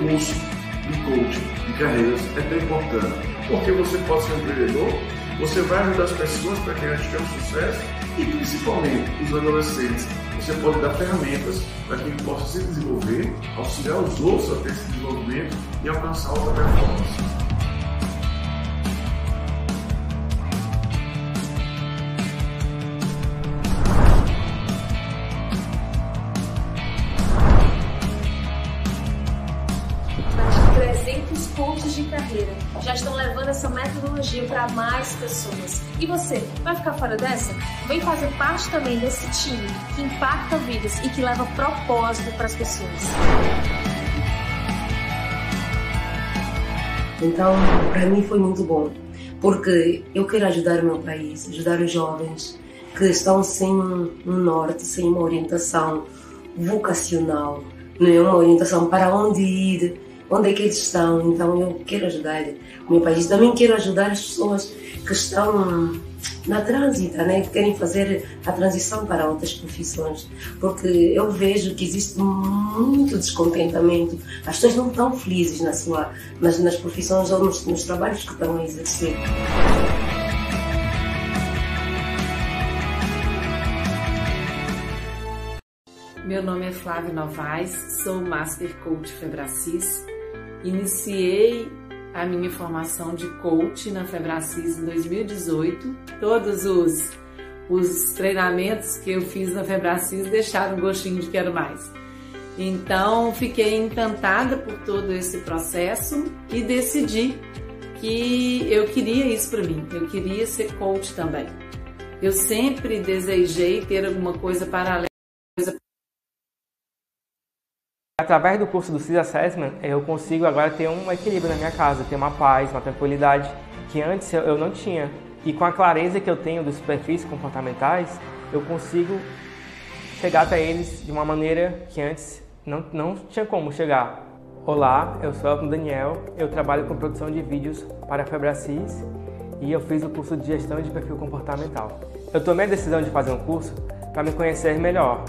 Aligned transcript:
curso 0.00 0.34
de 0.88 0.98
coaching 1.02 1.66
de 1.66 1.72
carreiras 1.78 2.20
é 2.36 2.40
tão 2.42 2.58
importante? 2.58 3.28
Porque 3.48 3.72
você 3.72 3.98
pode 4.08 4.24
ser 4.24 4.32
um 4.32 4.38
empreendedor, 4.38 4.92
você 5.38 5.62
vai 5.62 5.78
ajudar 5.80 6.04
as 6.04 6.12
pessoas 6.12 6.58
para 6.60 6.74
que 6.74 6.84
elas 6.86 7.06
tenham 7.06 7.26
sucesso 7.26 7.80
e 8.18 8.24
principalmente 8.24 9.10
os 9.22 9.34
adolescentes. 9.36 10.08
Você 10.40 10.52
pode 10.54 10.80
dar 10.80 10.94
ferramentas 10.94 11.62
para 11.86 11.98
que 11.98 12.08
eles 12.08 12.22
possam 12.22 12.46
se 12.46 12.58
desenvolver, 12.58 13.32
auxiliar 13.56 13.98
os 13.98 14.20
outros 14.20 14.52
a 14.52 14.62
ter 14.62 14.70
esse 14.70 14.84
desenvolvimento 14.84 15.56
e 15.84 15.88
alcançar 15.88 16.30
outra 16.30 16.52
performance. 16.54 17.49
Pessoas. 35.20 35.82
E 36.00 36.06
você, 36.06 36.42
vai 36.62 36.74
ficar 36.74 36.94
fora 36.94 37.16
dessa? 37.16 37.54
Vem 37.86 38.00
fazer 38.00 38.28
parte 38.38 38.68
também 38.70 38.98
desse 38.98 39.26
time 39.44 39.68
que 39.94 40.02
impacta 40.02 40.56
vidas 40.58 40.98
e 41.04 41.08
que 41.10 41.20
leva 41.20 41.44
propósito 41.54 42.34
para 42.36 42.46
as 42.46 42.54
pessoas. 42.54 43.00
Então, 47.22 47.54
para 47.92 48.06
mim 48.06 48.22
foi 48.22 48.38
muito 48.38 48.64
bom, 48.64 48.90
porque 49.40 50.02
eu 50.14 50.26
quero 50.26 50.46
ajudar 50.46 50.80
o 50.80 50.84
meu 50.84 50.98
país, 50.98 51.48
ajudar 51.48 51.78
os 51.80 51.92
jovens 51.92 52.58
que 52.96 53.04
estão 53.04 53.42
sem 53.42 53.70
um 53.70 54.10
norte, 54.24 54.82
sem 54.84 55.04
uma 55.04 55.20
orientação 55.20 56.06
vocacional, 56.56 57.62
não 57.98 58.08
é 58.08 58.20
uma 58.20 58.36
orientação 58.36 58.88
para 58.88 59.14
onde 59.14 59.42
ir, 59.42 60.00
onde 60.30 60.48
é 60.48 60.52
que 60.54 60.62
eles 60.62 60.78
estão. 60.78 61.32
Então 61.32 61.60
eu 61.60 61.82
quero 61.86 62.06
ajudar 62.06 62.42
meu 62.90 63.00
país. 63.00 63.26
Também 63.26 63.54
quero 63.54 63.74
ajudar 63.74 64.10
as 64.10 64.20
pessoas 64.20 64.72
que 65.06 65.12
estão 65.12 66.00
na 66.46 66.60
trânsita, 66.62 67.24
né? 67.24 67.42
que 67.42 67.50
querem 67.50 67.76
fazer 67.76 68.28
a 68.44 68.52
transição 68.52 69.06
para 69.06 69.28
outras 69.28 69.54
profissões. 69.54 70.28
Porque 70.60 70.88
eu 70.88 71.30
vejo 71.30 71.74
que 71.74 71.84
existe 71.84 72.18
muito 72.18 73.16
descontentamento. 73.16 74.18
As 74.44 74.56
pessoas 74.56 74.76
não 74.76 74.88
estão 74.88 75.16
felizes 75.16 75.60
na 75.60 75.72
sua, 75.72 76.12
nas, 76.40 76.58
nas 76.58 76.76
profissões 76.76 77.30
ou 77.30 77.44
nos, 77.44 77.64
nos 77.64 77.84
trabalhos 77.84 78.24
que 78.24 78.32
estão 78.32 78.58
a 78.58 78.64
exercer. 78.64 79.16
Meu 86.26 86.44
nome 86.44 86.66
é 86.66 86.72
Flávio 86.72 87.12
Novaes, 87.12 87.72
sou 88.04 88.20
Master 88.20 88.72
Coach 88.84 89.10
Febracis 89.14 90.04
Iniciei 90.62 91.68
a 92.14 92.24
minha 92.26 92.50
formação 92.50 93.14
de 93.14 93.26
coach 93.38 93.90
na 93.90 94.04
Febracis 94.04 94.78
em 94.78 94.84
2018. 94.84 95.96
Todos 96.20 96.64
os, 96.64 97.10
os 97.68 98.12
treinamentos 98.14 98.98
que 98.98 99.12
eu 99.12 99.22
fiz 99.22 99.54
na 99.54 99.64
Febracis 99.64 100.28
deixaram 100.28 100.76
um 100.76 100.80
gostinho 100.80 101.20
de 101.20 101.28
quero 101.28 101.52
mais. 101.52 101.90
Então, 102.58 103.32
fiquei 103.32 103.76
encantada 103.76 104.56
por 104.58 104.78
todo 104.84 105.12
esse 105.12 105.38
processo 105.38 106.24
e 106.52 106.62
decidi 106.62 107.38
que 108.00 108.66
eu 108.70 108.86
queria 108.88 109.26
isso 109.26 109.50
para 109.50 109.62
mim. 109.62 109.86
Eu 109.92 110.08
queria 110.08 110.46
ser 110.46 110.74
coach 110.74 111.14
também. 111.14 111.46
Eu 112.20 112.32
sempre 112.32 113.00
desejei 113.00 113.84
ter 113.84 114.04
alguma 114.04 114.34
coisa 114.34 114.66
paralela 114.66 115.06
Através 118.20 118.58
do 118.58 118.66
curso 118.66 118.92
do 118.92 118.98
CIS 118.98 119.16
Assessment, 119.16 119.72
eu 119.82 120.02
consigo 120.02 120.44
agora 120.44 120.68
ter 120.68 120.90
um 120.90 121.10
equilíbrio 121.10 121.48
na 121.48 121.56
minha 121.56 121.70
casa, 121.70 122.04
ter 122.04 122.16
uma 122.16 122.30
paz, 122.30 122.70
uma 122.70 122.82
tranquilidade 122.82 123.50
que 123.88 124.02
antes 124.02 124.30
eu 124.34 124.58
não 124.58 124.70
tinha. 124.70 125.10
E 125.42 125.54
com 125.54 125.64
a 125.64 125.72
clareza 125.72 126.20
que 126.20 126.28
eu 126.28 126.36
tenho 126.36 126.62
dos 126.62 126.78
perfis 126.80 127.24
comportamentais, 127.24 128.20
eu 128.52 128.60
consigo 128.60 129.18
chegar 130.20 130.42
até 130.42 130.62
eles 130.62 131.02
de 131.02 131.10
uma 131.10 131.24
maneira 131.24 131.86
que 131.88 131.98
antes 132.02 132.42
não, 132.66 132.84
não 132.92 133.16
tinha 133.16 133.46
como 133.46 133.72
chegar. 133.72 134.22
Olá, 134.66 135.18
eu 135.22 135.32
sou 135.32 135.48
Elton 135.48 135.68
Daniel, 135.68 136.22
eu 136.36 136.48
trabalho 136.50 136.84
com 136.84 136.94
produção 136.96 137.30
de 137.30 137.40
vídeos 137.40 137.86
para 138.06 138.24
a 138.24 138.26
Febracis 138.26 139.02
e 139.62 139.72
eu 139.72 139.80
fiz 139.80 140.02
o 140.02 140.10
curso 140.10 140.36
de 140.36 140.46
gestão 140.46 140.78
de 140.82 140.90
perfil 140.90 141.16
comportamental. 141.16 141.98
Eu 142.34 142.44
tomei 142.44 142.66
a 142.66 142.68
decisão 142.68 143.00
de 143.00 143.08
fazer 143.08 143.30
um 143.30 143.38
curso 143.38 143.74
para 144.12 144.22
me 144.22 144.32
conhecer 144.32 144.78
melhor, 144.78 145.24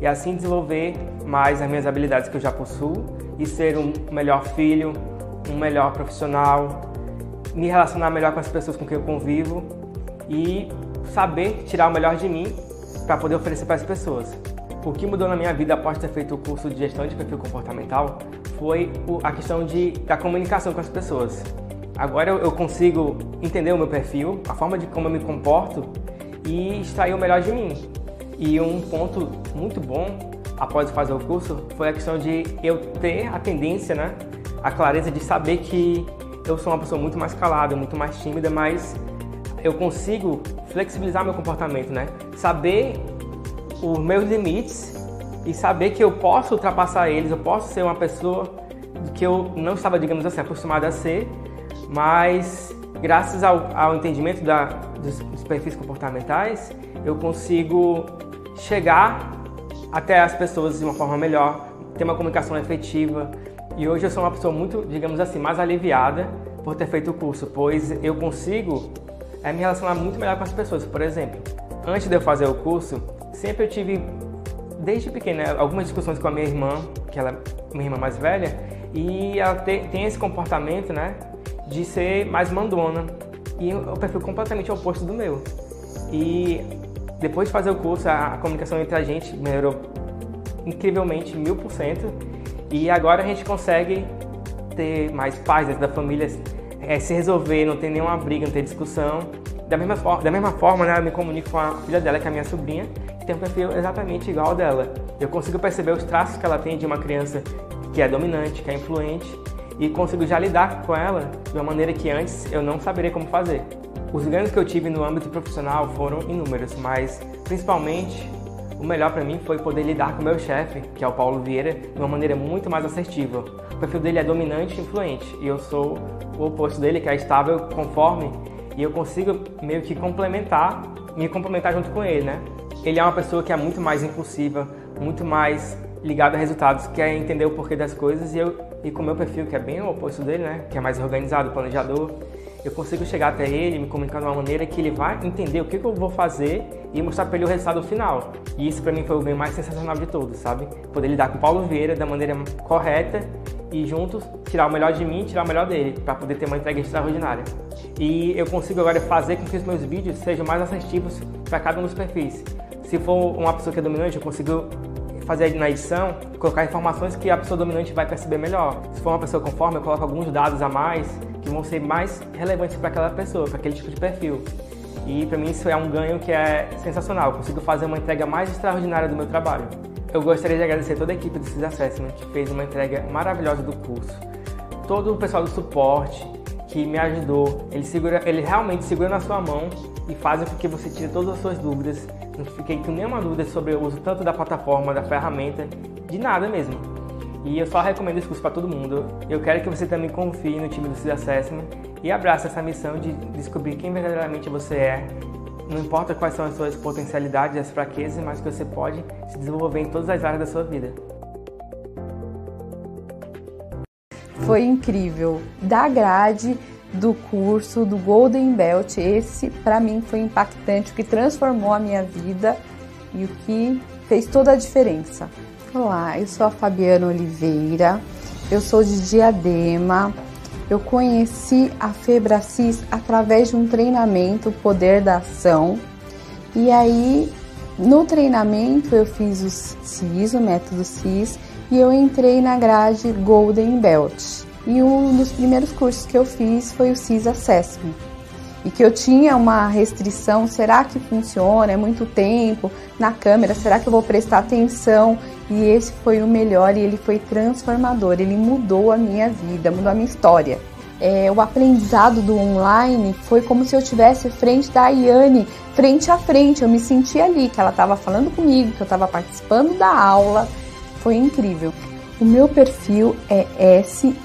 e 0.00 0.06
assim 0.06 0.36
desenvolver 0.36 0.94
mais 1.24 1.60
as 1.60 1.68
minhas 1.68 1.86
habilidades 1.86 2.28
que 2.28 2.36
eu 2.36 2.40
já 2.40 2.52
possuo 2.52 3.16
e 3.38 3.46
ser 3.46 3.76
um 3.76 3.92
melhor 4.10 4.44
filho, 4.44 4.92
um 5.50 5.56
melhor 5.56 5.92
profissional, 5.92 6.92
me 7.54 7.68
relacionar 7.68 8.10
melhor 8.10 8.32
com 8.32 8.40
as 8.40 8.48
pessoas 8.48 8.76
com 8.76 8.86
quem 8.86 8.96
eu 8.96 9.02
convivo 9.02 9.64
e 10.28 10.68
saber 11.12 11.64
tirar 11.64 11.88
o 11.88 11.92
melhor 11.92 12.16
de 12.16 12.28
mim 12.28 12.54
para 13.06 13.16
poder 13.16 13.34
oferecer 13.34 13.64
para 13.64 13.76
as 13.76 13.82
pessoas. 13.82 14.36
O 14.84 14.92
que 14.92 15.06
mudou 15.06 15.28
na 15.28 15.36
minha 15.36 15.52
vida 15.52 15.74
após 15.74 15.98
ter 15.98 16.08
feito 16.08 16.34
o 16.34 16.38
curso 16.38 16.70
de 16.70 16.78
gestão 16.78 17.06
de 17.06 17.14
perfil 17.14 17.38
comportamental 17.38 18.18
foi 18.58 18.90
a 19.22 19.32
questão 19.32 19.64
de, 19.64 19.90
da 19.90 20.16
comunicação 20.16 20.72
com 20.72 20.80
as 20.80 20.88
pessoas. 20.88 21.42
Agora 21.96 22.30
eu 22.30 22.52
consigo 22.52 23.18
entender 23.42 23.72
o 23.72 23.78
meu 23.78 23.88
perfil, 23.88 24.40
a 24.48 24.54
forma 24.54 24.78
de 24.78 24.86
como 24.86 25.08
eu 25.08 25.10
me 25.10 25.20
comporto 25.20 25.90
e 26.46 26.80
extrair 26.80 27.12
o 27.12 27.18
melhor 27.18 27.40
de 27.40 27.50
mim. 27.50 27.76
E 28.38 28.60
um 28.60 28.80
ponto 28.80 29.28
muito 29.54 29.80
bom 29.80 30.06
após 30.56 30.90
fazer 30.90 31.12
o 31.12 31.18
curso 31.18 31.64
foi 31.76 31.88
a 31.88 31.92
questão 31.92 32.18
de 32.18 32.44
eu 32.62 32.78
ter 32.92 33.26
a 33.26 33.38
tendência, 33.38 33.94
né, 33.94 34.14
a 34.62 34.70
clareza 34.70 35.10
de 35.10 35.20
saber 35.20 35.58
que 35.58 36.06
eu 36.46 36.56
sou 36.56 36.72
uma 36.72 36.78
pessoa 36.78 37.00
muito 37.00 37.18
mais 37.18 37.34
calada, 37.34 37.76
muito 37.76 37.96
mais 37.96 38.16
tímida, 38.18 38.48
mas 38.48 38.96
eu 39.62 39.74
consigo 39.74 40.40
flexibilizar 40.68 41.24
meu 41.24 41.34
comportamento, 41.34 41.90
né? 41.92 42.06
Saber 42.36 42.94
os 43.82 43.98
meus 43.98 44.24
limites 44.24 44.94
e 45.44 45.52
saber 45.52 45.90
que 45.90 46.02
eu 46.02 46.12
posso 46.12 46.54
ultrapassar 46.54 47.10
eles, 47.10 47.30
eu 47.30 47.38
posso 47.38 47.72
ser 47.72 47.82
uma 47.82 47.94
pessoa 47.94 48.50
que 49.14 49.24
eu 49.24 49.52
não 49.56 49.74
estava, 49.74 49.98
digamos 49.98 50.24
assim, 50.24 50.40
acostumada 50.40 50.88
a 50.88 50.92
ser, 50.92 51.28
mas 51.88 52.74
graças 53.00 53.42
ao, 53.42 53.70
ao 53.76 53.96
entendimento 53.96 54.42
da, 54.42 54.66
dos, 55.02 55.18
dos 55.18 55.44
perfis 55.44 55.76
comportamentais, 55.76 56.72
eu 57.04 57.16
consigo 57.16 58.06
chegar 58.58 59.32
até 59.92 60.20
as 60.20 60.34
pessoas 60.34 60.78
de 60.78 60.84
uma 60.84 60.94
forma 60.94 61.16
melhor, 61.16 61.68
ter 61.96 62.04
uma 62.04 62.14
comunicação 62.14 62.56
efetiva. 62.56 63.30
E 63.76 63.88
hoje 63.88 64.06
eu 64.06 64.10
sou 64.10 64.22
uma 64.22 64.30
pessoa 64.30 64.52
muito, 64.52 64.84
digamos 64.86 65.20
assim, 65.20 65.38
mais 65.38 65.58
aliviada 65.58 66.28
por 66.64 66.74
ter 66.74 66.86
feito 66.86 67.10
o 67.10 67.14
curso, 67.14 67.46
pois 67.46 67.90
eu 68.02 68.16
consigo 68.16 68.90
é, 69.42 69.52
me 69.52 69.60
relacionar 69.60 69.94
muito 69.94 70.18
melhor 70.18 70.36
com 70.36 70.44
as 70.44 70.52
pessoas. 70.52 70.84
Por 70.84 71.00
exemplo, 71.00 71.40
antes 71.86 72.08
de 72.08 72.14
eu 72.14 72.20
fazer 72.20 72.46
o 72.46 72.54
curso, 72.54 73.02
sempre 73.32 73.64
eu 73.64 73.68
tive, 73.68 74.02
desde 74.80 75.10
pequena, 75.10 75.54
algumas 75.56 75.84
discussões 75.84 76.18
com 76.18 76.28
a 76.28 76.30
minha 76.30 76.46
irmã, 76.46 76.82
que 77.10 77.18
ela 77.18 77.30
é 77.30 77.72
minha 77.72 77.86
irmã 77.86 77.96
mais 77.96 78.18
velha, 78.18 78.58
e 78.92 79.38
ela 79.38 79.54
tem, 79.56 79.88
tem 79.88 80.04
esse 80.04 80.18
comportamento, 80.18 80.92
né, 80.92 81.14
de 81.68 81.84
ser 81.84 82.26
mais 82.26 82.50
mandona. 82.50 83.06
E 83.60 83.74
o 83.74 83.96
perfil 83.96 84.20
completamente 84.20 84.70
oposto 84.70 85.04
do 85.04 85.12
meu. 85.12 85.42
E 86.12 86.60
depois 87.18 87.48
de 87.48 87.52
fazer 87.52 87.70
o 87.70 87.76
curso, 87.76 88.08
a, 88.08 88.34
a 88.34 88.38
comunicação 88.38 88.80
entre 88.80 88.94
a 88.94 89.02
gente 89.02 89.36
melhorou 89.36 89.76
incrivelmente, 90.64 91.36
mil 91.36 91.56
por 91.56 91.70
cento. 91.70 92.12
E 92.70 92.90
agora 92.90 93.22
a 93.22 93.26
gente 93.26 93.44
consegue 93.44 94.04
ter 94.76 95.10
mais 95.12 95.36
paz 95.38 95.66
dentro 95.66 95.80
da 95.80 95.88
família, 95.88 96.28
é, 96.80 97.00
se 97.00 97.14
resolver, 97.14 97.64
não 97.64 97.76
ter 97.76 97.90
nenhuma 97.90 98.16
briga, 98.16 98.46
não 98.46 98.52
ter 98.52 98.62
discussão. 98.62 99.20
Da 99.68 99.76
mesma, 99.76 99.96
for 99.96 100.22
da 100.22 100.30
mesma 100.30 100.52
forma, 100.52 100.84
né, 100.86 100.98
eu 100.98 101.02
me 101.02 101.10
comunico 101.10 101.50
com 101.50 101.58
a 101.58 101.74
filha 101.86 102.00
dela, 102.00 102.18
que 102.18 102.24
é 102.24 102.28
a 102.28 102.30
minha 102.30 102.44
sobrinha, 102.44 102.84
que 103.18 103.26
tem 103.26 103.34
um 103.34 103.38
perfil 103.38 103.72
exatamente 103.72 104.30
igual 104.30 104.48
ao 104.48 104.54
dela. 104.54 104.92
Eu 105.18 105.28
consigo 105.28 105.58
perceber 105.58 105.92
os 105.92 106.04
traços 106.04 106.36
que 106.36 106.46
ela 106.46 106.58
tem 106.58 106.78
de 106.78 106.86
uma 106.86 106.96
criança 106.96 107.42
que 107.92 108.00
é 108.00 108.08
dominante, 108.08 108.62
que 108.62 108.70
é 108.70 108.74
influente, 108.74 109.28
e 109.78 109.88
consigo 109.88 110.26
já 110.26 110.38
lidar 110.38 110.82
com 110.82 110.94
ela 110.94 111.30
de 111.44 111.52
uma 111.52 111.64
maneira 111.64 111.92
que 111.92 112.10
antes 112.10 112.50
eu 112.52 112.62
não 112.62 112.80
saberia 112.80 113.10
como 113.10 113.26
fazer. 113.26 113.62
Os 114.10 114.26
ganhos 114.26 114.50
que 114.50 114.58
eu 114.58 114.64
tive 114.64 114.88
no 114.88 115.04
âmbito 115.04 115.28
profissional 115.28 115.88
foram 115.90 116.22
inúmeros, 116.22 116.74
mas 116.76 117.20
principalmente 117.44 118.26
o 118.80 118.84
melhor 118.84 119.12
para 119.12 119.22
mim 119.22 119.38
foi 119.44 119.58
poder 119.58 119.82
lidar 119.82 120.16
com 120.16 120.22
meu 120.22 120.38
chefe, 120.38 120.80
que 120.94 121.04
é 121.04 121.08
o 121.08 121.12
Paulo 121.12 121.42
Vieira, 121.42 121.74
de 121.74 121.98
uma 121.98 122.08
maneira 122.08 122.34
muito 122.34 122.70
mais 122.70 122.86
assertiva. 122.86 123.44
O 123.70 123.76
perfil 123.76 124.00
dele 124.00 124.18
é 124.18 124.24
dominante 124.24 124.78
e 124.78 124.80
influente, 124.80 125.36
e 125.42 125.46
eu 125.46 125.58
sou 125.58 125.98
o 126.38 126.46
oposto 126.46 126.80
dele, 126.80 127.00
que 127.00 127.08
é 127.08 127.14
estável, 127.14 127.58
conforme, 127.74 128.32
e 128.78 128.82
eu 128.82 128.90
consigo 128.90 129.40
meio 129.60 129.82
que 129.82 129.94
complementar, 129.94 130.82
me 131.14 131.28
complementar 131.28 131.74
junto 131.74 131.90
com 131.90 132.02
ele, 132.02 132.24
né? 132.24 132.40
Ele 132.84 132.98
é 132.98 133.02
uma 133.02 133.12
pessoa 133.12 133.42
que 133.42 133.52
é 133.52 133.56
muito 133.56 133.78
mais 133.78 134.02
impulsiva, 134.02 134.66
muito 134.98 135.22
mais 135.22 135.76
ligada 136.02 136.36
a 136.36 136.40
resultados, 136.40 136.86
quer 136.88 137.14
entender 137.14 137.44
o 137.44 137.50
porquê 137.50 137.76
das 137.76 137.92
coisas, 137.92 138.34
e 138.34 138.38
eu 138.38 138.56
e 138.82 138.90
com 138.90 139.02
o 139.02 139.04
meu 139.04 139.16
perfil, 139.16 139.44
que 139.44 139.56
é 139.56 139.58
bem 139.58 139.82
o 139.82 139.90
oposto 139.90 140.22
dele, 140.22 140.44
né? 140.44 140.64
Que 140.70 140.78
é 140.78 140.80
mais 140.80 140.98
organizado, 140.98 141.50
planejador, 141.50 142.12
eu 142.64 142.72
consigo 142.72 143.04
chegar 143.04 143.28
até 143.28 143.48
ele, 143.48 143.78
me 143.78 143.86
comunicar 143.86 144.20
de 144.20 144.26
uma 144.26 144.34
maneira 144.34 144.66
que 144.66 144.80
ele 144.80 144.90
vai 144.90 145.18
entender 145.24 145.60
o 145.60 145.64
que, 145.64 145.78
que 145.78 145.84
eu 145.84 145.94
vou 145.94 146.10
fazer 146.10 146.64
e 146.92 147.00
mostrar 147.00 147.26
para 147.26 147.36
ele 147.36 147.44
o 147.44 147.48
resultado 147.48 147.82
final. 147.82 148.32
E 148.56 148.68
isso 148.68 148.82
para 148.82 148.92
mim 148.92 149.04
foi 149.04 149.16
o 149.16 149.22
bem 149.22 149.34
mais 149.34 149.54
sensacional 149.54 149.94
de 149.96 150.06
todos, 150.06 150.38
sabe? 150.38 150.66
Poder 150.92 151.08
lidar 151.08 151.28
com 151.28 151.38
o 151.38 151.40
Paulo 151.40 151.66
Vieira 151.66 151.94
da 151.94 152.04
maneira 152.04 152.36
correta 152.64 153.22
e 153.70 153.86
juntos 153.86 154.24
tirar 154.50 154.66
o 154.66 154.72
melhor 154.72 154.92
de 154.92 155.04
mim 155.04 155.20
e 155.20 155.24
tirar 155.24 155.44
o 155.44 155.48
melhor 155.48 155.66
dele, 155.66 156.00
para 156.00 156.14
poder 156.14 156.36
ter 156.36 156.46
uma 156.46 156.56
entrega 156.56 156.80
extraordinária. 156.80 157.44
E 157.98 158.36
eu 158.36 158.46
consigo 158.46 158.80
agora 158.80 159.00
fazer 159.00 159.36
com 159.36 159.44
que 159.44 159.56
os 159.56 159.62
meus 159.62 159.84
vídeos 159.84 160.16
sejam 160.18 160.44
mais 160.44 160.62
assertivos 160.62 161.20
para 161.48 161.60
cada 161.60 161.78
um 161.78 161.82
dos 161.82 161.94
perfis. 161.94 162.42
Se 162.82 162.98
for 162.98 163.36
uma 163.36 163.52
pessoa 163.52 163.72
que 163.72 163.78
é 163.78 163.82
dominante, 163.82 164.16
eu 164.16 164.22
consigo 164.22 164.68
fazer 165.28 165.54
na 165.56 165.68
edição, 165.68 166.16
colocar 166.38 166.64
informações 166.64 167.14
que 167.14 167.28
a 167.28 167.36
pessoa 167.36 167.58
dominante 167.58 167.92
vai 167.92 168.06
perceber 168.06 168.38
melhor. 168.38 168.80
Se 168.94 169.02
for 169.02 169.10
uma 169.10 169.18
pessoa 169.18 169.42
conforme, 169.42 169.76
eu 169.76 169.82
coloco 169.82 170.02
alguns 170.02 170.32
dados 170.32 170.62
a 170.62 170.70
mais 170.70 171.06
que 171.42 171.50
vão 171.50 171.62
ser 171.62 171.80
mais 171.82 172.22
relevantes 172.32 172.76
para 172.76 172.88
aquela 172.88 173.10
pessoa, 173.10 173.44
para 173.44 173.58
aquele 173.58 173.74
tipo 173.74 173.90
de 173.90 173.96
perfil. 174.00 174.42
E 175.06 175.26
para 175.26 175.36
mim 175.36 175.50
isso 175.50 175.68
é 175.68 175.76
um 175.76 175.90
ganho 175.90 176.18
que 176.18 176.32
é 176.32 176.66
sensacional. 176.82 177.32
Eu 177.32 177.36
consigo 177.36 177.60
fazer 177.60 177.84
uma 177.84 177.98
entrega 177.98 178.24
mais 178.24 178.50
extraordinária 178.50 179.06
do 179.06 179.14
meu 179.14 179.26
trabalho. 179.26 179.68
Eu 180.14 180.22
gostaria 180.22 180.56
de 180.56 180.62
agradecer 180.62 180.96
toda 180.96 181.12
a 181.12 181.14
equipe 181.14 181.38
do 181.38 181.44
CIS 181.44 181.62
Assessment 181.62 182.12
que 182.12 182.24
fez 182.32 182.50
uma 182.50 182.64
entrega 182.64 183.04
maravilhosa 183.12 183.62
do 183.62 183.76
curso. 183.86 184.18
Todo 184.86 185.12
o 185.12 185.16
pessoal 185.18 185.42
do 185.42 185.50
suporte 185.50 186.26
que 186.68 186.86
me 186.86 186.98
ajudou, 186.98 187.68
ele, 187.70 187.84
segura, 187.84 188.22
ele 188.24 188.40
realmente 188.40 188.82
segura 188.84 189.10
na 189.10 189.20
sua 189.20 189.42
mão 189.42 189.68
e 190.08 190.14
faz 190.14 190.48
com 190.48 190.56
que 190.56 190.66
você 190.66 190.88
tire 190.88 191.08
todas 191.08 191.34
as 191.34 191.40
suas 191.40 191.58
dúvidas. 191.58 192.06
Não 192.36 192.44
fiquei 192.44 192.78
com 192.78 192.92
nenhuma 192.92 193.20
dúvida 193.20 193.44
sobre 193.44 193.74
o 193.74 193.84
uso 193.84 194.00
tanto 194.00 194.24
da 194.24 194.32
plataforma, 194.32 194.94
da 194.94 195.02
ferramenta, 195.02 195.66
de 196.08 196.18
nada 196.18 196.48
mesmo. 196.48 196.74
E 197.44 197.58
eu 197.58 197.66
só 197.66 197.80
recomendo 197.80 198.18
esse 198.18 198.26
curso 198.26 198.42
para 198.42 198.50
todo 198.50 198.68
mundo. 198.68 199.06
Eu 199.28 199.40
quero 199.40 199.62
que 199.62 199.68
você 199.68 199.86
também 199.86 200.10
confie 200.10 200.58
no 200.58 200.68
time 200.68 200.88
do 200.88 200.96
CIS 200.96 201.52
e 202.02 202.10
abrace 202.10 202.46
essa 202.46 202.62
missão 202.62 202.98
de 202.98 203.12
descobrir 203.12 203.76
quem 203.76 203.92
verdadeiramente 203.92 204.48
você 204.48 204.74
é 204.74 205.06
não 205.70 205.80
importa 205.80 206.14
quais 206.14 206.34
são 206.34 206.46
as 206.46 206.56
suas 206.56 206.74
potencialidades 206.74 207.58
as 207.58 207.70
fraquezas, 207.70 208.24
mas 208.24 208.40
que 208.40 208.50
você 208.50 208.64
pode 208.64 209.04
se 209.28 209.38
desenvolver 209.38 209.80
em 209.80 209.90
todas 209.90 210.08
as 210.08 210.24
áreas 210.24 210.40
da 210.40 210.46
sua 210.46 210.64
vida. 210.64 210.94
Foi 214.46 214.62
incrível. 214.62 215.42
Da 215.60 215.86
grade 215.88 216.56
do 216.92 217.14
curso 217.30 217.84
do 217.84 217.96
Golden 217.96 218.52
Belt, 218.54 218.96
esse 218.98 219.50
para 219.50 219.78
mim 219.78 220.00
foi 220.00 220.20
impactante, 220.20 220.92
o 220.92 220.94
que 220.94 221.04
transformou 221.04 221.72
a 221.72 221.78
minha 221.78 222.02
vida 222.02 222.56
e 223.14 223.24
o 223.24 223.28
que 223.28 223.80
fez 224.08 224.26
toda 224.26 224.52
a 224.52 224.56
diferença. 224.56 225.28
Olá, 225.74 226.18
eu 226.18 226.26
sou 226.26 226.46
a 226.46 226.50
Fabiana 226.50 227.08
Oliveira, 227.08 228.00
eu 228.50 228.60
sou 228.60 228.82
de 228.82 229.08
Diadema, 229.08 230.14
eu 230.70 230.78
conheci 230.78 231.70
a 231.78 231.90
Febracis 231.90 232.82
através 232.90 233.50
de 233.50 233.56
um 233.56 233.66
treinamento 233.66 234.50
Poder 234.50 235.02
da 235.02 235.18
Ação. 235.18 235.78
E 236.54 236.70
aí, 236.70 237.30
no 237.78 238.04
treinamento, 238.04 238.94
eu 238.94 239.06
fiz 239.06 239.42
o 239.42 239.50
CIS, 239.50 240.34
o 240.34 240.40
método 240.40 240.84
CIS, 240.84 241.38
e 241.70 241.78
eu 241.78 241.92
entrei 241.92 242.40
na 242.40 242.58
grade 242.58 243.12
Golden 243.12 243.78
Belt. 243.78 244.47
E 244.68 244.82
um 244.82 245.16
dos 245.16 245.32
primeiros 245.32 245.72
cursos 245.72 246.04
que 246.04 246.18
eu 246.18 246.26
fiz 246.26 246.72
foi 246.72 246.90
o 246.90 246.96
CIS 246.96 247.26
Assessment. 247.26 247.94
E 248.66 248.70
que 248.70 248.84
eu 248.84 248.92
tinha 248.92 249.34
uma 249.34 249.66
restrição, 249.66 250.46
será 250.46 250.84
que 250.84 251.00
funciona? 251.00 251.72
É 251.72 251.76
muito 251.76 252.04
tempo 252.04 252.70
na 253.00 253.10
câmera, 253.10 253.54
será 253.54 253.78
que 253.78 253.86
eu 253.86 253.90
vou 253.90 254.02
prestar 254.02 254.40
atenção? 254.40 255.18
E 255.48 255.64
esse 255.64 255.90
foi 256.04 256.22
o 256.22 256.26
melhor 256.26 256.76
e 256.76 256.80
ele 256.80 256.98
foi 256.98 257.18
transformador, 257.18 258.20
ele 258.20 258.36
mudou 258.36 258.92
a 258.92 258.98
minha 258.98 259.30
vida, 259.30 259.70
mudou 259.70 259.90
a 259.90 259.94
minha 259.94 260.04
história. 260.04 260.58
É, 261.00 261.32
o 261.32 261.40
aprendizado 261.40 262.20
do 262.20 262.36
online 262.36 263.14
foi 263.22 263.40
como 263.40 263.64
se 263.64 263.74
eu 263.74 263.80
tivesse 263.80 264.28
frente 264.28 264.70
da 264.70 264.82
Ayane, 264.82 265.48
frente 265.72 266.10
a 266.10 266.18
frente. 266.18 266.60
Eu 266.60 266.68
me 266.68 266.78
senti 266.78 267.18
ali, 267.18 267.48
que 267.48 267.58
ela 267.58 267.70
estava 267.70 267.96
falando 267.96 268.30
comigo, 268.36 268.72
que 268.72 268.82
eu 268.82 268.84
estava 268.84 269.08
participando 269.08 269.78
da 269.78 269.98
aula. 269.98 270.46
Foi 271.00 271.16
incrível. 271.16 271.72
O 272.20 272.24
meu 272.24 272.48
perfil 272.48 273.16
é 273.30 273.82
SI 273.84 274.16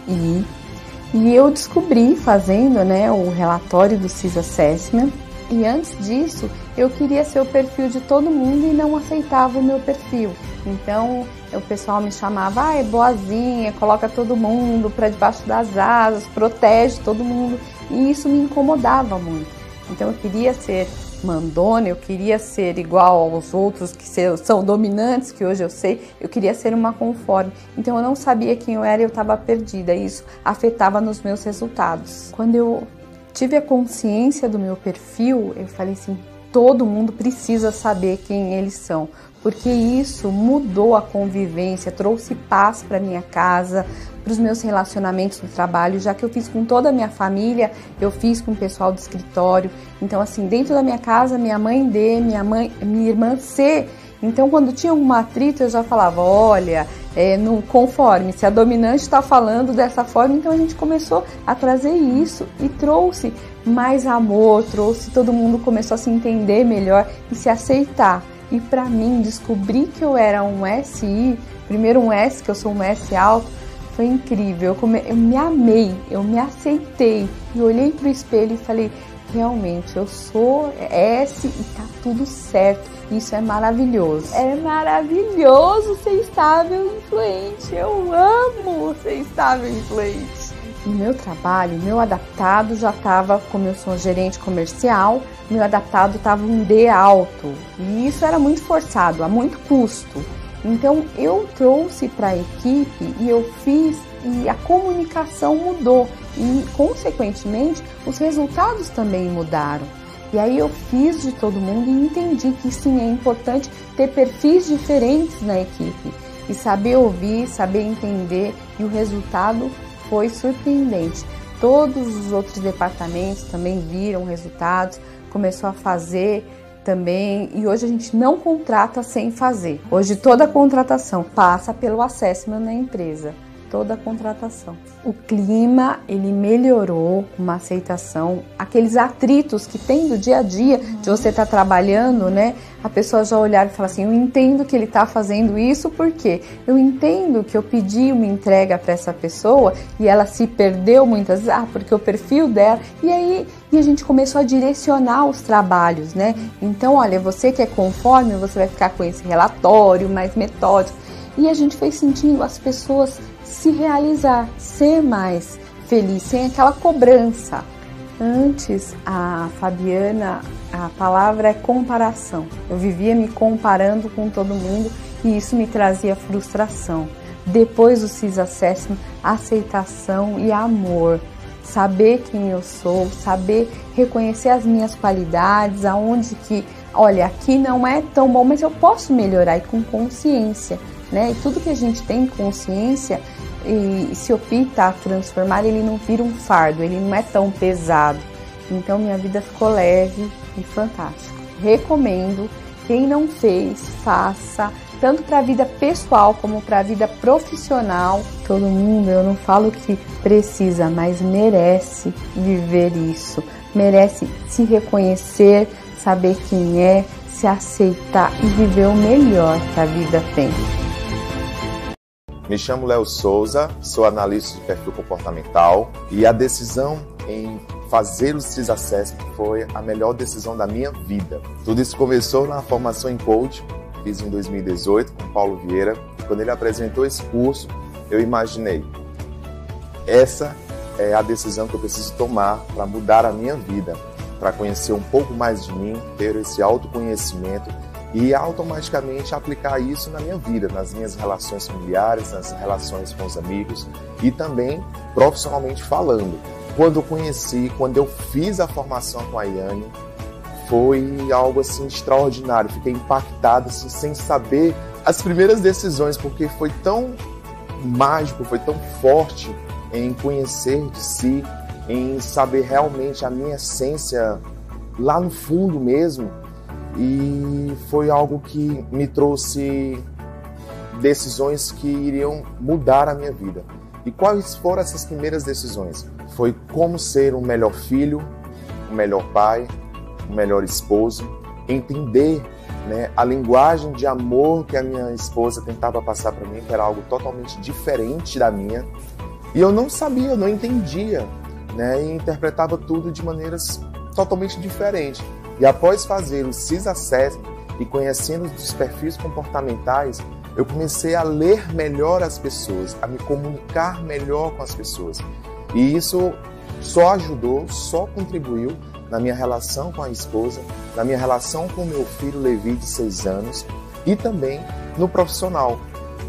e 1.13 1.35
eu 1.35 1.51
descobri 1.51 2.15
fazendo 2.15 2.83
né, 2.83 3.11
o 3.11 3.29
relatório 3.29 3.99
do 3.99 4.09
CIS 4.09 4.35
Assessment. 4.35 5.11
E 5.51 5.63
antes 5.63 5.95
disso, 6.03 6.49
eu 6.75 6.89
queria 6.89 7.23
ser 7.23 7.39
o 7.39 7.45
perfil 7.45 7.89
de 7.89 8.01
todo 8.01 8.31
mundo 8.31 8.65
e 8.65 8.73
não 8.73 8.97
aceitava 8.97 9.59
o 9.59 9.63
meu 9.63 9.79
perfil. 9.79 10.31
Então 10.65 11.27
o 11.53 11.61
pessoal 11.61 12.01
me 12.01 12.11
chamava, 12.11 12.69
ah, 12.69 12.75
é 12.75 12.83
boazinha, 12.83 13.71
coloca 13.73 14.09
todo 14.09 14.35
mundo 14.35 14.89
para 14.89 15.09
debaixo 15.09 15.45
das 15.45 15.77
asas, 15.77 16.23
protege 16.33 16.99
todo 17.01 17.23
mundo. 17.23 17.59
E 17.91 18.09
isso 18.09 18.27
me 18.27 18.45
incomodava 18.45 19.19
muito. 19.19 19.51
Então 19.91 20.07
eu 20.07 20.13
queria 20.15 20.53
ser 20.55 20.87
mandona, 21.23 21.87
eu 21.87 21.95
queria 21.95 22.37
ser 22.37 22.77
igual 22.77 23.31
aos 23.33 23.53
outros 23.53 23.93
que 23.93 24.07
são 24.07 24.63
dominantes, 24.63 25.31
que 25.31 25.45
hoje 25.45 25.63
eu 25.63 25.69
sei, 25.69 26.01
eu 26.19 26.29
queria 26.29 26.53
ser 26.53 26.73
uma 26.73 26.93
conforme. 26.93 27.51
Então 27.77 27.97
eu 27.97 28.03
não 28.03 28.15
sabia 28.15 28.55
quem 28.55 28.75
eu 28.75 28.83
era 28.83 29.01
e 29.01 29.05
eu 29.05 29.09
estava 29.09 29.35
perdida. 29.37 29.93
Isso 29.93 30.23
afetava 30.43 30.99
nos 30.99 31.21
meus 31.21 31.43
resultados. 31.43 32.29
Quando 32.31 32.55
eu 32.55 32.87
tive 33.33 33.55
a 33.55 33.61
consciência 33.61 34.47
do 34.47 34.59
meu 34.59 34.75
perfil, 34.75 35.53
eu 35.55 35.67
falei 35.67 35.93
assim: 35.93 36.17
todo 36.51 36.85
mundo 36.85 37.11
precisa 37.11 37.71
saber 37.71 38.17
quem 38.27 38.53
eles 38.53 38.75
são, 38.75 39.09
porque 39.41 39.69
isso 39.69 40.29
mudou 40.31 40.95
a 40.95 41.01
convivência, 41.01 41.91
trouxe 41.91 42.35
paz 42.35 42.83
para 42.83 42.99
minha 42.99 43.21
casa, 43.21 43.85
para 44.23 44.31
os 44.31 44.39
meus 44.39 44.61
relacionamentos 44.61 45.41
no 45.41 45.49
trabalho, 45.49 45.99
já 45.99 46.13
que 46.13 46.23
eu 46.23 46.29
fiz 46.29 46.47
com 46.47 46.63
toda 46.63 46.89
a 46.89 46.91
minha 46.91 47.09
família, 47.09 47.71
eu 47.99 48.09
fiz 48.09 48.39
com 48.39 48.51
o 48.51 48.55
pessoal 48.55 48.91
do 48.91 48.97
escritório. 48.97 49.69
Então, 50.01 50.21
assim, 50.21 50.47
dentro 50.47 50.73
da 50.73 50.81
minha 50.81 50.97
casa, 50.97 51.37
minha 51.37 51.59
mãe 51.59 51.87
D, 51.87 52.19
minha 52.21 52.43
mãe, 52.43 52.71
minha 52.81 53.09
irmã 53.09 53.35
C. 53.37 53.87
Então, 54.21 54.49
quando 54.49 54.71
tinha 54.71 54.93
um 54.93 55.11
atrito, 55.11 55.63
eu 55.63 55.69
já 55.69 55.83
falava: 55.83 56.21
olha, 56.21 56.87
é, 57.15 57.35
no 57.35 57.61
conforme, 57.61 58.31
se 58.31 58.45
a 58.45 58.49
dominante 58.49 59.03
está 59.03 59.21
falando 59.21 59.73
dessa 59.73 60.03
forma, 60.03 60.35
então 60.35 60.51
a 60.51 60.57
gente 60.57 60.75
começou 60.75 61.25
a 61.45 61.53
trazer 61.53 61.93
isso 61.93 62.47
e 62.59 62.69
trouxe 62.69 63.33
mais 63.65 64.07
amor, 64.07 64.63
trouxe 64.63 65.11
todo 65.11 65.31
mundo 65.31 65.57
começou 65.59 65.95
a 65.95 65.97
se 65.97 66.09
entender 66.09 66.63
melhor 66.63 67.07
e 67.31 67.35
se 67.35 67.49
aceitar. 67.49 68.23
E 68.51 68.59
para 68.59 68.85
mim, 68.85 69.21
descobrir 69.21 69.87
que 69.87 70.03
eu 70.03 70.15
era 70.15 70.43
um 70.43 70.61
SI, 70.83 71.37
primeiro 71.67 71.99
um 71.99 72.11
S, 72.11 72.43
que 72.43 72.49
eu 72.49 72.55
sou 72.55 72.71
um 72.71 72.83
S 72.83 73.15
alto, 73.15 73.47
foi 73.95 74.05
incrível. 74.05 74.69
Eu, 74.69 74.75
come... 74.75 75.03
eu 75.05 75.15
me 75.15 75.35
amei, 75.35 75.95
eu 76.09 76.23
me 76.23 76.39
aceitei. 76.39 77.27
E 77.55 77.61
olhei 77.61 77.91
pro 77.91 78.07
espelho 78.07 78.55
e 78.55 78.57
falei: 78.57 78.91
realmente, 79.33 79.97
eu 79.97 80.07
sou 80.07 80.73
S 80.89 81.47
e 81.47 81.63
tá 81.75 81.83
tudo 82.01 82.25
certo. 82.25 82.91
Isso 83.11 83.35
é 83.35 83.41
maravilhoso. 83.41 84.33
É 84.33 84.55
maravilhoso 84.55 85.97
ser 86.03 86.21
estável 86.21 86.85
e 86.85 86.97
influente. 86.97 87.75
Eu 87.75 88.11
amo 88.13 88.95
ser 89.03 89.15
estável 89.15 89.69
e 89.69 89.77
influente. 89.77 90.53
No 90.85 90.93
meu 90.93 91.13
trabalho, 91.13 91.79
meu 91.79 91.99
adaptado 91.99 92.75
já 92.75 92.89
estava, 92.89 93.41
como 93.51 93.67
eu 93.67 93.75
sou 93.75 93.97
gerente 93.97 94.37
comercial, 94.39 95.21
meu 95.49 95.63
adaptado 95.63 96.17
estava 96.17 96.43
um 96.43 96.63
D 96.63 96.89
alto. 96.89 97.53
E 97.79 98.07
isso 98.07 98.25
era 98.25 98.37
muito 98.37 98.61
forçado, 98.61 99.23
a 99.23 99.29
muito 99.29 99.57
custo. 99.67 100.23
Então 100.63 101.03
eu 101.17 101.47
trouxe 101.55 102.07
para 102.07 102.29
a 102.29 102.37
equipe 102.37 103.13
e 103.19 103.29
eu 103.29 103.43
fiz 103.63 103.97
e 104.25 104.47
a 104.47 104.53
comunicação 104.53 105.55
mudou 105.55 106.07
e 106.37 106.65
consequentemente 106.73 107.83
os 108.05 108.17
resultados 108.17 108.89
também 108.89 109.29
mudaram. 109.29 109.85
E 110.31 110.39
aí 110.39 110.57
eu 110.57 110.69
fiz 110.89 111.21
de 111.21 111.31
todo 111.33 111.59
mundo 111.59 111.87
e 111.87 112.05
entendi 112.05 112.51
que 112.53 112.71
sim 112.71 112.99
é 112.99 113.11
importante 113.11 113.69
ter 113.95 114.09
perfis 114.09 114.65
diferentes 114.65 115.41
na 115.41 115.61
equipe 115.61 116.11
e 116.49 116.53
saber 116.53 116.95
ouvir, 116.95 117.47
saber 117.47 117.81
entender 117.81 118.55
e 118.79 118.83
o 118.83 118.87
resultado 118.87 119.69
foi 120.09 120.29
surpreendente. 120.29 121.23
Todos 121.61 122.15
os 122.15 122.31
outros 122.31 122.57
departamentos 122.57 123.43
também 123.43 123.79
viram 123.79 124.25
resultados, 124.25 124.99
começou 125.29 125.69
a 125.69 125.73
fazer 125.73 126.45
também 126.83 127.49
e 127.55 127.65
hoje 127.65 127.85
a 127.85 127.87
gente 127.87 128.15
não 128.15 128.37
contrata 128.37 129.01
sem 129.01 129.31
fazer. 129.31 129.81
Hoje 129.89 130.15
toda 130.15 130.47
contratação 130.47 131.23
passa 131.23 131.73
pelo 131.73 132.01
assessment 132.01 132.59
na 132.59 132.73
empresa 132.73 133.33
toda 133.73 133.95
a 133.95 133.97
contratação. 133.97 134.77
O 135.03 135.11
clima 135.11 136.01
ele 136.07 136.31
melhorou, 136.31 137.25
uma 137.39 137.55
aceitação, 137.55 138.43
aqueles 138.55 138.95
atritos 138.95 139.65
que 139.65 139.79
tem 139.79 140.07
do 140.07 140.15
dia 140.15 140.37
a 140.37 140.41
dia 140.43 140.77
de 140.77 141.09
você 141.09 141.29
estar 141.29 141.47
tá 141.47 141.49
trabalhando, 141.49 142.29
né? 142.29 142.53
A 142.83 142.89
pessoa 142.89 143.25
já 143.25 143.35
olhar 143.35 143.65
e 143.65 143.71
falar 143.71 143.87
assim, 143.87 144.03
eu 144.03 144.13
entendo 144.13 144.63
que 144.63 144.75
ele 144.75 144.85
está 144.85 145.07
fazendo 145.07 145.57
isso 145.57 145.89
porque 145.89 146.43
eu 146.67 146.77
entendo 146.77 147.43
que 147.43 147.57
eu 147.57 147.63
pedi 147.63 148.11
uma 148.11 148.27
entrega 148.27 148.77
para 148.77 148.93
essa 148.93 149.11
pessoa 149.11 149.73
e 149.99 150.07
ela 150.07 150.27
se 150.27 150.45
perdeu 150.45 151.03
muitas 151.07 151.39
vezes, 151.39 151.49
ah, 151.49 151.65
porque 151.73 151.95
o 151.95 151.97
perfil 151.97 152.47
dela 152.47 152.79
e 153.01 153.11
aí 153.11 153.47
e 153.71 153.77
a 153.79 153.81
gente 153.81 154.05
começou 154.05 154.39
a 154.39 154.43
direcionar 154.43 155.25
os 155.25 155.41
trabalhos, 155.41 156.13
né? 156.13 156.35
Então, 156.61 156.93
olha, 156.93 157.19
você 157.19 157.51
que 157.51 157.63
é 157.63 157.65
conforme, 157.65 158.35
você 158.35 158.59
vai 158.59 158.67
ficar 158.67 158.91
com 158.91 159.03
esse 159.03 159.23
relatório 159.23 160.07
mais 160.07 160.35
metódico. 160.35 160.95
E 161.35 161.49
a 161.49 161.53
gente 161.55 161.75
foi 161.75 161.91
sentindo 161.91 162.43
as 162.43 162.59
pessoas 162.59 163.19
se 163.53 163.71
realizar, 163.71 164.49
ser 164.57 165.01
mais 165.01 165.59
feliz, 165.87 166.23
sem 166.23 166.47
aquela 166.47 166.73
cobrança. 166.73 167.63
Antes, 168.19 168.95
a 169.05 169.49
Fabiana, 169.59 170.41
a 170.71 170.89
palavra 170.97 171.49
é 171.49 171.53
comparação. 171.53 172.47
Eu 172.69 172.77
vivia 172.77 173.15
me 173.15 173.27
comparando 173.27 174.09
com 174.09 174.29
todo 174.29 174.55
mundo 174.55 174.91
e 175.23 175.37
isso 175.37 175.55
me 175.55 175.67
trazia 175.67 176.15
frustração. 176.15 177.07
Depois 177.45 178.01
do 178.01 178.07
CIS 178.07 178.37
aceitação 179.23 180.39
e 180.39 180.51
amor. 180.51 181.19
Saber 181.63 182.23
quem 182.29 182.49
eu 182.49 182.61
sou, 182.61 183.07
saber 183.09 183.71
reconhecer 183.95 184.49
as 184.49 184.65
minhas 184.65 184.95
qualidades, 184.95 185.85
aonde 185.85 186.35
que, 186.35 186.63
olha, 186.93 187.25
aqui 187.25 187.57
não 187.57 187.85
é 187.85 188.03
tão 188.13 188.31
bom, 188.31 188.43
mas 188.43 188.61
eu 188.61 188.69
posso 188.69 189.13
melhorar 189.13 189.57
e 189.57 189.61
com 189.61 189.81
consciência, 189.81 190.77
né? 191.11 191.31
E 191.31 191.35
tudo 191.35 191.61
que 191.61 191.69
a 191.69 191.75
gente 191.75 192.03
tem 192.03 192.27
consciência 192.27 193.21
e 193.65 194.15
se 194.15 194.33
opta 194.33 194.87
a 194.87 194.91
transformar, 194.91 195.65
ele 195.65 195.81
não 195.81 195.97
vira 195.97 196.23
um 196.23 196.33
fardo, 196.33 196.83
ele 196.83 196.99
não 196.99 197.13
é 197.13 197.21
tão 197.21 197.49
pesado. 197.51 198.19
Então 198.69 198.99
minha 198.99 199.17
vida 199.17 199.41
ficou 199.41 199.69
leve 199.69 200.29
e 200.57 200.63
fantástica. 200.63 201.33
Recomendo, 201.61 202.49
quem 202.87 203.07
não 203.07 203.27
fez, 203.27 203.79
faça, 204.03 204.71
tanto 204.99 205.23
para 205.23 205.39
a 205.39 205.41
vida 205.41 205.65
pessoal 205.65 206.33
como 206.33 206.61
para 206.61 206.79
a 206.79 206.83
vida 206.83 207.07
profissional. 207.07 208.21
Todo 208.47 208.65
mundo, 208.65 209.09
eu 209.09 209.23
não 209.23 209.35
falo 209.35 209.71
que 209.71 209.97
precisa, 210.21 210.89
mas 210.89 211.21
merece 211.21 212.13
viver 212.35 212.95
isso. 212.95 213.43
Merece 213.73 214.27
se 214.47 214.63
reconhecer, 214.63 215.67
saber 216.01 216.35
quem 216.49 216.81
é, 216.81 217.05
se 217.29 217.47
aceitar 217.47 218.31
e 218.41 218.47
viver 218.47 218.87
o 218.87 218.95
melhor 218.95 219.59
que 219.73 219.79
a 219.79 219.85
vida 219.85 220.23
tem. 220.35 220.49
Me 222.49 222.57
chamo 222.57 222.85
Léo 222.85 223.05
Souza, 223.05 223.69
sou 223.81 224.03
analista 224.03 224.59
de 224.59 224.65
perfil 224.65 224.91
comportamental 224.91 225.89
e 226.11 226.25
a 226.25 226.31
decisão 226.33 226.99
em 227.25 227.57
fazer 227.89 228.35
o 228.35 228.41
CIS 228.41 228.69
Assessment 228.69 229.25
foi 229.37 229.65
a 229.73 229.81
melhor 229.81 230.13
decisão 230.13 230.57
da 230.57 230.67
minha 230.67 230.91
vida. 230.91 231.41
Tudo 231.63 231.81
isso 231.81 231.95
começou 231.95 232.45
na 232.45 232.61
formação 232.61 233.09
em 233.09 233.17
coach, 233.17 233.63
fiz 234.03 234.19
em 234.19 234.29
2018 234.29 235.13
com 235.13 235.29
Paulo 235.31 235.57
Vieira. 235.65 235.95
Quando 236.27 236.41
ele 236.41 236.51
apresentou 236.51 237.05
esse 237.05 237.23
curso, 237.23 237.67
eu 238.11 238.19
imaginei: 238.19 238.83
essa 240.05 240.53
é 240.99 241.13
a 241.13 241.21
decisão 241.21 241.65
que 241.65 241.75
eu 241.75 241.79
preciso 241.79 242.13
tomar 242.15 242.57
para 242.75 242.85
mudar 242.85 243.25
a 243.25 243.31
minha 243.31 243.55
vida, 243.55 243.95
para 244.37 244.51
conhecer 244.51 244.91
um 244.91 245.01
pouco 245.01 245.33
mais 245.33 245.65
de 245.65 245.73
mim, 245.73 245.93
ter 246.17 246.35
esse 246.35 246.61
autoconhecimento 246.61 247.73
e 248.13 248.33
automaticamente 248.33 249.33
aplicar 249.33 249.79
isso 249.79 250.09
na 250.11 250.19
minha 250.19 250.37
vida, 250.37 250.67
nas 250.67 250.93
minhas 250.93 251.15
relações 251.15 251.67
familiares, 251.67 252.31
nas 252.31 252.51
relações 252.51 253.11
com 253.13 253.25
os 253.25 253.37
amigos 253.37 253.87
e 254.21 254.31
também 254.31 254.83
profissionalmente 255.13 255.83
falando. 255.83 256.39
Quando 256.75 256.97
eu 256.97 257.03
conheci, 257.03 257.71
quando 257.77 257.97
eu 257.97 258.05
fiz 258.05 258.59
a 258.59 258.67
formação 258.67 259.25
com 259.31 259.39
a 259.39 259.43
Iane, 259.43 259.91
foi 260.67 261.31
algo 261.31 261.59
assim 261.59 261.87
extraordinário. 261.87 262.69
Fiquei 262.69 262.93
impactado 262.93 263.69
assim, 263.69 263.89
sem 263.89 264.13
saber 264.13 264.75
as 265.05 265.21
primeiras 265.21 265.59
decisões, 265.59 266.15
porque 266.15 266.47
foi 266.47 266.69
tão 266.83 267.13
mágico, 267.83 268.43
foi 268.43 268.59
tão 268.59 268.75
forte 269.01 269.53
em 269.91 270.13
conhecer 270.13 270.87
de 270.89 270.99
si, 270.99 271.43
em 271.89 272.19
saber 272.19 272.61
realmente 272.61 273.25
a 273.25 273.29
minha 273.29 273.55
essência 273.55 274.39
lá 274.97 275.19
no 275.19 275.29
fundo 275.29 275.79
mesmo 275.79 276.42
e 276.97 277.75
foi 277.89 278.09
algo 278.09 278.39
que 278.39 278.85
me 278.91 279.07
trouxe 279.07 280.01
decisões 281.01 281.71
que 281.71 281.87
iriam 281.87 282.43
mudar 282.59 283.09
a 283.09 283.15
minha 283.15 283.31
vida. 283.31 283.63
E 284.05 284.11
quais 284.11 284.55
foram 284.55 284.81
essas 284.81 285.05
primeiras 285.05 285.43
decisões? 285.43 286.07
Foi 286.35 286.53
como 286.71 286.99
ser 286.99 287.33
um 287.33 287.41
melhor 287.41 287.73
filho, 287.73 288.21
um 288.91 288.95
melhor 288.95 289.23
pai, 289.31 289.67
um 290.29 290.35
melhor 290.35 290.63
esposo, 290.63 291.27
entender 291.67 292.41
né, 292.87 293.09
a 293.15 293.23
linguagem 293.23 293.91
de 293.93 294.05
amor 294.05 294.65
que 294.65 294.75
a 294.75 294.83
minha 294.83 295.11
esposa 295.13 295.61
tentava 295.61 296.01
passar 296.01 296.33
para 296.33 296.47
mim, 296.47 296.61
que 296.61 296.73
era 296.73 296.83
algo 296.83 297.01
totalmente 297.09 297.59
diferente 297.61 298.37
da 298.37 298.51
minha. 298.51 298.85
E 299.55 299.61
eu 299.61 299.71
não 299.71 299.89
sabia, 299.89 300.31
eu 300.31 300.37
não 300.37 300.49
entendia, 300.49 301.25
né, 301.75 302.03
e 302.03 302.11
interpretava 302.11 302.77
tudo 302.77 303.11
de 303.11 303.23
maneiras 303.23 303.79
totalmente 304.15 304.59
diferentes. 304.59 305.23
E 305.59 305.65
após 305.65 306.05
fazer 306.05 306.45
o 306.45 306.53
CIS 306.53 306.87
Assessment 306.87 307.43
e 307.79 307.85
conhecendo 307.85 308.45
os 308.45 308.73
perfis 308.73 309.17
comportamentais, 309.17 310.19
eu 310.55 310.65
comecei 310.65 311.15
a 311.15 311.23
ler 311.23 311.73
melhor 311.73 312.21
as 312.21 312.37
pessoas, 312.37 312.95
a 313.01 313.07
me 313.07 313.17
comunicar 313.19 314.03
melhor 314.03 314.51
com 314.55 314.63
as 314.63 314.75
pessoas. 314.75 315.19
E 315.73 315.95
isso 315.95 316.33
só 316.81 317.13
ajudou, 317.13 317.67
só 317.69 318.05
contribuiu 318.07 318.77
na 319.09 319.19
minha 319.19 319.33
relação 319.33 319.91
com 319.91 320.03
a 320.03 320.09
esposa, 320.09 320.61
na 320.95 321.03
minha 321.03 321.17
relação 321.17 321.67
com 321.69 321.85
meu 321.85 322.05
filho 322.05 322.39
Levi 322.39 322.75
de 322.75 322.85
6 322.85 323.27
anos 323.27 323.65
e 324.05 324.15
também 324.15 324.59
no 324.97 325.07
profissional, 325.07 325.79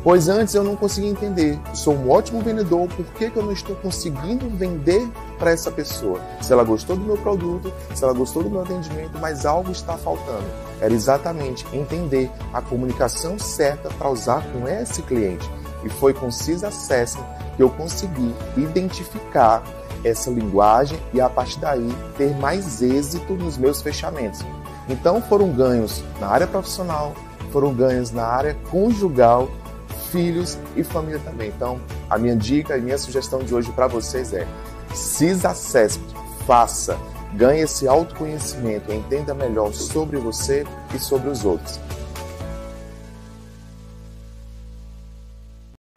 Pois 0.04 0.28
antes 0.28 0.54
eu 0.54 0.62
não 0.62 0.76
conseguia 0.76 1.09
entender. 1.09 1.59
sou 1.73 1.95
um 1.95 2.11
ótimo 2.11 2.43
vendedor, 2.43 2.87
por 2.88 3.07
que, 3.07 3.31
que 3.31 3.38
eu 3.38 3.43
não 3.43 3.52
estou 3.52 3.75
conseguindo 3.76 4.50
vender 4.50 5.09
para 5.34 5.50
essa 5.50 5.70
pessoa? 5.70 6.20
Se 6.40 6.52
ela 6.52 6.64
gostou 6.64 6.96
do 6.96 7.04
meu 7.04 7.16
produto, 7.16 7.72
se 7.94 8.02
ela 8.02 8.12
gostou 8.12 8.42
do 8.42 8.50
meu 8.50 8.62
atendimento, 8.62 9.18
mas 9.20 9.44
algo 9.44 9.70
está 9.70 9.96
faltando. 9.96 10.44
Era 10.80 10.92
exatamente 10.92 11.66
entender 11.72 12.30
a 12.52 12.60
comunicação 12.60 13.38
certa 13.38 13.88
para 13.90 14.10
usar 14.10 14.44
com 14.52 14.68
esse 14.68 15.02
cliente. 15.02 15.48
E 15.84 15.88
foi 15.88 16.14
com 16.14 16.30
CIS 16.30 16.64
Assessment 16.64 17.26
que 17.56 17.62
eu 17.62 17.70
consegui 17.70 18.34
identificar 18.56 19.62
essa 20.02 20.30
linguagem 20.30 20.98
e 21.12 21.20
a 21.20 21.28
partir 21.28 21.58
daí 21.60 21.88
ter 22.16 22.34
mais 22.36 22.82
êxito 22.82 23.34
nos 23.34 23.56
meus 23.56 23.80
fechamentos. 23.80 24.40
Então 24.88 25.20
foram 25.22 25.50
ganhos 25.50 26.02
na 26.20 26.28
área 26.28 26.46
profissional, 26.46 27.14
foram 27.52 27.72
ganhos 27.72 28.10
na 28.10 28.24
área 28.24 28.56
conjugal 28.70 29.48
filhos 30.14 30.56
e 30.76 30.84
família 30.84 31.20
também. 31.24 31.48
Então, 31.48 31.80
a 32.08 32.16
minha 32.16 32.36
dica 32.36 32.78
e 32.78 32.80
minha 32.80 32.96
sugestão 32.96 33.40
de 33.40 33.52
hoje 33.52 33.72
para 33.72 33.88
vocês 33.88 34.32
é: 34.32 34.46
CIS 34.94 35.44
Assessment, 35.44 36.14
faça, 36.46 36.98
ganhe 37.34 37.62
esse 37.62 37.88
autoconhecimento, 37.88 38.92
entenda 38.92 39.34
melhor 39.34 39.72
sobre 39.72 40.18
você 40.18 40.64
e 40.94 40.98
sobre 40.98 41.28
os 41.28 41.44
outros. 41.44 41.80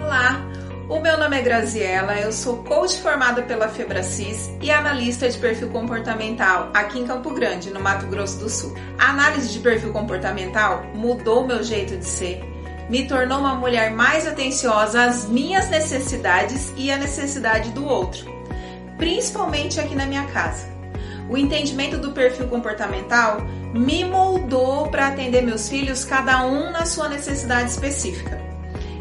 Olá, 0.02 0.42
o 0.90 1.00
meu 1.00 1.18
nome 1.18 1.38
é 1.38 1.42
Graziela, 1.42 2.20
eu 2.20 2.32
sou 2.32 2.64
coach 2.64 3.00
formada 3.02 3.44
pela 3.44 3.70
Febracis 3.70 4.50
e 4.62 4.72
analista 4.72 5.30
de 5.30 5.38
perfil 5.38 5.70
comportamental 5.70 6.72
aqui 6.74 7.00
em 7.00 7.06
Campo 7.06 7.34
Grande, 7.34 7.70
no 7.70 7.80
Mato 7.80 8.08
Grosso 8.08 8.40
do 8.40 8.50
Sul. 8.50 8.74
A 8.98 9.12
análise 9.12 9.50
de 9.50 9.60
perfil 9.60 9.94
comportamental 9.94 10.84
mudou 10.96 11.46
meu 11.46 11.64
jeito 11.64 11.96
de 11.98 12.06
ser 12.06 12.58
me 12.90 13.08
tornou 13.08 13.40
uma 13.40 13.56
mulher 13.56 13.92
mais 13.92 14.26
atenciosa 14.26 15.04
às 15.04 15.28
minhas 15.28 15.70
necessidades 15.70 16.74
e 16.78 16.90
à 16.90 16.98
necessidade 16.98 17.72
do 17.72 17.86
outro, 17.86 18.37
principalmente 18.98 19.80
aqui 19.80 19.96
na 19.96 20.06
minha 20.06 20.26
casa. 20.26 20.68
O 21.30 21.38
entendimento 21.38 21.98
do 21.98 22.12
perfil 22.12 22.48
comportamental 22.48 23.42
me 23.74 24.06
moldou 24.06 24.90
para 24.90 25.08
atender 25.08 25.42
meus 25.42 25.68
filhos, 25.68 26.06
cada 26.06 26.46
um 26.46 26.72
na 26.72 26.86
sua 26.86 27.10
necessidade 27.10 27.70
específica. 27.70 28.42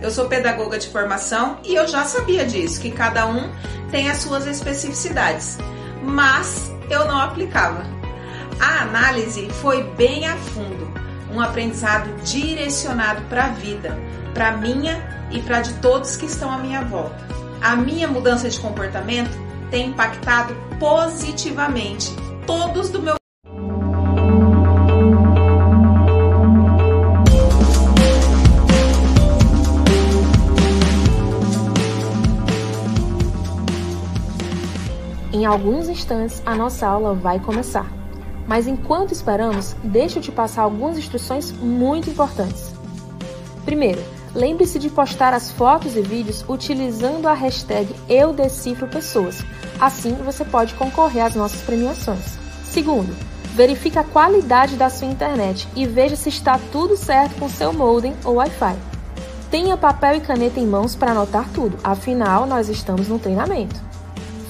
Eu 0.01 0.11
sou 0.11 0.29
pedagoga 0.29 0.79
de 0.79 0.89
formação 0.89 1.59
e 1.65 1.75
eu 1.75 1.87
já 1.87 2.05
sabia 2.05 2.45
disso, 2.45 2.81
que 2.81 2.91
cada 2.91 3.27
um 3.27 3.51
tem 3.91 4.11
as 4.11 4.19
suas 4.19 4.47
especificidades, 4.47 5.57
mas 6.03 6.71
eu 6.91 7.07
não 7.07 7.19
aplicava. 7.19 7.85
A 8.61 8.83
análise 8.83 9.49
foi 9.51 9.83
bem 9.83 10.27
a 10.27 10.37
fundo 10.37 10.87
um 11.33 11.41
aprendizado 11.41 12.09
direcionado 12.23 13.23
para 13.23 13.45
a 13.45 13.49
vida, 13.49 13.99
para 14.33 14.57
minha 14.57 15.27
e 15.31 15.41
para 15.43 15.61
de 15.61 15.75
todos 15.75 16.17
que 16.17 16.27
estão 16.27 16.51
à 16.51 16.59
minha 16.59 16.83
volta. 16.83 17.27
A 17.61 17.75
minha 17.77 18.07
mudança 18.07 18.49
de 18.49 18.59
comportamento 18.61 19.46
tem 19.71 19.89
impactado 19.89 20.55
positivamente 20.79 22.11
todos 22.47 22.91
do 22.91 23.03
meu 23.03 23.17
Em 35.33 35.45
alguns 35.45 35.87
instantes, 35.87 36.43
a 36.47 36.55
nossa 36.55 36.87
aula 36.87 37.13
vai 37.13 37.39
começar. 37.39 37.87
Mas 38.49 38.67
enquanto 38.67 39.13
esperamos, 39.13 39.77
deixa 39.85 40.19
eu 40.19 40.23
te 40.23 40.33
passar 40.33 40.63
algumas 40.63 40.97
instruções 40.97 41.53
muito 41.53 42.09
importantes. 42.09 42.75
Primeiro, 43.65 44.03
lembre-se 44.37 44.79
de 44.79 44.91
postar 44.91 45.33
as 45.33 45.51
fotos 45.51 45.97
e 45.97 46.03
vídeos 46.03 46.45
utilizando 46.47 47.27
a 47.27 47.33
hashtag 47.33 47.89
EuDecifroPessoas. 48.07 49.43
Assim 49.81 50.13
você 50.13 50.45
pode 50.45 50.75
concorrer 50.75 51.25
às 51.25 51.35
nossas 51.35 51.63
premiações. 51.63 52.39
Segundo, 52.63 53.17
verifique 53.55 53.99
a 53.99 54.05
qualidade 54.05 54.77
da 54.77 54.91
sua 54.91 55.09
internet 55.09 55.67
e 55.75 55.87
veja 55.87 56.17
se 56.17 56.29
está 56.29 56.61
tudo 56.71 56.97
certo 56.97 57.37
com 57.39 57.49
seu 57.49 57.73
modem 57.73 58.15
ou 58.25 58.35
Wi-Fi. 58.35 58.77
Tenha 59.51 59.77
papel 59.77 60.17
e 60.17 60.21
caneta 60.21 60.61
em 60.61 60.67
mãos 60.67 60.95
para 60.95 61.13
anotar 61.13 61.49
tudo, 61.55 61.79
afinal 61.83 62.47
nós 62.47 62.69
estamos 62.69 63.09
no 63.09 63.19
treinamento. 63.19 63.81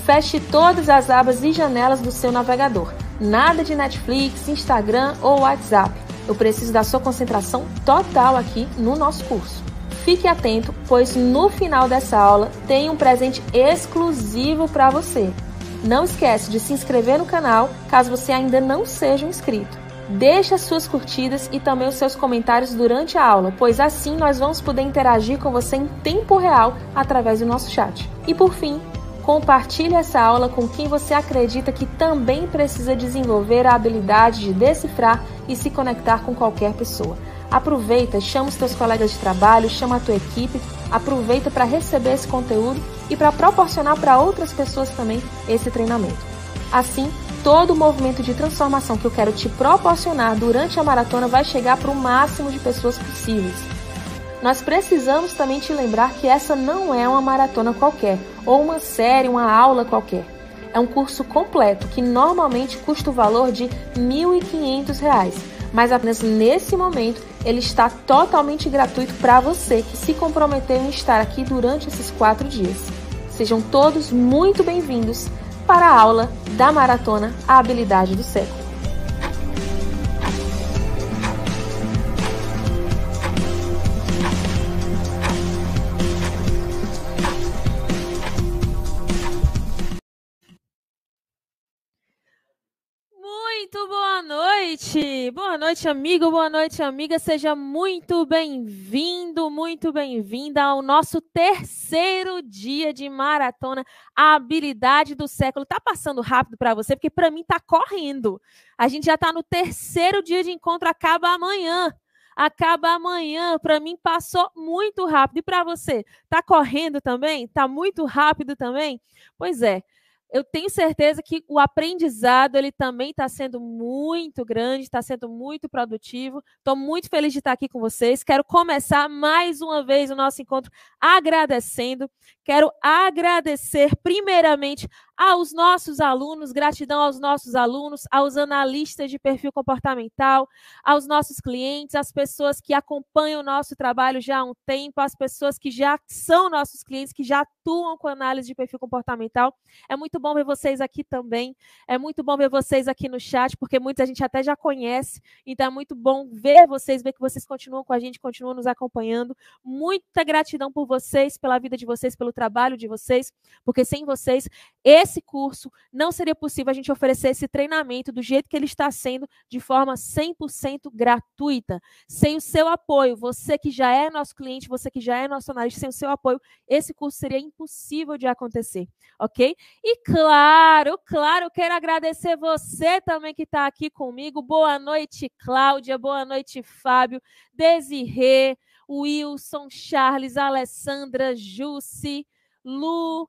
Feche 0.05 0.41
todas 0.41 0.89
as 0.89 1.11
abas 1.11 1.45
e 1.45 1.53
janelas 1.53 2.01
do 2.01 2.11
seu 2.11 2.33
navegador. 2.33 2.93
Nada 3.21 3.63
de 3.63 3.75
Netflix, 3.75 4.49
Instagram 4.49 5.15
ou 5.23 5.41
WhatsApp. 5.41 5.93
Eu 6.27 6.35
preciso 6.35 6.73
da 6.73 6.83
sua 6.83 6.99
concentração 6.99 7.65
total 7.85 8.37
aqui 8.37 8.67
no 8.77 8.97
nosso 8.97 9.25
curso. 9.25 9.63
Fique 10.07 10.29
atento, 10.29 10.73
pois 10.87 11.17
no 11.17 11.49
final 11.49 11.89
dessa 11.89 12.17
aula 12.17 12.49
tem 12.69 12.89
um 12.89 12.97
presente 12.97 13.43
exclusivo 13.53 14.69
para 14.69 14.89
você. 14.89 15.33
Não 15.83 16.05
esquece 16.05 16.49
de 16.49 16.61
se 16.61 16.73
inscrever 16.73 17.19
no 17.19 17.27
canal 17.27 17.69
caso 17.91 18.09
você 18.09 18.31
ainda 18.31 18.61
não 18.61 18.87
seja 18.87 19.27
um 19.27 19.31
inscrito. 19.31 19.77
Deixe 20.09 20.55
as 20.55 20.61
suas 20.61 20.87
curtidas 20.87 21.51
e 21.53 21.59
também 21.59 21.89
os 21.89 21.97
seus 21.97 22.15
comentários 22.15 22.73
durante 22.73 23.19
a 23.19 23.27
aula, 23.27 23.53
pois 23.59 23.81
assim 23.81 24.17
nós 24.17 24.39
vamos 24.39 24.61
poder 24.61 24.83
interagir 24.83 25.41
com 25.41 25.51
você 25.51 25.75
em 25.75 25.89
tempo 26.05 26.37
real 26.37 26.77
através 26.95 27.41
do 27.41 27.47
nosso 27.47 27.69
chat. 27.69 28.09
E 28.29 28.33
por 28.33 28.55
fim, 28.55 28.81
compartilhe 29.25 29.97
essa 29.97 30.21
aula 30.21 30.49
com 30.49 30.69
quem 30.69 30.87
você 30.87 31.15
acredita 31.15 31.73
que 31.73 31.85
também 31.85 32.47
precisa 32.47 32.95
desenvolver 32.95 33.67
a 33.67 33.75
habilidade 33.75 34.45
de 34.45 34.53
decifrar 34.53 35.25
e 35.49 35.57
se 35.57 35.69
conectar 35.69 36.23
com 36.23 36.33
qualquer 36.33 36.75
pessoa. 36.75 37.19
Aproveita, 37.51 38.21
chama 38.21 38.49
os 38.49 38.57
teus 38.57 38.75
colegas 38.75 39.13
de 39.13 39.19
trabalho, 39.19 39.71
chama 39.71 39.97
a 39.97 40.01
tua 40.01 40.17
equipe, 40.17 40.61
aproveita 40.91 41.51
para 41.51 41.65
receber 41.65 42.15
esse 42.15 42.27
conteúdo 42.27 42.81
e 43.09 43.17
para 43.17 43.33
proporcionar 43.33 43.99
para 43.99 44.19
outras 44.19 44.53
pessoas 44.53 44.91
também 44.91 45.23
esse 45.49 45.71
treinamento. 45.71 46.19
Assim, 46.73 47.11
todo 47.45 47.73
o 47.73 47.77
movimento 47.77 48.23
de 48.23 48.35
transformação 48.35 48.99
que 48.99 49.05
eu 49.05 49.11
quero 49.11 49.33
te 49.33 49.49
proporcionar 49.49 50.37
durante 50.37 50.81
a 50.81 50.85
maratona 50.85 51.29
vai 51.29 51.45
chegar 51.45 51.77
para 51.77 51.91
o 51.91 51.95
máximo 51.95 52.51
de 52.51 52.59
pessoas 52.59 52.99
possíveis. 52.99 53.55
Nós 54.43 54.61
precisamos 54.61 55.33
também 55.33 55.61
te 55.61 55.73
lembrar 55.73 56.13
que 56.15 56.27
essa 56.27 56.55
não 56.55 56.93
é 56.95 57.09
uma 57.09 57.21
maratona 57.21 57.73
qualquer, 57.73 58.19
ou 58.45 58.63
uma 58.63 58.79
série, 58.79 59.29
uma 59.29 59.51
aula 59.51 59.85
qualquer. 59.85 60.25
É 60.75 60.81
um 60.81 60.87
curso 60.87 61.25
completo 61.25 61.89
que 61.89 62.03
normalmente 62.03 62.77
custa 62.79 63.11
o 63.11 63.13
valor 63.13 63.51
de 63.51 63.65
R$ 63.65 63.71
1.500, 63.97 65.56
mas 65.73 65.93
apenas 65.93 66.21
nesse 66.21 66.77
momento 66.77 67.23
ele 67.45 67.61
está 67.61 67.89
totalmente 67.89 68.69
gratuito 68.69 69.15
para 69.15 69.41
você 69.41 69.83
que 69.83 69.97
se 69.97 70.15
comprometeu 70.15 70.77
em 70.77 70.89
estar 70.89 71.21
aqui 71.21 71.45
durante 71.45 71.89
esses 71.89 72.11
quatro 72.11 72.49
dias. 72.49 72.87
Sejam 73.31 73.61
todos 73.61 74.11
muito 74.11 74.65
bem-vindos 74.65 75.29
para 75.67 75.87
a 75.87 76.01
aula 76.01 76.31
da 76.57 76.73
maratona 76.73 77.35
A 77.47 77.59
Habilidade 77.59 78.17
do 78.17 78.23
Século. 78.23 78.66
Noite! 94.97 95.31
Boa 95.31 95.59
noite, 95.59 95.89
amigo, 95.89 96.31
boa 96.31 96.49
noite, 96.49 96.83
amiga. 96.83 97.19
Seja 97.19 97.55
muito 97.55 98.25
bem-vindo, 98.25 99.51
muito 99.51 99.93
bem-vinda 99.93 100.63
ao 100.63 100.81
nosso 100.81 101.21
terceiro 101.21 102.41
dia 102.43 102.95
de 102.95 103.09
maratona. 103.09 103.85
A 104.17 104.35
habilidade 104.35 105.15
do 105.15 105.29
século. 105.29 105.67
Tá 105.67 105.79
passando 105.79 106.23
rápido 106.23 106.57
para 106.57 106.75
você, 106.75 106.97
porque 106.97 107.11
para 107.11 107.31
mim 107.31 107.45
tá 107.45 107.61
correndo. 107.61 108.41
A 108.79 108.89
gente 108.89 109.05
já 109.07 109.19
tá 109.19 109.33
no 109.33 109.43
terceiro 109.43 110.23
dia 110.23 110.43
de 110.43 110.51
encontro, 110.51 110.89
acaba 110.89 111.29
amanhã. 111.29 111.93
Acaba 112.35 112.91
amanhã, 112.91 113.59
para 113.59 113.81
mim 113.81 113.97
passou 114.03 114.51
muito 114.57 115.05
rápido. 115.07 115.39
E 115.39 115.43
para 115.43 115.65
você, 115.65 116.05
tá 116.29 116.43
correndo 116.43 117.01
também? 117.01 117.49
Tá 117.49 117.69
muito 117.69 118.05
rápido 118.05 118.57
também? 118.57 119.01
Pois 119.39 119.63
é 119.63 119.83
eu 120.33 120.43
tenho 120.43 120.69
certeza 120.69 121.23
que 121.23 121.45
o 121.49 121.59
aprendizado 121.59 122.57
ele 122.57 122.73
também 122.73 123.11
está 123.11 123.29
sendo 123.29 123.61
muito 123.61 124.45
grande, 124.45 124.83
está 124.83 125.01
sendo 125.01 125.29
muito 125.29 125.69
produtivo. 125.69 126.43
Estou 126.59 126.77
muito 126.77 127.09
feliz 127.09 127.33
de 127.33 127.39
estar 127.39 127.53
aqui 127.53 127.69
com 127.69 127.81
vocês. 127.81 128.25
Quero 128.25 128.45
começar 128.45 129.09
mais 129.09 129.61
uma 129.61 129.85
vez 129.85 130.11
o 130.11 130.17
nosso 130.17 130.43
encontro 130.43 130.71
agradecendo. 131.01 132.11
Quero 132.45 132.71
agradecer 132.83 133.95
primeiramente 134.03 134.89
aos 135.17 135.53
nossos 135.53 135.99
alunos, 135.99 136.53
gratidão 136.53 137.01
aos 137.01 137.19
nossos 137.19 137.55
alunos, 137.55 138.03
aos 138.11 138.37
analistas 138.37 139.11
de 139.11 139.19
perfil 139.19 139.51
comportamental, 139.51 140.47
aos 140.85 141.07
nossos 141.07 141.41
clientes, 141.41 141.95
às 141.95 142.13
pessoas 142.13 142.61
que 142.61 142.75
acompanham 142.75 143.41
o 143.41 143.45
nosso 143.45 143.75
trabalho 143.75 144.21
já 144.21 144.39
há 144.39 144.45
um 144.45 144.53
tempo, 144.67 145.01
às 145.01 145.15
pessoas 145.15 145.59
que 145.59 145.71
já 145.71 145.99
são 146.07 146.51
nossos 146.51 146.83
clientes, 146.83 147.13
que 147.13 147.25
já 147.25 147.41
atuam 147.41 147.97
com 147.97 148.09
análise 148.09 148.47
de 148.47 148.55
perfil 148.55 148.79
comportamental. 148.79 149.57
É 149.89 149.97
muito 149.97 150.21
bom 150.21 150.35
ver 150.35 150.45
vocês 150.45 150.81
aqui 150.81 151.03
também. 151.03 151.57
É 151.89 151.97
muito 151.97 152.23
bom 152.23 152.37
ver 152.37 152.51
vocês 152.51 152.87
aqui 152.87 153.09
no 153.09 153.19
chat, 153.19 153.57
porque 153.57 153.81
muita 153.81 154.05
gente 154.05 154.23
até 154.23 154.43
já 154.43 154.55
conhece. 154.55 155.23
Então 155.47 155.67
é 155.67 155.71
muito 155.71 155.95
bom 155.95 156.29
ver 156.31 156.67
vocês, 156.67 157.03
ver 157.03 157.13
que 157.13 157.21
vocês 157.21 157.47
continuam 157.47 157.83
com 157.83 157.93
a 157.93 157.99
gente, 157.99 158.21
continuam 158.21 158.55
nos 158.55 158.67
acompanhando. 158.67 159.37
Muita 159.65 160.23
gratidão 160.25 160.71
por 160.71 160.87
vocês, 160.87 161.39
pela 161.39 161.59
vida 161.59 161.77
de 161.77 161.87
vocês, 161.87 162.15
pelo 162.15 162.33
trabalho 162.33 162.77
de 162.77 162.87
vocês, 162.87 163.33
porque 163.65 163.85
sem 163.85 164.05
vocês, 164.05 164.49
esse 164.85 165.06
esse 165.07 165.23
curso, 165.23 165.73
não 165.93 166.13
seria 166.13 166.35
possível 166.35 166.71
a 166.71 166.75
gente 166.75 166.93
oferecer 166.93 167.29
esse 167.29 167.49
treinamento 167.49 168.13
do 168.13 168.21
jeito 168.21 168.49
que 168.49 168.57
ele 168.57 168.67
está 168.67 168.91
sendo, 168.91 169.27
de 169.49 169.59
forma 169.59 169.95
100% 169.95 170.91
gratuita. 170.93 171.81
Sem 172.07 172.37
o 172.37 172.41
seu 172.41 172.69
apoio, 172.69 173.17
você 173.17 173.57
que 173.57 173.71
já 173.71 173.93
é 173.93 174.11
nosso 174.11 174.35
cliente, 174.35 174.69
você 174.69 174.91
que 174.91 175.01
já 175.01 175.17
é 175.17 175.27
nosso 175.27 175.51
analista, 175.51 175.81
sem 175.81 175.89
o 175.89 175.93
seu 175.93 176.11
apoio, 176.11 176.41
esse 176.69 176.93
curso 176.93 177.19
seria 177.19 177.39
impossível 177.39 178.19
de 178.19 178.27
acontecer, 178.27 178.87
ok? 179.19 179.57
E 179.83 179.97
claro, 180.03 180.99
claro, 181.07 181.51
quero 181.51 181.75
agradecer 181.75 182.37
você 182.37 183.01
também 183.01 183.33
que 183.33 183.45
está 183.45 183.67
aqui 183.67 183.89
comigo. 183.89 184.43
Boa 184.43 184.79
noite, 184.79 185.33
Cláudia. 185.39 185.97
Boa 185.97 186.25
noite, 186.25 186.63
Fábio. 186.63 187.23
Desirê, 187.55 188.59
Wilson, 188.89 189.69
Charles, 189.71 190.37
Alessandra, 190.37 191.35
Jussi, 191.35 192.27
Lu, 192.65 193.29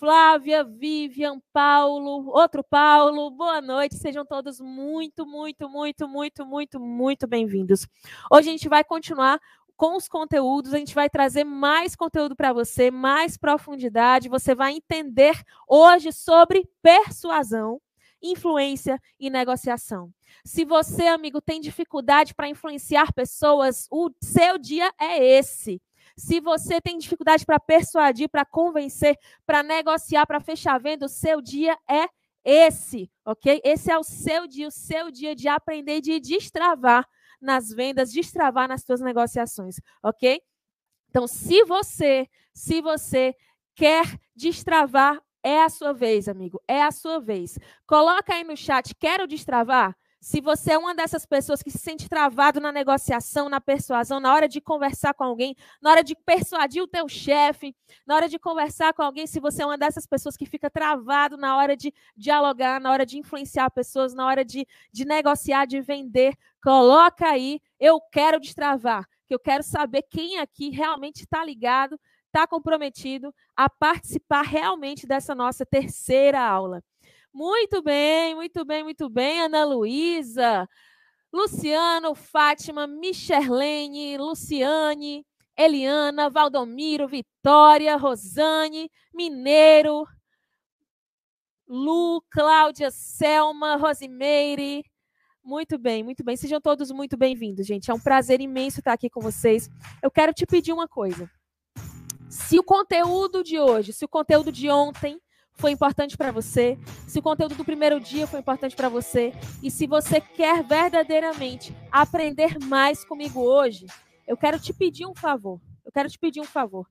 Flávia, 0.00 0.64
Vivian, 0.64 1.42
Paulo, 1.52 2.30
outro 2.30 2.64
Paulo, 2.64 3.30
boa 3.30 3.60
noite, 3.60 3.96
sejam 3.96 4.24
todos 4.24 4.58
muito, 4.58 5.26
muito, 5.26 5.68
muito, 5.68 6.08
muito, 6.08 6.46
muito, 6.46 6.80
muito 6.80 7.26
bem-vindos. 7.26 7.86
Hoje 8.32 8.48
a 8.48 8.52
gente 8.52 8.66
vai 8.66 8.82
continuar 8.82 9.38
com 9.76 9.98
os 9.98 10.08
conteúdos, 10.08 10.72
a 10.72 10.78
gente 10.78 10.94
vai 10.94 11.10
trazer 11.10 11.44
mais 11.44 11.94
conteúdo 11.94 12.34
para 12.34 12.50
você, 12.50 12.90
mais 12.90 13.36
profundidade, 13.36 14.30
você 14.30 14.54
vai 14.54 14.72
entender 14.72 15.38
hoje 15.68 16.12
sobre 16.12 16.66
persuasão, 16.80 17.78
influência 18.22 18.98
e 19.18 19.28
negociação. 19.28 20.10
Se 20.42 20.64
você, 20.64 21.08
amigo, 21.08 21.42
tem 21.42 21.60
dificuldade 21.60 22.34
para 22.34 22.48
influenciar 22.48 23.12
pessoas, 23.12 23.86
o 23.90 24.10
seu 24.22 24.56
dia 24.56 24.90
é 24.98 25.22
esse. 25.22 25.78
Se 26.20 26.38
você 26.38 26.82
tem 26.82 26.98
dificuldade 26.98 27.46
para 27.46 27.58
persuadir, 27.58 28.28
para 28.28 28.44
convencer, 28.44 29.16
para 29.46 29.62
negociar, 29.62 30.26
para 30.26 30.38
fechar 30.38 30.78
venda, 30.78 31.06
o 31.06 31.08
seu 31.08 31.40
dia 31.40 31.78
é 31.88 32.06
esse, 32.44 33.10
ok? 33.24 33.58
Esse 33.64 33.90
é 33.90 33.98
o 33.98 34.02
seu 34.02 34.46
dia, 34.46 34.68
o 34.68 34.70
seu 34.70 35.10
dia 35.10 35.34
de 35.34 35.48
aprender, 35.48 36.02
de 36.02 36.20
destravar 36.20 37.08
nas 37.40 37.70
vendas, 37.70 38.12
destravar 38.12 38.68
nas 38.68 38.82
suas 38.82 39.00
negociações, 39.00 39.76
ok? 40.02 40.42
Então, 41.08 41.26
se 41.26 41.64
você, 41.64 42.28
se 42.52 42.82
você 42.82 43.34
quer 43.74 44.04
destravar, 44.36 45.18
é 45.42 45.62
a 45.62 45.70
sua 45.70 45.94
vez, 45.94 46.28
amigo, 46.28 46.62
é 46.68 46.82
a 46.82 46.90
sua 46.90 47.18
vez. 47.18 47.58
Coloca 47.86 48.34
aí 48.34 48.44
no 48.44 48.54
chat, 48.54 48.94
quero 48.94 49.26
destravar? 49.26 49.96
Se 50.22 50.38
você 50.42 50.72
é 50.72 50.78
uma 50.78 50.94
dessas 50.94 51.24
pessoas 51.24 51.62
que 51.62 51.70
se 51.70 51.78
sente 51.78 52.06
travado 52.06 52.60
na 52.60 52.70
negociação, 52.70 53.48
na 53.48 53.58
persuasão, 53.58 54.20
na 54.20 54.34
hora 54.34 54.46
de 54.46 54.60
conversar 54.60 55.14
com 55.14 55.24
alguém, 55.24 55.56
na 55.80 55.90
hora 55.90 56.04
de 56.04 56.14
persuadir 56.14 56.82
o 56.82 56.86
teu 56.86 57.08
chefe, 57.08 57.74
na 58.06 58.16
hora 58.16 58.28
de 58.28 58.38
conversar 58.38 58.92
com 58.92 59.02
alguém, 59.02 59.26
se 59.26 59.40
você 59.40 59.62
é 59.62 59.66
uma 59.66 59.78
dessas 59.78 60.06
pessoas 60.06 60.36
que 60.36 60.44
fica 60.44 60.68
travado 60.68 61.38
na 61.38 61.56
hora 61.56 61.74
de 61.74 61.90
dialogar, 62.14 62.78
na 62.82 62.90
hora 62.90 63.06
de 63.06 63.18
influenciar 63.18 63.70
pessoas, 63.70 64.12
na 64.12 64.26
hora 64.26 64.44
de, 64.44 64.66
de 64.92 65.06
negociar, 65.06 65.64
de 65.66 65.80
vender, 65.80 66.36
coloca 66.62 67.26
aí, 67.26 67.58
eu 67.78 67.98
quero 68.12 68.38
destravar, 68.38 69.08
que 69.26 69.34
eu 69.34 69.40
quero 69.40 69.62
saber 69.62 70.02
quem 70.02 70.38
aqui 70.38 70.68
realmente 70.68 71.22
está 71.22 71.42
ligado, 71.42 71.98
está 72.26 72.46
comprometido 72.46 73.34
a 73.56 73.70
participar 73.70 74.42
realmente 74.42 75.06
dessa 75.06 75.34
nossa 75.34 75.64
terceira 75.64 76.40
aula. 76.40 76.82
Muito 77.32 77.80
bem, 77.80 78.34
muito 78.34 78.64
bem, 78.64 78.82
muito 78.82 79.08
bem, 79.08 79.42
Ana 79.42 79.64
Luísa, 79.64 80.68
Luciano, 81.32 82.14
Fátima, 82.14 82.88
Michelene, 82.88 84.18
Luciane, 84.18 85.24
Eliana, 85.56 86.28
Valdomiro, 86.28 87.06
Vitória, 87.06 87.96
Rosane, 87.96 88.90
Mineiro, 89.14 90.04
Lu, 91.68 92.20
Cláudia, 92.30 92.90
Selma, 92.90 93.76
Rosimeire. 93.76 94.82
Muito 95.42 95.78
bem, 95.78 96.02
muito 96.02 96.24
bem. 96.24 96.36
Sejam 96.36 96.60
todos 96.60 96.90
muito 96.90 97.16
bem-vindos, 97.16 97.64
gente. 97.64 97.92
É 97.92 97.94
um 97.94 98.00
prazer 98.00 98.40
imenso 98.40 98.80
estar 98.80 98.92
aqui 98.92 99.08
com 99.08 99.20
vocês. 99.20 99.68
Eu 100.02 100.10
quero 100.10 100.32
te 100.32 100.44
pedir 100.44 100.72
uma 100.72 100.88
coisa. 100.88 101.30
Se 102.28 102.58
o 102.58 102.64
conteúdo 102.64 103.44
de 103.44 103.60
hoje, 103.60 103.92
se 103.92 104.04
o 104.04 104.08
conteúdo 104.08 104.50
de 104.50 104.68
ontem 104.68 105.20
foi 105.54 105.72
importante 105.72 106.16
para 106.16 106.32
você, 106.32 106.78
se 107.06 107.18
o 107.18 107.22
conteúdo 107.22 107.54
do 107.54 107.64
primeiro 107.64 108.00
dia 108.00 108.26
foi 108.26 108.40
importante 108.40 108.74
para 108.74 108.88
você 108.88 109.32
e 109.62 109.70
se 109.70 109.86
você 109.86 110.20
quer 110.20 110.62
verdadeiramente 110.64 111.76
aprender 111.92 112.58
mais 112.58 113.04
comigo 113.04 113.40
hoje, 113.40 113.86
eu 114.26 114.36
quero 114.36 114.58
te 114.58 114.72
pedir 114.72 115.06
um 115.06 115.14
favor. 115.14 115.60
Eu 115.84 115.92
quero 115.92 116.08
te 116.08 116.18
pedir 116.18 116.40
um 116.40 116.44
favor. 116.44 116.86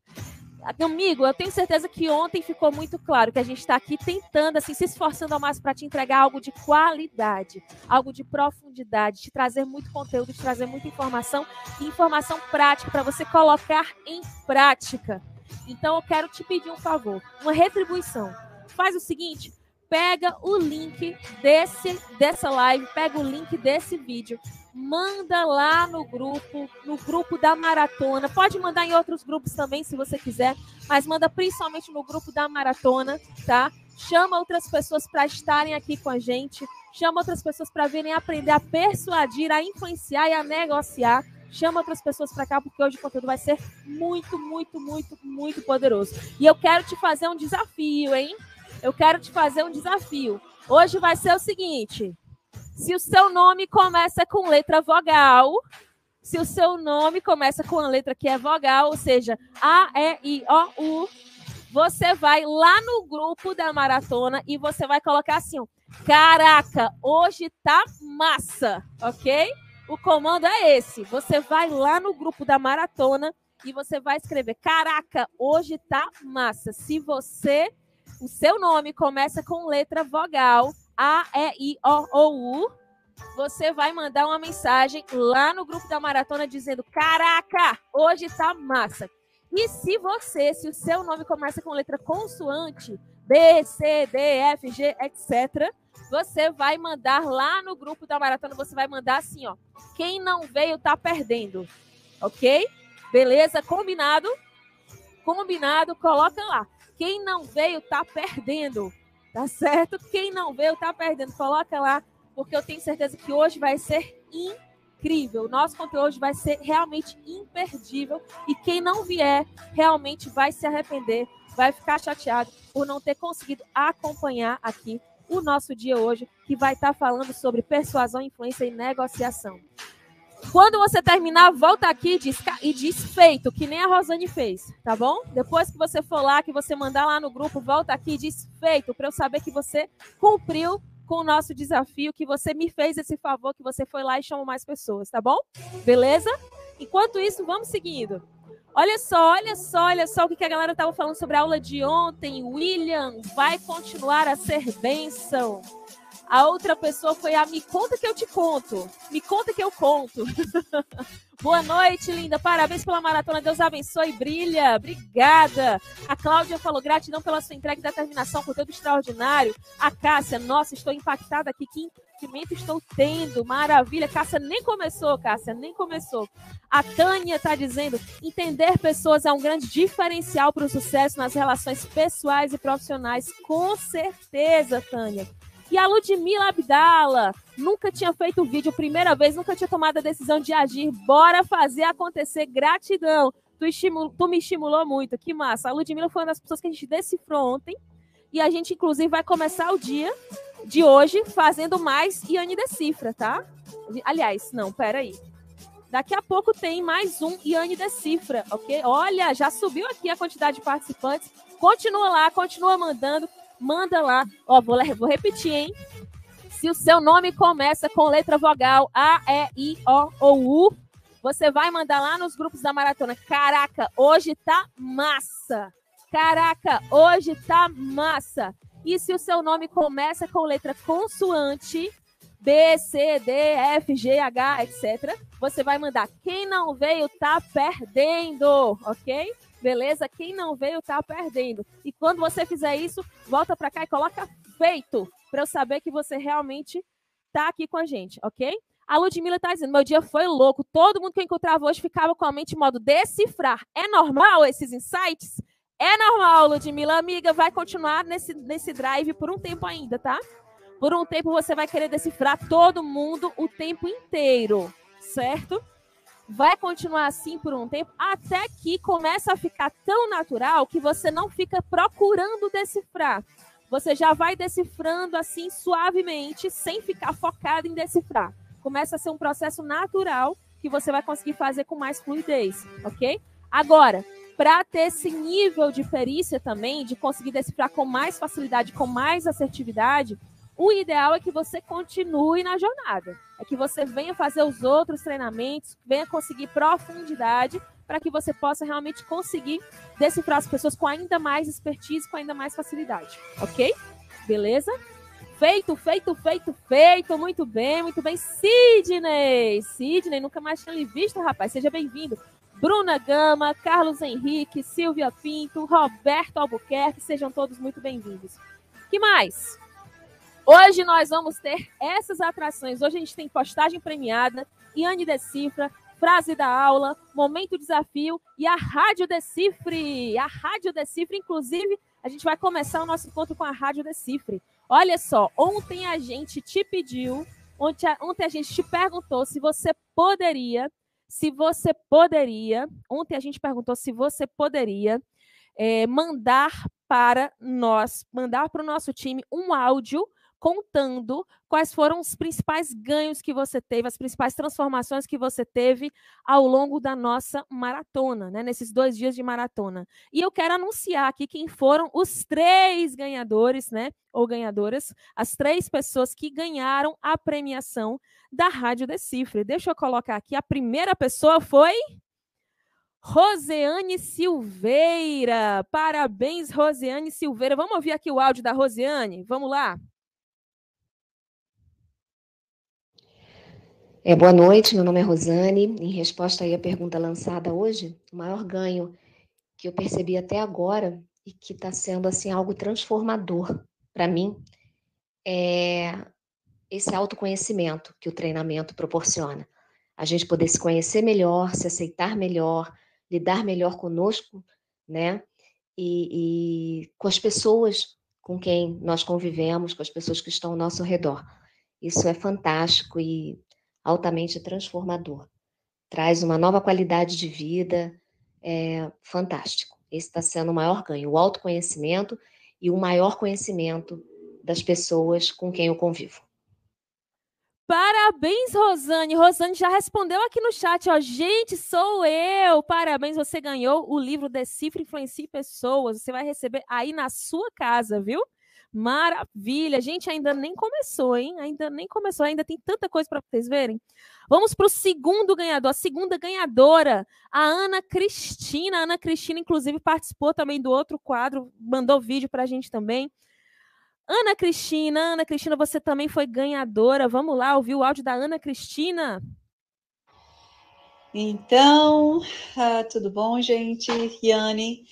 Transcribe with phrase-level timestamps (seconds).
[0.83, 4.57] Amigo, eu tenho certeza que ontem ficou muito claro que a gente está aqui tentando,
[4.57, 9.31] assim, se esforçando ao máximo para te entregar algo de qualidade, algo de profundidade, te
[9.31, 11.45] trazer muito conteúdo, te trazer muita informação
[11.79, 15.21] informação prática para você colocar em prática.
[15.65, 18.48] Então, eu quero te pedir um favor, uma retribuição.
[18.79, 19.51] Faz o seguinte,
[19.89, 24.39] pega o link desse dessa live, pega o link desse vídeo,
[24.73, 28.29] manda lá no grupo, no grupo da maratona.
[28.29, 30.55] Pode mandar em outros grupos também, se você quiser,
[30.87, 33.69] mas manda principalmente no grupo da maratona, tá?
[33.97, 38.51] Chama outras pessoas para estarem aqui com a gente, chama outras pessoas para virem aprender
[38.51, 41.21] a persuadir, a influenciar e a negociar.
[41.51, 45.61] Chama outras pessoas para cá, porque hoje o conteúdo vai ser muito, muito, muito, muito
[45.63, 46.13] poderoso.
[46.39, 48.37] E eu quero te fazer um desafio, hein?
[48.81, 50.41] Eu quero te fazer um desafio.
[50.67, 52.13] Hoje vai ser o seguinte:
[52.75, 55.53] se o seu nome começa com letra vogal,
[56.21, 60.37] se o seu nome começa com a letra que é vogal, ou seja, A, E,
[60.37, 60.45] I,
[60.77, 61.09] O, U,
[61.71, 65.57] você vai lá no grupo da maratona e você vai colocar assim:
[66.05, 69.51] Caraca, hoje tá massa, ok?
[69.87, 71.03] O comando é esse.
[71.05, 73.33] Você vai lá no grupo da maratona
[73.65, 76.71] e você vai escrever: Caraca, hoje tá massa.
[76.71, 77.71] Se você
[78.21, 82.71] o seu nome começa com letra vogal A, E, I, O, O, U,
[83.35, 89.09] você vai mandar uma mensagem lá no grupo da maratona dizendo: Caraca, hoje tá massa.
[89.51, 94.67] E se você, se o seu nome começa com letra consoante, B, C, D, F,
[94.69, 95.73] G, etc.,
[96.09, 99.55] você vai mandar lá no grupo da maratona, você vai mandar assim, ó.
[99.95, 101.67] Quem não veio tá perdendo.
[102.21, 102.67] Ok?
[103.11, 103.61] Beleza?
[103.61, 104.29] Combinado?
[105.25, 106.67] Combinado, coloca lá.
[106.99, 108.91] Quem não veio tá perdendo.
[109.33, 109.97] Tá certo?
[110.11, 111.31] Quem não veio tá perdendo.
[111.31, 112.03] Coloca lá,
[112.35, 115.45] porque eu tenho certeza que hoje vai ser incrível.
[115.45, 118.21] O nosso conteúdo hoje vai ser realmente imperdível.
[118.49, 123.63] E quem não vier realmente vai se arrepender, vai ficar chateado por não ter conseguido
[123.73, 129.57] acompanhar aqui o nosso dia hoje, que vai estar falando sobre persuasão, influência e negociação.
[130.51, 132.19] Quando você terminar, volta aqui
[132.61, 135.21] e diz, feito, que nem a Rosane fez, tá bom?
[135.33, 138.47] Depois que você for lá, que você mandar lá no grupo, volta aqui e diz
[138.59, 139.87] feito, para eu saber que você
[140.19, 144.19] cumpriu com o nosso desafio, que você me fez esse favor, que você foi lá
[144.19, 145.37] e chamou mais pessoas, tá bom?
[145.85, 146.29] Beleza?
[146.79, 148.21] Enquanto isso, vamos seguindo.
[148.75, 151.59] Olha só, olha só, olha só o que a galera estava falando sobre a aula
[151.59, 152.43] de ontem.
[152.43, 155.61] William vai continuar a ser bênção.
[156.29, 158.87] A outra pessoa foi a me conta que eu te conto.
[159.09, 160.23] Me conta que eu conto.
[161.41, 162.37] Boa noite, linda.
[162.37, 163.41] Parabéns pela maratona.
[163.41, 164.11] Deus abençoe.
[164.11, 164.75] Brilha.
[164.75, 165.81] Obrigada.
[166.07, 169.55] A Cláudia falou gratidão pela sua entrega e determinação, conteúdo extraordinário.
[169.79, 171.65] A Cássia, nossa, estou impactada aqui.
[171.73, 171.89] Que
[172.19, 173.43] entendimento estou tendo.
[173.45, 174.07] Maravilha.
[174.07, 176.27] Cássia nem começou, Cássia, nem começou.
[176.69, 181.85] A Tânia está dizendo: entender pessoas é um grande diferencial para o sucesso nas relações
[181.85, 183.31] pessoais e profissionais.
[183.43, 185.27] Com certeza, Tânia.
[185.71, 190.39] E a Ludmila Abdala nunca tinha feito vídeo, primeira vez, nunca tinha tomado a decisão
[190.39, 190.91] de agir.
[191.05, 192.45] Bora fazer acontecer.
[192.47, 193.31] Gratidão.
[193.59, 193.65] Tu,
[194.17, 195.17] tu me estimulou muito.
[195.17, 195.69] Que massa.
[195.69, 197.75] A Ludmila foi uma das pessoas que a gente decifrou ontem.
[198.31, 200.13] E a gente, inclusive, vai começar o dia
[200.65, 203.43] de hoje fazendo mais Iane Decifra, tá?
[204.05, 205.13] Aliás, não, peraí.
[205.89, 208.81] Daqui a pouco tem mais um Iane Decifra, ok?
[208.83, 211.31] Olha, já subiu aqui a quantidade de participantes.
[211.59, 213.27] Continua lá, continua mandando
[213.59, 214.25] manda lá.
[214.47, 215.73] Ó, vou, vou repetir, hein?
[216.51, 219.21] Se o seu nome começa com letra vogal A,
[219.55, 220.77] E, I, O ou U,
[221.21, 223.15] você vai mandar lá nos grupos da maratona.
[223.15, 225.73] Caraca, hoje tá massa.
[226.11, 228.55] Caraca, hoje tá massa.
[228.83, 231.91] E se o seu nome começa com letra consoante,
[232.39, 236.07] B, C, D, F, G, H, etc., você vai mandar.
[236.23, 239.33] Quem não veio tá perdendo, ok?
[239.61, 240.07] Beleza?
[240.07, 241.65] Quem não veio tá perdendo.
[241.83, 245.91] E quando você fizer isso, volta para cá e coloca feito para eu saber que
[245.91, 246.83] você realmente
[247.31, 248.57] tá aqui com a gente, ok?
[248.87, 250.63] A Ludmilla tá dizendo: meu dia foi louco.
[250.63, 253.63] Todo mundo que eu encontrava hoje ficava com a mente em modo decifrar.
[253.75, 255.39] É normal esses insights?
[255.77, 256.97] É normal, Ludmilla.
[256.97, 260.19] Amiga, vai continuar nesse, nesse drive por um tempo ainda, tá?
[260.79, 265.63] Por um tempo você vai querer decifrar todo mundo o tempo inteiro, certo?
[266.29, 271.09] Vai continuar assim por um tempo, até que começa a ficar tão natural que você
[271.09, 273.23] não fica procurando decifrar.
[273.69, 278.33] Você já vai decifrando assim suavemente, sem ficar focado em decifrar.
[278.61, 283.19] Começa a ser um processo natural que você vai conseguir fazer com mais fluidez, ok?
[283.49, 284.05] Agora,
[284.37, 289.25] para ter esse nível de perícia também, de conseguir decifrar com mais facilidade, com mais
[289.25, 290.17] assertividade,
[290.59, 293.17] o ideal é que você continue na jornada.
[293.39, 298.65] É que você venha fazer os outros treinamentos, venha conseguir profundidade para que você possa
[298.65, 299.61] realmente conseguir
[299.97, 303.17] decifrar as pessoas com ainda mais expertise, com ainda mais facilidade.
[303.41, 303.73] Ok?
[304.27, 304.69] Beleza?
[305.37, 307.17] Feito, feito, feito, feito.
[307.17, 308.17] Muito bem, muito bem.
[308.17, 309.61] Sidney!
[309.61, 311.53] Sidney, nunca mais tinha lhe visto, rapaz.
[311.53, 312.19] Seja bem-vindo.
[312.55, 318.37] Bruna Gama, Carlos Henrique, Silvia Pinto, Roberto Albuquerque, sejam todos muito bem-vindos.
[318.89, 319.58] que mais?
[320.51, 322.81] Hoje nós vamos ter essas atrações.
[322.81, 328.55] Hoje a gente tem postagem premiada, Iane Decifra, frase da aula, momento desafio e a
[328.55, 330.17] Rádio Decifre.
[330.17, 334.41] A Rádio Decifre, inclusive, a gente vai começar o nosso encontro com a Rádio Decifre.
[334.67, 337.27] Olha só, ontem a gente te pediu,
[337.59, 340.71] ontem a, gente te perguntou se você poderia,
[341.07, 344.99] se você poderia, ontem a gente perguntou se você poderia
[345.55, 352.15] é, mandar para nós, mandar para o nosso time um áudio contando quais foram os
[352.15, 355.91] principais ganhos que você teve, as principais transformações que você teve
[356.25, 359.87] ao longo da nossa maratona, né, nesses dois dias de maratona.
[360.13, 365.67] E eu quero anunciar aqui quem foram os três ganhadores, né, ou ganhadoras, as três
[365.67, 367.99] pessoas que ganharam a premiação
[368.31, 369.43] da Rádio Decifre.
[369.43, 371.73] Deixa eu colocar aqui, a primeira pessoa foi
[373.01, 375.65] Roseane Silveira.
[375.71, 377.55] Parabéns, Roseane Silveira.
[377.55, 379.23] Vamos ouvir aqui o áudio da Roseane?
[379.23, 379.79] Vamos lá.
[384.01, 385.65] É, boa noite, meu nome é Rosane.
[385.65, 388.97] Em resposta aí à pergunta lançada hoje, o maior ganho
[389.57, 393.61] que eu percebi até agora e que está sendo assim algo transformador
[393.93, 394.41] para mim
[395.27, 395.91] é
[396.71, 399.45] esse autoconhecimento que o treinamento proporciona.
[399.97, 402.71] A gente poder se conhecer melhor, se aceitar melhor,
[403.11, 404.41] lidar melhor conosco,
[404.87, 405.21] né?
[405.77, 410.57] E, e com as pessoas com quem nós convivemos, com as pessoas que estão ao
[410.57, 411.25] nosso redor.
[411.81, 413.39] Isso é fantástico e
[413.89, 415.27] altamente transformador.
[415.89, 417.99] Traz uma nova qualidade de vida,
[418.41, 419.77] é fantástico.
[419.91, 422.17] Esse está sendo o maior ganho, o autoconhecimento
[422.61, 424.03] e o maior conhecimento
[424.43, 426.21] das pessoas com quem eu convivo.
[427.67, 429.13] Parabéns, Rosane.
[429.13, 430.99] Rosane já respondeu aqui no chat, ó.
[430.99, 432.63] Gente, sou eu.
[432.63, 436.01] Parabéns, você ganhou o livro Decifre Influencie Pessoas.
[436.01, 438.19] Você vai receber aí na sua casa, viu?
[438.71, 439.81] Maravilha!
[439.81, 441.39] Gente ainda nem começou, hein?
[441.39, 443.81] Ainda nem começou, ainda tem tanta coisa para vocês verem.
[444.29, 448.77] Vamos para o segundo ganhador, a segunda ganhadora, a Ana Cristina.
[448.77, 453.11] A Ana Cristina, inclusive, participou também do outro quadro, mandou vídeo para a gente também.
[454.07, 457.07] Ana Cristina, Ana Cristina, você também foi ganhadora.
[457.07, 459.21] Vamos lá ouvir o áudio da Ana Cristina.
[461.13, 463.91] Então, uh, tudo bom, gente?
[464.23, 464.85] Yane,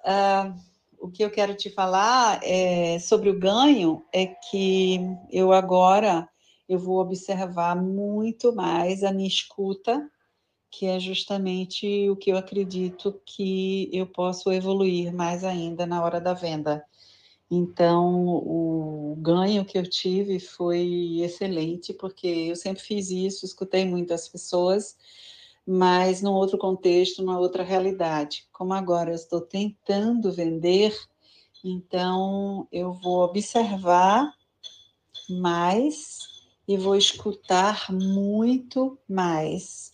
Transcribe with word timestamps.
uh, 0.00 0.67
o 1.00 1.10
que 1.10 1.24
eu 1.24 1.30
quero 1.30 1.54
te 1.54 1.70
falar 1.70 2.40
é, 2.42 2.98
sobre 2.98 3.30
o 3.30 3.38
ganho 3.38 4.04
é 4.12 4.26
que 4.26 5.00
eu 5.30 5.52
agora 5.52 6.28
eu 6.68 6.78
vou 6.78 6.98
observar 6.98 7.74
muito 7.74 8.54
mais 8.54 9.02
a 9.02 9.12
minha 9.12 9.28
escuta, 9.28 10.08
que 10.70 10.86
é 10.86 11.00
justamente 11.00 12.08
o 12.10 12.16
que 12.16 12.30
eu 12.30 12.36
acredito 12.36 13.20
que 13.24 13.88
eu 13.92 14.06
posso 14.06 14.52
evoluir 14.52 15.14
mais 15.14 15.44
ainda 15.44 15.86
na 15.86 16.04
hora 16.04 16.20
da 16.20 16.34
venda. 16.34 16.84
Então, 17.50 18.26
o 18.26 19.16
ganho 19.18 19.64
que 19.64 19.78
eu 19.78 19.88
tive 19.88 20.38
foi 20.38 21.20
excelente, 21.22 21.94
porque 21.94 22.26
eu 22.26 22.56
sempre 22.56 22.82
fiz 22.82 23.10
isso, 23.10 23.46
escutei 23.46 23.86
muitas 23.86 24.28
pessoas, 24.28 24.98
mas 25.70 26.22
num 26.22 26.32
outro 26.32 26.56
contexto, 26.56 27.22
numa 27.22 27.38
outra 27.38 27.62
realidade. 27.62 28.46
Como 28.50 28.72
agora 28.72 29.10
eu 29.10 29.14
estou 29.14 29.42
tentando 29.42 30.32
vender, 30.32 30.98
então 31.62 32.66
eu 32.72 32.94
vou 32.94 33.22
observar 33.22 34.32
mais 35.28 36.20
e 36.66 36.78
vou 36.78 36.96
escutar 36.96 37.92
muito 37.92 38.98
mais 39.06 39.92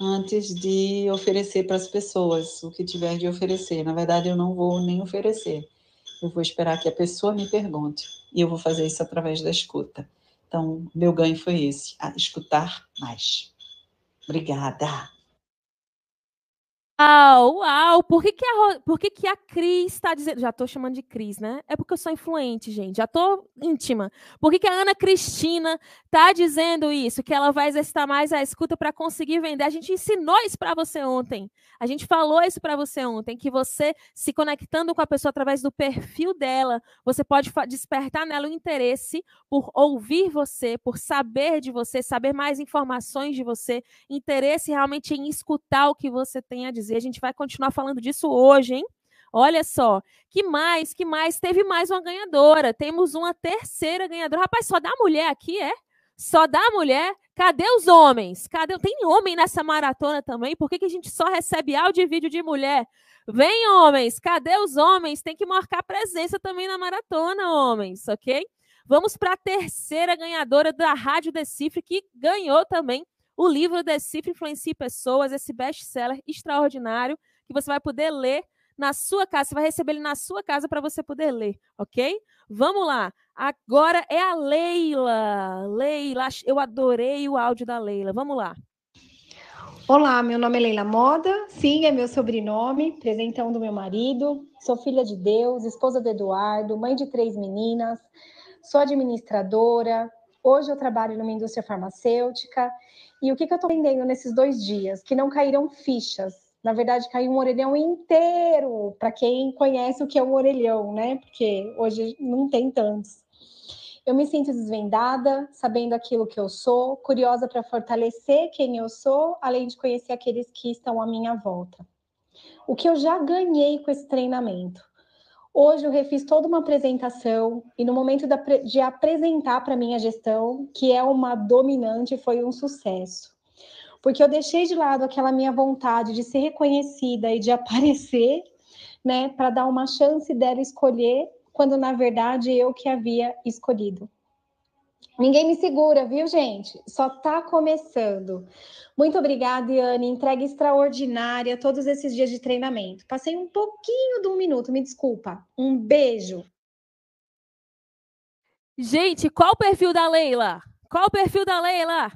antes 0.00 0.54
de 0.54 1.10
oferecer 1.10 1.66
para 1.66 1.76
as 1.76 1.86
pessoas 1.86 2.62
o 2.62 2.70
que 2.70 2.82
tiver 2.82 3.18
de 3.18 3.28
oferecer. 3.28 3.84
Na 3.84 3.92
verdade, 3.92 4.30
eu 4.30 4.36
não 4.36 4.54
vou 4.54 4.80
nem 4.80 5.02
oferecer. 5.02 5.68
Eu 6.22 6.30
vou 6.30 6.40
esperar 6.40 6.80
que 6.80 6.88
a 6.88 6.92
pessoa 6.92 7.34
me 7.34 7.46
pergunte 7.46 8.06
e 8.32 8.40
eu 8.40 8.48
vou 8.48 8.58
fazer 8.58 8.86
isso 8.86 9.02
através 9.02 9.42
da 9.42 9.50
escuta. 9.50 10.08
Então, 10.48 10.86
meu 10.94 11.12
ganho 11.12 11.38
foi 11.38 11.64
esse, 11.64 11.94
escutar 12.16 12.86
mais. 12.98 13.52
Obrigada. 14.30 15.10
Uau, 17.02 18.02
por 18.02 18.22
que, 18.22 18.30
que, 18.30 18.44
a, 18.44 18.80
por 18.80 18.98
que, 18.98 19.10
que 19.10 19.26
a 19.26 19.34
Cris 19.34 19.94
está 19.94 20.14
dizendo. 20.14 20.38
Já 20.38 20.50
estou 20.50 20.66
chamando 20.66 20.94
de 20.94 21.02
Cris, 21.02 21.38
né? 21.38 21.62
É 21.66 21.74
porque 21.74 21.94
eu 21.94 21.96
sou 21.96 22.12
influente, 22.12 22.70
gente. 22.70 22.96
Já 22.96 23.04
estou 23.04 23.48
íntima. 23.62 24.12
Por 24.38 24.50
que, 24.50 24.58
que 24.58 24.66
a 24.66 24.72
Ana 24.72 24.94
Cristina 24.94 25.80
está 26.04 26.32
dizendo 26.32 26.92
isso? 26.92 27.22
Que 27.22 27.32
ela 27.32 27.52
vai 27.52 27.68
exercitar 27.68 28.06
mais 28.06 28.34
a 28.34 28.42
escuta 28.42 28.76
para 28.76 28.92
conseguir 28.92 29.40
vender. 29.40 29.64
A 29.64 29.70
gente 29.70 29.90
ensinou 29.90 30.36
isso 30.44 30.58
para 30.58 30.74
você 30.74 31.02
ontem. 31.02 31.50
A 31.78 31.86
gente 31.86 32.06
falou 32.06 32.42
isso 32.42 32.60
para 32.60 32.76
você 32.76 33.04
ontem. 33.06 33.34
Que 33.34 33.50
você, 33.50 33.94
se 34.14 34.32
conectando 34.32 34.94
com 34.94 35.00
a 35.00 35.06
pessoa 35.06 35.30
através 35.30 35.62
do 35.62 35.72
perfil 35.72 36.34
dela, 36.34 36.82
você 37.02 37.24
pode 37.24 37.50
despertar 37.66 38.26
nela 38.26 38.46
o 38.46 38.52
interesse 38.52 39.24
por 39.48 39.70
ouvir 39.72 40.28
você, 40.28 40.76
por 40.76 40.98
saber 40.98 41.62
de 41.62 41.70
você, 41.70 42.02
saber 42.02 42.34
mais 42.34 42.60
informações 42.60 43.34
de 43.34 43.42
você, 43.42 43.82
interesse 44.08 44.70
realmente 44.70 45.14
em 45.14 45.28
escutar 45.28 45.88
o 45.88 45.94
que 45.94 46.10
você 46.10 46.42
tem 46.42 46.66
a 46.66 46.70
dizer 46.70 46.89
e 46.90 46.96
a 46.96 47.00
gente 47.00 47.20
vai 47.20 47.32
continuar 47.32 47.70
falando 47.70 48.00
disso 48.00 48.28
hoje, 48.28 48.74
hein? 48.74 48.84
Olha 49.32 49.62
só, 49.62 50.02
que 50.28 50.42
mais, 50.42 50.92
que 50.92 51.04
mais? 51.04 51.38
Teve 51.38 51.62
mais 51.64 51.90
uma 51.90 52.02
ganhadora. 52.02 52.74
Temos 52.74 53.14
uma 53.14 53.32
terceira 53.32 54.08
ganhadora. 54.08 54.42
Rapaz, 54.42 54.66
só 54.66 54.80
dá 54.80 54.90
mulher 54.98 55.28
aqui, 55.30 55.60
é? 55.60 55.72
Só 56.16 56.46
dá 56.46 56.60
mulher? 56.72 57.14
Cadê 57.34 57.64
os 57.76 57.86
homens? 57.86 58.46
Cadê? 58.46 58.76
Tem 58.78 59.06
homem 59.06 59.36
nessa 59.36 59.62
maratona 59.62 60.22
também? 60.22 60.54
Por 60.56 60.68
que, 60.68 60.78
que 60.78 60.84
a 60.84 60.88
gente 60.88 61.08
só 61.08 61.24
recebe 61.28 61.74
áudio 61.74 62.02
e 62.02 62.06
vídeo 62.06 62.28
de 62.28 62.42
mulher? 62.42 62.84
Vem, 63.26 63.68
homens! 63.70 64.18
Cadê 64.18 64.56
os 64.58 64.76
homens? 64.76 65.22
Tem 65.22 65.36
que 65.36 65.46
marcar 65.46 65.82
presença 65.82 66.38
também 66.38 66.66
na 66.66 66.76
maratona, 66.76 67.52
homens, 67.52 68.08
ok? 68.08 68.44
Vamos 68.84 69.16
para 69.16 69.34
a 69.34 69.36
terceira 69.36 70.16
ganhadora 70.16 70.72
da 70.72 70.92
Rádio 70.94 71.30
Decifre, 71.30 71.80
que 71.80 72.02
ganhou 72.14 72.66
também 72.66 73.06
o 73.40 73.48
livro 73.48 73.82
Decifre 73.82 74.32
Influencie 74.32 74.74
Pessoas, 74.74 75.32
esse 75.32 75.50
best-seller 75.50 76.20
extraordinário 76.28 77.18
que 77.46 77.54
você 77.54 77.70
vai 77.70 77.80
poder 77.80 78.10
ler 78.10 78.44
na 78.76 78.92
sua 78.92 79.26
casa. 79.26 79.48
Você 79.48 79.54
vai 79.54 79.64
receber 79.64 79.92
ele 79.92 80.00
na 80.00 80.14
sua 80.14 80.42
casa 80.42 80.68
para 80.68 80.78
você 80.78 81.02
poder 81.02 81.32
ler, 81.32 81.58
ok? 81.78 82.20
Vamos 82.50 82.86
lá. 82.86 83.10
Agora 83.34 84.04
é 84.10 84.20
a 84.20 84.34
Leila. 84.34 85.66
Leila, 85.68 86.28
eu 86.44 86.58
adorei 86.58 87.26
o 87.30 87.38
áudio 87.38 87.64
da 87.64 87.78
Leila. 87.78 88.12
Vamos 88.12 88.36
lá. 88.36 88.54
Olá, 89.88 90.22
meu 90.22 90.38
nome 90.38 90.58
é 90.58 90.60
Leila 90.60 90.84
Moda, 90.84 91.34
sim, 91.48 91.86
é 91.86 91.90
meu 91.90 92.08
sobrenome, 92.08 93.00
presentão 93.00 93.50
do 93.50 93.58
meu 93.58 93.72
marido. 93.72 94.46
Sou 94.60 94.76
filha 94.76 95.02
de 95.02 95.16
Deus, 95.16 95.64
esposa 95.64 95.98
do 95.98 96.10
Eduardo, 96.10 96.76
mãe 96.76 96.94
de 96.94 97.06
três 97.06 97.34
meninas, 97.38 97.98
sou 98.62 98.82
administradora. 98.82 100.10
Hoje 100.42 100.70
eu 100.70 100.76
trabalho 100.76 101.18
numa 101.18 101.32
indústria 101.32 101.62
farmacêutica. 101.62 102.72
E 103.22 103.30
o 103.30 103.36
que, 103.36 103.46
que 103.46 103.52
eu 103.52 103.56
estou 103.56 103.68
aprendendo 103.68 104.04
nesses 104.04 104.34
dois 104.34 104.64
dias? 104.64 105.02
Que 105.02 105.14
não 105.14 105.28
caíram 105.28 105.68
fichas. 105.68 106.34
Na 106.62 106.72
verdade, 106.72 107.08
caiu 107.10 107.32
um 107.32 107.38
orelhão 107.38 107.76
inteiro, 107.76 108.94
para 108.98 109.10
quem 109.10 109.52
conhece 109.52 110.02
o 110.02 110.06
que 110.06 110.18
é 110.18 110.22
um 110.22 110.34
orelhão, 110.34 110.92
né? 110.92 111.16
Porque 111.16 111.74
hoje 111.78 112.16
não 112.18 112.48
tem 112.48 112.70
tantos. 112.70 113.22
Eu 114.04 114.14
me 114.14 114.26
sinto 114.26 114.50
desvendada, 114.50 115.48
sabendo 115.52 115.94
aquilo 115.94 116.26
que 116.26 116.40
eu 116.40 116.48
sou, 116.48 116.96
curiosa 116.96 117.46
para 117.46 117.62
fortalecer 117.62 118.50
quem 118.50 118.78
eu 118.78 118.88
sou, 118.88 119.36
além 119.40 119.66
de 119.66 119.76
conhecer 119.76 120.12
aqueles 120.12 120.50
que 120.50 120.70
estão 120.70 121.00
à 121.00 121.06
minha 121.06 121.34
volta. 121.34 121.86
O 122.66 122.74
que 122.74 122.88
eu 122.88 122.96
já 122.96 123.18
ganhei 123.18 123.78
com 123.78 123.90
esse 123.90 124.06
treinamento? 124.06 124.82
Hoje 125.52 125.84
eu 125.84 125.90
refiz 125.90 126.24
toda 126.24 126.46
uma 126.46 126.58
apresentação 126.58 127.64
e 127.76 127.84
no 127.84 127.92
momento 127.92 128.24
de 128.64 128.80
apresentar 128.80 129.62
para 129.62 129.76
minha 129.76 129.98
gestão, 129.98 130.68
que 130.72 130.92
é 130.92 131.02
uma 131.02 131.34
dominante, 131.34 132.16
foi 132.16 132.44
um 132.44 132.52
sucesso. 132.52 133.34
Porque 134.00 134.22
eu 134.22 134.28
deixei 134.28 134.64
de 134.64 134.74
lado 134.74 135.02
aquela 135.02 135.32
minha 135.32 135.50
vontade 135.50 136.14
de 136.14 136.22
ser 136.22 136.38
reconhecida 136.38 137.34
e 137.34 137.40
de 137.40 137.50
aparecer, 137.52 138.44
né, 139.04 139.28
para 139.30 139.50
dar 139.50 139.66
uma 139.66 139.86
chance 139.86 140.32
dela 140.32 140.60
escolher 140.60 141.28
quando 141.52 141.76
na 141.76 141.92
verdade 141.92 142.52
eu 142.52 142.72
que 142.72 142.88
havia 142.88 143.34
escolhido. 143.44 144.08
Ninguém 145.18 145.46
me 145.46 145.56
segura, 145.56 146.06
viu, 146.06 146.26
gente? 146.26 146.80
Só 146.86 147.08
tá 147.08 147.42
começando. 147.42 148.46
Muito 148.96 149.18
obrigada, 149.18 149.72
Yane. 149.72 150.06
Entrega 150.08 150.42
extraordinária 150.44 151.58
todos 151.58 151.86
esses 151.86 152.14
dias 152.14 152.30
de 152.30 152.38
treinamento. 152.38 153.06
Passei 153.06 153.36
um 153.36 153.48
pouquinho 153.48 154.22
de 154.22 154.28
um 154.28 154.36
minuto, 154.36 154.72
me 154.72 154.82
desculpa. 154.82 155.42
Um 155.56 155.76
beijo. 155.76 156.44
Gente, 158.78 159.28
qual 159.28 159.52
o 159.52 159.56
perfil 159.56 159.92
da 159.92 160.08
Leila? 160.08 160.60
Qual 160.90 161.06
o 161.06 161.10
perfil 161.10 161.44
da 161.44 161.60
Leila? 161.60 162.10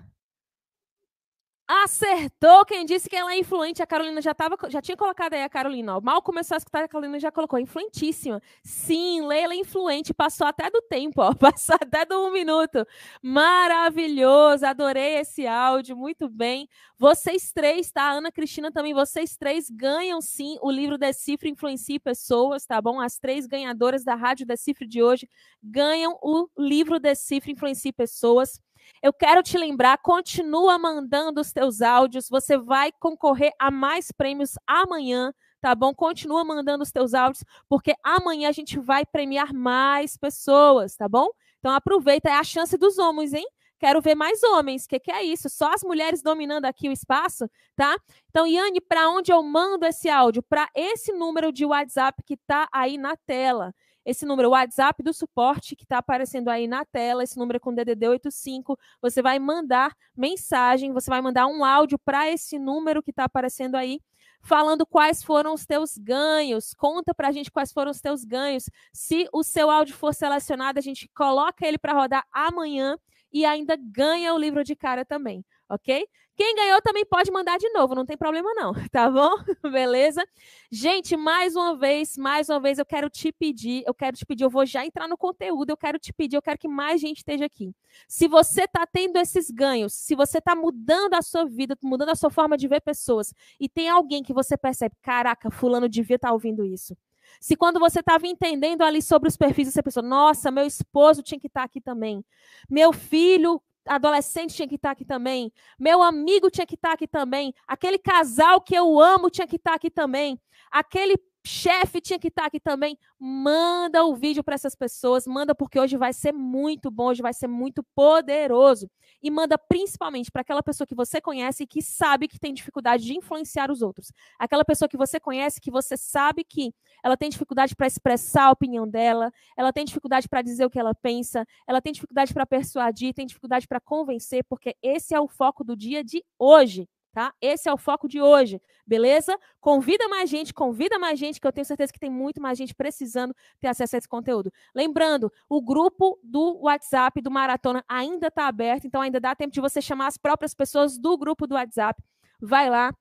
Acertou 1.67 2.63
quem 2.67 2.85
disse 2.85 3.09
que 3.09 3.17
ela 3.17 3.33
é 3.33 3.39
influente. 3.39 3.83
A 3.83 3.87
Carolina 3.87 4.21
já, 4.21 4.35
tava, 4.35 4.57
já 4.69 4.83
tinha 4.83 4.97
colocado 4.97 5.33
aí 5.33 5.43
a 5.43 5.49
Carolina. 5.49 5.97
Ó. 5.97 6.01
Mal 6.01 6.21
começou 6.21 6.57
a 6.57 6.59
escutar, 6.59 6.85
a 6.85 6.89
Carolina 6.89 7.19
já 7.19 7.33
colocou. 7.33 7.59
Influentíssima. 7.59 8.43
Sim, 8.63 9.27
Leila 9.27 9.55
é 9.55 9.57
influente. 9.57 10.13
Passou 10.13 10.47
até 10.47 10.69
do 10.71 10.83
tempo, 10.83 11.23
ó. 11.23 11.33
Passou 11.35 11.75
até 11.81 12.05
do 12.05 12.27
um 12.27 12.31
minuto. 12.31 12.87
Maravilhoso. 13.23 14.67
Adorei 14.67 15.17
esse 15.17 15.47
áudio. 15.47 15.97
Muito 15.97 16.29
bem. 16.29 16.69
Vocês 16.99 17.51
três, 17.51 17.91
tá? 17.91 18.11
Ana 18.11 18.31
Cristina 18.31 18.71
também. 18.71 18.93
Vocês 18.93 19.35
três 19.35 19.71
ganham 19.71 20.21
sim 20.21 20.59
o 20.61 20.71
livro 20.71 20.99
Decifre 20.99 21.49
Influencie 21.49 21.99
Pessoas, 21.99 22.67
tá 22.67 22.81
bom? 22.81 23.01
As 23.01 23.19
três 23.19 23.47
ganhadoras 23.47 24.05
da 24.05 24.15
Rádio 24.15 24.45
Decifre 24.47 24.87
de 24.87 25.03
hoje 25.03 25.27
ganham 25.63 26.19
o 26.23 26.47
livro 26.59 27.01
Decifre 27.01 27.53
Influencie 27.53 27.93
Pessoas. 27.93 28.61
Eu 29.03 29.13
quero 29.13 29.43
te 29.43 29.59
lembrar, 29.59 29.99
continua 29.99 30.79
mandando 30.79 31.41
os 31.41 31.53
teus 31.53 31.83
áudios, 31.83 32.29
você 32.29 32.57
vai 32.57 32.91
concorrer 32.93 33.53
a 33.59 33.71
mais 33.71 34.11
prêmios 34.11 34.53
amanhã, 34.67 35.33
tá 35.61 35.75
bom? 35.75 35.95
Continua 35.95 36.45
mandando 36.45 36.83
os 36.83 36.93
teus 36.93 37.15
áudios, 37.15 37.45
porque 37.69 37.95
amanhã 38.03 38.49
a 38.49 38.53
gente 38.53 38.79
vai 38.79 39.05
premiar 39.05 39.53
mais 39.53 40.17
pessoas, 40.17 40.97
tá 40.97 41.09
bom? 41.09 41.29
Então 41.59 41.73
aproveita, 41.73 42.29
é 42.29 42.35
a 42.35 42.45
chance 42.45 42.77
dos 42.77 42.99
homens, 42.99 43.33
hein? 43.33 43.47
Quero 43.79 44.01
ver 44.01 44.15
mais 44.15 44.43
homens. 44.43 44.85
O 44.85 44.89
que, 44.89 44.99
que, 44.99 45.11
é 45.11 45.23
isso? 45.23 45.49
Só 45.51 45.73
as 45.73 45.83
mulheres 45.83 46.23
dominando 46.23 46.65
aqui 46.65 46.89
o 46.89 46.93
espaço, 46.93 47.49
tá? 47.77 47.97
Então, 48.31 48.47
Yane, 48.47 48.81
para 48.81 49.11
onde 49.11 49.33
eu 49.33 49.43
mando 49.43 49.85
esse 49.85 50.09
áudio? 50.09 50.43
Para 50.43 50.69
esse 50.75 51.13
número 51.13 51.53
de 51.53 51.67
WhatsApp 51.67 52.23
que 52.25 52.35
está 52.35 52.69
aí 52.73 52.97
na 52.97 53.17
tela. 53.27 53.75
Esse 54.05 54.27
número, 54.27 54.49
o 54.49 54.53
WhatsApp 54.53 55.03
do 55.03 55.13
suporte 55.13 55.75
que 55.75 55.85
está 55.85 55.99
aparecendo 55.99 56.49
aí 56.49 56.67
na 56.67 56.85
tela, 56.85 57.25
esse 57.25 57.39
número 57.39 57.57
é 57.57 57.61
com 57.61 57.75
DDD 57.75 58.09
85. 58.09 58.79
Você 59.01 59.23
vai 59.23 59.39
mandar 59.39 59.97
mensagem, 60.17 60.93
você 60.93 61.11
vai 61.11 61.23
mandar 61.23 61.47
um 61.47 61.65
áudio 61.65 61.99
para 61.99 62.31
esse 62.31 62.59
número 62.59 63.03
que 63.03 63.11
está 63.11 63.25
aparecendo 63.25 63.77
aí, 63.77 64.01
falando 64.43 64.85
quais 64.85 65.23
foram 65.23 65.55
os 65.55 65.65
teus 65.65 65.97
ganhos. 65.97 66.75
Conta 66.75 67.15
para 67.15 67.29
a 67.29 67.33
gente 67.33 67.51
quais 67.51 67.73
foram 67.73 67.91
os 67.91 68.01
teus 68.01 68.25
ganhos. 68.25 68.69
Se 68.93 69.27
o 69.33 69.43
seu 69.43 69.71
áudio 69.71 69.95
for 69.95 70.15
selecionado, 70.15 70.79
a 70.79 70.83
gente 70.83 71.09
coloca 71.09 71.67
ele 71.67 71.79
para 71.79 71.95
rodar 71.95 72.27
amanhã 72.31 72.99
e 73.33 73.45
ainda 73.45 73.77
ganha 73.77 74.33
o 74.33 74.39
livro 74.39 74.63
de 74.63 74.77
cara 74.77 75.05
também, 75.05 75.45
ok? 75.75 76.07
Quem 76.37 76.57
ganhou 76.57 76.83
também 76.83 77.05
pode 77.07 77.31
mandar 77.31 77.59
de 77.59 77.69
novo, 77.71 77.95
não 77.95 78.05
tem 78.05 78.17
problema 78.17 78.53
não, 78.55 78.73
tá 78.91 79.09
bom? 79.09 79.31
Beleza? 79.71 80.27
Gente, 80.71 81.17
mais 81.17 81.55
uma 81.55 81.77
vez, 81.77 82.19
mais 82.19 82.49
uma 82.49 82.59
vez 82.59 82.79
eu 82.79 82.85
quero 82.85 83.09
te 83.09 83.31
pedir, 83.31 83.85
eu 83.87 83.95
quero 83.95 84.17
te 84.17 84.27
pedir, 84.27 84.43
eu 84.43 84.51
vou 84.51 84.67
já 84.67 84.85
entrar 84.85 85.07
no 85.07 85.17
conteúdo, 85.17 85.71
eu 85.71 85.77
quero 85.77 85.99
te 85.99 86.13
pedir, 86.13 86.37
eu 86.37 86.43
quero 86.43 86.59
que 86.59 86.67
mais 86.67 87.01
gente 87.01 87.19
esteja 87.19 87.45
aqui. 87.45 87.73
Se 88.09 88.27
você 88.27 88.67
tá 88.67 88.85
tendo 88.85 89.17
esses 89.17 89.49
ganhos, 89.49 89.95
se 89.95 90.17
você 90.17 90.41
tá 90.41 90.57
mudando 90.57 91.15
a 91.15 91.23
sua 91.23 91.45
vida, 91.45 91.79
mudando 91.83 92.09
a 92.09 92.17
sua 92.17 92.31
forma 92.31 92.57
de 92.57 92.67
ver 92.67 92.81
pessoas, 92.81 93.33
e 93.61 93.69
tem 93.69 93.89
alguém 93.89 94.23
que 94.23 94.33
você 94.33 94.57
percebe, 94.57 94.97
caraca, 95.03 95.51
fulano 95.53 95.89
devia 95.89 96.17
estar 96.17 96.29
tá 96.29 96.35
ouvindo 96.35 96.65
isso. 96.65 96.97
Se 97.41 97.57
quando 97.57 97.79
você 97.79 98.01
estava 98.01 98.27
entendendo 98.27 98.83
ali 98.83 99.01
sobre 99.01 99.29
os 99.29 99.37
perfis, 99.37 99.73
você 99.73 99.83
pensou, 99.83 100.03
nossa, 100.03 100.51
meu 100.51 100.67
esposo 100.67 101.23
tinha 101.23 101.39
que 101.39 101.47
estar 101.47 101.61
tá 101.61 101.65
aqui 101.67 101.81
também. 101.81 102.25
Meu 102.69 102.93
filho 102.93 103.63
adolescente 103.87 104.55
tinha 104.55 104.69
que 104.69 104.77
estar 104.77 104.91
aqui 104.93 105.05
também. 105.05 105.53
Meu 105.79 106.03
amigo 106.03 106.51
tinha 106.51 106.67
que 106.67 106.75
estar 106.75 106.93
aqui 106.93 107.07
também. 107.07 107.55
Aquele 107.67 107.99
casal 107.99 108.61
que 108.61 108.75
eu 108.75 109.01
amo 109.01 109.31
tinha 109.31 109.47
que 109.47 109.57
estar 109.57 109.75
aqui 109.75 109.91
também. 109.91 110.41
Aquele 110.71 111.17
chefe 111.47 112.01
tinha 112.01 112.19
que 112.19 112.29
estar 112.29 112.47
aqui 112.47 112.59
também. 112.59 112.99
Manda 113.19 114.05
o 114.05 114.15
vídeo 114.15 114.43
para 114.43 114.55
essas 114.55 114.75
pessoas, 114.75 115.27
manda 115.27 115.55
porque 115.55 115.79
hoje 115.79 115.97
vai 115.97 116.13
ser 116.13 116.33
muito 116.33 116.91
bom, 116.91 117.07
hoje 117.09 117.23
vai 117.23 117.33
ser 117.33 117.47
muito 117.47 117.83
poderoso. 117.95 118.91
E 119.23 119.31
manda 119.31 119.59
principalmente 119.59 120.31
para 120.31 120.43
aquela 120.43 120.63
pessoa 120.63 120.87
que 120.87 120.95
você 120.95 121.21
conhece 121.21 121.65
e 121.65 121.67
que 121.67 121.83
sabe 121.83 122.29
que 122.29 122.39
tem 122.39 122.53
dificuldade 122.53 123.05
de 123.05 123.17
influenciar 123.17 123.71
os 123.71 123.83
outros. 123.83 124.13
Aquela 124.39 124.65
pessoa 124.65 124.89
que 124.89 124.97
você 124.97 125.21
conhece 125.21 125.61
que 125.61 125.71
você 125.71 125.97
sabe 125.97 126.45
que 126.45 126.75
ela 127.03 127.17
tem 127.17 127.29
dificuldade 127.29 127.77
para 127.77 127.87
expressar 127.87 128.45
a 128.45 128.51
opinião 128.51 128.89
dela, 128.89 129.31
ela 129.57 129.73
tem 129.73 129.85
dificuldade 129.85 130.29
para 130.29 130.43
dizer 130.43 130.65
o 130.65 130.71
que 130.71 130.79
ela 130.79 130.95
pensa, 130.95 131.47
ela 131.67 131.81
tem 131.81 131.93
dificuldade 131.93 132.33
para 132.33 132.47
persuadir, 132.47 133.15
tem 133.15 133.27
dificuldade 133.27 133.67
para 133.67 133.81
convencer, 133.81 134.45
porque 134.45 134.77
esse 134.83 135.15
é 135.15 135.21
o 135.21 135.29
foco 135.29 135.63
do 135.63 135.77
dia 135.77 136.03
de 136.03 136.25
hoje 136.39 136.89
tá? 137.15 137.33
Esse 137.41 137.69
é 137.69 137.73
o 137.73 137.79
foco 137.79 138.09
de 138.09 138.21
hoje, 138.21 138.61
beleza? 138.85 139.39
Convida 139.61 140.09
mais 140.09 140.29
gente, 140.29 140.53
convida 140.53 140.99
mais 140.99 141.17
gente, 141.17 141.41
que 141.41 141.47
eu 141.47 141.53
tenho 141.53 141.65
certeza 141.65 141.93
que 141.93 141.99
tem 141.99 142.11
muito 142.11 142.43
mais 142.43 142.59
gente 142.59 142.75
precisando 142.75 143.33
ter 143.61 143.69
acesso 143.69 143.95
a 143.95 143.99
esse 143.99 144.09
conteúdo. 144.09 144.53
Lembrando, 144.75 145.33
o 145.49 145.63
grupo 145.63 146.19
do 146.25 146.59
WhatsApp 146.63 147.23
do 147.23 147.31
Maratona 147.31 147.85
ainda 147.89 148.27
está 148.27 148.49
aberto, 148.49 148.87
então 148.87 149.01
ainda 149.01 149.21
dá 149.21 149.35
tempo 149.35 149.53
de 149.53 149.61
você 149.61 149.81
chamar 149.81 150.09
as 150.09 150.19
próprias 150.19 150.55
pessoas 150.55 150.99
do 150.99 151.17
grupo 151.17 151.47
do 151.47 151.55
WhatsApp. 151.55 152.03
Vai 152.41 152.69
lá, 152.69 152.93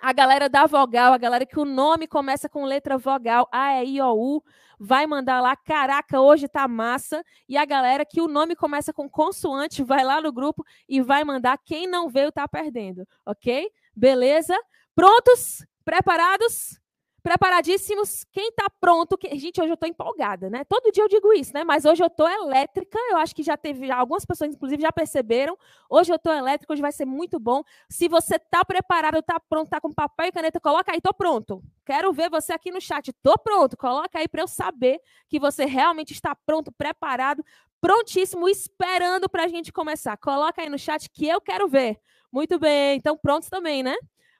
a 0.00 0.12
galera 0.12 0.48
da 0.48 0.66
vogal, 0.66 1.12
a 1.12 1.18
galera 1.18 1.46
que 1.46 1.58
o 1.58 1.64
nome 1.64 2.06
começa 2.06 2.48
com 2.48 2.64
letra 2.64 2.98
vogal, 2.98 3.48
A, 3.50 3.82
E, 3.82 3.96
I, 3.96 4.02
O, 4.02 4.36
U, 4.36 4.44
vai 4.78 5.06
mandar 5.06 5.40
lá, 5.40 5.56
caraca, 5.56 6.20
hoje 6.20 6.48
tá 6.48 6.68
massa. 6.68 7.24
E 7.48 7.56
a 7.56 7.64
galera 7.64 8.04
que 8.04 8.20
o 8.20 8.28
nome 8.28 8.54
começa 8.54 8.92
com 8.92 9.08
consoante, 9.08 9.82
vai 9.82 10.04
lá 10.04 10.20
no 10.20 10.32
grupo 10.32 10.64
e 10.88 11.00
vai 11.00 11.24
mandar. 11.24 11.58
Quem 11.64 11.86
não 11.86 12.08
veio 12.08 12.30
tá 12.30 12.46
perdendo, 12.46 13.06
ok? 13.24 13.70
Beleza? 13.94 14.56
Prontos? 14.94 15.64
Preparados? 15.84 16.78
Preparadíssimos. 17.24 18.22
Quem 18.30 18.50
está 18.50 18.66
pronto? 18.78 19.16
Que... 19.16 19.34
Gente, 19.38 19.58
hoje 19.58 19.70
eu 19.70 19.74
estou 19.74 19.88
empolgada, 19.88 20.50
né? 20.50 20.62
Todo 20.64 20.92
dia 20.92 21.02
eu 21.02 21.08
digo 21.08 21.32
isso, 21.32 21.54
né? 21.54 21.64
Mas 21.64 21.86
hoje 21.86 22.02
eu 22.02 22.06
estou 22.06 22.28
elétrica. 22.28 22.98
Eu 23.10 23.16
acho 23.16 23.34
que 23.34 23.42
já 23.42 23.56
teve, 23.56 23.90
algumas 23.90 24.26
pessoas, 24.26 24.54
inclusive, 24.54 24.82
já 24.82 24.92
perceberam. 24.92 25.56
Hoje 25.88 26.12
eu 26.12 26.16
estou 26.16 26.30
elétrica, 26.30 26.70
hoje 26.70 26.82
vai 26.82 26.92
ser 26.92 27.06
muito 27.06 27.40
bom. 27.40 27.64
Se 27.88 28.08
você 28.08 28.36
está 28.36 28.62
preparado, 28.62 29.16
está 29.18 29.40
pronto, 29.40 29.64
está 29.64 29.80
com 29.80 29.90
papel 29.90 30.26
e 30.26 30.32
caneta, 30.32 30.60
coloca 30.60 30.92
aí, 30.92 30.98
estou 30.98 31.14
pronto. 31.14 31.62
Quero 31.86 32.12
ver 32.12 32.28
você 32.28 32.52
aqui 32.52 32.70
no 32.70 32.80
chat. 32.80 33.08
Estou 33.08 33.38
pronto. 33.38 33.74
Coloca 33.74 34.18
aí 34.18 34.28
para 34.28 34.42
eu 34.42 34.46
saber 34.46 35.00
que 35.26 35.40
você 35.40 35.64
realmente 35.64 36.12
está 36.12 36.34
pronto, 36.34 36.70
preparado, 36.70 37.42
prontíssimo, 37.80 38.46
esperando 38.50 39.30
para 39.30 39.44
a 39.44 39.48
gente 39.48 39.72
começar. 39.72 40.14
Coloca 40.18 40.60
aí 40.60 40.68
no 40.68 40.78
chat 40.78 41.08
que 41.08 41.26
eu 41.26 41.40
quero 41.40 41.68
ver. 41.68 41.98
Muito 42.30 42.58
bem. 42.58 42.98
Então, 42.98 43.16
prontos 43.16 43.48
também, 43.48 43.82
né? 43.82 43.96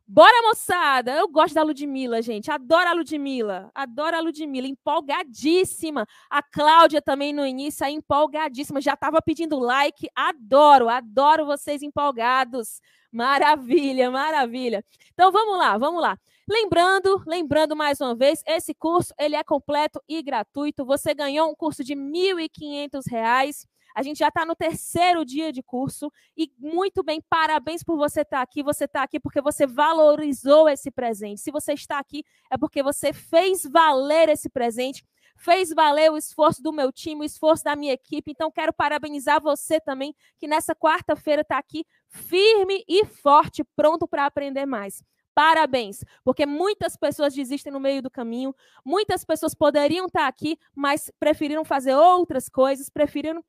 Bora, 0.06 0.42
moçada! 0.42 1.12
Eu 1.12 1.26
gosto 1.26 1.54
da 1.54 1.62
Ludmilla, 1.62 2.20
gente. 2.20 2.50
Adoro 2.50 2.88
a 2.88 2.92
Ludmilla. 2.92 3.70
Adoro 3.74 4.14
a 4.16 4.20
Ludmilla. 4.20 4.66
Empolgadíssima. 4.66 6.06
A 6.28 6.42
Cláudia 6.42 7.00
também 7.00 7.32
no 7.32 7.46
início, 7.46 7.86
aí, 7.86 7.94
empolgadíssima. 7.94 8.82
Já 8.82 8.92
estava 8.92 9.22
pedindo 9.22 9.58
like. 9.58 10.06
Adoro, 10.14 10.90
adoro 10.90 11.46
vocês 11.46 11.82
empolgados. 11.82 12.80
Maravilha, 13.10 14.10
maravilha. 14.10 14.84
Então 15.14 15.32
vamos 15.32 15.56
lá, 15.56 15.78
vamos 15.78 16.02
lá. 16.02 16.18
Lembrando, 16.46 17.22
lembrando 17.26 17.74
mais 17.74 17.98
uma 18.00 18.14
vez, 18.14 18.42
esse 18.46 18.74
curso 18.74 19.14
ele 19.18 19.34
é 19.34 19.42
completo 19.42 20.02
e 20.06 20.22
gratuito. 20.22 20.84
Você 20.84 21.14
ganhou 21.14 21.50
um 21.50 21.54
curso 21.54 21.82
de 21.82 21.94
R$ 21.94 22.00
1.500. 22.00 23.66
A 23.94 24.02
gente 24.02 24.18
já 24.18 24.28
está 24.28 24.44
no 24.44 24.56
terceiro 24.56 25.24
dia 25.24 25.52
de 25.52 25.62
curso 25.62 26.10
e 26.36 26.50
muito 26.58 27.02
bem, 27.02 27.22
parabéns 27.28 27.82
por 27.82 27.96
você 27.96 28.22
estar 28.22 28.38
tá 28.38 28.42
aqui. 28.42 28.62
Você 28.62 28.84
está 28.84 29.02
aqui 29.02 29.20
porque 29.20 29.40
você 29.40 29.66
valorizou 29.66 30.68
esse 30.68 30.90
presente. 30.90 31.40
Se 31.40 31.50
você 31.50 31.74
está 31.74 31.98
aqui, 31.98 32.24
é 32.50 32.58
porque 32.58 32.82
você 32.82 33.12
fez 33.12 33.64
valer 33.64 34.28
esse 34.28 34.48
presente 34.48 35.04
fez 35.36 35.70
valer 35.70 36.12
o 36.12 36.16
esforço 36.16 36.62
do 36.62 36.72
meu 36.72 36.92
time, 36.92 37.22
o 37.22 37.24
esforço 37.24 37.64
da 37.64 37.74
minha 37.74 37.92
equipe. 37.92 38.30
Então, 38.30 38.50
quero 38.50 38.72
parabenizar 38.72 39.40
você 39.40 39.80
também, 39.80 40.14
que 40.38 40.46
nessa 40.46 40.74
quarta-feira 40.74 41.42
está 41.42 41.58
aqui 41.58 41.84
firme 42.08 42.84
e 42.88 43.04
forte, 43.04 43.64
pronto 43.76 44.06
para 44.06 44.26
aprender 44.26 44.66
mais. 44.66 45.02
Parabéns, 45.34 46.04
porque 46.22 46.46
muitas 46.46 46.96
pessoas 46.96 47.34
desistem 47.34 47.72
no 47.72 47.80
meio 47.80 48.00
do 48.00 48.08
caminho, 48.08 48.54
muitas 48.84 49.24
pessoas 49.24 49.52
poderiam 49.52 50.06
estar 50.06 50.28
aqui, 50.28 50.56
mas 50.72 51.10
preferiram 51.18 51.64
fazer 51.64 51.94
outras 51.96 52.48
coisas, 52.48 52.88
preferiram 52.88 53.44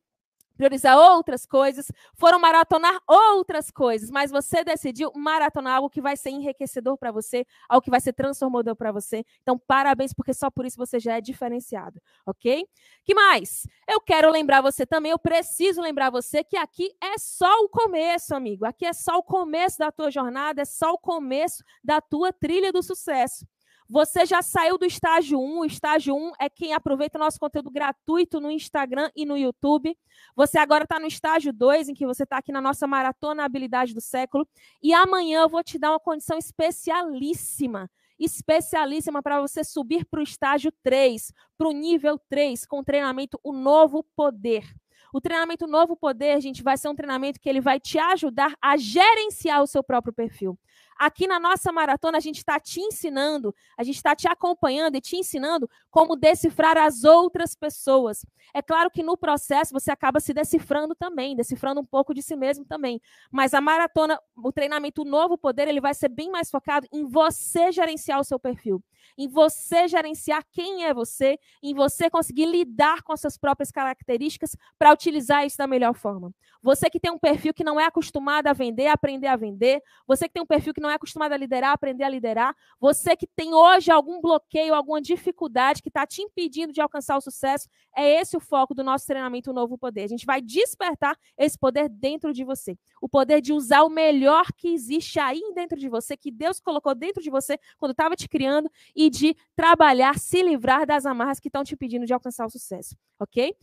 priorizar 0.56 0.98
outras 0.98 1.46
coisas, 1.46 1.92
foram 2.16 2.40
maratonar 2.40 3.00
outras 3.08 3.70
coisas, 3.70 4.10
mas 4.10 4.32
você 4.32 4.64
decidiu 4.64 5.12
maratonar 5.16 5.76
algo 5.76 5.90
que 5.90 6.02
vai 6.02 6.18
ser 6.18 6.30
enriquecedor 6.30 6.98
para 6.98 7.12
você, 7.12 7.46
algo 7.70 7.84
que 7.84 7.92
vai 7.92 8.02
ser 8.02 8.14
transformador 8.14 8.76
para 8.76 8.92
você. 8.92 9.26
Então, 9.42 9.58
parabéns, 9.58 10.14
porque 10.14 10.34
só 10.34 10.50
por 10.50 10.66
isso 10.66 10.78
você 10.78 11.00
já 11.00 11.18
é 11.18 11.22
diferenciado, 11.22 12.02
ok? 12.26 12.66
Que 13.04 13.14
mais? 13.14 13.68
Eu 13.88 14.00
quero 14.02 14.32
lembrar 14.32 14.62
você 14.62 14.86
também, 14.86 15.12
eu 15.12 15.20
preciso 15.20 15.82
lembrar 15.82 16.10
você 16.10 16.44
que 16.44 16.58
aqui 16.58 16.92
é 17.02 17.18
só 17.18 17.64
o 17.64 17.70
começo, 17.70 18.36
amigo. 18.36 18.66
Aqui 18.66 18.86
é 18.86 18.94
só 18.94 19.18
o 19.18 19.24
começo 19.24 19.78
da 19.78 19.92
tua 19.92 20.10
jornada, 20.10 20.62
é 20.62 20.66
só 20.66 20.94
o 20.94 20.98
começo 20.98 21.64
da 21.84 22.02
tua 22.02 22.32
trilha 22.32 22.72
do 22.72 22.82
sucesso. 22.82 23.46
Você 23.88 24.26
já 24.26 24.42
saiu 24.42 24.78
do 24.78 24.86
estágio 24.86 25.40
1. 25.40 25.60
O 25.60 25.66
estágio 25.66 26.16
1 26.16 26.32
é 26.40 26.50
quem 26.50 26.74
aproveita 26.74 27.20
nosso 27.20 27.40
conteúdo 27.40 27.70
gratuito 27.70 28.40
no 28.40 28.50
Instagram 28.50 29.12
e 29.16 29.26
no 29.26 29.38
YouTube. 29.38 29.96
Você 30.36 30.58
agora 30.58 30.86
está 30.86 31.00
no 31.00 31.06
estágio 31.06 31.54
2, 31.54 31.90
em 31.90 31.94
que 31.94 32.06
você 32.06 32.24
está 32.24 32.38
aqui 32.38 32.52
na 32.52 32.62
nossa 32.62 32.88
maratona 32.88 33.46
Habilidade 33.46 33.94
do 33.94 34.02
Século. 34.02 34.48
E 34.82 34.94
amanhã 34.94 35.42
eu 35.42 35.50
vou 35.50 35.64
te 35.64 35.78
dar 35.78 35.92
uma 35.92 36.00
condição 36.00 36.38
especialíssima 36.38 37.90
especialíssima 38.18 39.22
para 39.22 39.42
você 39.42 39.62
subir 39.62 40.06
para 40.06 40.22
o 40.22 40.24
estágio 40.24 40.72
3, 40.84 41.34
para 41.58 41.68
o 41.68 41.72
nível 41.72 42.18
3, 42.30 42.66
com 42.66 42.84
treinamento 42.84 43.40
O 43.44 43.52
Novo 43.52 44.04
Poder. 44.16 44.64
O 45.14 45.22
treinamento 45.22 45.68
Novo 45.68 45.96
Poder, 45.96 46.42
gente, 46.42 46.64
vai 46.64 46.78
ser 46.78 46.90
um 46.90 46.96
treinamento 46.96 47.40
que 47.40 47.50
ele 47.50 47.62
vai 47.62 47.80
te 47.80 47.98
ajudar 47.98 48.54
a 48.62 48.76
gerenciar 48.76 49.62
o 49.62 49.68
seu 49.68 49.84
próprio 49.84 50.14
perfil. 50.14 50.58
Aqui 50.98 51.28
na 51.28 51.40
nossa 51.40 51.72
maratona, 51.72 52.18
a 52.18 52.22
gente 52.22 52.38
está 52.38 52.60
te 52.60 52.80
ensinando, 52.80 53.54
a 53.78 53.84
gente 53.84 53.96
está 53.98 54.16
te 54.16 54.28
acompanhando 54.28 54.96
e 54.96 55.02
te 55.02 55.18
ensinando 55.18 55.70
como 55.92 56.16
decifrar 56.16 56.78
as 56.78 57.04
outras 57.04 57.56
pessoas. 57.56 58.26
É 58.54 58.62
claro 58.62 58.90
que 58.90 59.04
no 59.04 59.18
processo 59.18 59.74
você 59.74 59.92
acaba 59.92 60.20
se 60.20 60.34
decifrando 60.34 60.96
também, 60.96 61.36
decifrando 61.36 61.82
um 61.82 61.86
pouco 61.86 62.14
de 62.14 62.22
si 62.22 62.36
mesmo 62.36 62.64
também. 62.66 63.02
Mas 63.30 63.54
a 63.54 63.60
maratona, 63.60 64.20
o 64.38 64.52
treinamento 64.52 65.04
Novo 65.04 65.38
Poder, 65.38 65.68
ele 65.68 65.82
vai 65.82 65.94
ser 65.94 66.10
bem 66.10 66.30
mais 66.30 66.50
focado 66.50 66.88
em 66.94 67.06
você 67.06 67.72
gerenciar 67.72 68.20
o 68.20 68.24
seu 68.24 68.40
perfil, 68.40 68.82
em 69.18 69.28
você 69.28 69.88
gerenciar 69.88 70.46
quem 70.52 70.86
é 70.86 70.94
você, 70.94 71.38
em 71.62 71.74
você 71.74 72.10
conseguir 72.10 72.46
lidar 72.46 73.02
com 73.04 73.12
as 73.12 73.22
suas 73.22 73.38
próprias 73.38 73.72
características 73.72 74.56
para 74.80 74.94
utilizar 74.94 75.46
isso 75.46 75.58
da 75.58 75.68
melhor 75.68 75.94
forma. 75.94 76.32
Você 76.62 76.90
que 76.90 77.00
tem 77.00 77.12
um 77.12 77.20
perfil 77.20 77.54
que 77.54 77.64
não 77.64 77.80
é 77.80 77.86
acostumado 77.86 78.48
a 78.48 78.54
vender, 78.54 78.88
aprender 78.88 79.28
a 79.28 79.36
vender, 79.36 79.82
você 80.08 80.28
que 80.28 80.34
tem 80.34 80.44
um 80.44 80.48
perfil 80.48 80.74
que 80.74 80.82
não 80.86 80.92
é 80.92 80.96
acostumado 80.96 81.34
a 81.34 81.38
liderar, 81.38 81.72
aprender 81.72 82.04
a 82.04 82.10
liderar. 82.10 82.56
Você 82.80 83.16
que 83.16 83.28
tem 83.28 83.54
hoje 83.54 83.92
algum 83.92 84.22
bloqueio, 84.22 84.74
alguma 84.74 85.02
dificuldade 85.02 85.82
que 85.82 85.90
está 85.90 86.06
te 86.06 86.22
impedindo 86.22 86.72
de 86.72 86.80
alcançar 86.80 87.18
o 87.18 87.22
sucesso, 87.22 87.68
é 87.96 88.22
esse 88.22 88.38
o 88.38 88.40
foco 88.40 88.76
do 88.76 88.84
nosso 88.84 89.06
treinamento 89.08 89.52
Novo 89.52 89.78
Poder. 89.78 90.04
A 90.04 90.08
gente 90.08 90.26
vai 90.26 90.42
despertar 90.42 91.18
esse 91.38 91.58
poder 91.58 91.90
dentro 91.90 92.32
de 92.32 92.44
você. 92.44 92.78
O 93.02 93.10
poder 93.10 93.42
de 93.42 93.52
usar 93.52 93.84
o 93.84 93.90
melhor 93.90 94.46
que 94.56 94.68
existe 94.68 95.20
aí 95.20 95.42
dentro 95.54 95.78
de 95.78 95.90
você, 95.90 96.16
que 96.16 96.32
Deus 96.32 96.60
colocou 96.60 96.94
dentro 96.94 97.22
de 97.22 97.30
você 97.30 97.58
quando 97.78 97.92
estava 97.92 98.16
te 98.16 98.30
criando, 98.30 98.70
e 98.96 99.10
de 99.10 99.36
trabalhar, 99.56 100.18
se 100.20 100.42
livrar 100.42 100.86
das 100.86 101.06
amarras 101.06 101.40
que 101.40 101.48
estão 101.48 101.64
te 101.64 101.74
impedindo 101.74 102.06
de 102.06 102.14
alcançar 102.14 102.46
o 102.46 102.50
sucesso. 102.50 102.96
Ok? 103.20 103.56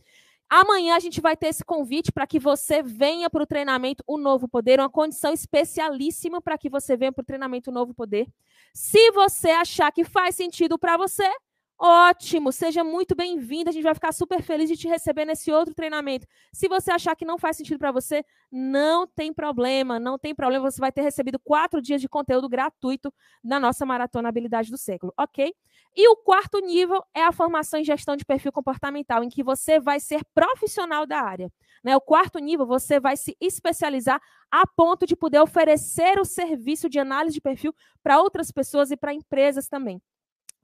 Amanhã 0.55 0.95
a 0.95 0.99
gente 0.99 1.19
vai 1.19 1.35
ter 1.35 1.47
esse 1.47 1.65
convite 1.65 2.11
para 2.11 2.27
que 2.27 2.37
você 2.37 2.83
venha 2.83 3.27
para 3.27 3.41
o 3.41 3.47
treinamento 3.47 4.03
O 4.05 4.19
Novo 4.19 4.47
Poder, 4.47 4.79
uma 4.79 4.87
condição 4.87 5.33
especialíssima 5.33 6.39
para 6.39 6.59
que 6.59 6.69
você 6.69 6.95
venha 6.95 7.11
para 7.11 7.23
o 7.23 7.25
treinamento 7.25 7.71
O 7.71 7.73
Novo 7.73 7.91
Poder. 7.91 8.27
Se 8.71 9.09
você 9.13 9.49
achar 9.49 9.91
que 9.91 10.03
faz 10.03 10.35
sentido 10.35 10.77
para 10.77 10.95
você, 10.95 11.27
Ótimo, 11.75 12.51
seja 12.51 12.83
muito 12.83 13.15
bem-vindo. 13.15 13.69
A 13.69 13.73
gente 13.73 13.83
vai 13.83 13.95
ficar 13.95 14.13
super 14.13 14.41
feliz 14.41 14.69
de 14.69 14.77
te 14.77 14.87
receber 14.87 15.25
nesse 15.25 15.51
outro 15.51 15.73
treinamento. 15.73 16.25
Se 16.53 16.67
você 16.67 16.91
achar 16.91 17.15
que 17.15 17.25
não 17.25 17.37
faz 17.37 17.57
sentido 17.57 17.77
para 17.77 17.91
você, 17.91 18.23
não 18.51 19.05
tem 19.07 19.33
problema, 19.33 19.99
não 19.99 20.17
tem 20.17 20.33
problema. 20.33 20.69
Você 20.69 20.79
vai 20.79 20.91
ter 20.91 21.01
recebido 21.01 21.39
quatro 21.39 21.81
dias 21.81 21.99
de 21.99 22.07
conteúdo 22.07 22.47
gratuito 22.47 23.11
na 23.43 23.59
nossa 23.59 23.85
Maratona 23.85 24.29
Habilidade 24.29 24.71
do 24.71 24.77
Século, 24.77 25.11
ok? 25.17 25.53
E 25.95 26.07
o 26.07 26.15
quarto 26.15 26.59
nível 26.59 27.03
é 27.13 27.23
a 27.23 27.31
formação 27.31 27.79
em 27.79 27.83
gestão 27.83 28.15
de 28.15 28.25
perfil 28.25 28.51
comportamental, 28.51 29.23
em 29.23 29.29
que 29.29 29.43
você 29.43 29.79
vai 29.79 29.99
ser 29.99 30.21
profissional 30.33 31.05
da 31.05 31.19
área. 31.19 31.51
Né? 31.83 31.95
O 31.95 32.01
quarto 32.01 32.39
nível, 32.39 32.65
você 32.65 32.99
vai 32.99 33.15
se 33.15 33.35
especializar 33.39 34.19
a 34.49 34.65
ponto 34.65 35.05
de 35.05 35.15
poder 35.15 35.39
oferecer 35.39 36.19
o 36.19 36.25
serviço 36.25 36.89
de 36.89 36.99
análise 36.99 37.35
de 37.35 37.41
perfil 37.41 37.75
para 38.01 38.19
outras 38.19 38.51
pessoas 38.51 38.89
e 38.91 38.97
para 38.97 39.13
empresas 39.13 39.67
também. 39.67 40.01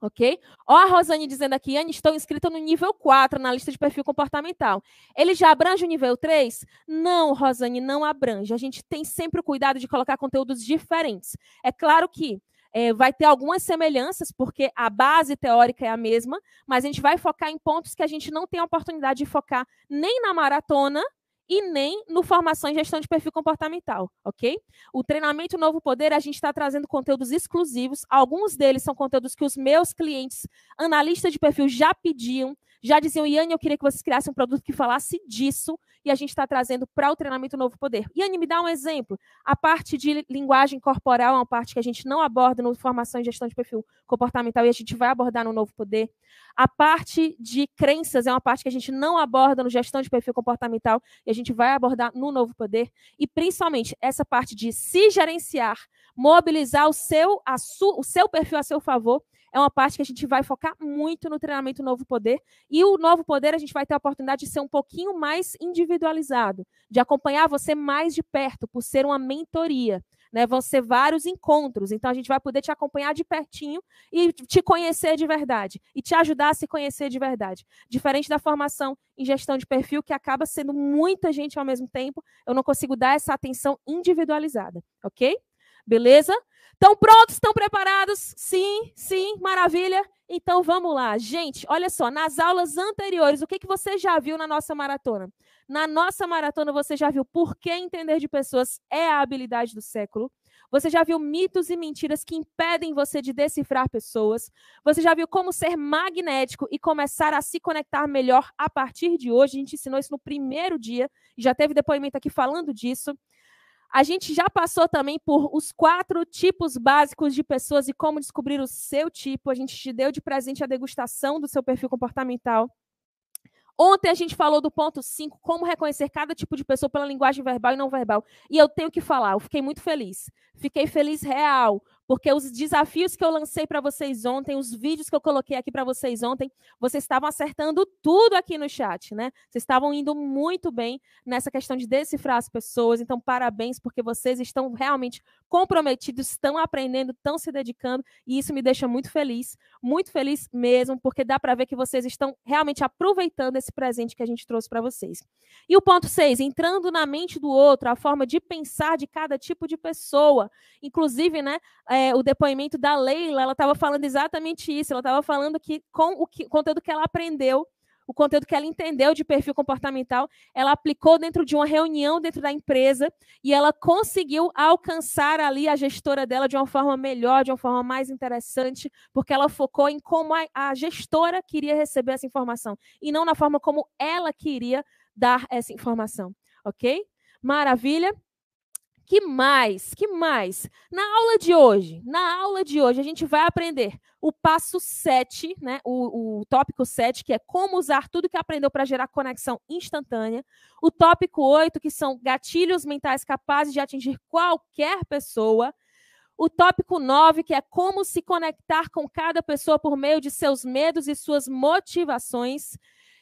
Ok? 0.02 0.40
Ó, 0.66 0.74
a 0.74 0.86
Rosane 0.86 1.26
dizendo 1.26 1.52
aqui, 1.52 1.76
Anne, 1.76 1.90
estou 1.90 2.14
inscrita 2.14 2.48
no 2.48 2.56
nível 2.56 2.92
4 2.94 3.38
na 3.38 3.52
lista 3.52 3.70
de 3.70 3.76
perfil 3.76 4.02
comportamental. 4.02 4.82
Ele 5.14 5.34
já 5.34 5.50
abrange 5.50 5.84
o 5.84 5.88
nível 5.88 6.16
3? 6.16 6.64
Não, 6.88 7.34
Rosane, 7.34 7.82
não 7.82 8.02
abrange. 8.02 8.54
A 8.54 8.56
gente 8.56 8.82
tem 8.82 9.04
sempre 9.04 9.40
o 9.40 9.44
cuidado 9.44 9.78
de 9.78 9.86
colocar 9.86 10.16
conteúdos 10.16 10.64
diferentes. 10.64 11.36
É 11.62 11.70
claro 11.70 12.08
que 12.08 12.40
é, 12.72 12.92
vai 12.92 13.12
ter 13.12 13.24
algumas 13.24 13.62
semelhanças, 13.62 14.32
porque 14.32 14.70
a 14.76 14.88
base 14.88 15.36
teórica 15.36 15.84
é 15.84 15.88
a 15.88 15.96
mesma, 15.96 16.40
mas 16.66 16.84
a 16.84 16.88
gente 16.88 17.00
vai 17.00 17.18
focar 17.18 17.50
em 17.50 17.58
pontos 17.58 17.94
que 17.94 18.02
a 18.02 18.06
gente 18.06 18.30
não 18.30 18.46
tem 18.46 18.60
a 18.60 18.64
oportunidade 18.64 19.18
de 19.18 19.26
focar 19.26 19.66
nem 19.88 20.20
na 20.22 20.32
maratona, 20.32 21.02
e 21.50 21.62
nem 21.62 22.04
no 22.08 22.22
formação 22.22 22.70
em 22.70 22.74
gestão 22.74 23.00
de 23.00 23.08
perfil 23.08 23.32
comportamental, 23.32 24.08
ok? 24.24 24.56
O 24.94 25.02
treinamento 25.02 25.58
Novo 25.58 25.80
Poder, 25.80 26.12
a 26.12 26.20
gente 26.20 26.36
está 26.36 26.52
trazendo 26.52 26.86
conteúdos 26.86 27.32
exclusivos. 27.32 28.06
Alguns 28.08 28.56
deles 28.56 28.84
são 28.84 28.94
conteúdos 28.94 29.34
que 29.34 29.44
os 29.44 29.56
meus 29.56 29.92
clientes, 29.92 30.46
analistas 30.78 31.32
de 31.32 31.40
perfil, 31.40 31.68
já 31.68 31.92
pediam, 31.92 32.56
já 32.82 32.98
diziam, 32.98 33.26
Iane, 33.26 33.52
eu 33.52 33.58
queria 33.58 33.76
que 33.76 33.82
vocês 33.82 34.02
criassem 34.02 34.30
um 34.30 34.34
produto 34.34 34.62
que 34.62 34.72
falasse 34.72 35.20
disso 35.26 35.78
e 36.04 36.10
a 36.10 36.14
gente 36.14 36.30
está 36.30 36.46
trazendo 36.46 36.86
para 36.86 37.10
o 37.10 37.16
treinamento 37.16 37.56
Novo 37.56 37.78
Poder. 37.78 38.06
Iane, 38.16 38.38
me 38.38 38.46
dá 38.46 38.60
um 38.60 38.68
exemplo. 38.68 39.18
A 39.44 39.54
parte 39.54 39.98
de 39.98 40.24
linguagem 40.30 40.80
corporal 40.80 41.34
é 41.34 41.38
uma 41.38 41.46
parte 41.46 41.74
que 41.74 41.78
a 41.78 41.82
gente 41.82 42.06
não 42.06 42.22
aborda 42.22 42.62
no 42.62 42.74
Formação 42.74 43.20
e 43.20 43.24
Gestão 43.24 43.46
de 43.46 43.54
Perfil 43.54 43.84
Comportamental 44.06 44.64
e 44.64 44.68
a 44.68 44.72
gente 44.72 44.96
vai 44.96 45.10
abordar 45.10 45.44
no 45.44 45.52
Novo 45.52 45.72
Poder. 45.74 46.10
A 46.56 46.66
parte 46.66 47.36
de 47.38 47.66
crenças 47.76 48.26
é 48.26 48.32
uma 48.32 48.40
parte 48.40 48.62
que 48.62 48.68
a 48.68 48.72
gente 48.72 48.90
não 48.90 49.18
aborda 49.18 49.62
no 49.62 49.68
Gestão 49.68 50.00
de 50.00 50.08
Perfil 50.08 50.32
Comportamental 50.32 51.02
e 51.26 51.30
a 51.30 51.34
gente 51.34 51.52
vai 51.52 51.72
abordar 51.72 52.12
no 52.14 52.32
Novo 52.32 52.54
Poder. 52.54 52.90
E 53.18 53.26
principalmente 53.26 53.94
essa 54.00 54.24
parte 54.24 54.54
de 54.54 54.72
se 54.72 55.10
gerenciar, 55.10 55.78
mobilizar 56.16 56.88
o 56.88 56.92
seu, 56.92 57.42
a 57.44 57.58
su, 57.58 57.96
o 57.98 58.02
seu 58.02 58.28
perfil 58.28 58.58
a 58.58 58.62
seu 58.62 58.80
favor 58.80 59.22
é 59.52 59.58
uma 59.58 59.70
parte 59.70 59.96
que 59.96 60.02
a 60.02 60.04
gente 60.04 60.26
vai 60.26 60.42
focar 60.42 60.74
muito 60.80 61.28
no 61.28 61.38
treinamento 61.38 61.82
Novo 61.82 62.04
Poder. 62.04 62.40
E 62.70 62.84
o 62.84 62.96
Novo 62.96 63.24
Poder 63.24 63.54
a 63.54 63.58
gente 63.58 63.72
vai 63.72 63.84
ter 63.84 63.94
a 63.94 63.96
oportunidade 63.96 64.44
de 64.44 64.50
ser 64.50 64.60
um 64.60 64.68
pouquinho 64.68 65.18
mais 65.18 65.56
individualizado, 65.60 66.66
de 66.90 67.00
acompanhar 67.00 67.48
você 67.48 67.74
mais 67.74 68.14
de 68.14 68.22
perto, 68.22 68.68
por 68.68 68.82
ser 68.82 69.04
uma 69.04 69.18
mentoria. 69.18 70.02
Né, 70.32 70.46
vão 70.46 70.60
ser 70.60 70.80
vários 70.80 71.26
encontros, 71.26 71.90
então 71.90 72.08
a 72.08 72.14
gente 72.14 72.28
vai 72.28 72.38
poder 72.38 72.60
te 72.62 72.70
acompanhar 72.70 73.12
de 73.12 73.24
pertinho 73.24 73.82
e 74.12 74.32
te 74.32 74.62
conhecer 74.62 75.16
de 75.16 75.26
verdade 75.26 75.82
e 75.92 76.00
te 76.00 76.14
ajudar 76.14 76.50
a 76.50 76.54
se 76.54 76.68
conhecer 76.68 77.08
de 77.08 77.18
verdade. 77.18 77.66
Diferente 77.88 78.28
da 78.28 78.38
formação 78.38 78.96
em 79.18 79.24
gestão 79.24 79.58
de 79.58 79.66
perfil, 79.66 80.04
que 80.04 80.12
acaba 80.12 80.46
sendo 80.46 80.72
muita 80.72 81.32
gente 81.32 81.58
ao 81.58 81.64
mesmo 81.64 81.88
tempo, 81.88 82.22
eu 82.46 82.54
não 82.54 82.62
consigo 82.62 82.94
dar 82.94 83.16
essa 83.16 83.34
atenção 83.34 83.76
individualizada, 83.84 84.80
ok? 85.04 85.36
Beleza? 85.84 86.32
Estão 86.82 86.96
prontos? 86.96 87.34
Estão 87.34 87.52
preparados? 87.52 88.32
Sim, 88.38 88.90
sim, 88.96 89.36
maravilha. 89.38 90.02
Então 90.26 90.62
vamos 90.62 90.94
lá. 90.94 91.18
Gente, 91.18 91.66
olha 91.68 91.90
só, 91.90 92.10
nas 92.10 92.38
aulas 92.38 92.78
anteriores, 92.78 93.42
o 93.42 93.46
que, 93.46 93.58
que 93.58 93.66
você 93.66 93.98
já 93.98 94.18
viu 94.18 94.38
na 94.38 94.46
nossa 94.46 94.74
maratona? 94.74 95.30
Na 95.68 95.86
nossa 95.86 96.26
maratona, 96.26 96.72
você 96.72 96.96
já 96.96 97.10
viu 97.10 97.22
por 97.22 97.54
que 97.54 97.70
entender 97.70 98.18
de 98.18 98.26
pessoas 98.26 98.80
é 98.90 99.10
a 99.10 99.20
habilidade 99.20 99.74
do 99.74 99.82
século. 99.82 100.32
Você 100.70 100.88
já 100.88 101.04
viu 101.04 101.18
mitos 101.18 101.68
e 101.68 101.76
mentiras 101.76 102.24
que 102.24 102.34
impedem 102.34 102.94
você 102.94 103.20
de 103.20 103.34
decifrar 103.34 103.86
pessoas. 103.90 104.50
Você 104.82 105.02
já 105.02 105.12
viu 105.12 105.28
como 105.28 105.52
ser 105.52 105.76
magnético 105.76 106.66
e 106.70 106.78
começar 106.78 107.34
a 107.34 107.42
se 107.42 107.60
conectar 107.60 108.06
melhor 108.06 108.48
a 108.56 108.70
partir 108.70 109.18
de 109.18 109.30
hoje. 109.30 109.58
A 109.58 109.60
gente 109.60 109.74
ensinou 109.74 110.00
isso 110.00 110.12
no 110.12 110.18
primeiro 110.18 110.78
dia. 110.78 111.10
Já 111.36 111.54
teve 111.54 111.74
depoimento 111.74 112.16
aqui 112.16 112.30
falando 112.30 112.72
disso. 112.72 113.14
A 113.92 114.02
gente 114.04 114.32
já 114.32 114.48
passou 114.48 114.88
também 114.88 115.18
por 115.18 115.50
os 115.52 115.72
quatro 115.72 116.24
tipos 116.24 116.76
básicos 116.76 117.34
de 117.34 117.42
pessoas 117.42 117.88
e 117.88 117.92
como 117.92 118.20
descobrir 118.20 118.60
o 118.60 118.66
seu 118.66 119.10
tipo. 119.10 119.50
A 119.50 119.54
gente 119.54 119.76
te 119.76 119.92
deu 119.92 120.12
de 120.12 120.20
presente 120.20 120.62
a 120.62 120.66
degustação 120.66 121.40
do 121.40 121.48
seu 121.48 121.62
perfil 121.62 121.88
comportamental. 121.88 122.70
Ontem 123.82 124.10
a 124.10 124.14
gente 124.14 124.36
falou 124.36 124.60
do 124.60 124.70
ponto 124.70 125.02
5, 125.02 125.38
como 125.40 125.64
reconhecer 125.64 126.10
cada 126.10 126.34
tipo 126.34 126.54
de 126.54 126.62
pessoa 126.62 126.90
pela 126.90 127.06
linguagem 127.06 127.42
verbal 127.42 127.72
e 127.72 127.76
não 127.76 127.88
verbal. 127.88 128.22
E 128.50 128.58
eu 128.58 128.68
tenho 128.68 128.90
que 128.90 129.00
falar, 129.00 129.32
eu 129.32 129.40
fiquei 129.40 129.62
muito 129.62 129.80
feliz. 129.80 130.30
Fiquei 130.56 130.86
feliz 130.86 131.22
real, 131.22 131.82
porque 132.10 132.32
os 132.32 132.50
desafios 132.50 133.14
que 133.14 133.24
eu 133.24 133.30
lancei 133.30 133.68
para 133.68 133.80
vocês 133.80 134.24
ontem, 134.24 134.56
os 134.56 134.74
vídeos 134.74 135.08
que 135.08 135.14
eu 135.14 135.20
coloquei 135.20 135.56
aqui 135.56 135.70
para 135.70 135.84
vocês 135.84 136.24
ontem, 136.24 136.50
vocês 136.80 137.04
estavam 137.04 137.28
acertando 137.28 137.86
tudo 138.02 138.34
aqui 138.34 138.58
no 138.58 138.68
chat, 138.68 139.14
né? 139.14 139.30
Vocês 139.48 139.62
estavam 139.62 139.94
indo 139.94 140.12
muito 140.12 140.72
bem 140.72 141.00
nessa 141.24 141.52
questão 141.52 141.76
de 141.76 141.86
decifrar 141.86 142.36
as 142.38 142.48
pessoas. 142.48 143.00
Então, 143.00 143.20
parabéns, 143.20 143.78
porque 143.78 144.02
vocês 144.02 144.40
estão 144.40 144.72
realmente 144.72 145.22
comprometidos, 145.48 146.32
estão 146.32 146.58
aprendendo, 146.58 147.12
estão 147.12 147.38
se 147.38 147.52
dedicando, 147.52 148.04
e 148.26 148.38
isso 148.38 148.52
me 148.52 148.60
deixa 148.60 148.88
muito 148.88 149.08
feliz, 149.08 149.56
muito 149.80 150.10
feliz 150.10 150.48
mesmo, 150.52 150.98
porque 150.98 151.22
dá 151.22 151.38
para 151.38 151.54
ver 151.54 151.66
que 151.66 151.76
vocês 151.76 152.04
estão 152.04 152.36
realmente 152.44 152.82
aproveitando 152.82 153.54
esse 153.54 153.70
presente 153.70 154.16
que 154.16 154.22
a 154.24 154.26
gente 154.26 154.44
trouxe 154.48 154.68
para 154.68 154.80
vocês. 154.80 155.22
E 155.68 155.76
o 155.76 155.80
ponto 155.80 156.08
6, 156.08 156.40
entrando 156.40 156.90
na 156.90 157.06
mente 157.06 157.38
do 157.38 157.48
outro, 157.48 157.88
a 157.88 157.94
forma 157.94 158.26
de 158.26 158.40
pensar 158.40 158.96
de 158.96 159.06
cada 159.06 159.38
tipo 159.38 159.68
de 159.68 159.76
pessoa. 159.76 160.50
Inclusive, 160.82 161.40
né? 161.40 161.58
É, 161.88 161.99
é, 162.00 162.14
o 162.14 162.22
depoimento 162.22 162.78
da 162.78 162.96
Leila, 162.96 163.42
ela 163.42 163.52
estava 163.52 163.74
falando 163.74 164.04
exatamente 164.04 164.72
isso. 164.72 164.92
Ela 164.92 165.00
estava 165.00 165.22
falando 165.22 165.60
que 165.60 165.82
com 165.92 166.14
o, 166.22 166.26
que, 166.26 166.48
conteúdo 166.48 166.80
que 166.80 166.90
ela 166.90 167.04
aprendeu, 167.04 167.66
o 168.06 168.14
conteúdo 168.14 168.46
que 168.46 168.54
ela 168.54 168.66
entendeu 168.66 169.14
de 169.14 169.22
perfil 169.22 169.54
comportamental, 169.54 170.28
ela 170.52 170.72
aplicou 170.72 171.16
dentro 171.18 171.44
de 171.44 171.54
uma 171.54 171.66
reunião 171.66 172.20
dentro 172.20 172.40
da 172.40 172.50
empresa 172.50 173.12
e 173.44 173.54
ela 173.54 173.72
conseguiu 173.72 174.50
alcançar 174.54 175.38
ali 175.38 175.68
a 175.68 175.76
gestora 175.76 176.26
dela 176.26 176.48
de 176.48 176.56
uma 176.56 176.66
forma 176.66 176.96
melhor, 176.96 177.44
de 177.44 177.52
uma 177.52 177.56
forma 177.56 177.84
mais 177.84 178.10
interessante, 178.10 178.90
porque 179.12 179.32
ela 179.32 179.48
focou 179.48 179.88
em 179.88 180.00
como 180.00 180.34
a, 180.34 180.44
a 180.52 180.74
gestora 180.74 181.40
queria 181.40 181.76
receber 181.76 182.12
essa 182.12 182.26
informação 182.26 182.76
e 183.00 183.12
não 183.12 183.24
na 183.24 183.34
forma 183.34 183.60
como 183.60 183.86
ela 183.96 184.32
queria 184.32 184.84
dar 185.14 185.46
essa 185.48 185.72
informação, 185.72 186.34
ok? 186.64 187.04
Maravilha? 187.40 188.12
Que 189.10 189.20
mais? 189.22 189.92
Que 189.92 190.06
mais? 190.06 190.70
Na 190.88 191.02
aula 191.02 191.36
de 191.36 191.52
hoje, 191.52 192.00
na 192.04 192.42
aula 192.42 192.62
de 192.62 192.80
hoje, 192.80 193.00
a 193.00 193.02
gente 193.02 193.26
vai 193.26 193.40
aprender 193.40 193.98
o 194.20 194.30
passo 194.30 194.78
7, 194.78 195.56
né? 195.60 195.80
O, 195.84 196.38
o 196.38 196.44
tópico 196.44 196.86
7, 196.86 197.24
que 197.24 197.32
é 197.32 197.38
como 197.40 197.76
usar 197.76 198.08
tudo 198.08 198.28
que 198.28 198.36
aprendeu 198.36 198.70
para 198.70 198.84
gerar 198.84 199.08
conexão 199.08 199.60
instantânea. 199.68 200.44
O 200.80 200.92
tópico 200.92 201.42
8, 201.42 201.80
que 201.80 201.90
são 201.90 202.20
gatilhos 202.22 202.84
mentais 202.84 203.24
capazes 203.24 203.72
de 203.72 203.80
atingir 203.80 204.16
qualquer 204.28 205.04
pessoa. 205.06 205.74
O 206.38 206.48
tópico 206.48 207.00
9, 207.00 207.42
que 207.42 207.52
é 207.52 207.60
como 207.60 208.04
se 208.04 208.22
conectar 208.22 208.88
com 208.90 209.08
cada 209.08 209.42
pessoa 209.42 209.76
por 209.76 209.96
meio 209.96 210.20
de 210.20 210.30
seus 210.30 210.64
medos 210.64 211.08
e 211.08 211.16
suas 211.16 211.48
motivações. 211.48 212.78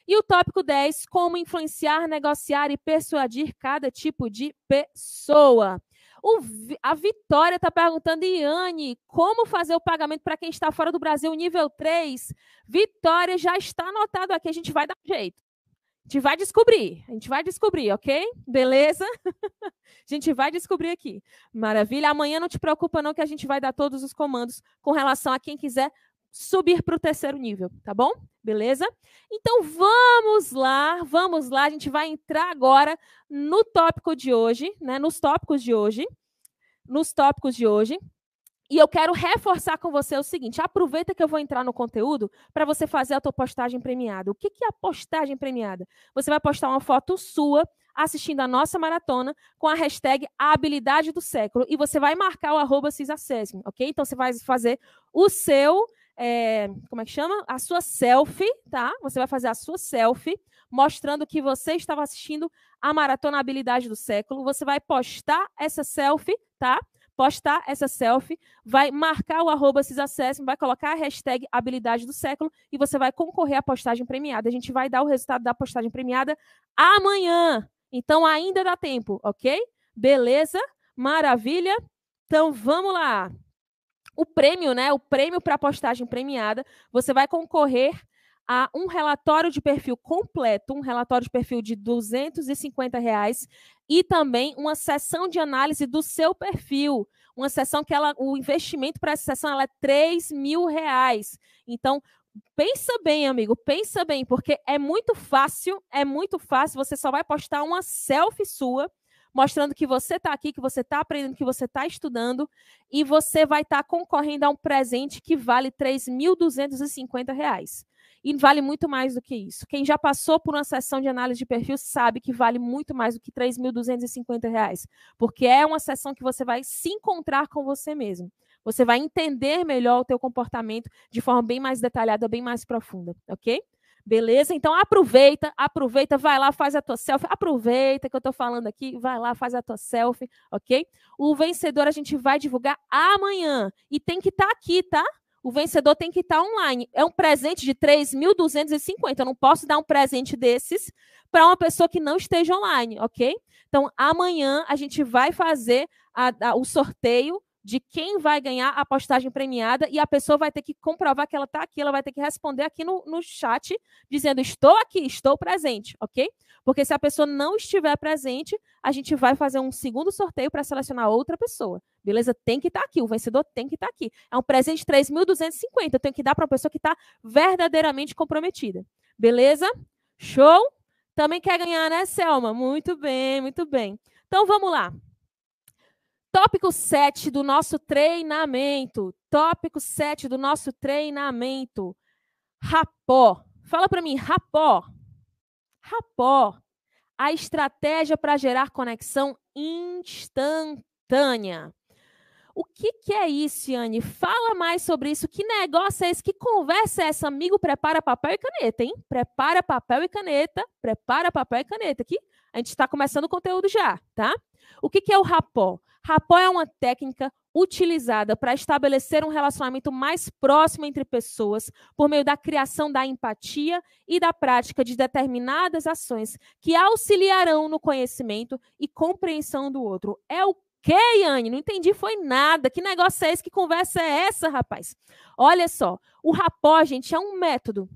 E 0.08 0.16
o 0.16 0.22
tópico 0.22 0.62
10, 0.62 1.04
como 1.04 1.36
influenciar, 1.36 2.08
negociar 2.08 2.70
e 2.70 2.78
persuadir 2.78 3.54
cada 3.58 3.90
tipo 3.90 4.30
de 4.30 4.54
pessoa. 4.66 5.78
O, 6.22 6.40
a 6.82 6.94
Vitória 6.94 7.56
está 7.56 7.70
perguntando, 7.70 8.24
Iane, 8.24 8.98
como 9.06 9.44
fazer 9.44 9.74
o 9.74 9.80
pagamento 9.80 10.22
para 10.22 10.38
quem 10.38 10.48
está 10.48 10.72
fora 10.72 10.90
do 10.90 10.98
Brasil, 10.98 11.30
nível 11.34 11.68
3? 11.68 12.32
Vitória 12.66 13.36
já 13.36 13.58
está 13.58 13.84
anotado 13.84 14.32
aqui, 14.32 14.48
a 14.48 14.52
gente 14.52 14.72
vai 14.72 14.86
dar 14.86 14.96
um 14.96 15.14
jeito. 15.14 15.36
A 15.36 16.08
gente 16.08 16.20
vai 16.20 16.36
descobrir, 16.38 17.04
a 17.06 17.12
gente 17.12 17.28
vai 17.28 17.44
descobrir, 17.44 17.92
ok? 17.92 18.26
Beleza? 18.46 19.04
a 19.62 19.70
gente 20.06 20.32
vai 20.32 20.50
descobrir 20.50 20.88
aqui. 20.88 21.22
Maravilha. 21.52 22.08
Amanhã 22.08 22.40
não 22.40 22.48
te 22.48 22.58
preocupa 22.58 23.02
não 23.02 23.12
que 23.12 23.20
a 23.20 23.26
gente 23.26 23.46
vai 23.46 23.60
dar 23.60 23.74
todos 23.74 24.02
os 24.02 24.14
comandos 24.14 24.62
com 24.80 24.92
relação 24.92 25.34
a 25.34 25.38
quem 25.38 25.54
quiser 25.54 25.92
subir 26.30 26.82
para 26.82 26.96
o 26.96 26.98
terceiro 26.98 27.36
nível, 27.36 27.70
tá 27.82 27.92
bom? 27.92 28.12
Beleza? 28.42 28.86
Então 29.30 29.62
vamos 29.62 30.52
lá, 30.52 31.02
vamos 31.04 31.50
lá. 31.50 31.64
A 31.64 31.70
gente 31.70 31.90
vai 31.90 32.08
entrar 32.08 32.50
agora 32.50 32.98
no 33.28 33.64
tópico 33.64 34.14
de 34.14 34.32
hoje, 34.32 34.72
né? 34.80 34.98
Nos 34.98 35.20
tópicos 35.20 35.62
de 35.62 35.74
hoje. 35.74 36.06
Nos 36.86 37.12
tópicos 37.12 37.54
de 37.54 37.66
hoje. 37.66 37.98
E 38.70 38.76
eu 38.76 38.86
quero 38.86 39.12
reforçar 39.12 39.78
com 39.78 39.90
você 39.90 40.16
o 40.16 40.22
seguinte: 40.22 40.60
aproveita 40.60 41.14
que 41.14 41.22
eu 41.22 41.28
vou 41.28 41.38
entrar 41.38 41.64
no 41.64 41.72
conteúdo 41.72 42.30
para 42.52 42.64
você 42.64 42.86
fazer 42.86 43.14
a 43.14 43.20
tua 43.20 43.32
postagem 43.32 43.80
premiada. 43.80 44.30
O 44.30 44.34
que, 44.34 44.48
é 44.62 44.68
a 44.68 44.72
postagem 44.72 45.36
premiada? 45.36 45.86
Você 46.14 46.30
vai 46.30 46.38
postar 46.38 46.68
uma 46.68 46.80
foto 46.80 47.16
sua 47.16 47.66
assistindo 47.94 48.40
a 48.40 48.46
nossa 48.46 48.78
maratona 48.78 49.34
com 49.58 49.66
a 49.66 49.74
hashtag 49.74 50.26
habilidade 50.38 51.10
do 51.10 51.20
século 51.20 51.66
e 51.68 51.76
você 51.76 51.98
vai 51.98 52.14
marcar 52.14 52.54
o 52.54 52.58
arroba 52.58 52.90
ok? 53.64 53.88
Então 53.88 54.04
você 54.04 54.14
vai 54.14 54.32
fazer 54.38 54.78
o 55.12 55.28
seu 55.28 55.84
é, 56.18 56.68
como 56.90 57.00
é 57.00 57.04
que 57.04 57.12
chama? 57.12 57.44
A 57.46 57.60
sua 57.60 57.80
selfie, 57.80 58.52
tá? 58.68 58.92
Você 59.02 59.20
vai 59.20 59.28
fazer 59.28 59.46
a 59.46 59.54
sua 59.54 59.78
selfie, 59.78 60.38
mostrando 60.68 61.24
que 61.24 61.40
você 61.40 61.74
estava 61.74 62.02
assistindo 62.02 62.50
a 62.82 62.92
Maratona 62.92 63.38
Habilidade 63.38 63.88
do 63.88 63.94
Século. 63.94 64.42
Você 64.42 64.64
vai 64.64 64.80
postar 64.80 65.46
essa 65.58 65.84
selfie, 65.84 66.36
tá? 66.58 66.80
Postar 67.16 67.62
essa 67.68 67.86
selfie, 67.86 68.38
vai 68.64 68.90
marcar 68.90 69.42
o 69.42 69.48
arroba 69.48 69.82
CISACESM, 69.82 70.44
vai 70.44 70.56
colocar 70.56 70.92
a 70.92 70.96
hashtag 70.96 71.46
Habilidade 71.52 72.04
do 72.04 72.12
Século 72.12 72.50
e 72.70 72.76
você 72.76 72.98
vai 72.98 73.12
concorrer 73.12 73.56
à 73.56 73.62
postagem 73.62 74.04
premiada. 74.04 74.48
A 74.48 74.52
gente 74.52 74.72
vai 74.72 74.88
dar 74.88 75.02
o 75.02 75.06
resultado 75.06 75.42
da 75.42 75.54
postagem 75.54 75.90
premiada 75.90 76.36
amanhã. 76.76 77.68
Então 77.92 78.26
ainda 78.26 78.62
dá 78.62 78.76
tempo, 78.76 79.20
ok? 79.22 79.60
Beleza? 79.94 80.60
Maravilha? 80.96 81.76
Então 82.26 82.52
vamos 82.52 82.92
lá 82.92 83.32
o 84.18 84.26
prêmio, 84.26 84.72
né? 84.74 84.92
O 84.92 84.98
prêmio 84.98 85.40
para 85.40 85.56
postagem 85.56 86.04
premiada, 86.04 86.66
você 86.90 87.14
vai 87.14 87.28
concorrer 87.28 87.94
a 88.48 88.68
um 88.74 88.88
relatório 88.88 89.48
de 89.48 89.60
perfil 89.60 89.96
completo, 89.96 90.74
um 90.74 90.80
relatório 90.80 91.22
de 91.22 91.30
perfil 91.30 91.62
de 91.62 91.76
250 91.76 92.98
reais 92.98 93.46
e 93.88 94.02
também 94.02 94.54
uma 94.58 94.74
sessão 94.74 95.28
de 95.28 95.38
análise 95.38 95.86
do 95.86 96.02
seu 96.02 96.34
perfil. 96.34 97.08
Uma 97.36 97.48
sessão 97.48 97.84
que 97.84 97.94
ela, 97.94 98.12
o 98.18 98.36
investimento 98.36 98.98
para 98.98 99.12
essa 99.12 99.22
sessão 99.22 99.52
ela 99.52 99.62
é 99.62 99.68
3 99.80 100.32
mil 100.32 100.66
reais. 100.66 101.38
Então, 101.64 102.02
pensa 102.56 102.92
bem, 103.04 103.28
amigo, 103.28 103.54
pensa 103.54 104.04
bem, 104.04 104.24
porque 104.24 104.58
é 104.66 104.80
muito 104.80 105.14
fácil, 105.14 105.80
é 105.92 106.04
muito 106.04 106.40
fácil, 106.40 106.76
você 106.76 106.96
só 106.96 107.12
vai 107.12 107.22
postar 107.22 107.62
uma 107.62 107.82
selfie 107.82 108.44
sua 108.44 108.90
mostrando 109.34 109.74
que 109.74 109.86
você 109.86 110.16
está 110.16 110.32
aqui, 110.32 110.52
que 110.52 110.60
você 110.60 110.80
está 110.80 111.00
aprendendo, 111.00 111.36
que 111.36 111.44
você 111.44 111.66
está 111.66 111.86
estudando, 111.86 112.48
e 112.90 113.04
você 113.04 113.46
vai 113.46 113.62
estar 113.62 113.78
tá 113.78 113.82
concorrendo 113.82 114.44
a 114.44 114.50
um 114.50 114.56
presente 114.56 115.20
que 115.20 115.36
vale 115.36 115.68
R$ 115.68 115.74
3.250. 115.78 117.84
E 118.24 118.34
vale 118.34 118.60
muito 118.60 118.88
mais 118.88 119.14
do 119.14 119.22
que 119.22 119.36
isso. 119.36 119.64
Quem 119.68 119.84
já 119.84 119.96
passou 119.96 120.40
por 120.40 120.54
uma 120.54 120.64
sessão 120.64 121.00
de 121.00 121.06
análise 121.06 121.38
de 121.38 121.46
perfil 121.46 121.78
sabe 121.78 122.20
que 122.20 122.32
vale 122.32 122.58
muito 122.58 122.94
mais 122.94 123.14
do 123.14 123.20
que 123.20 123.30
R$ 123.34 123.46
3.250, 123.46 124.86
porque 125.16 125.46
é 125.46 125.64
uma 125.64 125.78
sessão 125.78 126.14
que 126.14 126.22
você 126.22 126.44
vai 126.44 126.64
se 126.64 126.88
encontrar 126.88 127.46
com 127.46 127.64
você 127.64 127.94
mesmo. 127.94 128.30
Você 128.64 128.84
vai 128.84 128.98
entender 128.98 129.64
melhor 129.64 130.00
o 130.00 130.04
teu 130.04 130.18
comportamento 130.18 130.90
de 131.10 131.20
forma 131.20 131.42
bem 131.42 131.60
mais 131.60 131.80
detalhada, 131.80 132.28
bem 132.28 132.42
mais 132.42 132.64
profunda, 132.64 133.14
ok? 133.28 133.62
Beleza? 134.08 134.54
Então 134.54 134.72
aproveita, 134.72 135.52
aproveita, 135.54 136.16
vai 136.16 136.38
lá, 136.38 136.50
faz 136.50 136.74
a 136.74 136.80
tua 136.80 136.96
selfie. 136.96 137.26
Aproveita 137.28 138.08
que 138.08 138.16
eu 138.16 138.18
estou 138.18 138.32
falando 138.32 138.66
aqui, 138.66 138.98
vai 138.98 139.18
lá, 139.18 139.34
faz 139.34 139.54
a 139.54 139.60
tua 139.60 139.76
selfie, 139.76 140.30
ok? 140.50 140.86
O 141.18 141.36
vencedor 141.36 141.86
a 141.86 141.90
gente 141.90 142.16
vai 142.16 142.38
divulgar 142.38 142.78
amanhã. 142.90 143.70
E 143.90 144.00
tem 144.00 144.18
que 144.18 144.30
estar 144.30 144.46
tá 144.46 144.50
aqui, 144.50 144.82
tá? 144.82 145.04
O 145.42 145.52
vencedor 145.52 145.94
tem 145.94 146.10
que 146.10 146.20
estar 146.20 146.36
tá 146.36 146.42
online. 146.42 146.88
É 146.94 147.04
um 147.04 147.10
presente 147.10 147.66
de 147.66 147.74
3.250. 147.74 149.18
Eu 149.18 149.26
não 149.26 149.34
posso 149.34 149.66
dar 149.66 149.76
um 149.76 149.82
presente 149.84 150.38
desses 150.38 150.90
para 151.30 151.44
uma 151.44 151.56
pessoa 151.56 151.86
que 151.86 152.00
não 152.00 152.16
esteja 152.16 152.56
online, 152.56 152.98
ok? 153.00 153.36
Então, 153.68 153.90
amanhã 153.94 154.64
a 154.66 154.74
gente 154.74 155.04
vai 155.04 155.32
fazer 155.32 155.86
a, 156.14 156.32
a, 156.48 156.54
o 156.56 156.64
sorteio 156.64 157.42
de 157.68 157.80
quem 157.80 158.18
vai 158.18 158.40
ganhar 158.40 158.70
a 158.70 158.86
postagem 158.86 159.30
premiada 159.30 159.86
e 159.90 159.98
a 159.98 160.06
pessoa 160.06 160.38
vai 160.38 160.50
ter 160.50 160.62
que 160.62 160.72
comprovar 160.80 161.28
que 161.28 161.36
ela 161.36 161.44
está 161.44 161.62
aqui, 161.62 161.82
ela 161.82 161.92
vai 161.92 162.02
ter 162.02 162.12
que 162.12 162.20
responder 162.20 162.62
aqui 162.62 162.82
no, 162.82 163.04
no 163.06 163.20
chat, 163.20 163.78
dizendo 164.10 164.40
estou 164.40 164.74
aqui, 164.78 165.00
estou 165.00 165.36
presente, 165.36 165.94
ok? 166.00 166.30
Porque 166.64 166.82
se 166.82 166.94
a 166.94 166.98
pessoa 166.98 167.26
não 167.26 167.56
estiver 167.56 167.94
presente, 167.98 168.58
a 168.82 168.90
gente 168.90 169.14
vai 169.14 169.36
fazer 169.36 169.60
um 169.60 169.70
segundo 169.70 170.10
sorteio 170.10 170.50
para 170.50 170.64
selecionar 170.64 171.10
outra 171.10 171.36
pessoa. 171.36 171.82
Beleza? 172.02 172.32
Tem 172.42 172.58
que 172.58 172.68
estar 172.68 172.80
tá 172.80 172.86
aqui, 172.86 173.02
o 173.02 173.06
vencedor 173.06 173.44
tem 173.54 173.68
que 173.68 173.74
estar 173.74 173.88
tá 173.88 173.92
aqui. 173.94 174.10
É 174.32 174.36
um 174.38 174.42
presente 174.42 174.78
de 174.78 174.86
3.250, 174.86 175.92
eu 175.92 176.00
tenho 176.00 176.14
que 176.14 176.22
dar 176.22 176.34
para 176.34 176.44
uma 176.44 176.48
pessoa 176.48 176.70
que 176.70 176.78
está 176.78 176.96
verdadeiramente 177.22 178.14
comprometida. 178.14 178.82
Beleza? 179.18 179.70
Show? 180.16 180.72
Também 181.14 181.38
quer 181.38 181.58
ganhar, 181.58 181.90
né, 181.90 182.06
Selma? 182.06 182.54
Muito 182.54 182.96
bem, 182.96 183.42
muito 183.42 183.66
bem. 183.66 184.00
Então 184.26 184.46
vamos 184.46 184.70
lá. 184.70 184.90
Tópico 186.30 186.70
7 186.70 187.30
do 187.30 187.42
nosso 187.42 187.78
treinamento. 187.78 189.14
Tópico 189.30 189.80
7 189.80 190.28
do 190.28 190.36
nosso 190.36 190.72
treinamento. 190.72 191.96
Rapó. 192.62 193.44
Fala 193.64 193.88
para 193.88 194.02
mim, 194.02 194.16
rapó. 194.16 194.84
Rapó. 195.82 196.58
a 197.16 197.32
estratégia 197.32 198.16
para 198.16 198.36
gerar 198.36 198.70
conexão 198.70 199.36
instantânea. 199.56 200.84
O 202.54 202.64
que, 202.64 202.92
que 202.92 203.12
é 203.12 203.28
isso, 203.28 203.70
Yane? 203.70 204.00
Fala 204.00 204.54
mais 204.54 204.82
sobre 204.82 205.10
isso. 205.10 205.28
Que 205.28 205.44
negócio 205.44 206.04
é 206.04 206.10
esse? 206.10 206.22
Que 206.22 206.32
conversa 206.32 207.02
é 207.02 207.06
essa? 207.06 207.28
Amigo, 207.28 207.58
prepara 207.58 208.02
papel 208.02 208.32
e 208.32 208.38
caneta, 208.38 208.82
hein? 208.84 208.92
Prepara 209.08 209.62
papel 209.62 210.02
e 210.02 210.08
caneta. 210.08 210.64
Prepara 210.82 211.30
papel 211.30 211.60
e 211.60 211.64
caneta. 211.64 212.02
Aqui, 212.02 212.18
a 212.52 212.58
gente 212.58 212.68
está 212.68 212.88
começando 212.88 213.24
o 213.24 213.28
conteúdo 213.28 213.68
já, 213.68 213.98
tá? 214.14 214.34
O 214.82 214.90
que, 214.90 215.00
que 215.00 215.12
é 215.12 215.18
o 215.18 215.22
rapó? 215.22 215.78
Rapó 216.08 216.38
é 216.38 216.48
uma 216.48 216.66
técnica 216.66 217.30
utilizada 217.54 218.34
para 218.34 218.54
estabelecer 218.54 219.22
um 219.26 219.28
relacionamento 219.28 219.92
mais 219.92 220.30
próximo 220.30 220.86
entre 220.86 221.04
pessoas 221.04 221.70
por 221.94 222.08
meio 222.08 222.24
da 222.24 222.34
criação 222.34 222.90
da 222.90 223.04
empatia 223.04 223.82
e 224.08 224.18
da 224.18 224.32
prática 224.32 224.82
de 224.82 224.96
determinadas 224.96 225.86
ações 225.86 226.38
que 226.62 226.74
auxiliarão 226.74 227.68
no 227.68 227.78
conhecimento 227.78 228.58
e 228.80 228.88
compreensão 228.88 229.70
do 229.70 229.82
outro. 229.82 230.18
É 230.30 230.42
o 230.46 230.56
que, 230.80 230.94
Yane? 230.94 231.50
Não 231.50 231.58
entendi, 231.58 231.92
foi 231.92 232.16
nada. 232.16 232.70
Que 232.70 232.80
negócio 232.80 233.26
é 233.26 233.32
esse? 233.32 233.42
Que 233.42 233.50
conversa 233.50 234.00
é 234.00 234.28
essa, 234.28 234.48
rapaz? 234.48 234.96
Olha 235.36 235.68
só, 235.68 235.98
o 236.22 236.32
rapó, 236.32 236.82
gente, 236.86 237.14
é 237.14 237.18
um 237.18 237.38
método. 237.38 237.86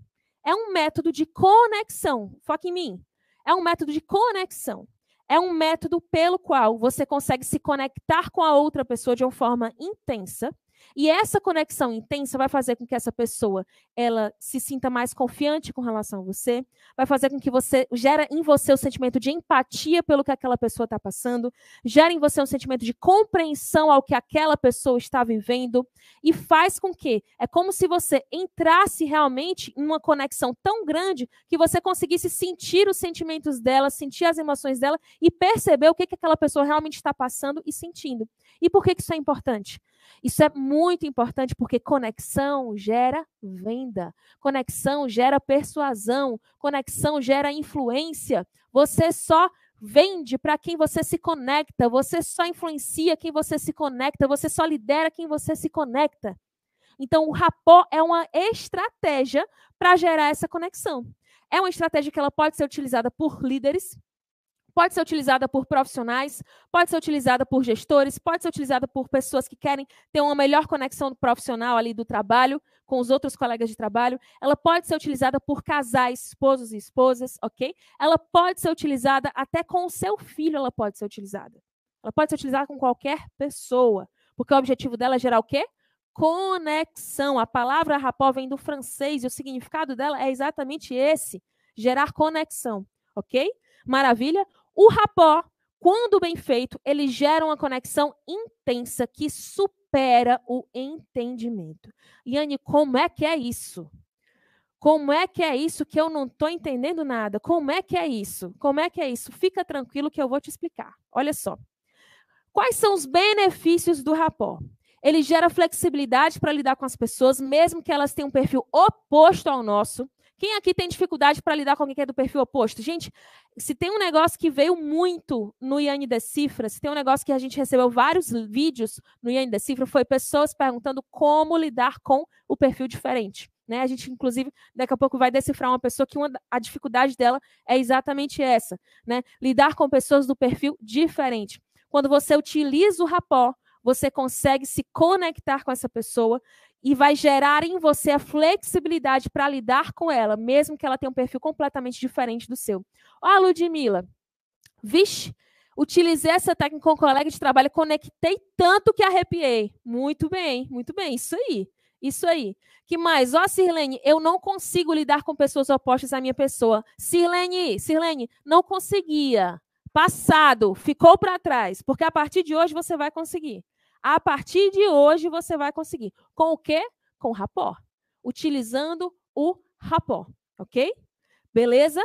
É 0.44 0.54
um 0.54 0.70
método 0.70 1.10
de 1.10 1.24
conexão. 1.24 2.36
Foca 2.42 2.68
em 2.68 2.72
mim. 2.72 3.02
É 3.46 3.54
um 3.54 3.62
método 3.62 3.90
de 3.90 4.02
conexão. 4.02 4.86
É 5.32 5.40
um 5.40 5.50
método 5.50 5.98
pelo 5.98 6.38
qual 6.38 6.76
você 6.78 7.06
consegue 7.06 7.42
se 7.42 7.58
conectar 7.58 8.28
com 8.30 8.42
a 8.42 8.54
outra 8.54 8.84
pessoa 8.84 9.16
de 9.16 9.24
uma 9.24 9.30
forma 9.32 9.72
intensa 9.80 10.54
e 10.96 11.08
essa 11.08 11.40
conexão 11.40 11.92
intensa 11.92 12.38
vai 12.38 12.48
fazer 12.48 12.76
com 12.76 12.86
que 12.86 12.94
essa 12.94 13.12
pessoa 13.12 13.66
ela 13.96 14.32
se 14.38 14.60
sinta 14.60 14.88
mais 14.88 15.12
confiante 15.12 15.72
com 15.72 15.80
relação 15.82 16.20
a 16.20 16.22
você, 16.22 16.64
vai 16.96 17.06
fazer 17.06 17.30
com 17.30 17.38
que 17.38 17.50
você 17.50 17.86
gera 17.92 18.26
em 18.30 18.42
você 18.42 18.72
o 18.72 18.76
sentimento 18.76 19.20
de 19.20 19.30
empatia 19.30 20.02
pelo 20.02 20.24
que 20.24 20.30
aquela 20.30 20.56
pessoa 20.56 20.84
está 20.84 20.98
passando, 20.98 21.52
gera 21.84 22.12
em 22.12 22.18
você 22.18 22.40
um 22.40 22.46
sentimento 22.46 22.84
de 22.84 22.94
compreensão 22.94 23.90
ao 23.90 24.02
que 24.02 24.14
aquela 24.14 24.56
pessoa 24.56 24.98
está 24.98 25.24
vivendo 25.24 25.86
e 26.22 26.32
faz 26.32 26.78
com 26.78 26.92
que 26.94 27.22
é 27.38 27.46
como 27.46 27.72
se 27.72 27.86
você 27.86 28.22
entrasse 28.30 29.04
realmente 29.04 29.72
em 29.76 29.84
uma 29.84 30.00
conexão 30.00 30.54
tão 30.62 30.84
grande 30.84 31.28
que 31.48 31.58
você 31.58 31.80
conseguisse 31.80 32.28
sentir 32.28 32.88
os 32.88 32.96
sentimentos 32.96 33.60
dela, 33.60 33.90
sentir 33.90 34.24
as 34.24 34.38
emoções 34.38 34.78
dela 34.78 34.98
e 35.20 35.30
perceber 35.30 35.88
o 35.88 35.94
que, 35.94 36.06
que 36.06 36.14
aquela 36.14 36.36
pessoa 36.36 36.64
realmente 36.64 36.94
está 36.94 37.12
passando 37.12 37.62
e 37.66 37.72
sentindo. 37.72 38.28
E 38.60 38.70
por 38.70 38.82
que, 38.82 38.94
que 38.94 39.02
isso 39.02 39.12
é 39.12 39.16
importante? 39.16 39.80
Isso 40.22 40.42
é 40.42 40.50
muito 40.54 41.06
importante 41.06 41.54
porque 41.54 41.80
conexão 41.80 42.76
gera 42.76 43.26
venda, 43.42 44.14
conexão 44.40 45.08
gera 45.08 45.40
persuasão, 45.40 46.40
conexão 46.58 47.20
gera 47.20 47.52
influência. 47.52 48.46
Você 48.72 49.12
só 49.12 49.50
vende 49.80 50.38
para 50.38 50.56
quem 50.56 50.76
você 50.76 51.02
se 51.02 51.18
conecta, 51.18 51.88
você 51.88 52.22
só 52.22 52.46
influencia 52.46 53.16
quem 53.16 53.32
você 53.32 53.58
se 53.58 53.72
conecta, 53.72 54.28
você 54.28 54.48
só 54.48 54.64
lidera 54.64 55.10
quem 55.10 55.26
você 55.26 55.56
se 55.56 55.68
conecta. 55.68 56.38
Então, 56.98 57.26
o 57.26 57.32
rapó 57.32 57.84
é 57.90 58.00
uma 58.00 58.28
estratégia 58.32 59.44
para 59.76 59.96
gerar 59.96 60.28
essa 60.28 60.46
conexão. 60.46 61.04
É 61.50 61.60
uma 61.60 61.68
estratégia 61.68 62.12
que 62.12 62.18
ela 62.18 62.30
pode 62.30 62.56
ser 62.56 62.64
utilizada 62.64 63.10
por 63.10 63.42
líderes, 63.42 63.98
pode 64.74 64.94
ser 64.94 65.00
utilizada 65.00 65.48
por 65.48 65.66
profissionais, 65.66 66.42
pode 66.70 66.90
ser 66.90 66.96
utilizada 66.96 67.44
por 67.44 67.62
gestores, 67.62 68.18
pode 68.18 68.42
ser 68.42 68.48
utilizada 68.48 68.88
por 68.88 69.08
pessoas 69.08 69.46
que 69.46 69.56
querem 69.56 69.86
ter 70.12 70.20
uma 70.20 70.34
melhor 70.34 70.66
conexão 70.66 71.14
profissional 71.14 71.76
ali 71.76 71.92
do 71.94 72.04
trabalho 72.04 72.60
com 72.86 72.98
os 72.98 73.10
outros 73.10 73.34
colegas 73.34 73.70
de 73.70 73.76
trabalho. 73.76 74.20
Ela 74.40 74.54
pode 74.54 74.86
ser 74.86 74.94
utilizada 74.94 75.40
por 75.40 75.62
casais, 75.62 76.26
esposos 76.26 76.72
e 76.72 76.76
esposas, 76.76 77.38
ok? 77.42 77.74
Ela 77.98 78.18
pode 78.18 78.60
ser 78.60 78.70
utilizada 78.70 79.30
até 79.34 79.62
com 79.62 79.86
o 79.86 79.90
seu 79.90 80.18
filho, 80.18 80.56
ela 80.56 80.70
pode 80.70 80.98
ser 80.98 81.06
utilizada. 81.06 81.58
Ela 82.02 82.12
pode 82.12 82.30
ser 82.30 82.34
utilizada 82.34 82.66
com 82.66 82.78
qualquer 82.78 83.24
pessoa, 83.38 84.08
porque 84.36 84.52
o 84.52 84.58
objetivo 84.58 84.96
dela 84.96 85.14
é 85.14 85.18
gerar 85.18 85.38
o 85.38 85.42
quê? 85.42 85.66
Conexão. 86.12 87.38
A 87.38 87.46
palavra 87.46 87.96
rapó 87.96 88.30
vem 88.32 88.48
do 88.48 88.58
francês 88.58 89.24
e 89.24 89.26
o 89.26 89.30
significado 89.30 89.96
dela 89.96 90.22
é 90.22 90.30
exatamente 90.30 90.94
esse: 90.94 91.42
gerar 91.74 92.12
conexão, 92.12 92.86
ok? 93.14 93.50
Maravilha? 93.86 94.46
O 94.74 94.88
rapó, 94.88 95.44
quando 95.78 96.20
bem 96.20 96.36
feito, 96.36 96.80
ele 96.84 97.08
gera 97.08 97.44
uma 97.44 97.56
conexão 97.56 98.14
intensa 98.28 99.06
que 99.06 99.28
supera 99.28 100.40
o 100.46 100.64
entendimento. 100.74 101.92
Yane, 102.26 102.58
como 102.58 102.96
é 102.96 103.08
que 103.08 103.24
é 103.24 103.36
isso? 103.36 103.90
Como 104.78 105.12
é 105.12 105.28
que 105.28 105.42
é 105.42 105.54
isso 105.54 105.86
que 105.86 106.00
eu 106.00 106.10
não 106.10 106.26
estou 106.26 106.48
entendendo 106.48 107.04
nada? 107.04 107.38
Como 107.38 107.70
é 107.70 107.82
que 107.82 107.96
é 107.96 108.06
isso? 108.06 108.52
Como 108.58 108.80
é 108.80 108.90
que 108.90 109.00
é 109.00 109.08
isso? 109.08 109.30
Fica 109.30 109.64
tranquilo 109.64 110.10
que 110.10 110.20
eu 110.20 110.28
vou 110.28 110.40
te 110.40 110.50
explicar. 110.50 110.94
Olha 111.12 111.32
só. 111.32 111.56
Quais 112.52 112.76
são 112.76 112.92
os 112.92 113.06
benefícios 113.06 114.02
do 114.02 114.12
rapó? 114.12 114.58
Ele 115.02 115.22
gera 115.22 115.48
flexibilidade 115.48 116.38
para 116.38 116.52
lidar 116.52 116.76
com 116.76 116.84
as 116.84 116.96
pessoas, 116.96 117.40
mesmo 117.40 117.82
que 117.82 117.92
elas 117.92 118.12
tenham 118.12 118.28
um 118.28 118.32
perfil 118.32 118.66
oposto 118.72 119.48
ao 119.48 119.62
nosso. 119.62 120.08
Quem 120.42 120.56
aqui 120.56 120.74
tem 120.74 120.88
dificuldade 120.88 121.40
para 121.40 121.54
lidar 121.54 121.76
com 121.76 121.84
alguém 121.84 121.94
que 121.94 122.00
é 122.00 122.06
do 122.06 122.12
perfil 122.12 122.40
oposto? 122.40 122.82
Gente, 122.82 123.12
se 123.56 123.76
tem 123.76 123.92
um 123.92 123.98
negócio 124.00 124.36
que 124.36 124.50
veio 124.50 124.74
muito 124.74 125.54
no 125.60 125.78
Iane 125.78 126.04
Decifra, 126.04 126.68
se 126.68 126.80
tem 126.80 126.90
um 126.90 126.96
negócio 126.96 127.24
que 127.24 127.30
a 127.30 127.38
gente 127.38 127.56
recebeu 127.56 127.88
vários 127.88 128.28
vídeos 128.48 129.00
no 129.22 129.30
Iane 129.30 129.52
Decifra, 129.52 129.86
foi 129.86 130.04
pessoas 130.04 130.52
perguntando 130.52 131.00
como 131.12 131.56
lidar 131.56 132.00
com 132.02 132.24
o 132.48 132.56
perfil 132.56 132.88
diferente. 132.88 133.48
Né? 133.68 133.82
A 133.82 133.86
gente, 133.86 134.10
inclusive, 134.10 134.52
daqui 134.74 134.92
a 134.92 134.96
pouco 134.96 135.16
vai 135.16 135.30
decifrar 135.30 135.70
uma 135.70 135.78
pessoa 135.78 136.04
que 136.04 136.18
uma, 136.18 136.28
a 136.50 136.58
dificuldade 136.58 137.16
dela 137.16 137.38
é 137.64 137.78
exatamente 137.78 138.42
essa, 138.42 138.76
né? 139.06 139.22
Lidar 139.40 139.76
com 139.76 139.88
pessoas 139.88 140.26
do 140.26 140.34
perfil 140.34 140.76
diferente. 140.80 141.62
Quando 141.88 142.08
você 142.08 142.34
utiliza 142.34 143.00
o 143.00 143.06
rapó, 143.06 143.54
você 143.82 144.10
consegue 144.10 144.66
se 144.66 144.84
conectar 144.92 145.64
com 145.64 145.70
essa 145.70 145.88
pessoa 145.88 146.40
e 146.82 146.94
vai 146.94 147.14
gerar 147.14 147.64
em 147.64 147.78
você 147.78 148.10
a 148.10 148.18
flexibilidade 148.18 149.30
para 149.30 149.48
lidar 149.48 149.92
com 149.92 150.10
ela, 150.10 150.36
mesmo 150.36 150.76
que 150.76 150.84
ela 150.84 150.98
tenha 150.98 151.10
um 151.10 151.14
perfil 151.14 151.38
completamente 151.38 152.00
diferente 152.00 152.48
do 152.48 152.56
seu. 152.56 152.84
Ó, 153.22 153.28
a 153.28 153.38
Ludmilla, 153.38 154.06
vixe, 154.82 155.34
utilizei 155.76 156.32
essa 156.32 156.56
técnica 156.56 156.82
com 156.82 156.92
um 156.92 156.96
colega 156.96 157.30
de 157.30 157.38
trabalho, 157.38 157.70
conectei 157.70 158.38
tanto 158.56 158.92
que 158.92 159.02
arrepiei. 159.02 159.72
Muito 159.84 160.28
bem, 160.28 160.66
muito 160.70 160.92
bem, 160.92 161.14
isso 161.14 161.36
aí. 161.36 161.68
Isso 162.00 162.26
aí. 162.26 162.56
Que 162.84 162.98
mais? 162.98 163.32
Ó, 163.32 163.46
Sirlene, 163.46 164.00
eu 164.02 164.18
não 164.18 164.40
consigo 164.40 164.92
lidar 164.92 165.22
com 165.22 165.36
pessoas 165.36 165.70
opostas 165.70 166.12
à 166.12 166.20
minha 166.20 166.34
pessoa. 166.34 166.84
Sirlene, 166.98 167.78
Sirlene, 167.78 168.28
não 168.44 168.60
conseguia. 168.60 169.62
Passado, 169.92 170.74
ficou 170.74 171.16
para 171.16 171.38
trás, 171.38 171.80
porque 171.80 172.02
a 172.02 172.10
partir 172.10 172.42
de 172.42 172.56
hoje 172.56 172.74
você 172.74 172.96
vai 172.96 173.10
conseguir. 173.10 173.62
A 174.02 174.18
partir 174.18 174.70
de 174.70 174.88
hoje 174.88 175.28
você 175.28 175.56
vai 175.56 175.72
conseguir. 175.72 176.12
Com 176.34 176.52
o 176.52 176.58
quê? 176.58 176.82
Com 177.18 177.30
o. 177.30 177.76
Utilizando 178.24 179.14
o 179.34 179.56
rapó, 179.78 180.26
ok? 180.58 180.92
Beleza? 181.54 182.02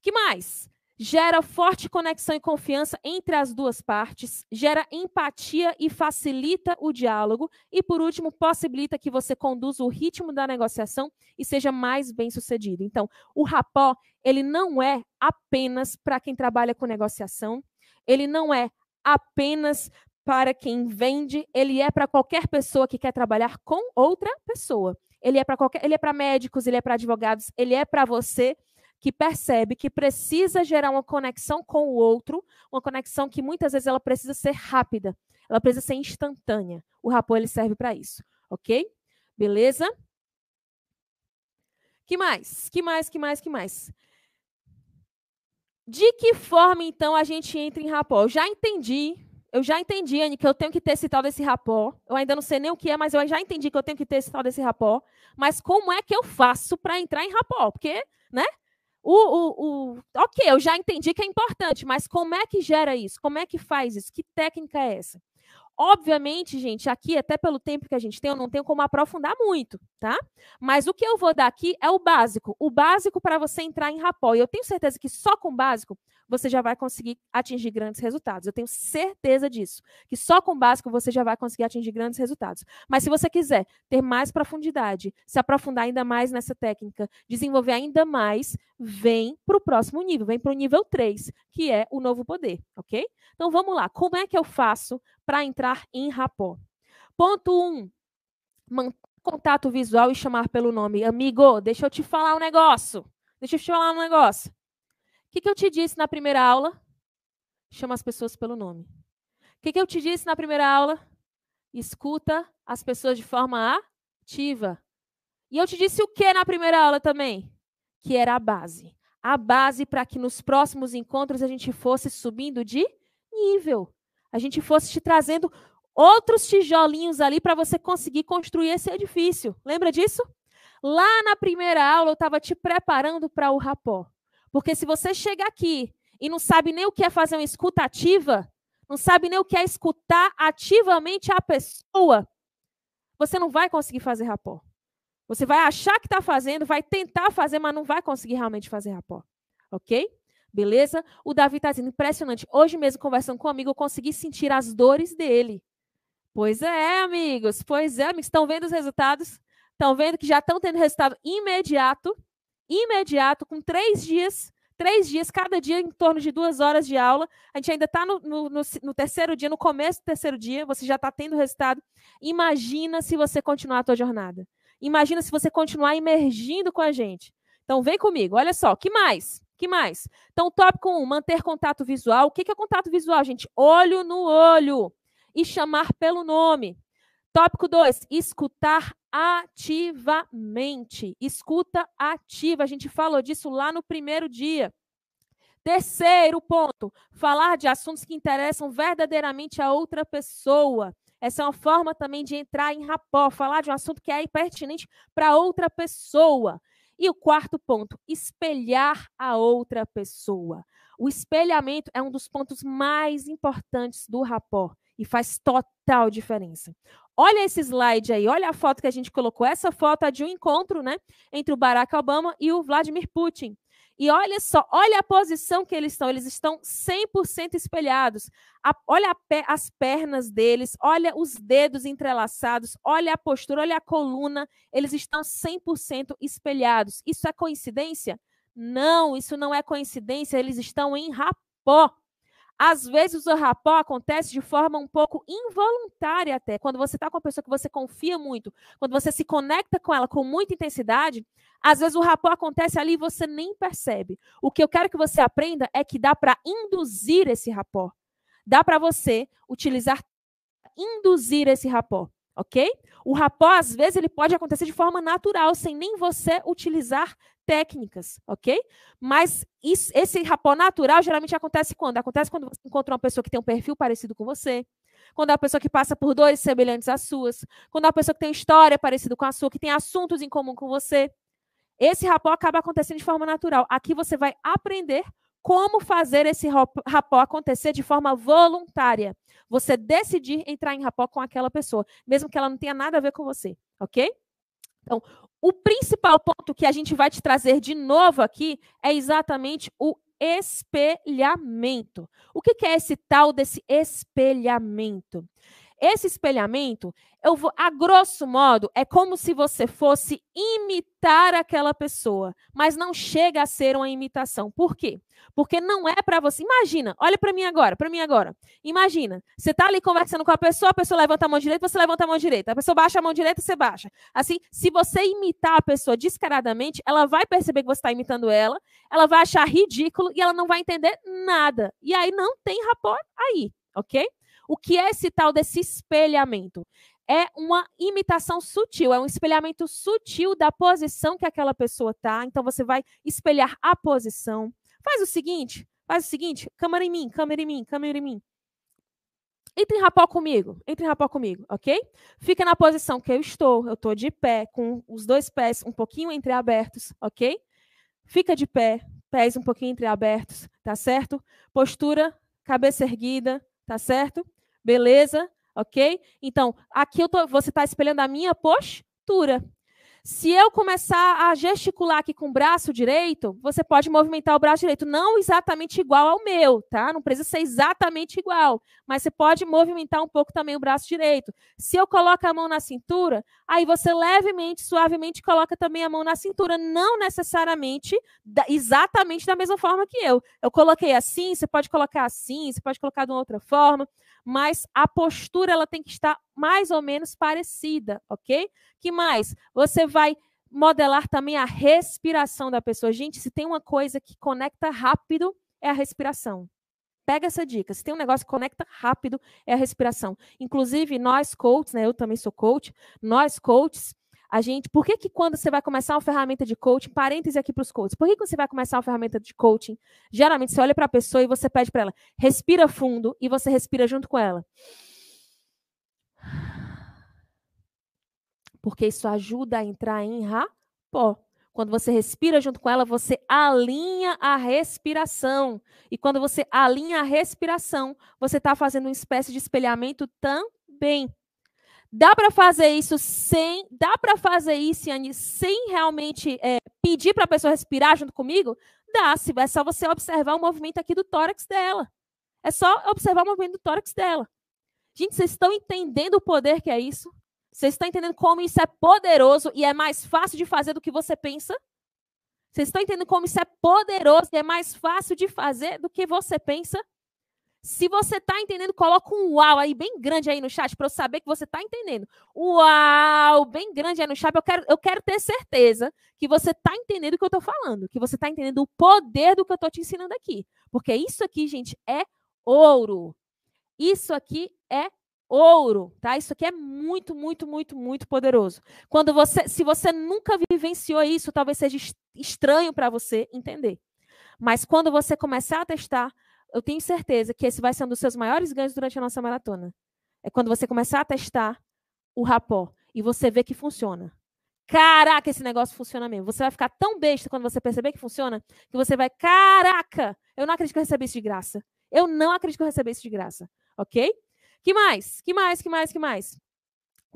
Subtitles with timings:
[0.00, 0.68] Que mais?
[0.98, 7.50] Gera forte conexão e confiança entre as duas partes, gera empatia e facilita o diálogo
[7.70, 12.82] e por último possibilita que você conduza o ritmo da negociação e seja mais bem-sucedido.
[12.82, 13.94] Então, o rapó,
[14.24, 17.62] ele não é apenas para quem trabalha com negociação,
[18.06, 18.70] ele não é
[19.04, 19.90] apenas
[20.26, 24.98] para quem vende, ele é para qualquer pessoa que quer trabalhar com outra pessoa.
[25.22, 28.04] Ele é para qualquer, ele é para médicos, ele é para advogados, ele é para
[28.04, 28.56] você
[28.98, 33.86] que percebe que precisa gerar uma conexão com o outro, uma conexão que muitas vezes
[33.86, 35.16] ela precisa ser rápida,
[35.48, 36.82] ela precisa ser instantânea.
[37.00, 38.84] O rapô ele serve para isso, OK?
[39.38, 39.88] Beleza?
[42.04, 42.68] Que mais?
[42.68, 43.08] Que mais?
[43.08, 43.40] Que mais?
[43.40, 43.92] Que mais?
[45.86, 48.24] De que forma então a gente entra em rapó?
[48.24, 51.42] Eu já entendi eu já entendi, Anne, que eu tenho que ter esse tal desse
[51.42, 51.94] rapó.
[52.08, 53.96] Eu ainda não sei nem o que é, mas eu já entendi que eu tenho
[53.96, 55.02] que ter esse tal desse rapó.
[55.36, 57.70] Mas como é que eu faço para entrar em rapó?
[57.70, 58.44] Porque, né?
[59.02, 62.96] O, o, o, ok, eu já entendi que é importante, mas como é que gera
[62.96, 63.20] isso?
[63.20, 64.12] Como é que faz isso?
[64.12, 65.22] Que técnica é essa?
[65.78, 69.34] Obviamente, gente, aqui, até pelo tempo que a gente tem, eu não tenho como aprofundar
[69.38, 70.18] muito, tá?
[70.58, 72.56] Mas o que eu vou dar aqui é o básico.
[72.58, 74.34] O básico para você entrar em rapó.
[74.34, 75.98] E eu tenho certeza que só com o básico
[76.28, 78.46] você já vai conseguir atingir grandes resultados.
[78.46, 79.82] Eu tenho certeza disso.
[80.08, 82.64] Que só com o básico você já vai conseguir atingir grandes resultados.
[82.88, 88.04] Mas se você quiser ter mais profundidade, se aprofundar ainda mais nessa técnica, desenvolver ainda
[88.04, 92.24] mais, vem para o próximo nível, vem para o nível 3, que é o novo
[92.24, 93.04] poder, ok?
[93.34, 93.88] Então vamos lá.
[93.88, 96.56] Como é que eu faço para entrar em rapó?
[97.16, 97.78] Ponto 1.
[97.78, 97.90] Um,
[98.70, 101.02] manter contato visual e chamar pelo nome.
[101.02, 103.04] Amigo, deixa eu te falar um negócio.
[103.40, 104.52] Deixa eu te falar um negócio.
[104.52, 104.54] O
[105.32, 106.80] que, que eu te disse na primeira aula?
[107.68, 108.82] Chama as pessoas pelo nome.
[108.82, 111.04] O que, que eu te disse na primeira aula?
[111.74, 113.82] Escuta as pessoas de forma
[114.22, 114.80] ativa.
[115.50, 117.52] E eu te disse o que na primeira aula também?
[118.02, 118.96] Que era a base.
[119.20, 122.86] A base para que nos próximos encontros a gente fosse subindo de
[123.32, 123.92] nível.
[124.36, 125.50] A gente fosse te trazendo
[125.94, 129.56] outros tijolinhos ali para você conseguir construir esse edifício.
[129.64, 130.22] Lembra disso?
[130.82, 134.06] Lá na primeira aula eu estava te preparando para o rapó.
[134.52, 137.82] Porque se você chega aqui e não sabe nem o que é fazer uma escuta
[137.82, 138.46] ativa,
[138.86, 142.28] não sabe nem o que é escutar ativamente a pessoa,
[143.18, 144.60] você não vai conseguir fazer rapó.
[145.26, 148.90] Você vai achar que está fazendo, vai tentar fazer, mas não vai conseguir realmente fazer
[148.90, 149.22] rapó.
[149.72, 150.06] Ok?
[150.56, 151.04] Beleza?
[151.22, 152.46] O Davi está dizendo, impressionante.
[152.50, 155.62] Hoje mesmo, conversando com um amigo, eu consegui sentir as dores dele.
[156.32, 157.62] Pois é, amigos.
[157.62, 158.24] Pois é, amigos.
[158.24, 159.38] Estão vendo os resultados?
[159.72, 162.16] Estão vendo que já estão tendo resultado imediato.
[162.70, 164.50] Imediato, com três dias.
[164.78, 167.28] Três dias, cada dia em torno de duas horas de aula.
[167.52, 170.64] A gente ainda está no, no, no, no, terceiro dia, no começo do terceiro dia.
[170.64, 171.82] Você já está tendo resultado.
[172.22, 174.48] Imagina se você continuar a tua jornada.
[174.80, 177.30] Imagina se você continuar emergindo com a gente.
[177.64, 178.36] Então, vem comigo.
[178.36, 179.44] Olha só, que mais?
[179.56, 180.08] Que mais?
[180.32, 182.26] Então, tópico 1, um, manter contato visual.
[182.26, 183.48] O que é contato visual, gente?
[183.56, 184.92] Olho no olho
[185.34, 186.78] e chamar pelo nome.
[187.32, 191.16] Tópico 2, escutar ativamente.
[191.20, 192.62] Escuta ativa.
[192.62, 194.72] A gente falou disso lá no primeiro dia.
[195.62, 200.94] Terceiro ponto, falar de assuntos que interessam verdadeiramente a outra pessoa.
[201.20, 204.24] Essa é uma forma também de entrar em rapó, falar de um assunto que é
[204.26, 206.60] pertinente para outra pessoa.
[206.98, 210.64] E o quarto ponto, espelhar a outra pessoa.
[210.98, 216.74] O espelhamento é um dos pontos mais importantes do rapó e faz total diferença.
[217.16, 219.46] Olha esse slide aí, olha a foto que a gente colocou.
[219.46, 220.96] Essa foto é de um encontro, né,
[221.32, 223.56] entre o Barack Obama e o Vladimir Putin.
[223.98, 226.10] E olha só, olha a posição que eles estão.
[226.10, 228.30] Eles estão 100% espelhados.
[228.62, 229.16] A, olha
[229.46, 234.48] as pernas deles, olha os dedos entrelaçados, olha a postura, olha a coluna.
[234.72, 237.02] Eles estão 100% espelhados.
[237.06, 238.20] Isso é coincidência?
[238.54, 240.38] Não, isso não é coincidência.
[240.38, 241.90] Eles estão em rapó.
[242.58, 246.58] Às vezes o rapó acontece de forma um pouco involuntária até.
[246.58, 249.92] Quando você está com uma pessoa que você confia muito, quando você se conecta com
[249.94, 251.26] ela com muita intensidade,
[251.62, 254.18] às vezes o rapó acontece ali e você nem percebe.
[254.40, 257.92] O que eu quero que você aprenda é que dá para induzir esse rapó.
[258.46, 260.02] Dá para você utilizar,
[260.76, 262.72] induzir esse rapó, ok?
[263.04, 268.20] O rapó, às vezes, ele pode acontecer de forma natural, sem nem você utilizar técnicas,
[268.26, 268.60] ok?
[269.00, 271.98] Mas isso, esse rapó natural geralmente acontece quando?
[271.98, 274.66] Acontece quando você encontra uma pessoa que tem um perfil parecido com você,
[275.14, 278.14] quando é uma pessoa que passa por dores semelhantes às suas, quando é uma pessoa
[278.14, 281.10] que tem história parecida com a sua, que tem assuntos em comum com você.
[281.78, 283.66] Esse rapó acaba acontecendo de forma natural.
[283.68, 285.04] Aqui você vai aprender
[285.42, 289.16] como fazer esse rapó acontecer de forma voluntária.
[289.48, 293.00] Você decidir entrar em rapó com aquela pessoa, mesmo que ela não tenha nada a
[293.00, 294.12] ver com você, ok?
[294.82, 295.02] Então,
[295.40, 299.96] o principal ponto que a gente vai te trazer de novo aqui é exatamente o
[300.20, 302.08] espelhamento.
[302.34, 305.24] O que é esse tal desse espelhamento?
[305.80, 312.34] Esse espelhamento, eu vou, a grosso modo, é como se você fosse imitar aquela pessoa,
[312.54, 314.50] mas não chega a ser uma imitação.
[314.50, 315.00] Por quê?
[315.34, 316.42] Porque não é para você.
[316.42, 318.34] Imagina, olha para mim agora, para mim agora.
[318.62, 321.78] Imagina, você está ali conversando com a pessoa, a pessoa levanta a mão direita, você
[321.78, 322.52] levanta a mão direita.
[322.52, 323.90] A pessoa baixa a mão direita, você baixa.
[324.14, 328.58] Assim, se você imitar a pessoa descaradamente, ela vai perceber que você está imitando ela,
[328.90, 330.96] ela vai achar ridículo e ela não vai entender
[331.26, 331.72] nada.
[331.82, 334.06] E aí não tem rapport aí, ok?
[334.48, 336.66] O que é esse tal desse espelhamento?
[337.08, 342.24] É uma imitação sutil, é um espelhamento sutil da posição que aquela pessoa está.
[342.24, 344.52] Então você vai espelhar a posição.
[344.82, 348.22] Faz o seguinte, faz o seguinte, câmera em mim, câmera em mim, câmera em mim.
[349.56, 351.80] Entre em rapó comigo, entre em rapó comigo, ok?
[352.18, 355.72] Fica na posição que eu estou, eu estou de pé, com os dois pés um
[355.72, 357.40] pouquinho entreabertos, ok?
[358.04, 361.22] Fica de pé, pés um pouquinho entreabertos, tá certo?
[361.54, 364.26] Postura, cabeça erguida, tá certo?
[364.66, 365.30] Beleza?
[365.56, 365.98] ok?
[366.22, 369.42] Então, aqui tô, você está espelhando a minha postura.
[370.04, 374.60] Se eu começar a gesticular aqui com o braço direito, você pode movimentar o braço
[374.60, 376.92] direito, não exatamente igual ao meu, tá?
[376.92, 381.32] Não precisa ser exatamente igual, mas você pode movimentar um pouco também o braço direito.
[381.58, 386.02] Se eu coloco a mão na cintura, aí você levemente, suavemente coloca também a mão
[386.04, 390.22] na cintura, não necessariamente da, exatamente da mesma forma que eu.
[390.42, 393.88] Eu coloquei assim, você pode colocar assim, você pode colocar de uma outra forma
[394.28, 398.50] mas a postura ela tem que estar mais ou menos parecida, ok?
[398.80, 399.36] Que mais?
[399.54, 400.16] Você vai
[400.50, 402.92] modelar também a respiração da pessoa.
[402.92, 406.48] Gente, se tem uma coisa que conecta rápido, é a respiração.
[407.06, 407.72] Pega essa dica.
[407.72, 410.18] Se tem um negócio que conecta rápido, é a respiração.
[410.40, 411.86] Inclusive, nós coaches, né?
[411.86, 412.74] Eu também sou coach.
[413.00, 413.94] Nós coaches,
[414.30, 417.52] a gente, por que, que quando você vai começar uma ferramenta de coaching, parêntese aqui
[417.52, 419.78] para os coaches, por que, que você vai começar uma ferramenta de coaching,
[420.12, 423.50] geralmente você olha para a pessoa e você pede para ela, respira fundo e você
[423.50, 424.44] respira junto com ela.
[428.60, 431.16] Porque isso ajuda a entrar em rapó.
[431.56, 435.58] Quando você respira junto com ela, você alinha a respiração.
[435.90, 441.10] E quando você alinha a respiração, você está fazendo uma espécie de espelhamento também.
[441.90, 443.66] Dá para fazer isso sem.
[443.70, 448.54] Dá para fazer isso, Anne, sem realmente é, pedir para a pessoa respirar junto comigo?
[448.92, 451.90] Dá, se é só você observar o movimento aqui do tórax dela.
[452.42, 454.28] É só observar o movimento do tórax dela.
[454.94, 457.10] Gente, vocês estão entendendo o poder que é isso?
[457.56, 460.90] Vocês estão entendendo como isso é poderoso e é mais fácil de fazer do que
[460.90, 461.56] você pensa?
[462.52, 466.06] Vocês estão entendendo como isso é poderoso e é mais fácil de fazer do que
[466.06, 466.78] você pensa?
[467.62, 470.90] Se você está entendendo, coloca um uau aí bem grande aí no chat para eu
[470.90, 472.06] saber que você está entendendo.
[472.36, 474.34] Uau, bem grande aí no chat.
[474.34, 477.88] Eu quero, eu quero ter certeza que você está entendendo o que eu estou falando,
[477.88, 480.46] que você está entendendo o poder do que eu estou te ensinando aqui.
[480.70, 482.02] Porque isso aqui, gente, é
[482.44, 483.16] ouro.
[483.78, 484.90] Isso aqui é
[485.28, 486.16] ouro, tá?
[486.16, 488.60] Isso aqui é muito, muito, muito, muito poderoso.
[488.88, 491.76] Quando você, se você nunca vivenciou isso, talvez seja
[492.14, 493.78] estranho para você entender.
[494.38, 496.12] Mas quando você começar a testar,
[496.52, 499.20] eu tenho certeza que esse vai ser um dos seus maiores ganhos durante a nossa
[499.20, 499.74] maratona.
[500.22, 501.60] É quando você começar a testar
[502.14, 504.12] o rapó e você vê que funciona.
[504.66, 506.26] Caraca, esse negócio funciona mesmo.
[506.26, 510.46] Você vai ficar tão besta quando você perceber que funciona, que você vai, caraca, eu
[510.46, 511.64] não acredito que eu recebi isso de graça.
[511.90, 513.48] Eu não acredito que eu recebi isso de graça.
[513.78, 514.12] Ok?
[514.66, 515.20] Que mais?
[515.22, 515.62] Que mais?
[515.62, 515.92] Que mais?
[515.92, 516.36] Que mais?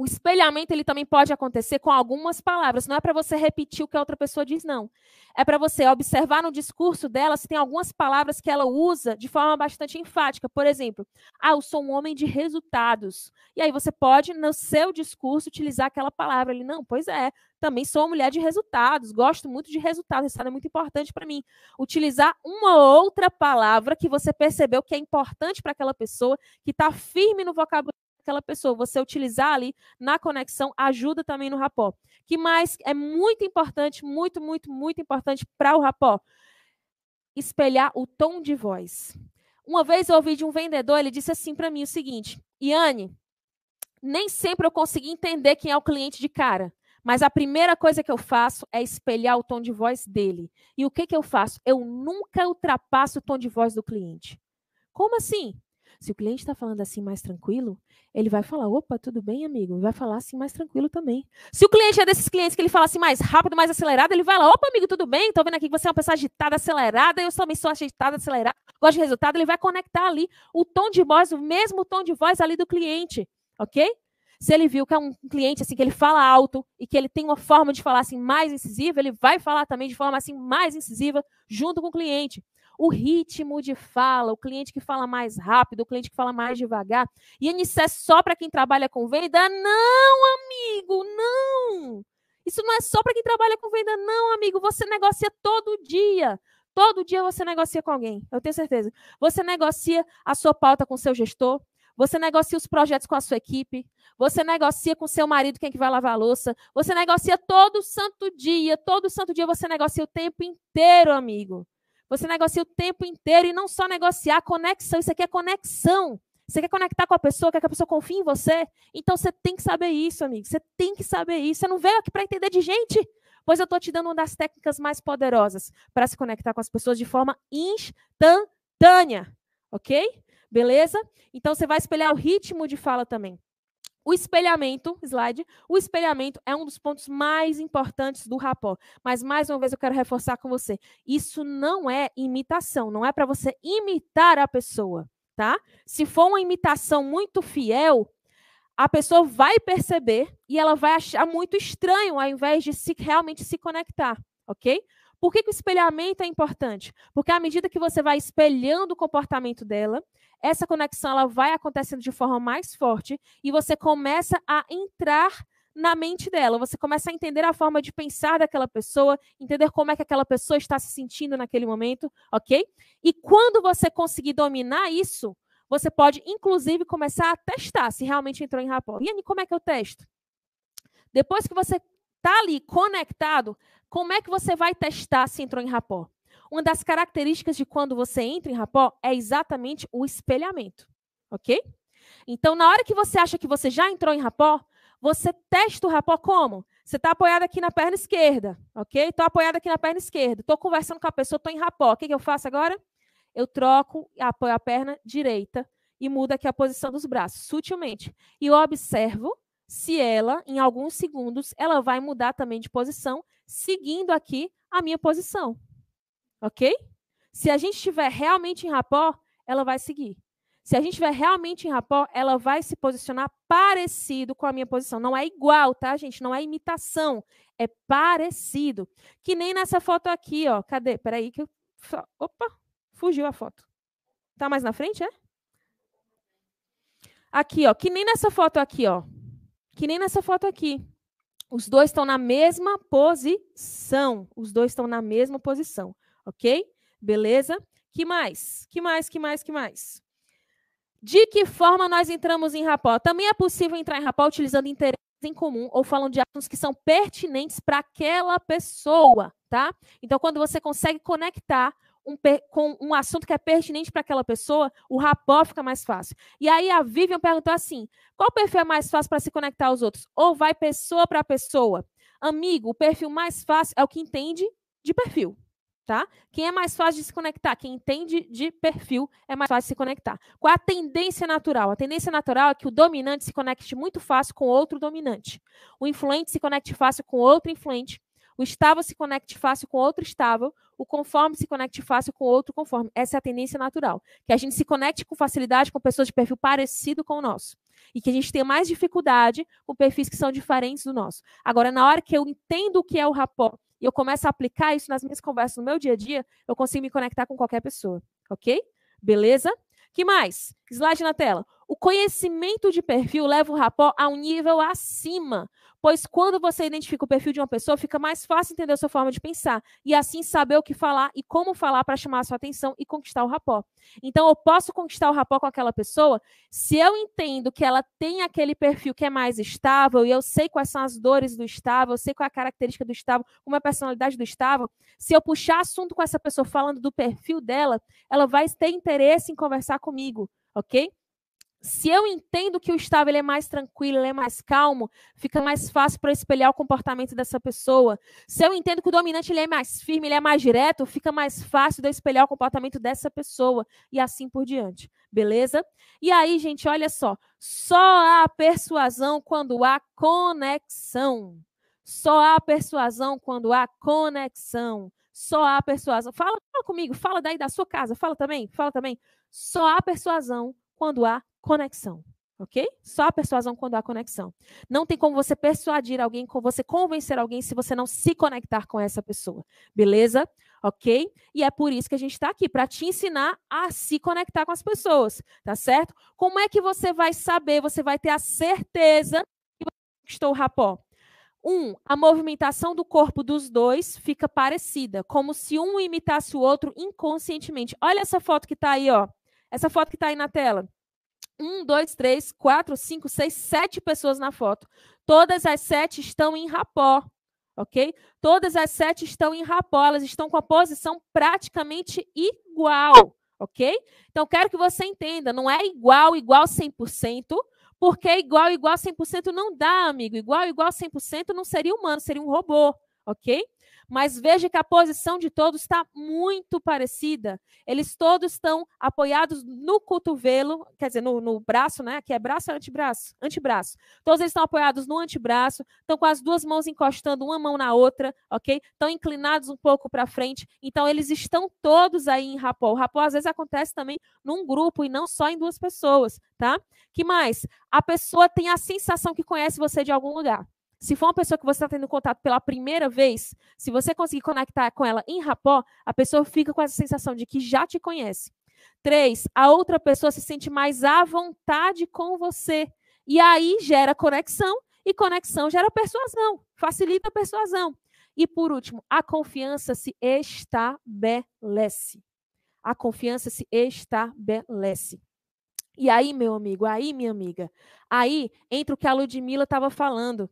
[0.00, 2.86] O espelhamento ele também pode acontecer com algumas palavras.
[2.86, 4.90] Não é para você repetir o que a outra pessoa diz, não.
[5.36, 9.28] É para você observar no discurso dela se tem algumas palavras que ela usa de
[9.28, 10.48] forma bastante enfática.
[10.48, 11.06] Por exemplo,
[11.38, 13.30] ah, eu sou um homem de resultados.
[13.54, 16.64] E aí você pode, no seu discurso, utilizar aquela palavra ali.
[16.64, 17.30] Não, pois é,
[17.60, 21.26] também sou uma mulher de resultados, gosto muito de resultados, resultado é muito importante para
[21.26, 21.44] mim.
[21.78, 26.90] Utilizar uma outra palavra que você percebeu que é importante para aquela pessoa, que está
[26.90, 28.74] firme no vocabulário aquela pessoa.
[28.74, 31.92] Você utilizar ali na conexão ajuda também no rapó.
[32.26, 36.20] Que mais é muito importante, muito, muito, muito importante para o rapó?
[37.34, 39.16] Espelhar o tom de voz.
[39.66, 43.16] Uma vez eu ouvi de um vendedor, ele disse assim para mim o seguinte: Iane,
[44.02, 46.72] nem sempre eu consegui entender quem é o cliente de cara.
[47.02, 50.52] Mas a primeira coisa que eu faço é espelhar o tom de voz dele.
[50.76, 51.58] E o que, que eu faço?
[51.64, 54.38] Eu nunca ultrapasso o tom de voz do cliente.
[54.92, 55.54] Como assim?
[56.00, 57.78] Se o cliente está falando assim mais tranquilo,
[58.14, 59.78] ele vai falar: opa, tudo bem, amigo?
[59.80, 61.26] Vai falar assim mais tranquilo também.
[61.52, 64.22] Se o cliente é desses clientes que ele fala assim mais rápido, mais acelerado, ele
[64.22, 65.28] vai lá: opa, amigo, tudo bem?
[65.28, 68.56] Estou vendo aqui que você é uma pessoa agitada, acelerada, eu também sou agitada, acelerada,
[68.80, 69.36] gosto de resultado.
[69.36, 72.66] Ele vai conectar ali o tom de voz, o mesmo tom de voz ali do
[72.66, 73.28] cliente,
[73.58, 73.86] ok?
[74.40, 77.10] Se ele viu que é um cliente assim que ele fala alto e que ele
[77.10, 80.32] tem uma forma de falar assim mais incisiva, ele vai falar também de forma assim
[80.32, 82.42] mais incisiva junto com o cliente
[82.80, 86.56] o ritmo de fala, o cliente que fala mais rápido, o cliente que fala mais
[86.56, 87.06] devagar.
[87.38, 89.50] E isso é só para quem trabalha com venda?
[89.50, 92.02] Não, amigo, não.
[92.46, 94.58] Isso não é só para quem trabalha com venda, não, amigo.
[94.60, 96.40] Você negocia todo dia.
[96.74, 98.90] Todo dia você negocia com alguém, eu tenho certeza.
[99.18, 101.60] Você negocia a sua pauta com seu gestor,
[101.94, 103.84] você negocia os projetos com a sua equipe,
[104.16, 107.82] você negocia com seu marido quem é que vai lavar a louça, você negocia todo
[107.82, 111.66] santo dia, todo santo dia você negocia o tempo inteiro, amigo.
[112.10, 114.98] Você negocia o tempo inteiro e não só negociar conexão.
[114.98, 116.20] Isso aqui é conexão.
[116.48, 118.66] Você quer conectar com a pessoa, quer que a pessoa confie em você?
[118.92, 120.44] Então você tem que saber isso, amigo.
[120.44, 121.60] Você tem que saber isso.
[121.60, 123.08] Você não veio aqui para entender de gente.
[123.46, 126.68] Pois eu estou te dando uma das técnicas mais poderosas para se conectar com as
[126.68, 129.32] pessoas de forma instantânea.
[129.70, 130.04] Ok?
[130.50, 131.00] Beleza?
[131.32, 133.38] Então você vai espelhar o ritmo de fala também.
[134.04, 138.76] O espelhamento, slide, o espelhamento é um dos pontos mais importantes do rapó.
[139.04, 143.12] Mas mais uma vez eu quero reforçar com você, isso não é imitação, não é
[143.12, 145.58] para você imitar a pessoa, tá?
[145.84, 148.10] Se for uma imitação muito fiel,
[148.76, 153.44] a pessoa vai perceber e ela vai achar muito estranho ao invés de se, realmente
[153.44, 154.82] se conectar, ok?
[155.20, 156.90] Por que, que o espelhamento é importante?
[157.12, 160.02] Porque à medida que você vai espelhando o comportamento dela,
[160.42, 165.94] essa conexão ela vai acontecendo de forma mais forte e você começa a entrar na
[165.94, 166.58] mente dela.
[166.58, 170.24] Você começa a entender a forma de pensar daquela pessoa, entender como é que aquela
[170.24, 172.64] pessoa está se sentindo naquele momento, ok?
[173.02, 175.36] E quando você conseguir dominar isso,
[175.68, 179.02] você pode, inclusive, começar a testar se realmente entrou em rapport.
[179.02, 180.04] E como é que eu testo?
[181.12, 183.56] Depois que você está ali conectado,
[183.88, 186.10] como é que você vai testar se entrou em rapport?
[186.50, 190.88] Uma das características de quando você entra em rapport é exatamente o espelhamento,
[191.30, 191.62] ok?
[192.26, 194.64] Então, na hora que você acha que você já entrou em rapport,
[195.00, 196.66] você testa o rapport como?
[196.84, 199.08] Você está apoiado aqui na perna esquerda, ok?
[199.08, 200.40] Estou apoiado aqui na perna esquerda.
[200.40, 201.94] Estou conversando com a pessoa, estou em rapport.
[201.94, 202.78] O que, que eu faço agora?
[203.34, 205.66] Eu troco, apoio a perna direita
[206.00, 208.14] e mudo aqui a posição dos braços, sutilmente.
[208.40, 209.36] E eu observo
[209.66, 214.98] se ela, em alguns segundos, ela vai mudar também de posição, seguindo aqui a minha
[214.98, 215.56] posição.
[216.40, 216.74] Ok?
[217.32, 220.16] Se a gente estiver realmente em rapport, ela vai seguir.
[220.62, 224.66] Se a gente estiver realmente em rapport, ela vai se posicionar parecido com a minha
[224.66, 225.00] posição.
[225.00, 226.22] Não é igual, tá, gente?
[226.22, 227.24] Não é imitação.
[227.58, 228.88] É parecido.
[229.22, 230.62] Que nem nessa foto aqui, ó.
[230.62, 230.98] Cadê?
[230.98, 231.48] Peraí que eu...
[232.18, 232.46] Opa,
[232.92, 233.66] fugiu a foto.
[234.38, 235.08] Tá mais na frente, é?
[237.32, 237.74] Aqui, ó.
[237.74, 239.02] Que nem nessa foto aqui, ó.
[239.74, 240.84] Que nem nessa foto aqui.
[241.50, 244.28] Os dois estão na mesma posição.
[244.36, 246.64] Os dois estão na mesma posição, ok?
[247.00, 247.58] Beleza?
[247.92, 248.66] Que mais?
[248.70, 249.08] Que mais?
[249.08, 249.42] Que mais?
[249.42, 250.02] Que mais?
[251.02, 253.02] De que forma nós entramos em rapport?
[253.02, 256.56] Também é possível entrar em rapport utilizando interesses em comum ou falando de assuntos que
[256.56, 259.74] são pertinentes para aquela pessoa, tá?
[260.02, 261.74] Então, quando você consegue conectar
[262.06, 262.16] um,
[262.50, 266.16] com um assunto que é pertinente para aquela pessoa, o rapport fica mais fácil.
[266.40, 269.82] E aí a Vivian perguntou assim: qual perfil é mais fácil para se conectar aos
[269.82, 270.06] outros?
[270.14, 271.84] Ou vai pessoa para pessoa?
[272.20, 274.46] Amigo, o perfil mais fácil é o que entende
[274.82, 275.36] de perfil
[275.90, 276.06] tá?
[276.30, 277.56] Quem é mais fácil de se conectar?
[277.56, 280.20] Quem entende de perfil é mais fácil de se conectar.
[280.38, 281.72] Qual é a tendência natural?
[281.72, 285.42] A tendência natural é que o dominante se conecte muito fácil com outro dominante.
[285.80, 288.00] O influente se conecte fácil com outro influente.
[288.38, 290.54] O estável se conecte fácil com outro estável.
[290.78, 292.88] O conforme se conecte fácil com outro conforme.
[292.94, 294.00] Essa é a tendência natural.
[294.28, 297.56] Que a gente se conecte com facilidade com pessoas de perfil parecido com o nosso.
[297.92, 301.20] E que a gente tenha mais dificuldade com perfis que são diferentes do nosso.
[301.44, 304.30] Agora, na hora que eu entendo o que é o rapport e eu começo a
[304.30, 307.36] aplicar isso nas minhas conversas no meu dia a dia, eu consigo me conectar com
[307.36, 308.60] qualquer pessoa, ok?
[309.02, 309.50] Beleza?
[309.92, 310.54] Que mais?
[310.70, 311.44] Slide na tela.
[311.70, 315.48] O conhecimento de perfil leva o rapport a um nível acima,
[315.80, 318.88] pois quando você identifica o perfil de uma pessoa, fica mais fácil entender a sua
[318.88, 322.24] forma de pensar e assim saber o que falar e como falar para chamar a
[322.24, 323.64] sua atenção e conquistar o rapport.
[324.02, 328.22] Então, eu posso conquistar o rapport com aquela pessoa se eu entendo que ela tem
[328.22, 331.94] aquele perfil que é mais estável e eu sei quais são as dores do estável,
[331.94, 334.68] eu sei qual é a característica do estável, como é a personalidade do estável.
[334.98, 339.30] Se eu puxar assunto com essa pessoa falando do perfil dela, ela vai ter interesse
[339.30, 340.90] em conversar comigo, ok?
[341.62, 345.68] Se eu entendo que o estável é mais tranquilo, ele é mais calmo, fica mais
[345.68, 347.98] fácil para espelhar o comportamento dessa pessoa.
[348.26, 351.12] Se eu entendo que o dominante ele é mais firme, ele é mais direto, fica
[351.12, 354.90] mais fácil de eu espelhar o comportamento dessa pessoa e assim por diante.
[355.12, 355.62] Beleza?
[356.00, 357.14] E aí, gente, olha só.
[357.38, 361.38] Só há persuasão quando há conexão.
[361.84, 364.90] Só há persuasão quando há conexão.
[365.12, 366.10] Só há persuasão.
[366.10, 368.98] Fala, fala comigo, fala daí da sua casa, fala também, fala também.
[369.30, 372.02] Só há persuasão quando há conexão.
[372.38, 372.66] Ok?
[372.82, 374.32] Só a persuasão quando há conexão.
[374.66, 378.66] Não tem como você persuadir alguém, como você convencer alguém se você não se conectar
[378.66, 379.44] com essa pessoa.
[379.76, 380.26] Beleza?
[380.62, 381.12] Ok?
[381.34, 384.46] E é por isso que a gente está aqui, para te ensinar a se conectar
[384.46, 385.22] com as pessoas.
[385.44, 385.92] Tá certo?
[386.16, 389.22] Como é que você vai saber, você vai ter a certeza
[389.58, 389.66] que
[390.00, 390.78] conquistou o rapó?
[391.44, 396.72] Um, a movimentação do corpo dos dois fica parecida, como se um imitasse o outro
[396.74, 397.76] inconscientemente.
[397.82, 399.06] Olha essa foto que está aí, ó.
[399.50, 400.68] Essa foto que está aí na tela
[401.40, 404.68] um, dois, três, quatro, cinco, seis, sete pessoas na foto.
[405.06, 407.02] Todas as sete estão em rapó,
[407.56, 407.94] ok?
[408.20, 413.74] Todas as sete estão em rapó, elas estão com a posição praticamente igual, ok?
[414.10, 417.36] Então, quero que você entenda, não é igual, igual 100%,
[417.78, 420.14] porque igual, igual 100% não dá, amigo.
[420.16, 422.74] Igual, igual 100% não seria humano, seria um robô,
[423.06, 423.42] ok?
[423.90, 427.40] Mas veja que a posição de todos está muito parecida.
[427.66, 432.00] Eles todos estão apoiados no cotovelo, quer dizer, no, no braço, né?
[432.00, 433.14] Que é braço ou antebraço?
[433.20, 433.76] Antebraço.
[434.04, 437.74] Todos eles estão apoiados no antebraço, estão com as duas mãos encostando uma mão na
[437.74, 438.62] outra, ok?
[438.72, 440.48] Estão inclinados um pouco para frente.
[440.62, 442.70] Então, eles estão todos aí em rapó.
[442.70, 446.60] O rapó, às vezes, acontece também num grupo e não só em duas pessoas, tá?
[446.92, 447.44] Que mais?
[447.72, 450.46] A pessoa tem a sensação que conhece você de algum lugar.
[450.80, 454.22] Se for uma pessoa que você está tendo contato pela primeira vez, se você conseguir
[454.22, 457.78] conectar com ela em rapó, a pessoa fica com essa sensação de que já te
[457.78, 458.32] conhece.
[458.82, 462.66] Três, a outra pessoa se sente mais à vontade com você.
[463.06, 467.76] E aí gera conexão, e conexão gera persuasão, facilita a persuasão.
[468.16, 472.02] E por último, a confiança se estabelece.
[472.62, 474.98] A confiança se estabelece.
[475.76, 477.50] E aí, meu amigo, aí, minha amiga,
[477.88, 480.28] aí entra o que a Ludmilla estava falando.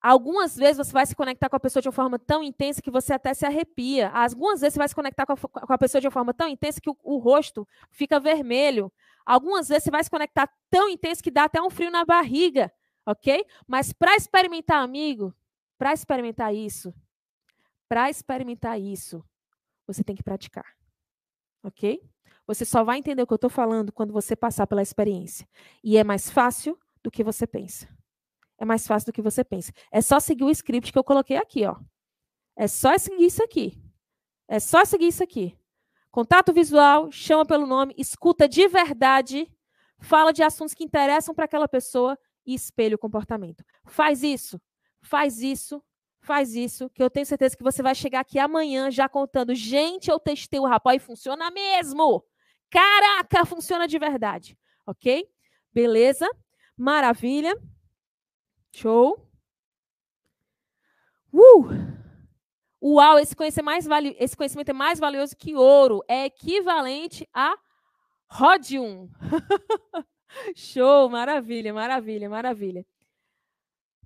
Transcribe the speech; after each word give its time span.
Algumas 0.00 0.56
vezes 0.56 0.76
você 0.76 0.92
vai 0.92 1.04
se 1.04 1.14
conectar 1.14 1.48
com 1.48 1.56
a 1.56 1.60
pessoa 1.60 1.82
de 1.82 1.88
uma 1.88 1.92
forma 1.92 2.18
tão 2.18 2.42
intensa 2.42 2.80
que 2.80 2.90
você 2.90 3.12
até 3.12 3.34
se 3.34 3.44
arrepia. 3.44 4.08
Algumas 4.10 4.60
vezes 4.60 4.74
você 4.74 4.78
vai 4.78 4.88
se 4.88 4.94
conectar 4.94 5.26
com 5.26 5.32
a, 5.32 5.36
com 5.36 5.72
a 5.72 5.78
pessoa 5.78 6.00
de 6.00 6.06
uma 6.06 6.12
forma 6.12 6.32
tão 6.32 6.46
intensa 6.46 6.80
que 6.80 6.88
o, 6.88 6.96
o, 7.02 7.18
rosto 7.18 7.66
fica 7.90 8.20
vermelho. 8.20 8.92
Algumas 9.26 9.68
vezes 9.68 9.84
você 9.84 9.90
vai 9.90 10.04
se 10.04 10.10
conectar 10.10 10.48
tão 10.70 10.88
intenso 10.88 11.22
que 11.22 11.32
dá 11.32 11.44
até 11.44 11.60
um 11.60 11.68
frio 11.68 11.90
na 11.90 12.04
barriga, 12.04 12.72
ok? 13.04 13.44
Mas 13.66 13.92
para 13.92 14.14
experimentar, 14.14 14.82
amigo, 14.82 15.34
para 15.76 15.92
experimentar 15.92 16.54
isso, 16.54 16.94
para 17.88 18.08
experimentar 18.08 18.80
isso, 18.80 19.24
você 19.84 20.04
tem 20.04 20.14
que 20.14 20.22
praticar, 20.22 20.76
ok? 21.62 22.00
Você 22.46 22.64
só 22.64 22.84
vai 22.84 22.98
entender 22.98 23.22
o 23.22 23.26
que 23.26 23.32
eu 23.32 23.36
estou 23.36 23.50
falando 23.50 23.92
quando 23.92 24.12
você 24.12 24.36
passar 24.36 24.66
pela 24.66 24.80
experiência. 24.80 25.46
E 25.82 25.98
é 25.98 26.04
mais 26.04 26.30
fácil 26.30 26.78
do 27.02 27.10
que 27.10 27.24
você 27.24 27.46
pensa 27.46 27.97
é 28.58 28.64
mais 28.64 28.86
fácil 28.86 29.06
do 29.06 29.12
que 29.12 29.22
você 29.22 29.44
pensa. 29.44 29.72
É 29.90 30.00
só 30.00 30.18
seguir 30.18 30.44
o 30.44 30.50
script 30.50 30.92
que 30.92 30.98
eu 30.98 31.04
coloquei 31.04 31.36
aqui, 31.36 31.64
ó. 31.64 31.76
É 32.56 32.66
só 32.66 32.96
seguir 32.98 33.26
isso 33.26 33.42
aqui. 33.42 33.80
É 34.48 34.58
só 34.58 34.84
seguir 34.84 35.08
isso 35.08 35.22
aqui. 35.22 35.56
Contato 36.10 36.52
visual, 36.52 37.12
chama 37.12 37.46
pelo 37.46 37.66
nome, 37.66 37.94
escuta 37.96 38.48
de 38.48 38.66
verdade, 38.66 39.46
fala 40.00 40.32
de 40.32 40.42
assuntos 40.42 40.74
que 40.74 40.82
interessam 40.82 41.34
para 41.34 41.44
aquela 41.44 41.68
pessoa 41.68 42.18
e 42.44 42.54
espelha 42.54 42.96
o 42.96 42.98
comportamento. 42.98 43.62
Faz 43.84 44.22
isso, 44.22 44.60
faz 45.02 45.40
isso, 45.40 45.82
faz 46.20 46.54
isso, 46.54 46.88
que 46.90 47.02
eu 47.02 47.10
tenho 47.10 47.26
certeza 47.26 47.56
que 47.56 47.62
você 47.62 47.82
vai 47.82 47.94
chegar 47.94 48.20
aqui 48.20 48.38
amanhã 48.38 48.90
já 48.90 49.08
contando. 49.08 49.54
Gente, 49.54 50.10
eu 50.10 50.18
testei 50.18 50.58
o 50.58 50.66
rapó 50.66 50.92
e 50.92 50.98
funciona 50.98 51.50
mesmo. 51.50 52.24
Caraca, 52.70 53.44
funciona 53.44 53.86
de 53.86 53.98
verdade. 53.98 54.58
Ok? 54.86 55.28
Beleza? 55.72 56.28
Maravilha. 56.76 57.54
Show. 58.78 59.18
Uh! 61.32 61.66
Uau, 62.80 63.18
esse 63.18 63.34
conhecimento, 63.34 63.86
é 63.86 63.88
mais 63.88 64.14
esse 64.20 64.36
conhecimento 64.36 64.68
é 64.68 64.72
mais 64.72 65.00
valioso 65.00 65.36
que 65.36 65.56
ouro. 65.56 66.00
É 66.06 66.26
equivalente 66.26 67.28
a 67.34 67.56
Rodium. 68.30 69.10
Show, 70.54 71.08
maravilha, 71.08 71.74
maravilha, 71.74 72.30
maravilha. 72.30 72.86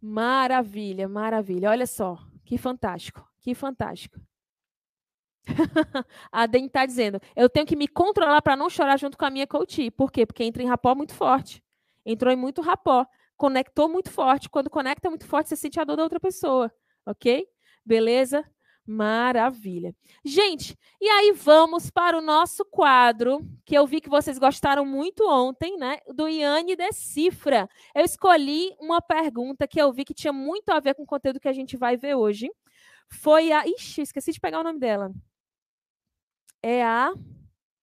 Maravilha, 0.01 1.07
maravilha. 1.07 1.69
Olha 1.69 1.87
só, 1.87 2.19
que 2.43 2.57
fantástico, 2.57 3.29
que 3.41 3.55
fantástico. 3.55 4.19
a 6.33 6.47
Den 6.47 6.65
está 6.65 6.87
dizendo, 6.87 7.21
eu 7.37 7.51
tenho 7.51 7.67
que 7.67 7.77
me 7.77 7.87
controlar 7.87 8.41
para 8.41 8.57
não 8.57 8.71
chorar 8.71 8.99
junto 8.99 9.19
com 9.19 9.27
a 9.27 9.31
minha 9.31 9.47
coach. 9.47 9.91
Por 9.91 10.11
quê? 10.11 10.25
Porque 10.25 10.45
entra 10.45 10.63
em 10.63 10.67
rapó 10.67 10.95
muito 10.95 11.15
forte. 11.15 11.63
Entrou 12.07 12.33
em 12.33 12.37
muito 12.37 12.63
rapó 12.63 13.07
conectou 13.43 13.89
muito 13.89 14.09
forte. 14.09 14.49
Quando 14.49 14.71
conecta 14.71 15.09
muito 15.09 15.27
forte, 15.27 15.49
você 15.49 15.57
sente 15.57 15.81
a 15.81 15.85
dor 15.85 15.97
da 15.97 16.05
outra 16.05 16.21
pessoa, 16.21 16.73
ok? 17.05 17.45
Beleza? 17.85 18.49
Maravilha. 18.87 19.93
Gente, 20.25 20.79
e 21.01 21.09
aí 21.09 21.33
vamos 21.33 21.91
para 21.91 22.17
o 22.17 22.21
nosso 22.21 22.65
quadro, 22.65 23.41
que 23.65 23.75
eu 23.75 23.85
vi 23.85 24.01
que 24.01 24.09
vocês 24.09 24.39
gostaram 24.39 24.87
muito 24.87 25.29
ontem, 25.29 25.77
né? 25.77 25.99
Do 26.15 26.29
Iane 26.29 26.77
Decifra. 26.77 27.69
Eu 27.93 28.05
escolhi 28.05 28.71
uma 28.79 29.03
pergunta 29.03 29.67
que 29.67 29.83
eu 29.83 29.93
vi 29.93 30.05
que 30.05 30.15
tinha 30.15 30.33
muito 30.33 30.69
a 30.71 30.79
ver 30.79 30.95
com 30.95 31.03
o 31.03 31.07
conteúdo 31.07 31.41
que 31.41 31.49
a 31.49 31.53
gente 31.53 31.77
vai 31.77 31.97
ver 31.97 32.15
hoje. 32.15 32.49
Foi 33.09 33.51
a. 33.51 33.67
Ixi, 33.67 34.03
esqueci 34.03 34.31
de 34.31 34.39
pegar 34.39 34.61
o 34.61 34.65
nome 34.65 34.79
dela. 34.79 35.11
É 36.63 36.85
a. 36.85 37.13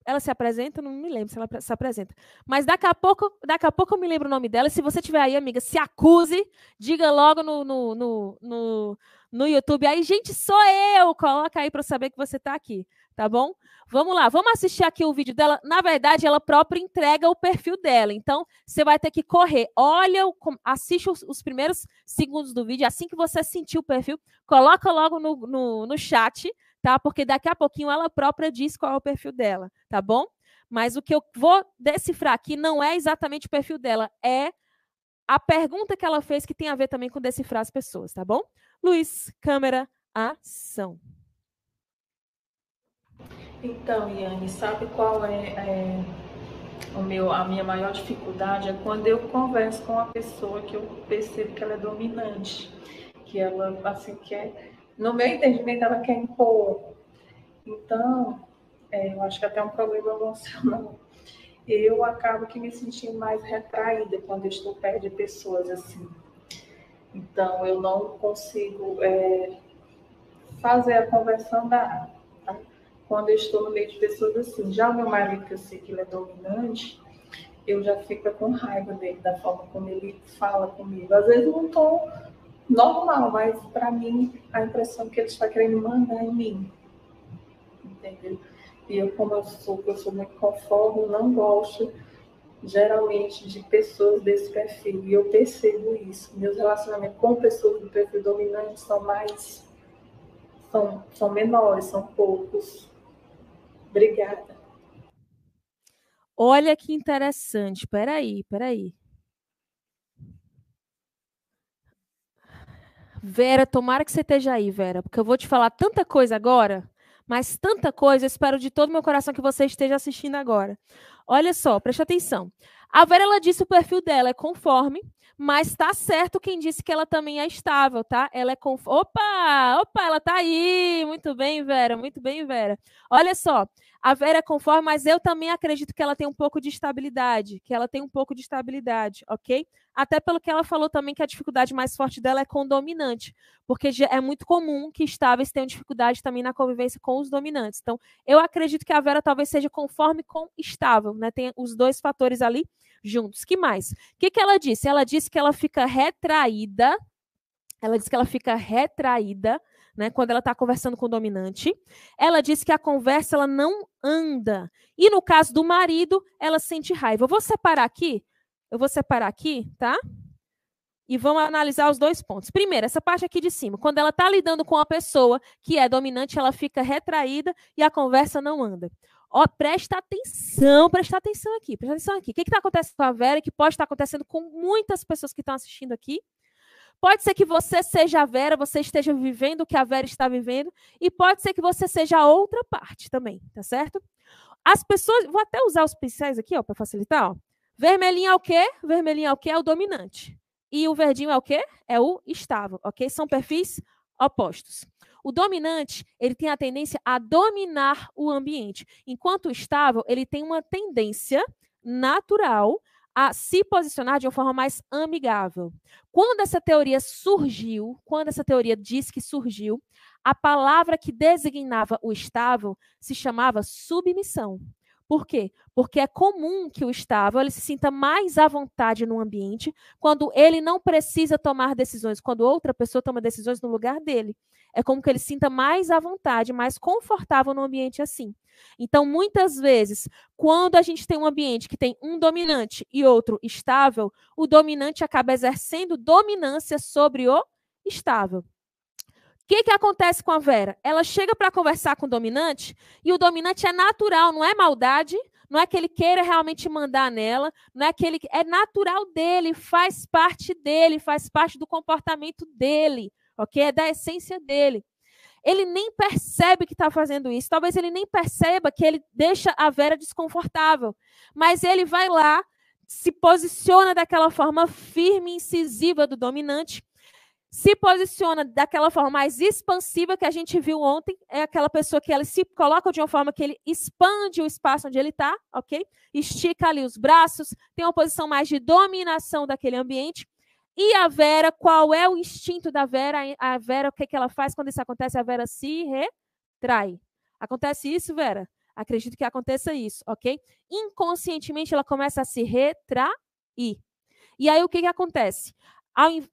Ela 0.10 0.20
se 0.20 0.32
apresenta? 0.32 0.82
Não 0.82 0.92
me 0.92 1.08
lembro 1.08 1.30
se 1.30 1.38
ela 1.38 1.48
se 1.60 1.72
apresenta. 1.72 2.16
Mas 2.46 2.66
daqui 2.66 2.88
a 2.88 2.96
pouco, 2.96 3.32
daqui 3.46 3.66
a 3.66 3.72
pouco 3.72 3.94
eu 3.94 4.00
me 4.00 4.08
lembro 4.08 4.28
o 4.28 4.32
nome 4.32 4.50
dela. 4.50 4.70
Se 4.70 4.82
você 4.82 5.02
tiver 5.02 5.22
aí, 5.22 5.36
amiga, 5.36 5.62
se 5.62 5.78
acuse, 5.78 6.44
diga 6.80 7.12
logo 7.12 7.44
no, 7.44 7.64
no, 7.64 7.94
no, 7.94 8.38
no, 8.42 8.98
no 9.32 9.48
YouTube. 9.48 9.86
Aí, 9.86 10.02
gente, 10.02 10.34
sou 10.34 10.60
eu! 10.98 11.14
Coloca 11.14 11.60
aí 11.60 11.70
para 11.70 11.84
saber 11.84 12.10
que 12.10 12.18
você 12.18 12.38
está 12.38 12.56
aqui, 12.56 12.88
tá 13.16 13.30
bom? 13.30 13.54
Vamos 13.92 14.14
lá, 14.14 14.30
vamos 14.30 14.52
assistir 14.52 14.84
aqui 14.84 15.04
o 15.04 15.14
vídeo 15.14 15.34
dela. 15.34 15.60
Na 15.64 15.82
verdade, 15.82 16.26
ela 16.26 16.40
própria 16.40 16.80
entrega 16.80 17.30
o 17.30 17.36
perfil 17.36 17.76
dela. 17.82 18.14
Então, 18.14 18.46
você 18.66 18.84
vai 18.84 19.00
ter 19.00 19.12
que 19.12 19.24
correr. 19.24 19.68
Olha, 19.76 20.24
assiste 20.64 21.10
os, 21.10 21.24
os 21.24 21.42
primeiros 21.42 21.88
segundos 22.06 22.54
do 22.54 22.66
vídeo. 22.66 22.86
Assim 22.86 23.08
que 23.08 23.16
você 23.16 23.44
sentir 23.44 23.78
o 23.78 23.84
perfil, 23.84 24.20
coloca 24.46 24.92
logo 24.92 25.20
no, 25.20 25.36
no, 25.36 25.86
no 25.88 25.98
chat 25.98 26.52
tá? 26.82 27.00
Porque 27.00 27.26
daqui 27.26 27.50
a 27.50 27.56
pouquinho 27.56 27.90
ela 27.90 28.10
própria 28.10 28.52
diz 28.52 28.78
qual 28.78 28.94
é 28.94 28.96
o 28.96 29.02
perfil 29.02 29.32
dela, 29.32 29.72
tá 29.90 30.02
bom? 30.02 30.26
Mas 30.70 30.96
o 30.96 31.02
que 31.02 31.14
eu 31.14 31.24
vou 31.36 31.66
decifrar 31.80 32.34
aqui 32.34 32.56
não 32.56 32.84
é 32.84 32.96
exatamente 32.96 33.48
o 33.48 33.50
perfil 33.50 33.78
dela, 33.78 34.10
é 34.24 34.52
a 35.28 35.40
pergunta 35.40 35.96
que 35.96 36.06
ela 36.06 36.22
fez 36.22 36.46
que 36.46 36.54
tem 36.54 36.70
a 36.70 36.76
ver 36.76 36.88
também 36.88 37.10
com 37.10 37.22
decifrar 37.22 37.62
as 37.62 37.70
pessoas, 37.70 38.14
tá 38.14 38.26
bom? 38.26 38.42
Luiz, 38.84 39.32
câmera, 39.42 39.88
ação. 40.14 41.00
Então, 43.62 44.10
Yane, 44.10 44.48
sabe 44.48 44.88
qual 44.88 45.26
é, 45.26 45.50
é, 45.50 46.06
o 46.96 47.04
meu, 47.04 47.32
a 47.32 47.44
minha 47.46 47.64
maior 47.64 47.92
dificuldade? 47.92 48.70
É 48.70 48.74
quando 48.84 49.06
eu 49.06 49.28
converso 49.30 49.84
com 49.84 49.94
uma 49.94 50.08
pessoa 50.08 50.62
que 50.62 50.76
eu 50.76 50.82
percebo 51.08 51.54
que 51.54 51.64
ela 51.64 51.74
é 51.74 51.78
dominante, 51.78 52.74
que 53.26 53.38
ela, 53.38 53.80
assim, 53.84 54.16
quer 54.16 54.79
no 55.00 55.14
meu 55.14 55.26
entendimento, 55.26 55.86
ela 55.86 56.02
quer 56.02 56.18
impor. 56.18 56.82
Então, 57.66 58.42
é, 58.92 59.14
eu 59.14 59.24
acho 59.24 59.40
que 59.40 59.46
até 59.46 59.64
um 59.64 59.70
problema 59.70 60.12
emocional. 60.12 61.00
Eu 61.66 62.04
acabo 62.04 62.48
que 62.48 62.60
me 62.60 62.72
sentindo 62.72 63.18
mais 63.18 63.42
retraída 63.44 64.20
quando 64.28 64.46
estou 64.46 64.76
perto 64.76 65.04
de 65.04 65.10
pessoas 65.10 65.70
assim. 65.70 66.06
Então, 67.16 67.66
eu 67.66 67.80
não 67.80 68.18
consigo 68.18 69.02
é, 69.02 69.58
fazer 70.62 70.94
a 70.94 71.08
conversão 71.08 71.70
da 71.70 72.10
tá? 72.46 72.58
quando 73.08 73.30
eu 73.30 73.36
estou 73.36 73.64
no 73.64 73.72
meio 73.72 73.88
de 73.88 73.98
pessoas 74.00 74.36
assim. 74.36 74.72
Já 74.72 74.90
o 74.90 74.96
meu 74.96 75.08
marido, 75.08 75.46
que 75.46 75.54
eu 75.54 75.58
sei 75.58 75.80
que 75.80 75.94
ele 75.94 76.02
é 76.02 76.06
dominante, 76.06 77.02
eu 77.66 77.82
já 77.84 77.96
fico 78.04 78.30
com 78.32 78.52
raiva 78.52 78.94
dele, 78.96 79.20
da 79.22 79.38
forma 79.38 79.66
como 79.72 79.88
ele 79.88 80.20
fala 80.38 80.68
comigo. 80.68 81.14
Às 81.14 81.26
vezes 81.28 81.46
não 81.46 81.68
estou 81.68 82.10
normal, 82.70 83.32
mas 83.32 83.60
para 83.68 83.92
mim 83.92 84.40
a 84.54 84.64
impressão 84.64 85.10
que 85.10 85.20
ele 85.20 85.28
está 85.28 85.48
querendo 85.48 85.82
mandar 85.82 86.24
em 86.24 86.34
mim. 86.34 86.72
Entendeu? 87.84 88.40
E 88.88 88.98
eu, 88.98 89.12
como 89.12 89.34
eu 89.34 89.44
sou, 89.44 89.84
eu 89.86 89.98
sou 89.98 90.12
muito 90.12 90.34
conforme, 90.36 91.06
não 91.08 91.34
gosto 91.34 91.92
geralmente 92.64 93.48
de 93.48 93.64
pessoas 93.64 94.22
desse 94.22 94.52
perfil. 94.52 95.04
E 95.06 95.14
eu 95.14 95.26
percebo 95.30 95.96
isso. 95.96 96.32
Meus 96.38 96.58
relacionamentos 96.58 97.18
com 97.18 97.36
pessoas 97.36 97.82
do 97.82 97.90
perfil 97.90 98.24
dominante 98.24 98.80
são 98.80 99.02
mais. 99.02 99.64
são, 100.72 101.04
são 101.14 101.32
menores, 101.32 101.86
são 101.86 102.04
poucos. 102.08 102.90
Obrigada. 103.90 104.58
Olha 106.36 106.76
que 106.76 106.94
interessante. 106.94 107.88
Peraí, 107.88 108.44
peraí. 108.50 108.94
Vera, 113.22 113.66
tomara 113.66 114.06
que 114.06 114.12
você 114.12 114.22
esteja 114.22 114.54
aí, 114.54 114.72
Vera, 114.72 115.04
porque 115.04 115.20
eu 115.20 115.26
vou 115.26 115.38
te 115.38 115.48
falar 115.48 115.70
tanta 115.70 116.06
coisa 116.06 116.36
agora, 116.36 116.90
mas 117.28 117.58
tanta 117.58 117.92
coisa, 117.92 118.26
eu 118.26 118.28
espero 118.28 118.58
de 118.58 118.72
todo 118.72 118.92
meu 118.92 119.04
coração 119.04 119.34
que 119.34 119.42
você 119.42 119.66
esteja 119.66 119.96
assistindo 119.96 120.36
agora. 120.36 120.78
Olha 121.28 121.54
só, 121.54 121.80
preste 121.80 122.02
atenção. 122.02 122.52
A 122.92 123.06
Vera, 123.06 123.24
ela 123.24 123.40
disse 123.40 123.62
o 123.62 123.66
perfil 123.66 124.02
dela 124.02 124.30
é 124.30 124.34
conforme, 124.34 125.02
mas 125.38 125.76
tá 125.76 125.94
certo 125.94 126.40
quem 126.40 126.60
disse 126.60 126.82
que 126.84 126.92
ela 126.92 127.06
também 127.06 127.40
é 127.40 127.48
estável, 127.48 128.04
tá? 128.04 128.30
Ela 128.34 128.54
é 128.54 128.56
conf... 128.56 128.88
Opa! 128.88 129.80
Opa, 129.82 130.02
ela 130.02 130.20
tá 130.20 130.36
aí! 130.36 131.04
Muito 131.06 131.36
bem, 131.36 131.64
Vera, 131.64 131.96
muito 131.96 132.20
bem, 132.20 132.46
Vera. 132.46 132.80
Olha 133.10 133.36
só, 133.36 133.68
a 134.02 134.14
Vera 134.14 134.40
é 134.40 134.42
conforme, 134.42 134.82
mas 134.82 135.06
eu 135.06 135.20
também 135.20 135.50
acredito 135.50 135.94
que 135.94 136.02
ela 136.02 136.16
tem 136.16 136.26
um 136.26 136.34
pouco 136.34 136.62
de 136.62 136.70
estabilidade, 136.70 137.60
que 137.60 137.74
ela 137.74 137.88
tem 137.88 138.02
um 138.02 138.08
pouco 138.08 138.34
de 138.34 138.42
estabilidade, 138.42 139.26
ok? 139.30 139.68
Até 139.94 140.22
pelo 140.22 140.40
que 140.40 140.50
ela 140.50 140.64
falou 140.64 140.90
também 140.90 141.14
que 141.14 141.22
a 141.22 141.26
dificuldade 141.26 141.74
mais 141.74 141.96
forte 141.98 142.22
dela 142.22 142.40
é 142.40 142.46
com 142.46 142.62
o 142.62 142.68
dominante, 142.68 143.36
porque 143.68 143.90
é 144.10 144.22
muito 144.22 144.46
comum 144.46 144.90
que 144.90 145.04
estáveis 145.04 145.52
tenham 145.52 145.68
dificuldade 145.68 146.24
também 146.24 146.42
na 146.42 146.54
convivência 146.54 147.00
com 147.02 147.20
os 147.20 147.30
dominantes. 147.30 147.82
Então, 147.82 148.00
eu 148.26 148.40
acredito 148.40 148.86
que 148.86 148.94
a 148.94 149.02
Vera 149.02 149.22
talvez 149.22 149.50
seja 149.50 149.70
conforme 149.70 150.24
com 150.24 150.48
estável, 150.58 151.14
né? 151.14 151.30
Tem 151.30 151.52
os 151.58 151.76
dois 151.76 152.00
fatores 152.00 152.42
ali 152.42 152.66
juntos. 153.04 153.44
Que 153.44 153.58
mais? 153.58 153.92
O 153.92 153.96
que, 154.18 154.32
que 154.32 154.40
ela 154.40 154.58
disse? 154.58 154.88
Ela 154.88 155.04
disse 155.04 155.30
que 155.30 155.38
ela 155.38 155.52
fica 155.52 155.86
retraída. 155.86 156.98
Ela 157.82 157.98
disse 157.98 158.10
que 158.10 158.16
ela 158.16 158.26
fica 158.26 158.56
retraída 158.56 159.60
né, 159.96 160.10
quando 160.10 160.32
ela 160.32 160.40
está 160.40 160.56
conversando 160.56 160.96
com 160.96 161.06
o 161.06 161.10
dominante. 161.10 161.76
Ela 162.18 162.42
diz 162.42 162.64
que 162.64 162.72
a 162.72 162.80
conversa 162.80 163.36
ela 163.36 163.48
não 163.48 163.88
anda. 164.04 164.72
E 164.98 165.10
no 165.10 165.22
caso 165.22 165.54
do 165.54 165.64
marido, 165.64 166.24
ela 166.40 166.60
sente 166.60 166.94
raiva. 166.94 167.24
Eu 167.24 167.28
vou 167.28 167.42
separar 167.42 167.84
aqui, 167.84 168.24
eu 168.72 168.78
vou 168.78 168.90
separar 168.90 169.28
aqui, 169.28 169.72
tá? 169.78 169.98
E 171.08 171.18
vamos 171.18 171.42
analisar 171.42 171.90
os 171.90 171.98
dois 171.98 172.22
pontos. 172.22 172.52
Primeiro, 172.52 172.86
essa 172.86 173.02
parte 173.02 173.26
aqui 173.26 173.42
de 173.42 173.50
cima. 173.50 173.80
Quando 173.80 173.98
ela 173.98 174.10
está 174.10 174.30
lidando 174.30 174.64
com 174.64 174.76
uma 174.76 174.86
pessoa 174.86 175.42
que 175.64 175.78
é 175.78 175.90
dominante, 175.90 176.38
ela 176.38 176.52
fica 176.52 176.84
retraída 176.84 177.54
e 177.76 177.82
a 177.82 177.90
conversa 177.90 178.40
não 178.40 178.64
anda. 178.64 178.92
Ó, 179.32 179.46
presta 179.48 179.98
atenção, 179.98 180.90
presta 180.90 181.18
atenção 181.18 181.56
aqui, 181.58 181.78
presta 181.78 181.94
atenção 181.94 182.18
aqui. 182.18 182.32
O 182.32 182.34
que 182.34 182.42
está 182.42 182.58
acontecendo 182.58 182.96
com 182.96 183.04
a 183.04 183.12
Vera 183.12 183.42
que 183.42 183.52
pode 183.52 183.74
estar 183.74 183.84
acontecendo 183.84 184.26
com 184.26 184.42
muitas 184.52 185.04
pessoas 185.04 185.34
que 185.34 185.42
estão 185.42 185.56
assistindo 185.56 185.92
aqui? 185.92 186.20
Pode 187.02 187.24
ser 187.24 187.34
que 187.34 187.46
você 187.46 187.82
seja 187.82 188.22
a 188.22 188.26
Vera, 188.26 188.58
você 188.58 188.82
esteja 188.82 189.14
vivendo 189.14 189.62
o 189.62 189.66
que 189.66 189.78
a 189.78 189.84
Vera 189.84 190.06
está 190.06 190.28
vivendo, 190.28 190.74
e 191.00 191.10
pode 191.10 191.42
ser 191.42 191.54
que 191.54 191.62
você 191.62 191.88
seja 191.88 192.18
a 192.18 192.28
outra 192.28 192.64
parte 192.70 193.10
também, 193.10 193.42
tá 193.54 193.64
certo? 193.64 194.02
As 194.64 194.84
pessoas, 194.84 195.26
vou 195.26 195.42
até 195.42 195.62
usar 195.64 195.84
os 195.84 195.94
pincéis 195.94 196.38
aqui, 196.38 196.58
ó, 196.58 196.64
para 196.64 196.76
facilitar, 196.76 197.32
ó. 197.32 197.36
Vermelhinho 197.78 198.30
é 198.30 198.36
o 198.36 198.40
quê? 198.40 198.70
Vermelhinho 198.84 199.30
é 199.30 199.32
o 199.32 199.38
quê? 199.38 199.50
É 199.52 199.58
o 199.58 199.64
dominante. 199.64 200.38
E 200.72 200.88
o 200.88 200.94
verdinho 200.94 201.30
é 201.30 201.38
o 201.38 201.42
quê? 201.42 201.64
É 201.88 202.00
o 202.00 202.22
estável, 202.28 202.80
ok? 202.84 203.10
São 203.10 203.26
perfis 203.26 203.82
opostos. 204.20 204.86
O 205.24 205.32
dominante, 205.32 206.06
ele 206.20 206.36
tem 206.36 206.50
a 206.50 206.58
tendência 206.58 207.00
a 207.04 207.18
dominar 207.18 208.10
o 208.16 208.30
ambiente, 208.30 208.86
enquanto 209.08 209.48
o 209.48 209.52
estável, 209.52 210.04
ele 210.08 210.26
tem 210.26 210.44
uma 210.44 210.62
tendência 210.62 211.44
natural 211.84 212.82
a 213.22 213.34
se 213.34 213.66
posicionar 213.66 214.18
de 214.18 214.28
uma 214.28 214.32
forma 214.32 214.54
mais 214.54 214.82
amigável. 214.90 215.74
Quando 216.10 216.40
essa 216.40 216.62
teoria 216.62 217.02
surgiu, 217.02 218.00
quando 218.06 218.30
essa 218.30 218.46
teoria 218.46 218.78
diz 218.78 219.12
que 219.12 219.20
surgiu, 219.20 219.84
a 220.24 220.34
palavra 220.34 220.98
que 220.98 221.12
designava 221.12 222.00
o 222.02 222.14
estável 222.14 222.78
se 222.98 223.14
chamava 223.14 223.62
submissão. 223.62 224.58
Por 225.10 225.26
quê? 225.26 225.52
Porque 225.74 226.00
é 226.00 226.06
comum 226.06 226.70
que 226.70 226.86
o 226.86 226.92
estável 226.92 227.42
ele 227.42 227.50
se 227.50 227.62
sinta 227.62 227.90
mais 227.90 228.38
à 228.38 228.48
vontade 228.48 229.08
no 229.08 229.20
ambiente 229.20 229.74
quando 230.00 230.32
ele 230.36 230.62
não 230.62 230.80
precisa 230.80 231.36
tomar 231.36 231.74
decisões, 231.74 232.22
quando 232.22 232.42
outra 232.42 232.76
pessoa 232.76 233.02
toma 233.02 233.20
decisões 233.20 233.60
no 233.60 233.70
lugar 233.70 234.00
dele. 234.00 234.38
É 234.72 234.84
como 234.84 235.02
que 235.02 235.10
ele 235.10 235.18
se 235.18 235.26
sinta 235.26 235.50
mais 235.50 235.90
à 235.90 236.00
vontade, 236.00 236.54
mais 236.54 236.78
confortável 236.78 237.56
no 237.56 237.64
ambiente 237.64 238.04
assim. 238.04 238.36
Então, 238.78 239.04
muitas 239.04 239.56
vezes, 239.56 240.08
quando 240.38 240.76
a 240.76 240.84
gente 240.84 241.08
tem 241.08 241.18
um 241.18 241.26
ambiente 241.26 241.68
que 241.68 241.78
tem 241.78 241.98
um 242.04 242.20
dominante 242.20 242.88
e 242.94 243.04
outro 243.04 243.40
estável, 243.42 244.14
o 244.38 244.46
dominante 244.46 245.04
acaba 245.04 245.34
exercendo 245.34 245.98
dominância 245.98 246.78
sobre 246.78 247.28
o 247.28 247.44
estável 247.84 248.46
que, 249.50 249.64
que 249.64 249.72
acontece 249.72 250.24
com 250.24 250.32
a 250.32 250.38
Vera? 250.38 250.78
Ela 250.84 251.04
chega 251.04 251.36
para 251.36 251.50
conversar 251.50 251.96
com 251.96 252.06
o 252.06 252.10
dominante 252.10 252.76
e 253.04 253.12
o 253.12 253.18
dominante 253.18 253.66
é 253.66 253.74
natural, 253.74 254.32
não 254.32 254.46
é 254.46 254.54
maldade, 254.54 255.18
não 255.50 255.60
é 255.60 255.66
que 255.66 255.76
ele 255.76 255.90
queira 255.90 256.22
realmente 256.22 256.70
mandar 256.70 257.12
nela, 257.12 257.52
não 257.74 257.88
é 257.88 257.92
que 257.92 258.06
ele 258.06 258.20
é 258.32 258.44
natural 258.44 259.12
dele, 259.12 259.56
faz 259.56 260.06
parte 260.06 260.54
dele, 260.54 261.00
faz 261.00 261.28
parte 261.28 261.58
do 261.58 261.66
comportamento 261.66 262.46
dele, 262.56 263.12
ok? 263.36 263.64
É 263.64 263.72
da 263.72 263.90
essência 263.90 264.40
dele. 264.40 264.86
Ele 265.44 265.66
nem 265.66 265.92
percebe 265.94 266.68
que 266.68 266.76
está 266.76 266.92
fazendo 266.92 267.32
isso. 267.32 267.50
Talvez 267.50 267.76
ele 267.76 267.90
nem 267.90 268.06
perceba 268.06 268.72
que 268.72 268.86
ele 268.86 269.02
deixa 269.12 269.52
a 269.58 269.72
Vera 269.72 269.98
desconfortável, 269.98 270.96
mas 271.34 271.64
ele 271.64 271.86
vai 271.86 272.08
lá, 272.08 272.44
se 272.88 273.12
posiciona 273.12 273.96
daquela 273.96 274.30
forma 274.30 274.68
firme, 274.68 275.38
incisiva 275.38 276.06
do 276.06 276.16
dominante 276.16 276.84
se 277.52 277.76
posiciona 277.76 278.46
daquela 278.46 278.92
forma 278.92 279.10
mais 279.10 279.40
expansiva 279.40 280.16
que 280.16 280.26
a 280.26 280.32
gente 280.32 280.60
viu 280.60 280.82
ontem, 280.82 281.18
é 281.28 281.42
aquela 281.42 281.70
pessoa 281.70 282.00
que 282.00 282.14
ela 282.14 282.24
se 282.24 282.46
coloca 282.46 282.92
de 282.92 283.02
uma 283.02 283.08
forma 283.08 283.34
que 283.34 283.44
ele 283.44 283.58
expande 283.66 284.42
o 284.42 284.46
espaço 284.46 284.88
onde 284.88 285.00
ele 285.00 285.10
está, 285.10 285.36
ok? 285.54 285.84
Estica 286.14 286.68
ali 286.68 286.84
os 286.84 286.96
braços, 286.96 287.50
tem 287.76 287.86
uma 287.86 287.94
posição 287.94 288.28
mais 288.28 288.48
de 288.48 288.60
dominação 288.60 289.48
daquele 289.48 289.76
ambiente. 289.76 290.28
E 290.78 290.96
a 290.96 291.08
Vera, 291.08 291.52
qual 291.52 291.94
é 291.94 292.08
o 292.08 292.16
instinto 292.16 292.72
da 292.72 292.86
Vera? 292.86 293.20
A 293.40 293.58
Vera, 293.58 293.90
o 293.90 293.92
que, 293.92 294.06
que 294.06 294.16
ela 294.16 294.30
faz 294.30 294.54
quando 294.54 294.70
isso 294.70 294.82
acontece? 294.82 295.18
A 295.18 295.24
Vera 295.24 295.48
se 295.48 295.86
retrai. 295.86 297.00
Acontece 297.40 297.94
isso, 297.94 298.14
Vera? 298.14 298.48
Acredito 298.76 299.18
que 299.18 299.24
aconteça 299.24 299.74
isso, 299.74 300.04
ok? 300.08 300.40
Inconscientemente, 300.72 301.74
ela 301.74 301.84
começa 301.84 302.22
a 302.22 302.26
se 302.26 302.44
retrair. 302.44 303.12
E 304.38 304.48
aí, 304.48 304.64
o 304.64 304.70
que, 304.70 304.80
que 304.80 304.88
acontece? 304.88 305.54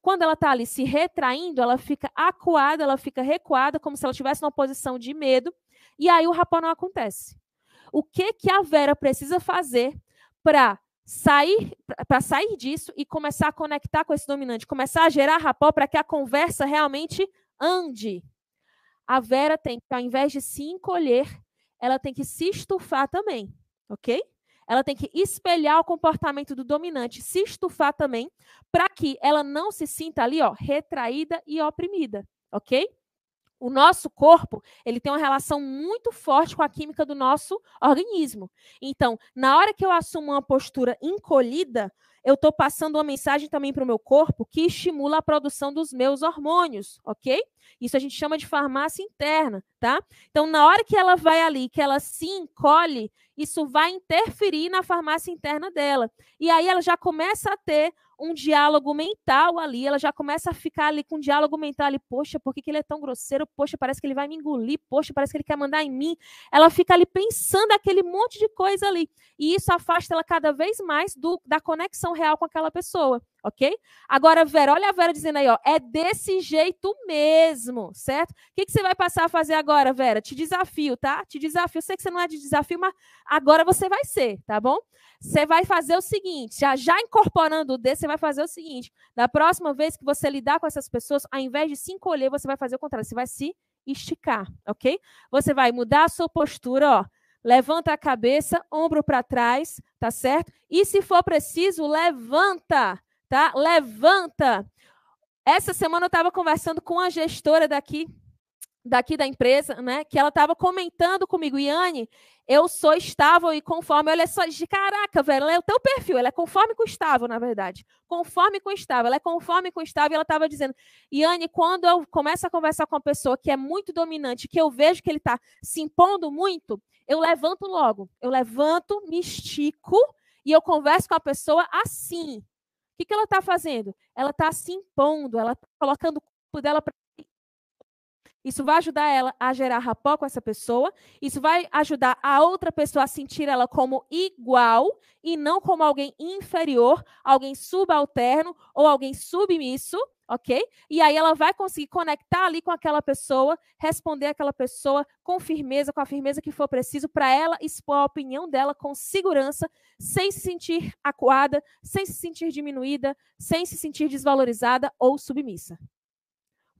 Quando 0.01 0.23
ela 0.23 0.35
está 0.35 0.51
ali 0.51 0.67
se 0.67 0.85
retraindo, 0.85 1.61
ela 1.61 1.79
fica 1.79 2.11
acuada, 2.15 2.85
ela 2.85 2.97
fica 2.97 3.23
recuada, 3.23 3.81
como 3.81 3.97
se 3.97 4.05
ela 4.05 4.13
estivesse 4.13 4.43
numa 4.43 4.53
posição 4.53 4.99
de 4.99 5.13
medo, 5.13 5.53
e 5.99 6.09
aí 6.09 6.27
o 6.27 6.33
rapó 6.33 6.61
não 6.61 6.69
acontece. 6.69 7.39
O 7.93 8.03
que 8.03 8.33
que 8.35 8.51
a 8.51 8.63
Vera 8.63 8.95
precisa 8.95 9.41
fazer 9.41 9.99
para 10.43 10.79
sair 11.05 11.77
para 12.09 12.21
sair 12.21 12.57
disso 12.57 12.93
e 12.97 13.07
começar 13.07 13.49
a 13.49 13.53
conectar 13.53 14.05
com 14.05 14.13
esse 14.13 14.27
dominante, 14.27 14.67
começar 14.67 15.05
a 15.05 15.09
gerar 15.09 15.39
rapó 15.39 15.71
para 15.73 15.87
que 15.89 15.97
a 15.97 16.05
conversa 16.05 16.65
realmente 16.65 17.29
ande? 17.61 18.23
A 19.07 19.21
Vera 19.21 19.57
tem 19.57 19.79
que, 19.79 19.95
ao 19.95 20.01
invés 20.01 20.33
de 20.33 20.41
se 20.41 20.65
encolher, 20.65 21.27
ela 21.81 21.99
tem 21.99 22.13
que 22.13 22.25
se 22.25 22.49
estufar 22.49 23.09
também, 23.09 23.55
ok? 23.89 24.21
Ela 24.69 24.85
tem 24.85 24.97
que 24.97 25.11
espelhar 25.15 25.79
o 25.79 25.85
comportamento 25.85 26.55
do 26.55 26.65
dominante, 26.65 27.23
se 27.23 27.41
estufar 27.41 27.93
também, 27.93 28.31
para 28.71 28.89
que 28.89 29.17
ela 29.23 29.43
não 29.43 29.71
se 29.71 29.87
sinta 29.87 30.23
ali, 30.23 30.41
ó, 30.43 30.53
retraída 30.59 31.43
e 31.47 31.61
oprimida, 31.61 32.27
ok? 32.53 32.89
O 33.59 33.71
nosso 33.71 34.11
corpo, 34.11 34.63
ele 34.85 35.01
tem 35.01 35.13
uma 35.13 35.19
relação 35.19 35.61
muito 35.61 36.13
forte 36.13 36.55
com 36.55 36.63
a 36.63 36.69
química 36.69 37.07
do 37.07 37.15
nosso 37.15 37.61
organismo. 37.81 38.51
Então, 38.81 39.19
na 39.35 39.57
hora 39.57 39.73
que 39.73 39.85
eu 39.85 39.91
assumo 39.91 40.33
uma 40.33 40.43
postura 40.43 40.97
encolhida, 41.01 41.93
eu 42.27 42.35
estou 42.35 42.53
passando 42.53 42.97
uma 42.97 43.05
mensagem 43.05 43.49
também 43.49 43.73
para 43.73 43.85
o 43.85 43.87
meu 43.87 44.01
corpo 44.01 44.45
que 44.45 44.63
estimula 44.63 45.19
a 45.19 45.23
produção 45.23 45.73
dos 45.73 45.93
meus 45.93 46.23
hormônios, 46.23 46.99
ok? 47.05 47.41
Isso 47.81 47.97
a 47.97 48.01
gente 48.01 48.17
chama 48.17 48.37
de 48.37 48.45
farmácia 48.45 49.01
interna, 49.01 49.63
tá? 49.79 50.03
Então, 50.29 50.45
na 50.45 50.67
hora 50.67 50.83
que 50.83 50.97
ela 50.97 51.15
vai 51.15 51.41
ali, 51.43 51.69
que 51.69 51.81
ela 51.81 52.01
se 52.01 52.27
encolhe, 52.27 53.13
isso 53.37 53.65
vai 53.67 53.91
interferir 53.91 54.69
na 54.69 54.83
farmácia 54.83 55.31
interna 55.31 55.71
dela. 55.71 56.11
E 56.41 56.51
aí 56.51 56.67
ela 56.67 56.83
já 56.83 56.97
começa 56.97 57.53
a 57.53 57.57
ter 57.57 57.95
um 58.19 58.33
diálogo 58.33 58.95
mental 58.95 59.59
ali, 59.59 59.87
ela 59.87 59.99
já 59.99 60.13
começa 60.13 60.51
a 60.51 60.55
ficar 60.55 60.89
ali 60.89 61.05
com 61.05 61.17
um 61.17 61.21
diálogo 61.21 61.57
mental 61.59 61.87
ali, 61.87 61.99
poxa, 61.99 62.41
por 62.41 62.55
que, 62.55 62.63
que 62.63 62.71
ele 62.71 62.79
é 62.79 62.83
tão 62.83 63.01
grosseiro? 63.01 63.47
Poxa, 63.57 63.77
parece 63.79 64.01
que 64.01 64.07
ele 64.07 64.15
vai 64.15 64.27
me 64.29 64.37
engolir, 64.37 64.79
poxa, 64.89 65.13
parece 65.15 65.33
que 65.33 65.39
ele 65.39 65.45
quer 65.45 65.57
mandar 65.57 65.83
em 65.83 65.91
mim. 65.91 66.17
Ela 66.53 66.71
fica 66.71 66.95
ali 66.95 67.07
pensando 67.07 67.73
aquele 67.73 68.03
monte 68.03 68.39
de 68.39 68.49
coisa 68.51 68.87
ali. 68.87 69.09
E 69.39 69.55
isso 69.55 69.73
afasta 69.73 70.15
ela 70.15 70.25
cada 70.25 70.53
vez 70.53 70.79
mais 70.81 71.15
do, 71.15 71.41
da 71.45 71.61
conexão 71.61 72.13
real 72.13 72.37
com 72.37 72.45
aquela 72.45 72.71
pessoa 72.71 73.23
ok? 73.47 73.79
Agora, 74.09 74.45
Vera, 74.45 74.73
olha 74.73 74.89
a 74.89 74.93
Vera 74.93 75.13
dizendo 75.13 75.37
aí, 75.37 75.47
ó, 75.47 75.57
é 75.65 75.79
desse 75.79 76.41
jeito 76.41 76.93
mesmo, 77.07 77.93
certo? 77.95 78.33
O 78.33 78.35
que, 78.57 78.67
que 78.67 78.73
você 78.73 78.83
vai 78.83 78.95
passar 78.95 79.27
a 79.27 79.29
fazer 79.29 79.55
agora, 79.55 79.93
Vera? 79.93 80.21
Te 80.21 80.35
desafio, 80.35 80.97
tá? 80.97 81.25
Te 81.25 81.39
desafio. 81.39 81.79
Eu 81.79 81.83
sei 81.83 81.97
que 81.97 82.03
você 82.03 82.11
não 82.11 82.19
é 82.21 82.27
de 82.27 82.39
desafio, 82.39 82.79
mas 82.81 82.93
agora 83.25 83.65
você 83.65 83.89
vai 83.89 84.05
ser, 84.05 84.41
tá 84.45 84.61
bom? 84.61 84.79
Você 85.21 85.47
vai 85.47 85.65
fazer 85.65 85.97
o 85.97 86.01
seguinte, 86.01 86.59
já, 86.59 86.75
já 86.75 86.99
incorporando 87.01 87.75
o 87.75 87.79
D, 87.79 87.95
você 87.95 88.09
vai 88.09 88.19
fazer 88.19 88.43
o 88.43 88.49
seguinte: 88.49 88.93
da 89.15 89.29
próxima 89.29 89.73
vez 89.73 89.97
que 89.97 90.05
você 90.05 90.29
lidar 90.29 90.59
com 90.59 90.67
essas 90.67 90.89
pessoas, 90.89 91.23
ao 91.31 91.41
invés 91.41 91.71
de 91.71 91.77
se 91.77 91.93
encolher, 91.93 92.29
você 92.29 92.49
vai 92.49 92.57
fazer 92.57 92.75
o 92.75 92.81
contrário, 92.81 93.07
você 93.07 93.15
vai 93.15 93.27
se 93.29 93.55
esticar, 93.87 94.47
ok? 94.67 94.99
Você 95.31 95.55
vai 95.55 95.71
mudar 95.71 96.05
a 96.05 96.09
sua 96.09 96.29
postura, 96.29 97.01
ó. 97.01 97.05
Levanta 97.45 97.93
a 97.93 97.97
cabeça, 97.97 98.61
ombro 98.73 99.05
para 99.05 99.23
trás, 99.23 99.81
tá 100.01 100.11
certo? 100.11 100.53
E 100.69 100.85
se 100.85 101.01
for 101.01 101.23
preciso, 101.23 101.87
levanta 101.87 103.01
tá? 103.29 103.53
Levanta. 103.55 104.67
Essa 105.45 105.73
semana 105.73 106.07
eu 106.07 106.09
estava 106.09 106.33
conversando 106.33 106.81
com 106.83 106.99
a 106.99 107.11
gestora 107.11 107.69
daqui 107.69 108.09
daqui 108.87 109.17
da 109.17 109.27
empresa, 109.27 109.75
né, 109.83 110.05
que 110.05 110.19
ela 110.19 110.29
estava 110.29 110.55
comentando 110.55 111.27
comigo, 111.27 111.59
Iane, 111.59 112.09
eu 112.47 112.69
sou 112.69 112.95
estável 112.95 113.53
e 113.53 113.61
conforme, 113.61 114.13
olha 114.13 114.27
só, 114.27 114.47
de 114.47 114.67
caraca, 114.67 115.23
velho, 115.23 115.43
ela 115.43 115.53
é 115.55 115.59
o 115.59 115.63
teu 115.63 115.81
perfil, 115.81 116.17
ela 116.17 116.29
é 116.29 116.33
conforme 116.33 116.75
com 116.75 116.85
estável, 116.85 117.27
na 117.27 117.39
verdade. 117.39 117.85
Conforme 118.07 118.61
com 118.61 118.71
estável, 118.71 119.07
ela 119.09 119.17
é 119.17 119.21
conforme 119.21 119.73
com 119.73 119.83
estável, 119.83 120.13
e 120.13 120.15
ela 120.15 120.23
estava 120.23 120.49
dizendo, 120.49 120.75
Iane, 121.13 121.49
quando 121.49 121.85
eu 121.85 122.07
começo 122.07 122.47
a 122.47 122.51
conversar 122.51 122.87
com 122.87 122.95
uma 122.95 123.03
pessoa 123.03 123.37
que 123.37 123.51
é 123.51 123.57
muito 123.57 123.93
dominante, 123.93 124.47
que 124.47 124.61
eu 124.61 124.71
vejo 124.71 125.03
que 125.03 125.11
ele 125.11 125.19
está 125.19 125.41
se 125.61 125.81
impondo 125.81 126.31
muito, 126.31 126.81
eu 127.09 127.19
levanto 127.19 127.67
logo. 127.67 128.09
Eu 128.21 128.31
levanto, 128.31 129.03
me 129.09 129.19
estico 129.19 129.99
e 130.45 130.53
eu 130.53 130.63
converso 130.63 131.09
com 131.09 131.15
a 131.15 131.21
pessoa 131.21 131.67
assim. 131.73 132.43
O 132.97 132.99
que, 132.99 133.05
que 133.05 133.13
ela 133.13 133.25
está 133.25 133.43
fazendo? 133.43 133.95
Ela 134.17 134.31
está 134.31 134.51
se 134.51 134.73
impondo, 134.73 135.39
ela 135.39 135.53
está 135.53 135.67
colocando 135.79 136.17
o 136.17 136.21
corpo 136.23 136.63
dela 136.63 136.81
para 136.81 136.95
isso 138.47 138.65
vai 138.65 138.77
ajudar 138.77 139.09
ela 139.09 139.35
a 139.41 139.53
gerar 139.53 139.81
rapó 139.81 140.17
com 140.17 140.25
essa 140.25 140.41
pessoa. 140.41 140.95
Isso 141.21 141.41
vai 141.41 141.67
ajudar 141.73 142.17
a 142.23 142.41
outra 142.45 142.71
pessoa 142.71 143.03
a 143.03 143.09
sentir 143.09 143.49
ela 143.49 143.67
como 143.67 144.07
igual 144.09 145.01
e 145.21 145.37
não 145.37 145.61
como 145.61 145.83
alguém 145.83 146.15
inferior, 146.17 147.05
alguém 147.25 147.57
subalterno 147.57 148.57
ou 148.73 148.87
alguém 148.87 149.13
submisso, 149.13 149.99
ok? 150.29 150.63
E 150.91 151.01
aí 151.01 151.17
ela 151.17 151.35
vai 151.35 151.55
conseguir 151.55 151.87
conectar 151.87 152.47
ali 152.47 152.61
com 152.61 152.71
aquela 152.71 153.01
pessoa, 153.01 153.59
responder 153.79 154.27
aquela 154.27 154.53
pessoa 154.53 155.07
com 155.23 155.39
firmeza, 155.39 155.93
com 155.93 156.01
a 156.01 156.07
firmeza 156.07 156.43
que 156.43 156.51
for 156.51 156.69
preciso, 156.69 157.09
para 157.09 157.29
ela 157.31 157.57
expor 157.61 157.97
a 157.97 158.05
opinião 158.05 158.49
dela 158.49 158.75
com 158.75 158.95
segurança, 158.95 159.71
sem 159.99 160.31
se 160.31 160.41
sentir 160.41 160.93
acuada, 161.03 161.63
sem 161.83 162.05
se 162.05 162.15
sentir 162.15 162.51
diminuída, 162.51 163.17
sem 163.39 163.65
se 163.65 163.77
sentir 163.77 164.09
desvalorizada 164.09 164.93
ou 164.99 165.19
submissa. 165.19 165.79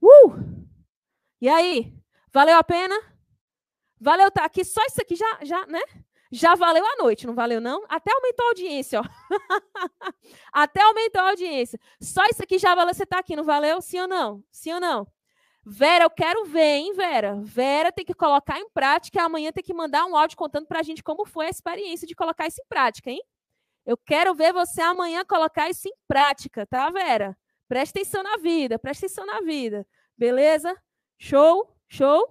Uh! 0.01 0.65
E 1.41 1.47
aí? 1.47 1.93
Valeu 2.31 2.57
a 2.57 2.63
pena? 2.63 2.95
Valeu 3.99 4.29
tá 4.29 4.45
aqui? 4.45 4.63
Só 4.63 4.81
isso 4.85 5.01
aqui 5.01 5.15
já, 5.15 5.39
já, 5.43 5.65
né? 5.65 5.81
Já 6.31 6.55
valeu 6.55 6.85
a 6.85 6.95
noite, 6.97 7.25
não 7.25 7.33
valeu 7.33 7.61
não? 7.61 7.85
Até 7.87 8.11
aumentou 8.13 8.45
a 8.45 8.49
audiência, 8.49 9.01
ó. 9.01 9.03
Até 10.51 10.81
aumentou 10.81 11.21
a 11.21 11.29
audiência. 11.29 11.79
Só 12.01 12.23
isso 12.25 12.43
aqui 12.43 12.57
já 12.57 12.75
valeu 12.75 12.93
você 12.93 13.05
tá 13.05 13.19
aqui, 13.19 13.35
não 13.35 13.43
valeu? 13.43 13.81
Sim 13.81 14.01
ou 14.01 14.07
não? 14.07 14.43
Sim 14.51 14.73
ou 14.73 14.79
não? 14.79 15.07
Vera, 15.65 16.05
eu 16.05 16.09
quero 16.09 16.45
ver, 16.45 16.77
hein, 16.77 16.93
Vera? 16.93 17.35
Vera 17.43 17.91
tem 17.91 18.05
que 18.05 18.13
colocar 18.13 18.59
em 18.59 18.69
prática 18.69 19.21
amanhã 19.21 19.51
tem 19.51 19.63
que 19.63 19.73
mandar 19.73 20.05
um 20.05 20.15
áudio 20.15 20.37
contando 20.37 20.65
pra 20.65 20.81
gente 20.81 21.03
como 21.03 21.25
foi 21.25 21.47
a 21.47 21.49
experiência 21.49 22.07
de 22.07 22.15
colocar 22.15 22.47
isso 22.47 22.61
em 22.61 22.67
prática, 22.69 23.11
hein? 23.11 23.21
Eu 23.85 23.97
quero 23.97 24.33
ver 24.33 24.53
você 24.53 24.81
amanhã 24.81 25.25
colocar 25.25 25.69
isso 25.69 25.87
em 25.87 25.93
prática, 26.07 26.65
tá, 26.65 26.89
Vera? 26.89 27.37
Presta 27.67 27.99
atenção 27.99 28.23
na 28.23 28.37
vida, 28.37 28.79
presta 28.79 29.05
atenção 29.05 29.25
na 29.25 29.41
vida. 29.41 29.85
Beleza? 30.17 30.75
Show? 31.17 31.75
Show? 31.89 32.29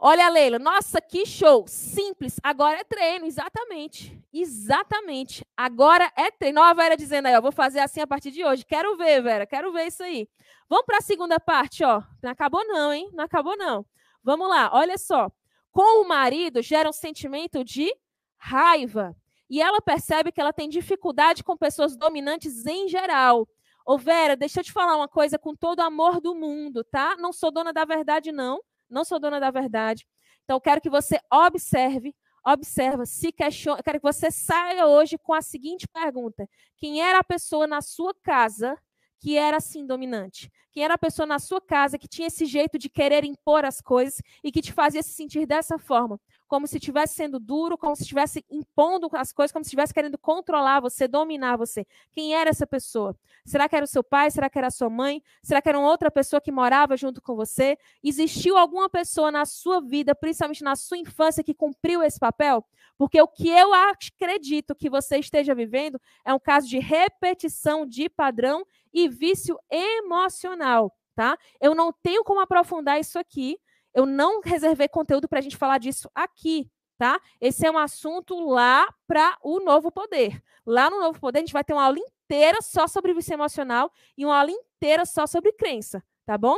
Olha, 0.00 0.28
Leila, 0.28 0.60
nossa, 0.60 1.00
que 1.00 1.26
show! 1.26 1.66
Simples, 1.66 2.38
agora 2.40 2.78
é 2.78 2.84
treino, 2.84 3.26
exatamente. 3.26 4.16
Exatamente. 4.32 5.44
Agora 5.56 6.08
é 6.16 6.30
treino. 6.30 6.62
A 6.62 6.72
Vera 6.72 6.96
dizendo 6.96 7.26
aí, 7.26 7.36
ó, 7.36 7.40
vou 7.40 7.50
fazer 7.50 7.80
assim 7.80 8.00
a 8.00 8.06
partir 8.06 8.30
de 8.30 8.44
hoje. 8.44 8.64
Quero 8.64 8.96
ver, 8.96 9.20
Vera, 9.20 9.44
quero 9.44 9.72
ver 9.72 9.88
isso 9.88 10.04
aí. 10.04 10.28
Vamos 10.68 10.86
para 10.86 10.98
a 10.98 11.00
segunda 11.02 11.40
parte, 11.40 11.82
ó. 11.82 12.00
Não 12.22 12.30
acabou 12.30 12.64
não, 12.64 12.92
hein? 12.92 13.10
Não 13.12 13.24
acabou 13.24 13.56
não. 13.56 13.84
Vamos 14.22 14.48
lá, 14.48 14.70
olha 14.72 14.96
só. 14.96 15.32
Com 15.72 16.02
o 16.02 16.08
marido 16.08 16.62
gera 16.62 16.88
um 16.88 16.92
sentimento 16.92 17.64
de 17.64 17.92
raiva. 18.36 19.16
E 19.50 19.60
ela 19.60 19.80
percebe 19.80 20.30
que 20.30 20.40
ela 20.40 20.52
tem 20.52 20.68
dificuldade 20.68 21.42
com 21.42 21.56
pessoas 21.56 21.96
dominantes 21.96 22.66
em 22.66 22.86
geral. 22.86 23.48
Ô 23.84 23.98
Vera, 23.98 24.36
deixa 24.36 24.60
eu 24.60 24.64
te 24.64 24.70
falar 24.70 24.94
uma 24.94 25.08
coisa 25.08 25.38
com 25.40 25.56
todo 25.56 25.80
o 25.80 25.82
amor 25.82 26.20
do 26.20 26.36
mundo, 26.36 26.84
tá? 26.84 27.16
Não 27.16 27.32
sou 27.32 27.50
dona 27.50 27.72
da 27.72 27.84
verdade, 27.84 28.30
não. 28.30 28.60
Não 28.88 29.04
sou 29.04 29.18
dona 29.18 29.38
da 29.40 29.50
verdade. 29.50 30.06
Então, 30.44 30.58
quero 30.60 30.80
que 30.80 30.88
você 30.90 31.20
observe, 31.32 32.14
observa, 32.46 33.04
se 33.04 33.30
questione. 33.32 33.82
Quero 33.82 34.00
que 34.00 34.06
você 34.06 34.30
saia 34.30 34.86
hoje 34.86 35.18
com 35.18 35.34
a 35.34 35.42
seguinte 35.42 35.86
pergunta: 35.88 36.48
quem 36.76 37.02
era 37.02 37.18
a 37.18 37.24
pessoa 37.24 37.66
na 37.66 37.82
sua 37.82 38.14
casa 38.22 38.76
que 39.20 39.36
era 39.36 39.58
assim 39.58 39.86
dominante? 39.86 40.50
Quem 40.72 40.84
era 40.84 40.94
a 40.94 40.98
pessoa 40.98 41.26
na 41.26 41.38
sua 41.38 41.60
casa 41.60 41.98
que 41.98 42.08
tinha 42.08 42.28
esse 42.28 42.46
jeito 42.46 42.78
de 42.78 42.88
querer 42.88 43.24
impor 43.24 43.64
as 43.64 43.80
coisas 43.80 44.20
e 44.42 44.50
que 44.52 44.62
te 44.62 44.72
fazia 44.72 45.02
se 45.02 45.10
sentir 45.10 45.44
dessa 45.46 45.78
forma? 45.78 46.20
Como 46.48 46.66
se 46.66 46.78
estivesse 46.78 47.14
sendo 47.14 47.38
duro, 47.38 47.76
como 47.76 47.94
se 47.94 48.02
estivesse 48.02 48.44
impondo 48.50 49.08
as 49.12 49.32
coisas, 49.32 49.52
como 49.52 49.64
se 49.64 49.68
estivesse 49.68 49.92
querendo 49.92 50.18
controlar 50.18 50.80
você, 50.80 51.06
dominar 51.06 51.56
você. 51.56 51.86
Quem 52.10 52.34
era 52.34 52.50
essa 52.50 52.66
pessoa? 52.66 53.14
Será 53.44 53.68
que 53.68 53.76
era 53.76 53.84
o 53.84 53.88
seu 53.88 54.02
pai? 54.02 54.30
Será 54.30 54.48
que 54.48 54.58
era 54.58 54.68
a 54.68 54.70
sua 54.70 54.88
mãe? 54.88 55.22
Será 55.42 55.60
que 55.60 55.68
era 55.68 55.78
outra 55.78 56.10
pessoa 56.10 56.40
que 56.40 56.50
morava 56.50 56.96
junto 56.96 57.20
com 57.20 57.36
você? 57.36 57.76
Existiu 58.02 58.56
alguma 58.56 58.88
pessoa 58.88 59.30
na 59.30 59.44
sua 59.44 59.80
vida, 59.80 60.14
principalmente 60.14 60.64
na 60.64 60.74
sua 60.74 60.96
infância, 60.96 61.44
que 61.44 61.54
cumpriu 61.54 62.02
esse 62.02 62.18
papel? 62.18 62.64
Porque 62.96 63.20
o 63.20 63.28
que 63.28 63.48
eu 63.48 63.72
acredito 63.72 64.74
que 64.74 64.90
você 64.90 65.18
esteja 65.18 65.54
vivendo 65.54 66.00
é 66.24 66.32
um 66.32 66.40
caso 66.40 66.66
de 66.66 66.78
repetição 66.78 67.86
de 67.86 68.08
padrão 68.08 68.64
e 68.92 69.08
vício 69.08 69.58
emocional. 69.70 70.92
Tá? 71.14 71.36
Eu 71.60 71.74
não 71.74 71.92
tenho 71.92 72.22
como 72.22 72.40
aprofundar 72.40 73.00
isso 73.00 73.18
aqui, 73.18 73.58
eu 73.98 74.06
não 74.06 74.40
reservei 74.40 74.86
conteúdo 74.86 75.28
para 75.28 75.40
a 75.40 75.42
gente 75.42 75.56
falar 75.56 75.78
disso 75.78 76.08
aqui, 76.14 76.70
tá? 76.96 77.20
Esse 77.40 77.66
é 77.66 77.70
um 77.70 77.76
assunto 77.76 78.38
lá 78.48 78.86
para 79.08 79.36
o 79.42 79.58
Novo 79.58 79.90
Poder. 79.90 80.40
Lá 80.64 80.88
no 80.88 81.00
Novo 81.00 81.18
Poder, 81.18 81.38
a 81.38 81.42
gente 81.42 81.52
vai 81.52 81.64
ter 81.64 81.72
uma 81.72 81.82
aula 81.82 81.98
inteira 81.98 82.62
só 82.62 82.86
sobre 82.86 83.12
vício 83.12 83.34
emocional 83.34 83.92
e 84.16 84.24
uma 84.24 84.38
aula 84.38 84.52
inteira 84.52 85.04
só 85.04 85.26
sobre 85.26 85.52
crença, 85.52 86.00
tá 86.24 86.38
bom? 86.38 86.56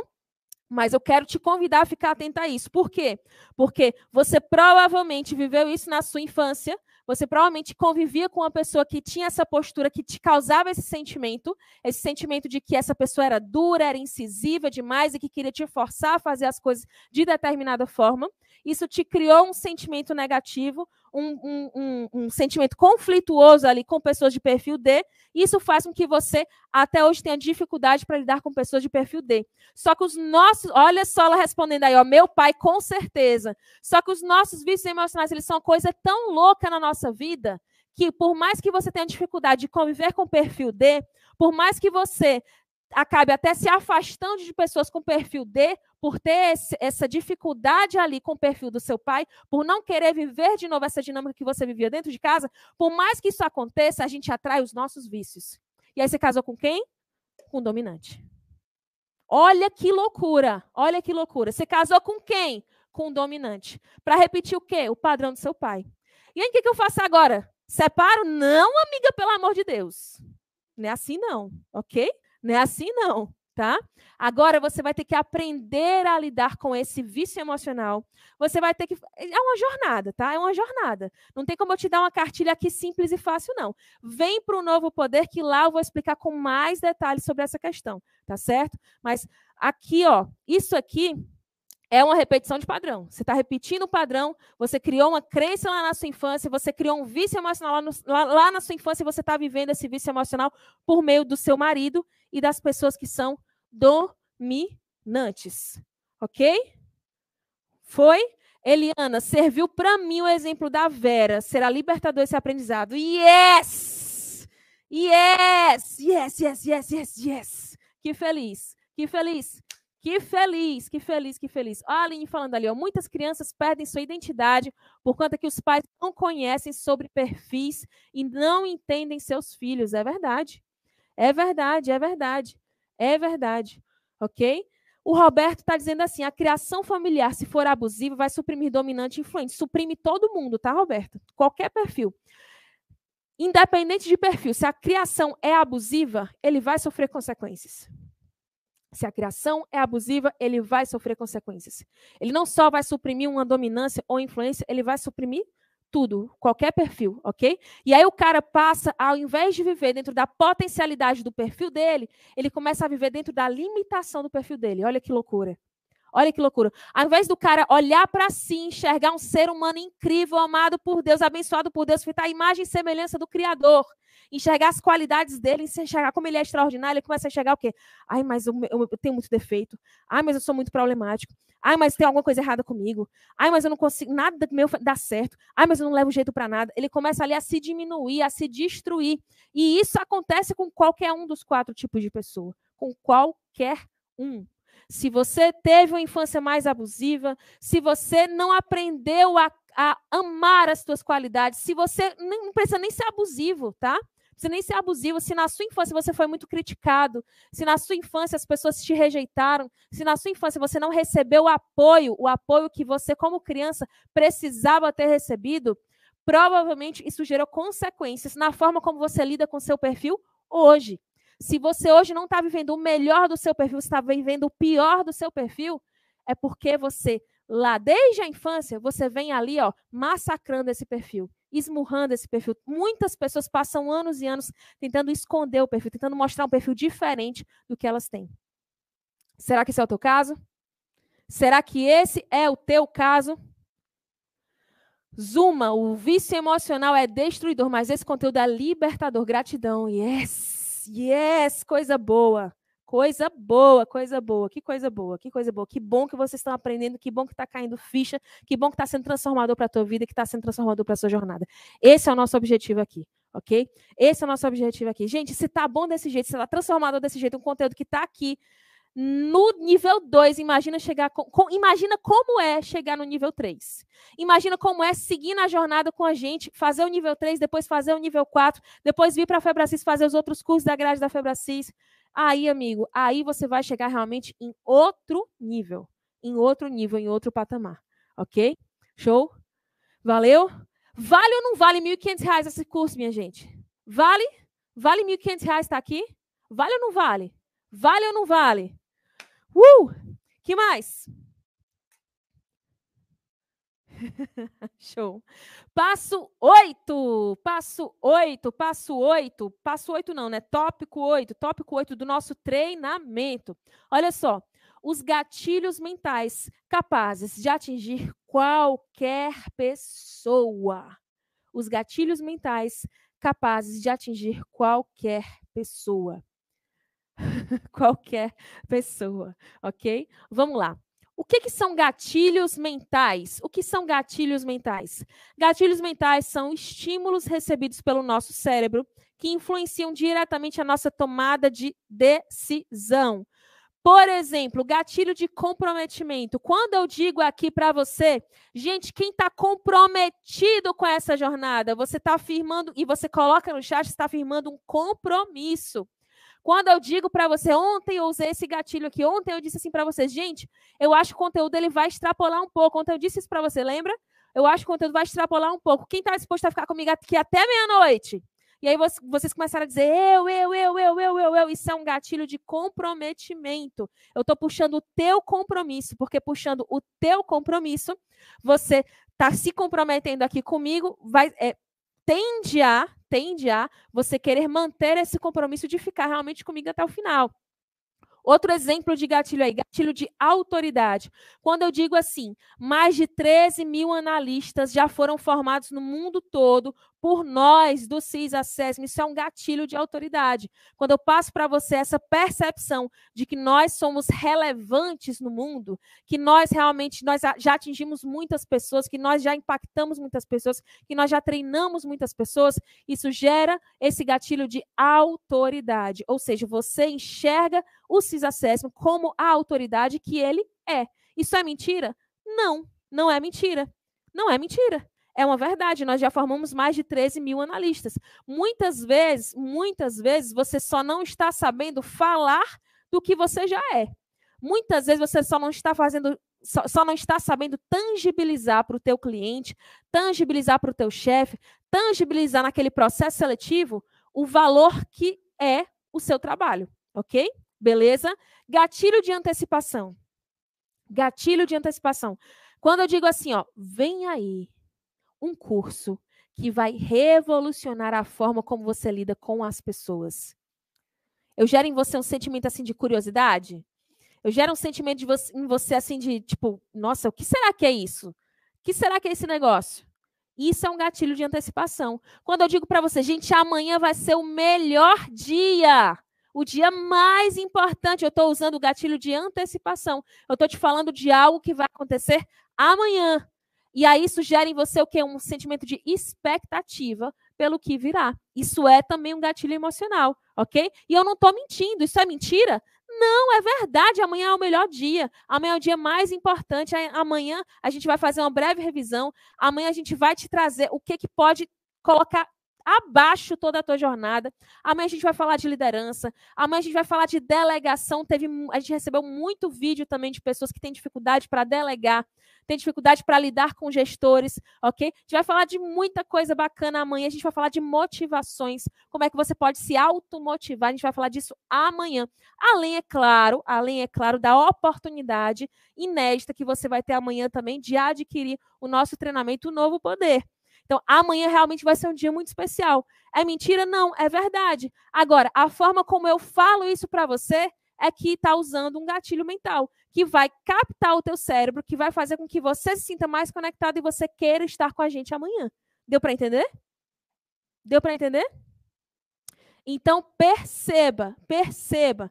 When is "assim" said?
70.91-71.17, 72.57-72.87, 136.01-136.23, 359.57-359.69, 391.95-392.35, 453.05-453.33, 462.47-462.63, 465.75-465.97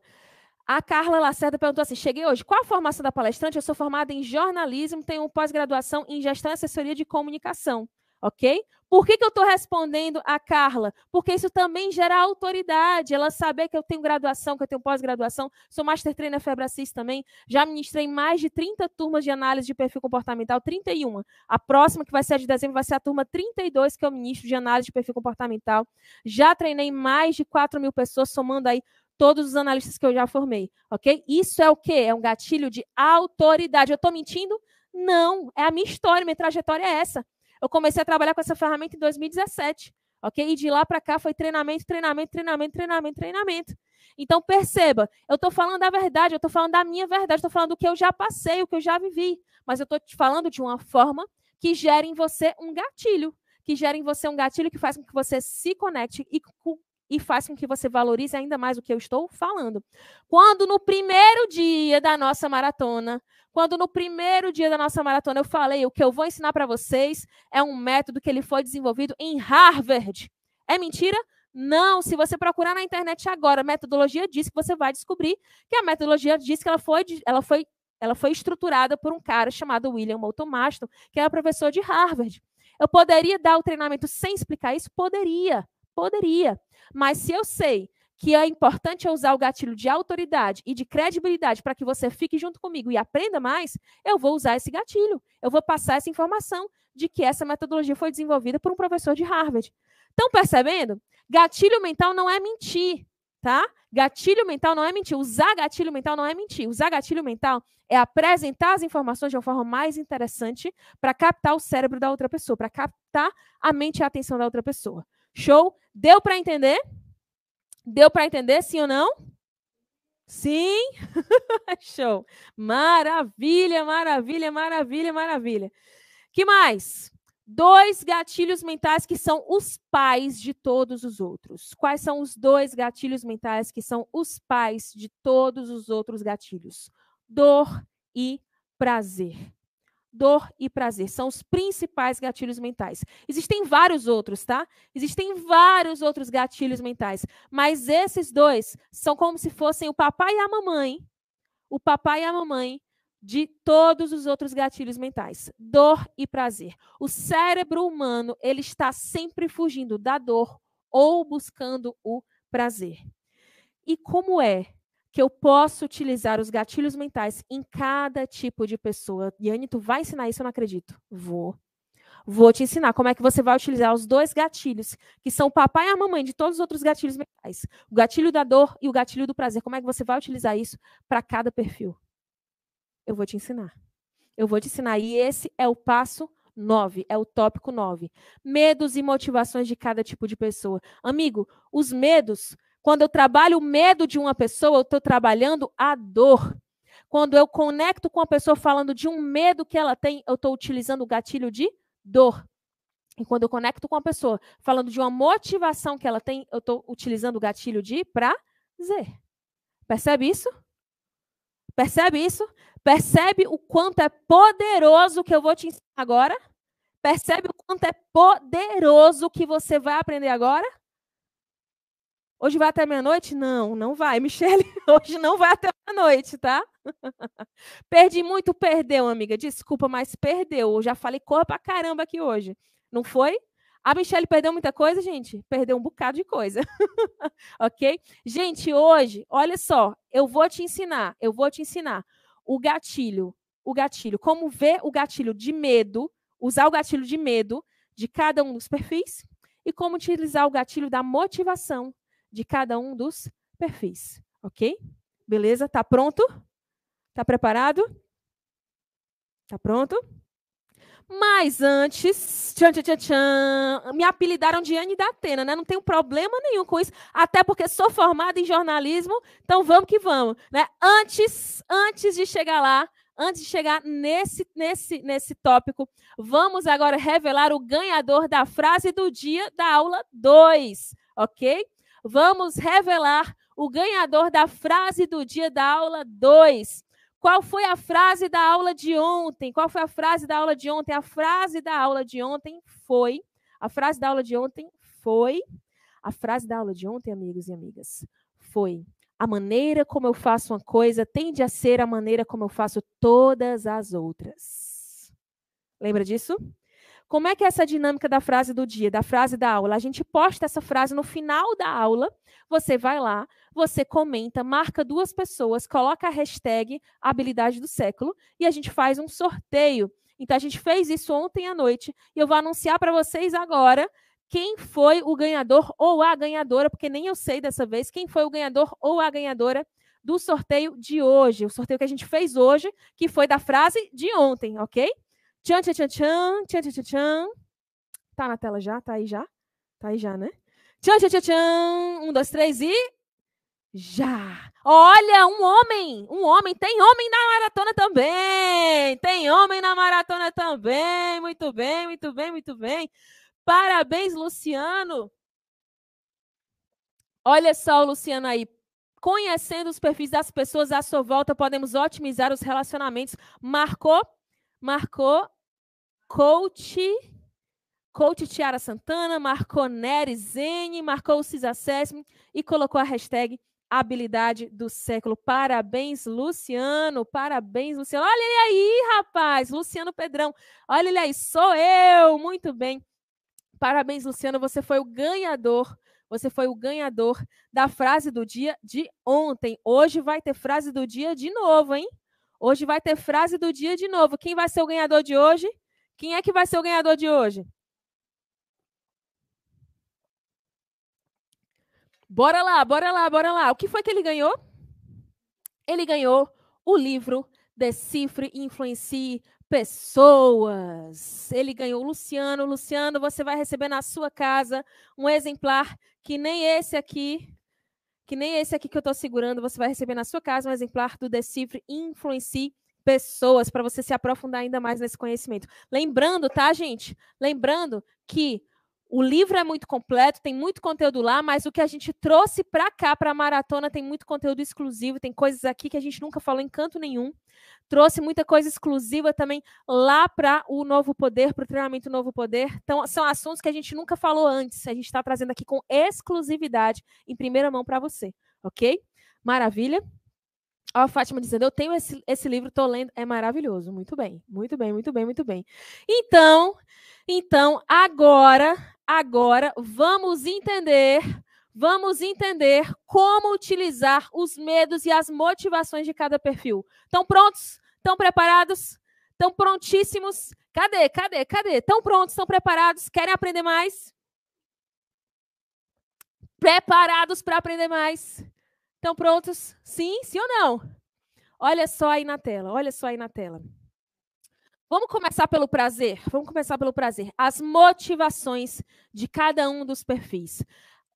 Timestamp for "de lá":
40.56-40.84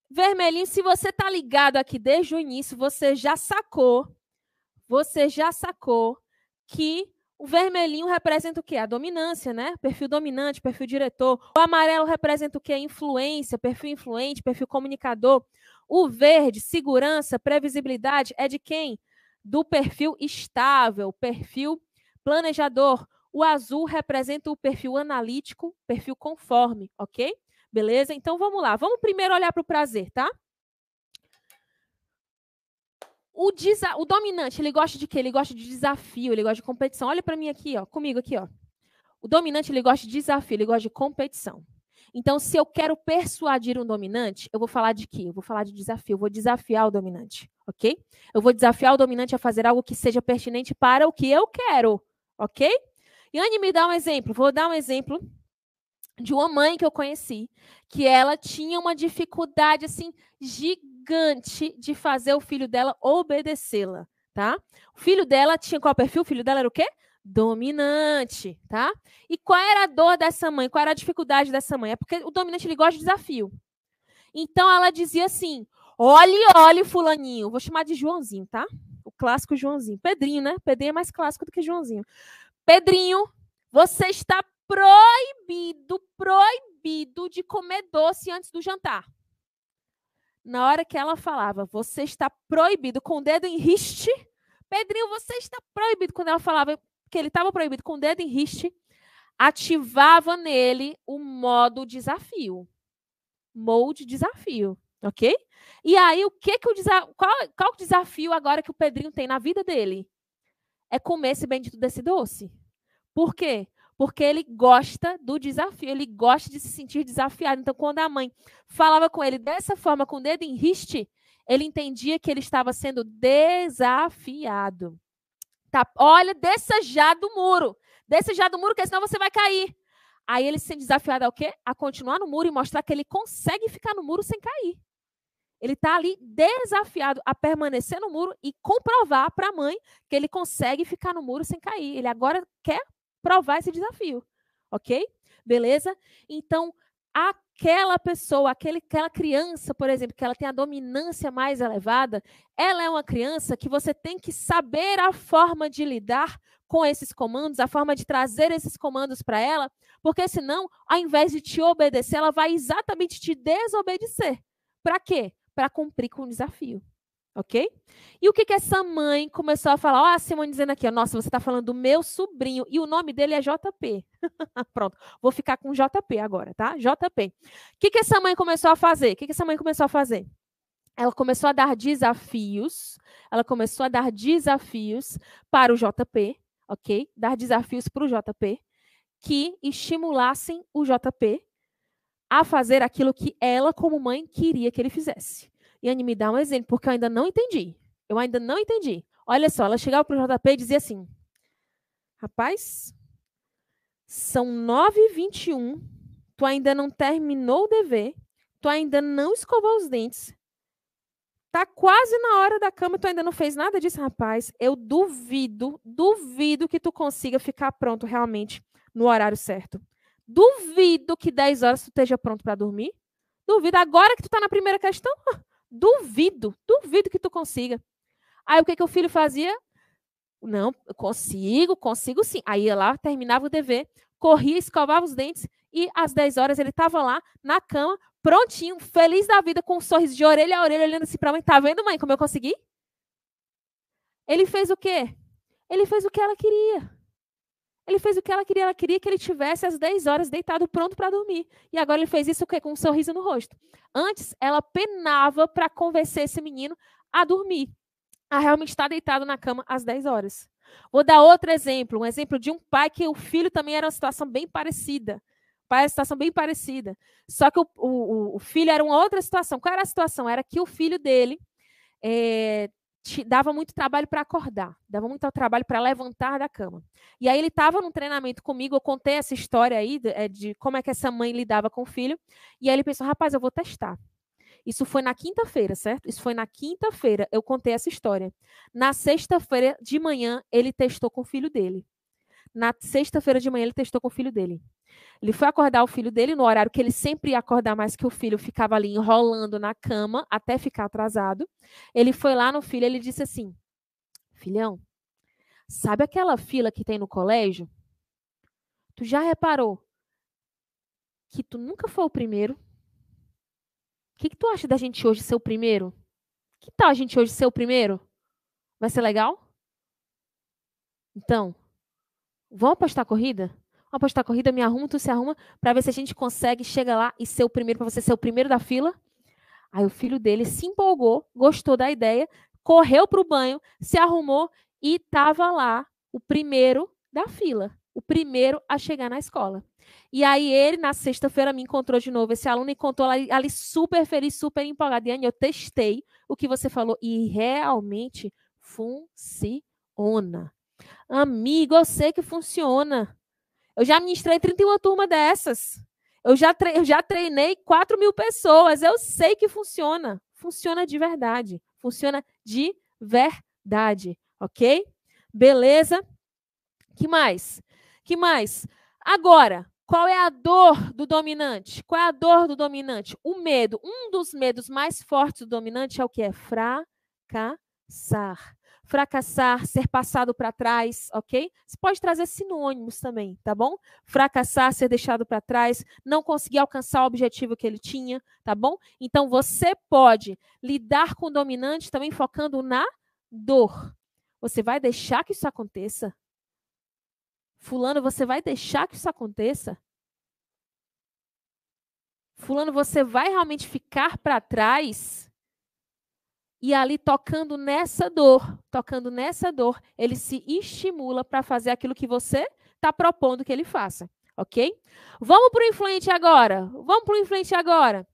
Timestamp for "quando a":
117.74-118.08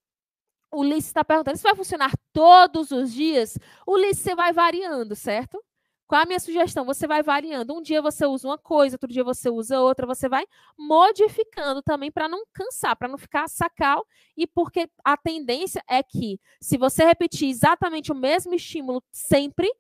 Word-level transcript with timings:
O 0.69 0.81
Ulisses 0.81 1.07
está 1.07 1.25
perguntando: 1.25 1.55
isso 1.55 1.63
vai 1.63 1.77
funcionar 1.77 2.11
todos 2.33 2.91
os 2.91 3.13
dias? 3.13 3.57
O 3.87 3.93
Ulisses, 3.93 4.25
você 4.25 4.35
vai 4.35 4.53
variando, 4.53 5.15
certo? 5.15 5.63
Qual 6.11 6.23
a 6.23 6.27
minha 6.27 6.41
sugestão? 6.41 6.85
Você 6.87 7.07
vai 7.07 7.23
variando. 7.23 7.73
Um 7.73 7.81
dia 7.81 8.03
você 8.03 8.27
usa 8.27 8.49
uma 8.49 8.59
coisa, 8.59 8.97
outro 8.97 9.09
dia 9.09 9.23
você 9.23 9.49
usa 9.49 9.79
outra, 9.79 10.05
você 10.05 10.29
vai 10.29 10.45
modificando 10.77 11.81
também 11.85 12.11
para 12.11 12.29
não 12.29 12.43
cansar, 12.53 12.97
para 12.97 13.07
não 13.07 13.17
ficar 13.17 13.49
sacal. 13.49 14.05
E 14.37 14.45
porque 14.45 14.91
a 15.05 15.17
tendência 15.17 15.81
é 15.89 16.03
que, 16.03 16.41
se 16.61 16.77
você 16.77 17.05
repetir 17.05 17.49
exatamente 17.49 18.11
o 18.11 18.15
mesmo 18.17 18.53
estímulo 18.53 19.05
sempre, 19.13 19.73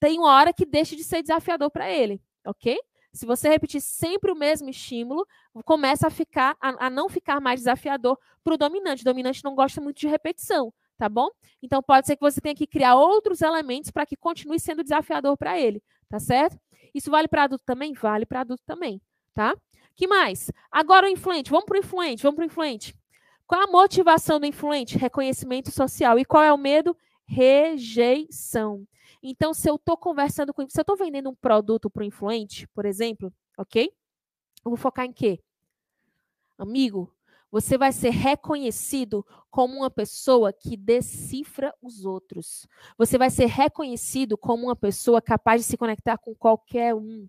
tem 0.00 0.18
uma 0.18 0.32
hora 0.32 0.52
que 0.52 0.66
deixe 0.66 0.96
de 0.96 1.04
ser 1.04 1.22
desafiador 1.22 1.70
para 1.70 1.88
ele, 1.88 2.20
ok? 2.44 2.76
Se 3.12 3.24
você 3.24 3.48
repetir 3.48 3.80
sempre 3.80 4.32
o 4.32 4.34
mesmo 4.34 4.68
estímulo, 4.68 5.24
começa 5.64 6.08
a 6.08 6.10
ficar 6.10 6.56
a, 6.60 6.86
a 6.86 6.90
não 6.90 7.08
ficar 7.08 7.40
mais 7.40 7.60
desafiador 7.60 8.18
para 8.42 8.54
o 8.54 8.58
dominante. 8.58 9.02
O 9.02 9.04
dominante 9.04 9.44
não 9.44 9.54
gosta 9.54 9.80
muito 9.80 10.00
de 10.00 10.08
repetição 10.08 10.74
tá 10.96 11.08
bom? 11.08 11.28
Então 11.62 11.82
pode 11.82 12.06
ser 12.06 12.16
que 12.16 12.22
você 12.22 12.40
tenha 12.40 12.54
que 12.54 12.66
criar 12.66 12.96
outros 12.96 13.42
elementos 13.42 13.90
para 13.90 14.06
que 14.06 14.16
continue 14.16 14.60
sendo 14.60 14.82
desafiador 14.82 15.36
para 15.36 15.58
ele, 15.58 15.82
tá 16.08 16.18
certo? 16.18 16.58
Isso 16.94 17.10
vale 17.10 17.28
para 17.28 17.44
adulto 17.44 17.64
também? 17.64 17.92
Vale 17.92 18.26
para 18.26 18.40
adulto 18.40 18.62
também, 18.66 19.00
tá? 19.32 19.54
Que 19.96 20.06
mais? 20.06 20.50
Agora 20.70 21.06
o 21.06 21.08
influente, 21.08 21.50
vamos 21.50 21.66
para 21.66 21.76
o 21.76 21.80
influente, 21.80 22.22
vamos 22.22 22.36
para 22.36 22.42
o 22.42 22.46
influente. 22.46 22.94
Qual 23.46 23.62
a 23.62 23.70
motivação 23.70 24.40
do 24.40 24.46
influente? 24.46 24.96
Reconhecimento 24.96 25.70
social. 25.70 26.18
E 26.18 26.24
qual 26.24 26.42
é 26.42 26.52
o 26.52 26.58
medo? 26.58 26.96
Rejeição. 27.26 28.86
Então, 29.22 29.54
se 29.54 29.68
eu 29.68 29.76
estou 29.76 29.96
conversando 29.96 30.52
com, 30.52 30.68
se 30.68 30.78
eu 30.78 30.82
estou 30.82 30.96
vendendo 30.96 31.30
um 31.30 31.34
produto 31.34 31.90
para 31.90 32.02
o 32.02 32.06
influente, 32.06 32.66
por 32.68 32.84
exemplo, 32.84 33.32
ok? 33.56 33.90
Eu 34.64 34.70
vou 34.70 34.76
focar 34.76 35.04
em 35.04 35.12
quê? 35.12 35.40
Amigo, 36.58 37.13
você 37.54 37.78
vai 37.78 37.92
ser 37.92 38.10
reconhecido 38.10 39.24
como 39.48 39.76
uma 39.76 39.88
pessoa 39.88 40.52
que 40.52 40.76
decifra 40.76 41.72
os 41.80 42.04
outros. 42.04 42.66
Você 42.98 43.16
vai 43.16 43.30
ser 43.30 43.46
reconhecido 43.46 44.36
como 44.36 44.64
uma 44.64 44.74
pessoa 44.74 45.22
capaz 45.22 45.62
de 45.62 45.68
se 45.68 45.76
conectar 45.76 46.18
com 46.18 46.34
qualquer 46.34 46.96
um. 46.96 47.28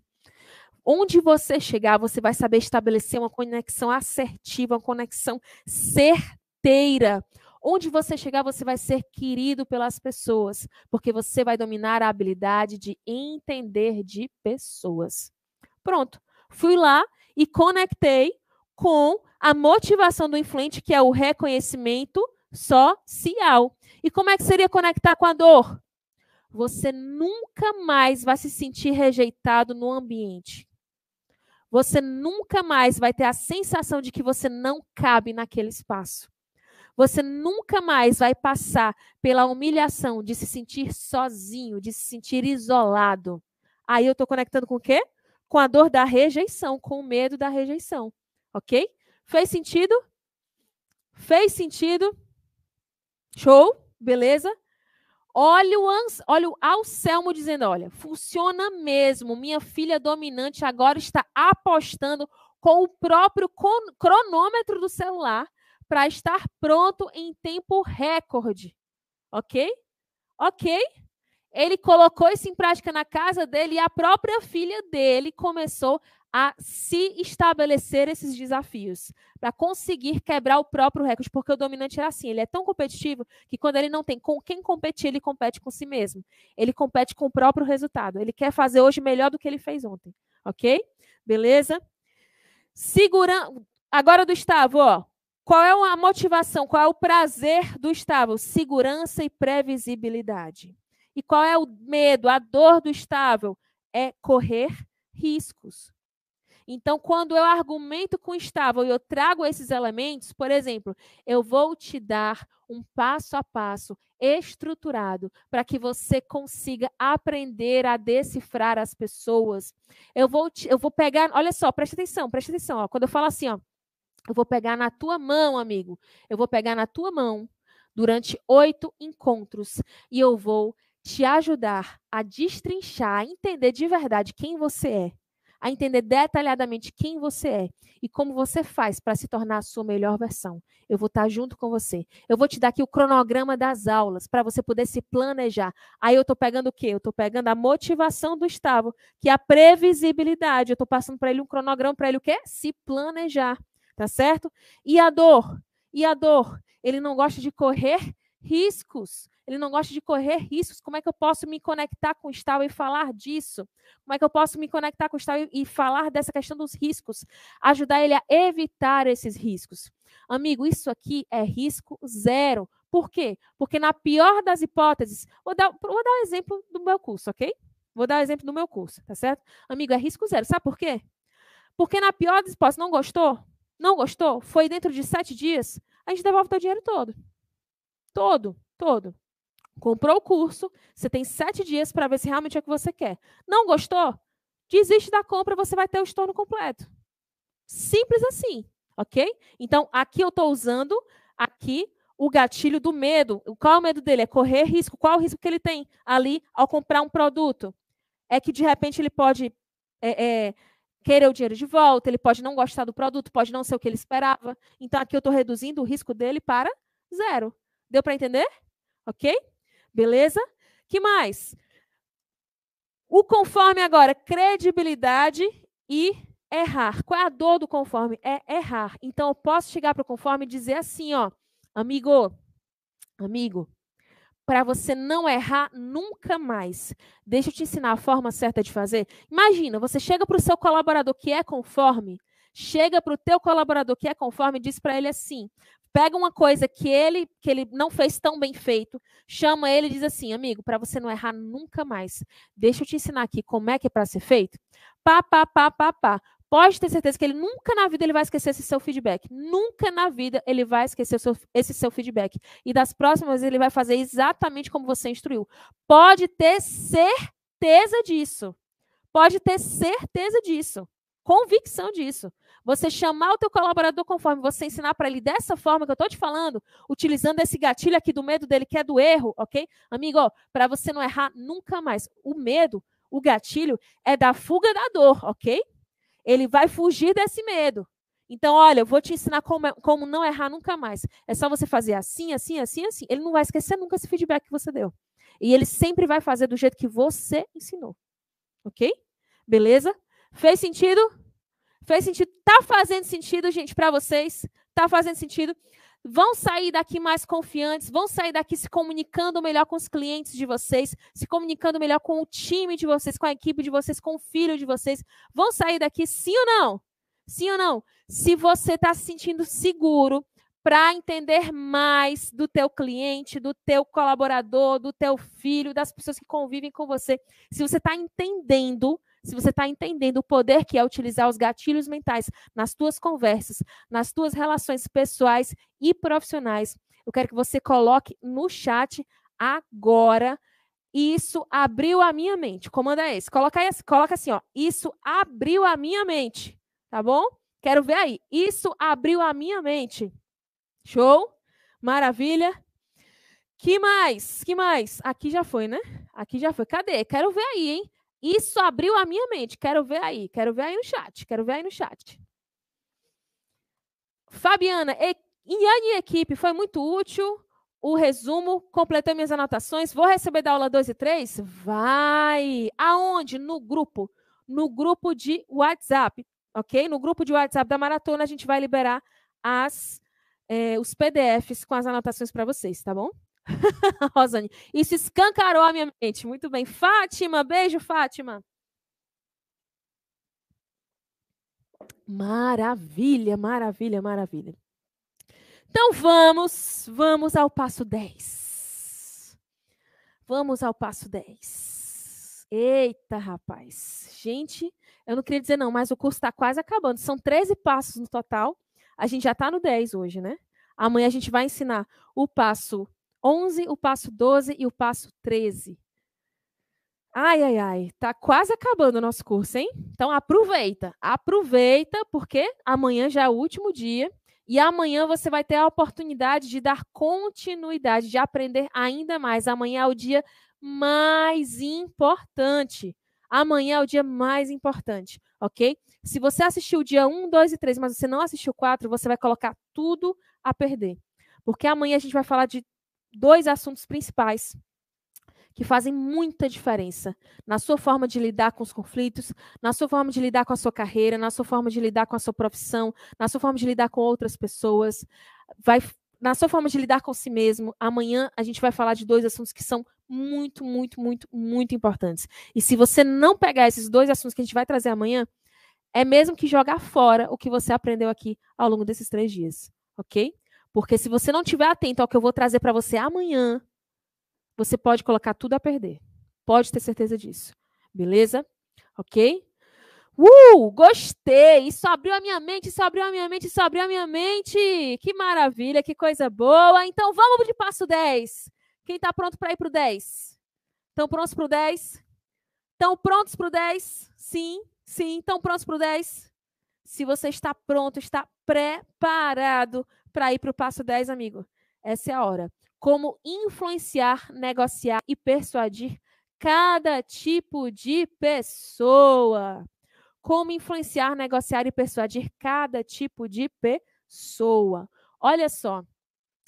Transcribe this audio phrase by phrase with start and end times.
[0.84, 7.24] Onde você chegar, você vai saber estabelecer uma conexão assertiva, uma conexão certeira.
[7.62, 12.80] Onde você chegar, você vai ser querido pelas pessoas, porque você vai dominar a habilidade
[12.80, 15.32] de entender de pessoas.
[15.84, 16.20] Pronto.
[16.50, 17.06] Fui lá
[17.38, 18.34] e conectei
[18.76, 22.20] com a motivação do influente, que é o reconhecimento
[22.52, 23.78] social.
[24.04, 25.80] E como é que seria conectar com a dor?
[26.50, 30.68] Você nunca mais vai se sentir rejeitado no ambiente.
[31.70, 36.28] Você nunca mais vai ter a sensação de que você não cabe naquele espaço.
[36.98, 43.44] Você nunca mais vai passar pela humilhação de se sentir sozinho, de se sentir isolado.
[43.88, 45.04] Aí eu estou conectando com o quê?
[45.48, 48.12] Com a dor da rejeição, com o medo da rejeição
[48.56, 48.88] ok?
[49.26, 49.94] Fez sentido?
[51.14, 52.16] Fez sentido?
[53.36, 53.76] Show?
[54.00, 54.52] Beleza?
[55.34, 59.36] Olha o, Ans, olha o Alcelmo dizendo: olha, funciona mesmo.
[59.36, 62.30] Minha filha dominante agora está apostando
[62.62, 63.50] com o próprio
[64.00, 65.48] cronômetro do celular
[65.88, 68.76] para estar pronto em tempo recorde.
[69.32, 69.70] Ok?
[70.38, 70.80] Ok?
[71.56, 76.02] Ele colocou isso em prática na casa dele e a própria filha dele começou
[76.34, 79.10] a se estabelecer esses desafios
[79.40, 83.26] para conseguir quebrar o próprio recorde, porque o dominante é assim, ele é tão competitivo
[83.48, 86.26] que quando ele não tem com quem competir, ele compete com si mesmo.
[86.58, 88.20] Ele compete com o próprio resultado.
[88.20, 90.14] Ele quer fazer hoje melhor do que ele fez ontem,
[90.44, 90.84] ok?
[91.26, 91.82] Beleza?
[92.74, 93.66] Segurando.
[93.90, 95.06] Agora do Estavo, ó.
[95.46, 96.68] Qual é a motivação?
[96.68, 98.38] Qual é o prazer do estável?
[98.38, 100.76] Segurança e previsibilidade.
[101.16, 103.58] E qual é o medo, a dor do estável?
[103.94, 104.70] É correr
[105.14, 105.92] riscos.
[106.68, 111.44] Então, quando eu argumento com o estável e eu trago esses elementos, por exemplo, eu
[111.44, 118.80] vou te dar um passo a passo estruturado para que você consiga aprender a decifrar
[118.80, 119.74] as pessoas.
[120.16, 122.80] Eu vou, te, eu vou pegar, olha só, preste atenção, preste atenção.
[122.80, 123.60] Ó, quando eu falo assim, ó,
[124.28, 126.00] eu vou pegar na tua mão, amigo.
[126.30, 127.48] Eu vou pegar na tua mão
[127.94, 129.82] durante oito encontros
[130.12, 130.76] e eu vou
[131.06, 135.12] te ajudar a destrinchar, a entender de verdade quem você é,
[135.62, 137.70] a entender detalhadamente quem você é
[138.02, 140.62] e como você faz para se tornar a sua melhor versão.
[140.90, 142.06] Eu vou estar junto com você.
[142.28, 145.74] Eu vou te dar aqui o cronograma das aulas para você poder se planejar.
[146.02, 146.88] Aí eu estou pegando o quê?
[146.88, 150.72] Eu estou pegando a motivação do Estavo, que é a previsibilidade.
[150.72, 152.40] Eu estou passando para ele um cronograma para ele o quê?
[152.46, 153.58] Se planejar
[153.96, 154.52] tá certo?
[154.86, 155.60] E a dor?
[155.94, 156.60] E a dor?
[156.84, 158.00] Ele não gosta de correr
[158.42, 159.30] riscos.
[159.48, 160.82] Ele não gosta de correr riscos.
[160.82, 163.68] Como é que eu posso me conectar com o Estado e falar disso?
[164.04, 166.74] Como é que eu posso me conectar com o Estado e falar dessa questão dos
[166.74, 167.26] riscos?
[167.62, 169.92] Ajudar ele a evitar esses riscos.
[170.28, 172.68] Amigo, isso aqui é risco zero.
[172.90, 173.38] Por quê?
[173.58, 177.54] Porque na pior das hipóteses, vou dar, vou dar um exemplo do meu curso, ok?
[177.94, 179.44] Vou dar um exemplo do meu curso, tá certo?
[179.70, 180.46] Amigo, é risco zero.
[180.46, 181.02] Sabe por quê?
[181.78, 183.40] Porque na pior das hipóteses, não gostou?
[183.78, 184.42] Não gostou?
[184.42, 185.80] Foi dentro de sete dias?
[186.06, 187.14] A gente devolve o teu dinheiro todo.
[188.14, 189.14] Todo, todo.
[189.80, 192.94] Comprou o curso, você tem sete dias para ver se realmente é o que você
[192.94, 193.20] quer.
[193.48, 194.18] Não gostou?
[194.70, 196.90] Desiste da compra, você vai ter o estorno completo.
[197.68, 198.66] Simples assim,
[198.98, 199.32] ok?
[199.60, 200.96] Então, aqui eu estou usando
[201.38, 201.88] aqui
[202.18, 203.42] o gatilho do medo.
[203.60, 204.22] Qual é o medo dele?
[204.22, 204.98] É correr risco.
[204.98, 207.74] Qual é o risco que ele tem ali ao comprar um produto?
[208.30, 209.54] É que, de repente, ele pode
[210.02, 210.56] é, é,
[211.04, 213.80] querer o dinheiro de volta, ele pode não gostar do produto, pode não ser o
[213.80, 214.58] que ele esperava.
[214.80, 216.72] Então, aqui eu estou reduzindo o risco dele para
[217.14, 217.54] zero.
[217.90, 218.48] Deu para entender?
[219.06, 219.36] Ok?
[219.96, 220.42] Beleza?
[220.88, 221.56] que mais?
[223.08, 225.44] O conforme agora, credibilidade
[225.90, 226.14] e
[226.52, 227.04] errar.
[227.04, 228.20] Qual é a dor do conforme?
[228.24, 228.98] É errar.
[229.02, 231.32] Então, eu posso chegar para o conforme e dizer assim, ó,
[231.74, 232.32] amigo,
[233.18, 233.70] amigo,
[234.46, 236.94] para você não errar nunca mais.
[237.26, 239.08] Deixa eu te ensinar a forma certa de fazer.
[239.32, 242.20] Imagina, você chega para o seu colaborador que é conforme,
[242.54, 245.50] chega para o teu colaborador que é conforme e diz para ele assim:
[245.96, 249.90] pega uma coisa que ele que ele não fez tão bem feito, chama ele e
[249.90, 252.22] diz assim, amigo, para você não errar nunca mais,
[252.54, 254.60] deixa eu te ensinar aqui como é que é para ser feito.
[255.02, 258.24] Pá, pá, pá, pá, pá pode ter certeza que ele nunca na vida ele vai
[258.24, 259.26] esquecer esse seu feedback.
[259.32, 262.38] Nunca na vida ele vai esquecer seu, esse seu feedback.
[262.66, 265.48] E das próximas ele vai fazer exatamente como você instruiu.
[265.88, 268.54] Pode ter certeza disso.
[269.14, 270.86] Pode ter certeza disso.
[271.24, 272.32] Convicção disso.
[272.66, 276.10] Você chamar o teu colaborador conforme você ensinar para ele dessa forma que eu estou
[276.10, 279.68] te falando, utilizando esse gatilho aqui do medo dele, que é do erro, ok?
[279.90, 280.20] Amigo,
[280.52, 282.10] para você não errar nunca mais.
[282.24, 285.62] O medo, o gatilho, é da fuga da dor, ok?
[286.26, 287.88] ele vai fugir desse medo.
[288.28, 291.06] Então, olha, eu vou te ensinar como, é, como não errar nunca mais.
[291.28, 293.06] É só você fazer assim, assim, assim, assim.
[293.08, 294.92] Ele não vai esquecer nunca esse feedback que você deu.
[295.40, 297.96] E ele sempre vai fazer do jeito que você ensinou.
[298.64, 298.92] Ok?
[299.48, 299.96] Beleza?
[300.34, 301.00] Fez sentido?
[301.86, 302.32] Fez sentido?
[302.44, 304.46] Tá fazendo sentido, gente, para vocês?
[304.74, 305.56] Tá fazendo sentido?
[306.08, 310.46] vão sair daqui mais confiantes, vão sair daqui se comunicando melhor com os clientes de
[310.46, 314.16] vocês, se comunicando melhor com o time de vocês, com a equipe de vocês, com
[314.16, 315.04] o filho de vocês.
[315.34, 316.82] Vão sair daqui sim ou não?
[317.28, 317.84] Sim ou não?
[318.08, 320.24] Se você está se sentindo seguro
[320.62, 326.26] para entender mais do teu cliente, do teu colaborador, do teu filho, das pessoas que
[326.26, 327.20] convivem com você,
[327.52, 331.88] se você está entendendo se você está entendendo o poder que é utilizar os gatilhos
[331.88, 338.16] mentais nas tuas conversas, nas tuas relações pessoais e profissionais, eu quero que você coloque
[338.22, 339.06] no chat
[339.38, 340.40] agora.
[340.94, 342.68] Isso abriu a minha mente.
[342.68, 343.30] O comando é esse.
[343.30, 344.40] Coloca, aí, coloca assim, ó.
[344.54, 346.58] Isso abriu a minha mente.
[346.90, 347.26] Tá bom?
[347.62, 348.20] Quero ver aí.
[348.32, 350.14] Isso abriu a minha mente.
[350.86, 351.30] Show?
[351.82, 352.54] Maravilha.
[353.58, 354.44] Que mais?
[354.44, 355.02] Que mais?
[355.04, 355.80] Aqui já foi, né?
[356.14, 356.66] Aqui já foi.
[356.66, 357.04] Cadê?
[357.04, 357.92] Quero ver aí, hein?
[358.26, 359.56] Isso abriu a minha mente.
[359.56, 360.28] Quero ver aí.
[360.30, 361.28] Quero ver aí no chat.
[361.28, 362.20] Quero ver aí no chat.
[364.32, 365.16] Fabiana, e,
[365.46, 367.40] e equipe, foi muito útil
[367.80, 368.62] o resumo.
[368.72, 369.94] Completei minhas anotações.
[369.94, 371.40] Vou receber da aula 2 e 3?
[371.44, 372.70] Vai!
[372.76, 373.38] Aonde?
[373.38, 374.10] No grupo.
[374.48, 376.90] No grupo de WhatsApp, ok?
[376.90, 379.04] No grupo de WhatsApp da maratona, a gente vai liberar
[379.44, 380.00] as,
[380.50, 383.10] eh, os PDFs com as anotações para vocês, tá bom?
[384.16, 386.26] Rosane, isso escancarou a minha mente.
[386.26, 386.66] Muito bem.
[386.66, 388.44] Fátima, beijo, Fátima.
[392.08, 394.56] Maravilha, maravilha, maravilha.
[395.70, 399.38] Então vamos, vamos ao passo 10.
[400.28, 402.48] Vamos ao passo 10.
[402.50, 404.10] Eita, rapaz.
[404.22, 404.74] Gente,
[405.06, 406.98] eu não queria dizer não, mas o curso está quase acabando.
[406.98, 408.58] São 13 passos no total.
[408.98, 410.38] A gente já está no 10 hoje, né?
[410.78, 412.88] Amanhã a gente vai ensinar o passo
[413.26, 415.80] 11, o passo 12 e o passo 13.
[417.12, 419.68] Ai, ai, ai, tá quase acabando o nosso curso, hein?
[419.94, 424.12] Então aproveita, aproveita, porque amanhã já é o último dia
[424.48, 429.48] e amanhã você vai ter a oportunidade de dar continuidade, de aprender ainda mais.
[429.48, 430.24] Amanhã é o dia
[430.62, 432.96] mais importante.
[433.30, 435.78] Amanhã é o dia mais importante, ok?
[436.04, 438.88] Se você assistiu o dia 1, 2 e 3, mas você não assistiu o 4,
[438.88, 440.98] você vai colocar tudo a perder.
[441.44, 442.64] Porque amanhã a gente vai falar de
[443.16, 444.56] dois assuntos principais
[445.56, 447.16] que fazem muita diferença
[447.48, 449.32] na sua forma de lidar com os conflitos,
[449.62, 452.16] na sua forma de lidar com a sua carreira, na sua forma de lidar com
[452.16, 455.06] a sua profissão, na sua forma de lidar com outras pessoas,
[455.58, 455.80] vai
[456.20, 457.74] na sua forma de lidar com si mesmo.
[457.80, 462.28] Amanhã a gente vai falar de dois assuntos que são muito, muito, muito, muito importantes.
[462.54, 465.26] E se você não pegar esses dois assuntos que a gente vai trazer amanhã,
[465.94, 469.72] é mesmo que jogar fora o que você aprendeu aqui ao longo desses três dias,
[469.98, 470.34] ok?
[470.76, 473.62] Porque se você não estiver atento ao que eu vou trazer para você amanhã,
[474.58, 476.02] você pode colocar tudo a perder.
[476.46, 477.54] Pode ter certeza disso.
[477.94, 478.46] Beleza?
[478.98, 479.42] Ok?
[480.18, 481.60] Uh, gostei!
[481.70, 484.98] Isso abriu a minha mente, isso abriu a minha mente, isso abriu a minha mente.
[485.00, 486.86] Que maravilha, que coisa boa.
[486.86, 488.52] Então vamos de passo 10.
[488.84, 490.38] Quem está pronto para ir para o 10?
[490.90, 492.04] Estão prontos para o 10?
[492.74, 494.12] Estão prontos para o 10?
[494.18, 495.20] Sim, sim.
[495.20, 496.30] Estão prontos para o 10?
[496.84, 501.46] Se você está pronto, está preparado para ir para o passo 10, amigo.
[501.84, 502.50] Essa é a hora.
[502.80, 506.00] Como influenciar, negociar e persuadir
[506.40, 509.66] cada tipo de pessoa.
[510.22, 514.90] Como influenciar, negociar e persuadir cada tipo de pessoa.
[515.20, 515.84] Olha só,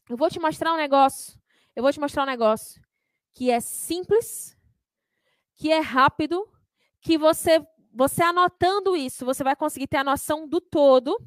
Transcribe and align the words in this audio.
eu 0.10 0.16
vou 0.16 0.30
te 0.30 0.40
mostrar 0.40 0.74
um 0.74 0.78
negócio. 0.78 1.38
Eu 1.76 1.84
vou 1.84 1.92
te 1.92 2.00
mostrar 2.00 2.24
um 2.24 2.28
negócio 2.28 2.82
que 3.34 3.52
é 3.52 3.60
simples, 3.60 4.58
que 5.56 5.74
é 5.74 5.80
rápido, 5.80 6.48
que 7.02 7.18
você 7.18 7.62
você 7.94 8.24
anotando 8.24 8.96
isso, 8.96 9.26
você 9.26 9.44
vai 9.44 9.56
conseguir 9.56 9.88
ter 9.88 9.98
a 9.98 10.04
noção 10.04 10.48
do 10.48 10.62
todo 10.62 11.18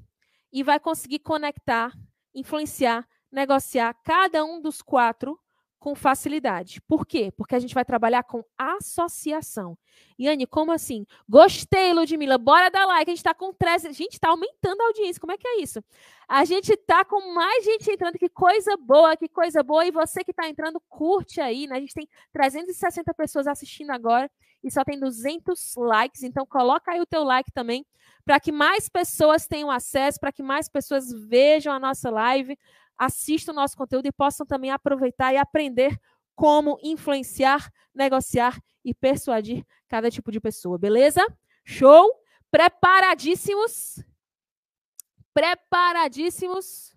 e 0.53 0.63
vai 0.63 0.79
conseguir 0.79 1.19
conectar 1.19 1.93
influenciar, 2.35 3.07
negociar 3.31 3.95
cada 4.05 4.45
um 4.45 4.61
dos 4.61 4.83
quatro 4.83 5.39
com 5.81 5.95
facilidade. 5.95 6.79
Por 6.83 7.07
quê? 7.07 7.33
Porque 7.35 7.55
a 7.55 7.59
gente 7.59 7.75
vai 7.75 7.85
trabalhar 7.87 8.23
com 8.23 8.45
associação. 8.57 9.79
Yane, 10.21 10.47
como 10.47 10.71
assim? 10.71 11.07
Gostei, 11.27 11.95
Ludmilla. 11.95 12.37
Bora 12.37 12.71
dar 12.71 12.85
like. 12.85 13.11
A 13.11 13.15
gente 13.15 13.19
está 13.19 13.33
com 13.33 13.51
13. 13.51 13.91
Gente, 13.95 14.13
está 14.13 14.29
aumentando 14.29 14.83
a 14.83 14.87
audiência. 14.87 15.19
Como 15.19 15.33
é 15.33 15.39
que 15.39 15.49
é 15.49 15.63
isso? 15.63 15.83
A 16.29 16.45
gente 16.45 16.75
está 16.75 17.03
com 17.03 17.33
mais 17.33 17.65
gente 17.65 17.91
entrando. 17.91 18.19
Que 18.19 18.29
coisa 18.29 18.77
boa, 18.77 19.17
que 19.17 19.27
coisa 19.27 19.63
boa. 19.63 19.87
E 19.87 19.91
você 19.91 20.23
que 20.23 20.33
está 20.33 20.47
entrando, 20.47 20.79
curte 20.87 21.41
aí. 21.41 21.67
Né? 21.67 21.77
A 21.77 21.81
gente 21.81 21.95
tem 21.95 22.07
360 22.31 23.15
pessoas 23.15 23.47
assistindo 23.47 23.91
agora 23.91 24.31
e 24.63 24.71
só 24.71 24.85
tem 24.85 25.01
200 25.01 25.77
likes. 25.77 26.23
Então, 26.23 26.45
coloca 26.45 26.93
aí 26.93 27.01
o 27.01 27.07
teu 27.07 27.25
like 27.25 27.51
também 27.53 27.87
para 28.31 28.39
que 28.39 28.53
mais 28.53 28.89
pessoas 28.89 29.49
tenham 29.49 29.69
acesso, 29.69 30.21
para 30.21 30.31
que 30.31 30.41
mais 30.41 30.69
pessoas 30.69 31.13
vejam 31.13 31.73
a 31.73 31.81
nossa 31.81 32.09
live, 32.11 32.57
assistam 32.97 33.51
o 33.51 33.57
nosso 33.57 33.77
conteúdo 33.77 34.07
e 34.07 34.13
possam 34.13 34.47
também 34.47 34.71
aproveitar 34.71 35.35
e 35.35 35.37
aprender 35.37 35.99
como 36.37 36.79
influenciar, 36.81 37.73
negociar 37.93 38.57
e 38.85 38.95
persuadir 38.95 39.67
cada 39.89 40.13
tipo 40.13 40.31
de 40.31 40.39
pessoa, 40.39 40.79
beleza? 40.79 41.27
Show? 41.65 42.09
Preparadíssimos? 42.53 43.99
Preparadíssimos? 45.35 46.95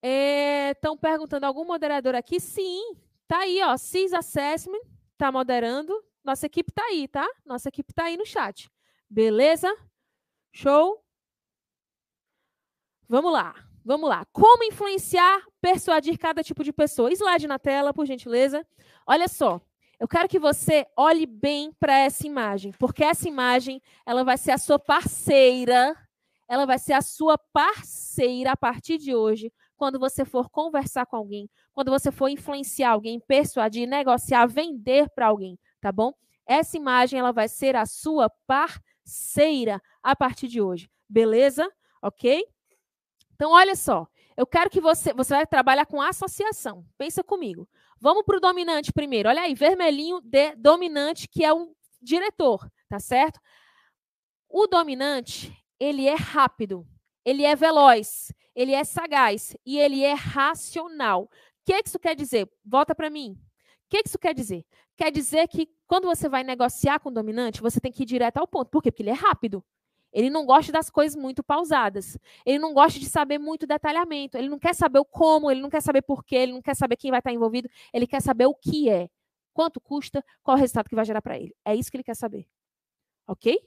Estão 0.00 0.94
é, 0.94 0.98
perguntando 1.00 1.46
algum 1.46 1.64
moderador 1.64 2.14
aqui? 2.14 2.38
Sim, 2.38 2.94
tá 3.26 3.38
aí, 3.38 3.60
ó. 3.60 3.76
CIS 3.76 4.12
Assessment 4.12 4.82
tá 5.18 5.32
moderando. 5.32 5.92
Nossa 6.22 6.46
equipe 6.46 6.70
tá 6.70 6.84
aí, 6.84 7.08
tá? 7.08 7.28
Nossa 7.44 7.68
equipe 7.68 7.92
tá 7.92 8.04
aí 8.04 8.16
no 8.16 8.24
chat. 8.24 8.70
Beleza? 9.10 9.68
Show? 10.52 11.02
Vamos 13.08 13.32
lá. 13.32 13.54
Vamos 13.84 14.08
lá. 14.08 14.24
Como 14.32 14.64
influenciar, 14.64 15.42
persuadir 15.60 16.18
cada 16.18 16.44
tipo 16.44 16.62
de 16.62 16.72
pessoa? 16.72 17.10
Slide 17.10 17.48
na 17.48 17.58
tela, 17.58 17.92
por 17.92 18.06
gentileza. 18.06 18.64
Olha 19.06 19.26
só. 19.26 19.60
Eu 19.98 20.06
quero 20.06 20.28
que 20.28 20.38
você 20.38 20.86
olhe 20.96 21.26
bem 21.26 21.72
para 21.78 21.96
essa 21.98 22.26
imagem, 22.26 22.72
porque 22.72 23.04
essa 23.04 23.28
imagem, 23.28 23.80
ela 24.04 24.24
vai 24.24 24.36
ser 24.36 24.50
a 24.50 24.58
sua 24.58 24.78
parceira, 24.78 25.96
ela 26.48 26.66
vai 26.66 26.78
ser 26.78 26.92
a 26.92 27.00
sua 27.00 27.38
parceira 27.38 28.50
a 28.52 28.56
partir 28.56 28.98
de 28.98 29.14
hoje, 29.14 29.52
quando 29.76 30.00
você 30.00 30.24
for 30.24 30.50
conversar 30.50 31.06
com 31.06 31.16
alguém, 31.16 31.48
quando 31.72 31.90
você 31.90 32.10
for 32.10 32.28
influenciar 32.28 32.90
alguém, 32.90 33.20
persuadir, 33.20 33.86
negociar, 33.86 34.46
vender 34.46 35.08
para 35.14 35.28
alguém, 35.28 35.56
tá 35.80 35.92
bom? 35.92 36.12
Essa 36.44 36.76
imagem, 36.76 37.20
ela 37.20 37.32
vai 37.32 37.48
ser 37.48 37.76
a 37.76 37.86
sua 37.86 38.28
parceira 38.44 38.91
a 40.02 40.16
partir 40.16 40.48
de 40.48 40.60
hoje, 40.60 40.90
beleza? 41.08 41.70
Ok? 42.00 42.44
Então, 43.34 43.52
olha 43.52 43.74
só. 43.74 44.06
Eu 44.36 44.46
quero 44.46 44.70
que 44.70 44.80
você, 44.80 45.12
você 45.12 45.34
vai 45.34 45.46
trabalhar 45.46 45.86
com 45.86 46.00
associação. 46.00 46.86
Pensa 46.96 47.22
comigo. 47.22 47.68
Vamos 48.00 48.24
para 48.24 48.36
o 48.38 48.40
dominante 48.40 48.92
primeiro. 48.92 49.28
Olha 49.28 49.42
aí, 49.42 49.54
vermelhinho 49.54 50.20
de 50.20 50.54
dominante, 50.56 51.28
que 51.28 51.44
é 51.44 51.52
o 51.52 51.74
diretor, 52.00 52.68
tá 52.88 52.98
certo? 52.98 53.38
O 54.48 54.66
dominante, 54.66 55.56
ele 55.78 56.06
é 56.06 56.14
rápido, 56.14 56.86
ele 57.24 57.44
é 57.44 57.54
veloz, 57.54 58.32
ele 58.54 58.72
é 58.72 58.84
sagaz 58.84 59.56
e 59.64 59.78
ele 59.78 60.02
é 60.02 60.12
racional. 60.12 61.24
O 61.24 61.28
que, 61.64 61.82
que 61.82 61.88
isso 61.88 61.98
quer 61.98 62.16
dizer? 62.16 62.50
Volta 62.64 62.94
para 62.94 63.08
mim. 63.08 63.32
O 63.32 63.38
que, 63.88 64.02
que 64.02 64.08
isso 64.08 64.18
quer 64.18 64.34
dizer? 64.34 64.64
Quer 65.02 65.10
dizer 65.10 65.48
que 65.48 65.68
quando 65.84 66.04
você 66.04 66.28
vai 66.28 66.44
negociar 66.44 67.00
com 67.00 67.08
o 67.08 67.12
dominante, 67.12 67.60
você 67.60 67.80
tem 67.80 67.90
que 67.90 68.04
ir 68.04 68.06
direto 68.06 68.36
ao 68.36 68.46
ponto. 68.46 68.70
Por 68.70 68.80
quê? 68.80 68.88
Porque 68.88 69.02
ele 69.02 69.10
é 69.10 69.14
rápido. 69.14 69.64
Ele 70.12 70.30
não 70.30 70.46
gosta 70.46 70.70
das 70.70 70.88
coisas 70.88 71.20
muito 71.20 71.42
pausadas. 71.42 72.16
Ele 72.46 72.60
não 72.60 72.72
gosta 72.72 73.00
de 73.00 73.06
saber 73.06 73.36
muito 73.36 73.66
detalhamento. 73.66 74.38
Ele 74.38 74.48
não 74.48 74.60
quer 74.60 74.76
saber 74.76 75.00
o 75.00 75.04
como, 75.04 75.50
ele 75.50 75.60
não 75.60 75.68
quer 75.68 75.82
saber 75.82 76.02
por 76.02 76.22
quê, 76.22 76.36
ele 76.36 76.52
não 76.52 76.62
quer 76.62 76.76
saber 76.76 76.94
quem 76.94 77.10
vai 77.10 77.18
estar 77.18 77.32
envolvido. 77.32 77.68
Ele 77.92 78.06
quer 78.06 78.22
saber 78.22 78.46
o 78.46 78.54
que 78.54 78.88
é. 78.88 79.10
Quanto 79.52 79.80
custa, 79.80 80.24
qual 80.40 80.56
o 80.56 80.60
resultado 80.60 80.88
que 80.88 80.94
vai 80.94 81.04
gerar 81.04 81.20
para 81.20 81.36
ele. 81.36 81.52
É 81.64 81.74
isso 81.74 81.90
que 81.90 81.96
ele 81.96 82.04
quer 82.04 82.14
saber. 82.14 82.46
Ok? 83.26 83.58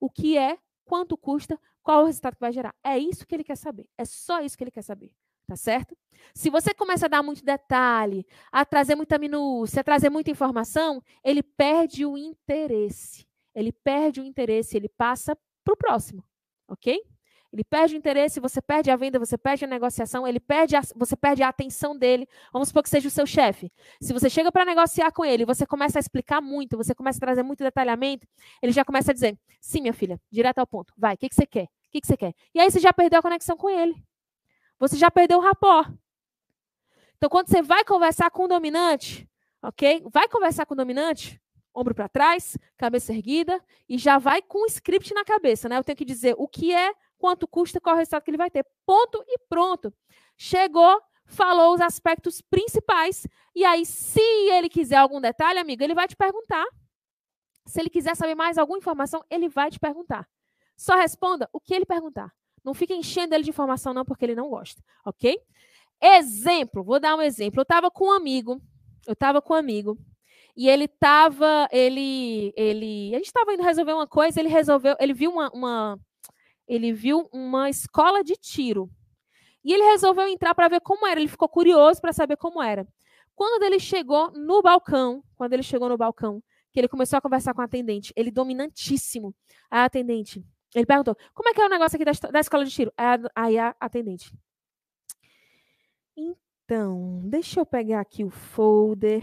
O 0.00 0.08
que 0.08 0.38
é, 0.38 0.56
quanto 0.86 1.18
custa, 1.18 1.60
qual 1.82 2.04
o 2.04 2.06
resultado 2.06 2.32
que 2.32 2.40
vai 2.40 2.52
gerar. 2.54 2.74
É 2.82 2.98
isso 2.98 3.26
que 3.26 3.34
ele 3.34 3.44
quer 3.44 3.58
saber. 3.58 3.90
É 3.98 4.06
só 4.06 4.40
isso 4.40 4.56
que 4.56 4.64
ele 4.64 4.70
quer 4.70 4.80
saber. 4.80 5.12
Tá 5.46 5.56
certo? 5.56 5.96
Se 6.34 6.50
você 6.50 6.74
começa 6.74 7.06
a 7.06 7.08
dar 7.08 7.22
muito 7.22 7.44
detalhe, 7.44 8.26
a 8.50 8.64
trazer 8.64 8.94
muita 8.94 9.18
minúcia, 9.18 9.80
a 9.80 9.84
trazer 9.84 10.10
muita 10.10 10.30
informação, 10.30 11.02
ele 11.24 11.42
perde 11.42 12.04
o 12.04 12.16
interesse. 12.18 13.26
Ele 13.54 13.72
perde 13.72 14.20
o 14.20 14.24
interesse, 14.24 14.76
ele 14.76 14.88
passa 14.88 15.36
para 15.64 15.74
o 15.74 15.76
próximo. 15.76 16.24
Ok? 16.68 17.00
Ele 17.52 17.64
perde 17.64 17.94
o 17.94 17.96
interesse, 17.96 18.40
você 18.40 18.60
perde 18.60 18.90
a 18.90 18.96
venda, 18.96 19.18
você 19.18 19.38
perde 19.38 19.64
a 19.64 19.68
negociação, 19.68 20.26
ele 20.26 20.40
perde 20.40 20.76
a, 20.76 20.82
você 20.94 21.16
perde 21.16 21.42
a 21.42 21.48
atenção 21.48 21.96
dele. 21.96 22.28
Vamos 22.52 22.68
supor 22.68 22.82
que 22.82 22.90
seja 22.90 23.08
o 23.08 23.10
seu 23.10 23.24
chefe. 23.24 23.72
Se 24.00 24.12
você 24.12 24.28
chega 24.28 24.52
para 24.52 24.64
negociar 24.64 25.10
com 25.12 25.24
ele, 25.24 25.46
você 25.46 25.64
começa 25.64 25.98
a 25.98 26.00
explicar 26.00 26.42
muito, 26.42 26.76
você 26.76 26.94
começa 26.94 27.18
a 27.18 27.20
trazer 27.20 27.42
muito 27.42 27.64
detalhamento, 27.64 28.26
ele 28.60 28.72
já 28.72 28.84
começa 28.84 29.10
a 29.12 29.14
dizer: 29.14 29.38
sim, 29.60 29.80
minha 29.80 29.94
filha, 29.94 30.20
direto 30.30 30.58
ao 30.58 30.66
ponto. 30.66 30.92
Vai, 30.98 31.14
o 31.14 31.18
que, 31.18 31.28
que 31.28 31.34
você 31.34 31.46
quer? 31.46 31.64
O 31.64 31.90
que, 31.92 32.00
que 32.00 32.06
você 32.06 32.16
quer? 32.16 32.34
E 32.54 32.60
aí 32.60 32.70
você 32.70 32.80
já 32.80 32.92
perdeu 32.92 33.20
a 33.20 33.22
conexão 33.22 33.56
com 33.56 33.70
ele. 33.70 33.94
Você 34.78 34.96
já 34.96 35.10
perdeu 35.10 35.38
o 35.38 35.42
rapó. 35.42 35.84
Então, 37.16 37.30
quando 37.30 37.48
você 37.48 37.62
vai 37.62 37.84
conversar 37.84 38.30
com 38.30 38.44
o 38.44 38.48
dominante, 38.48 39.28
ok? 39.62 40.04
Vai 40.12 40.28
conversar 40.28 40.66
com 40.66 40.74
o 40.74 40.76
dominante, 40.76 41.40
ombro 41.74 41.94
para 41.94 42.08
trás, 42.08 42.58
cabeça 42.76 43.12
erguida, 43.12 43.62
e 43.88 43.96
já 43.98 44.18
vai 44.18 44.42
com 44.42 44.62
o 44.62 44.66
script 44.66 45.12
na 45.14 45.24
cabeça, 45.24 45.68
né? 45.68 45.78
Eu 45.78 45.84
tenho 45.84 45.96
que 45.96 46.04
dizer 46.04 46.34
o 46.38 46.46
que 46.46 46.74
é, 46.74 46.92
quanto 47.18 47.48
custa, 47.48 47.80
qual 47.80 47.94
é 47.94 47.96
o 47.96 47.98
resultado 47.98 48.22
que 48.22 48.30
ele 48.30 48.36
vai 48.36 48.50
ter. 48.50 48.66
Ponto 48.84 49.22
e 49.26 49.38
pronto. 49.48 49.92
Chegou, 50.36 51.00
falou 51.24 51.74
os 51.74 51.80
aspectos 51.80 52.42
principais, 52.42 53.26
e 53.54 53.64
aí, 53.64 53.86
se 53.86 54.20
ele 54.20 54.68
quiser 54.68 54.96
algum 54.96 55.20
detalhe, 55.20 55.58
amigo, 55.58 55.82
ele 55.82 55.94
vai 55.94 56.06
te 56.06 56.16
perguntar. 56.16 56.64
Se 57.64 57.80
ele 57.80 57.90
quiser 57.90 58.14
saber 58.14 58.34
mais 58.34 58.58
alguma 58.58 58.78
informação, 58.78 59.24
ele 59.30 59.48
vai 59.48 59.70
te 59.70 59.80
perguntar. 59.80 60.28
Só 60.76 60.94
responda 60.96 61.48
o 61.52 61.60
que 61.60 61.74
ele 61.74 61.86
perguntar. 61.86 62.32
Não 62.66 62.74
fica 62.74 62.92
enchendo 62.92 63.32
ele 63.32 63.44
de 63.44 63.50
informação, 63.50 63.94
não, 63.94 64.04
porque 64.04 64.24
ele 64.24 64.34
não 64.34 64.50
gosta, 64.50 64.82
ok? 65.04 65.38
Exemplo, 66.02 66.82
vou 66.82 66.98
dar 66.98 67.14
um 67.14 67.22
exemplo. 67.22 67.60
Eu 67.60 67.62
estava 67.62 67.92
com 67.92 68.08
um 68.08 68.12
amigo, 68.12 68.60
eu 69.06 69.12
estava 69.12 69.40
com 69.40 69.54
um 69.54 69.56
amigo, 69.56 69.96
e 70.56 70.68
ele 70.68 70.86
estava, 70.86 71.68
ele, 71.70 72.52
ele, 72.56 73.14
a 73.14 73.18
gente 73.18 73.26
estava 73.26 73.54
indo 73.54 73.62
resolver 73.62 73.92
uma 73.92 74.08
coisa, 74.08 74.40
ele 74.40 74.48
resolveu, 74.48 74.96
ele 74.98 75.14
viu 75.14 75.30
uma, 75.30 75.48
uma, 75.54 76.00
ele 76.66 76.92
viu 76.92 77.28
uma 77.32 77.70
escola 77.70 78.24
de 78.24 78.34
tiro. 78.34 78.90
E 79.64 79.72
ele 79.72 79.84
resolveu 79.84 80.26
entrar 80.26 80.52
para 80.52 80.66
ver 80.66 80.80
como 80.80 81.06
era, 81.06 81.20
ele 81.20 81.28
ficou 81.28 81.48
curioso 81.48 82.00
para 82.00 82.12
saber 82.12 82.36
como 82.36 82.60
era. 82.60 82.84
Quando 83.36 83.62
ele 83.62 83.78
chegou 83.78 84.32
no 84.32 84.60
balcão, 84.60 85.22
quando 85.36 85.52
ele 85.52 85.62
chegou 85.62 85.88
no 85.88 85.96
balcão, 85.96 86.42
que 86.72 86.80
ele 86.80 86.88
começou 86.88 87.16
a 87.16 87.20
conversar 87.20 87.54
com 87.54 87.60
a 87.60 87.64
atendente, 87.64 88.12
ele 88.16 88.30
dominantíssimo. 88.30 89.32
A 89.70 89.84
atendente, 89.84 90.44
ele 90.76 90.86
perguntou: 90.86 91.16
como 91.34 91.48
é 91.48 91.54
que 91.54 91.60
é 91.60 91.66
o 91.66 91.68
negócio 91.68 91.96
aqui 91.96 92.04
da, 92.04 92.12
da 92.30 92.40
escola 92.40 92.64
de 92.64 92.70
tiro? 92.70 92.92
Aí 93.34 93.58
a 93.58 93.74
atendente. 93.80 94.32
Então, 96.16 97.20
deixa 97.24 97.60
eu 97.60 97.66
pegar 97.66 98.00
aqui 98.00 98.24
o 98.24 98.30
folder. 98.30 99.22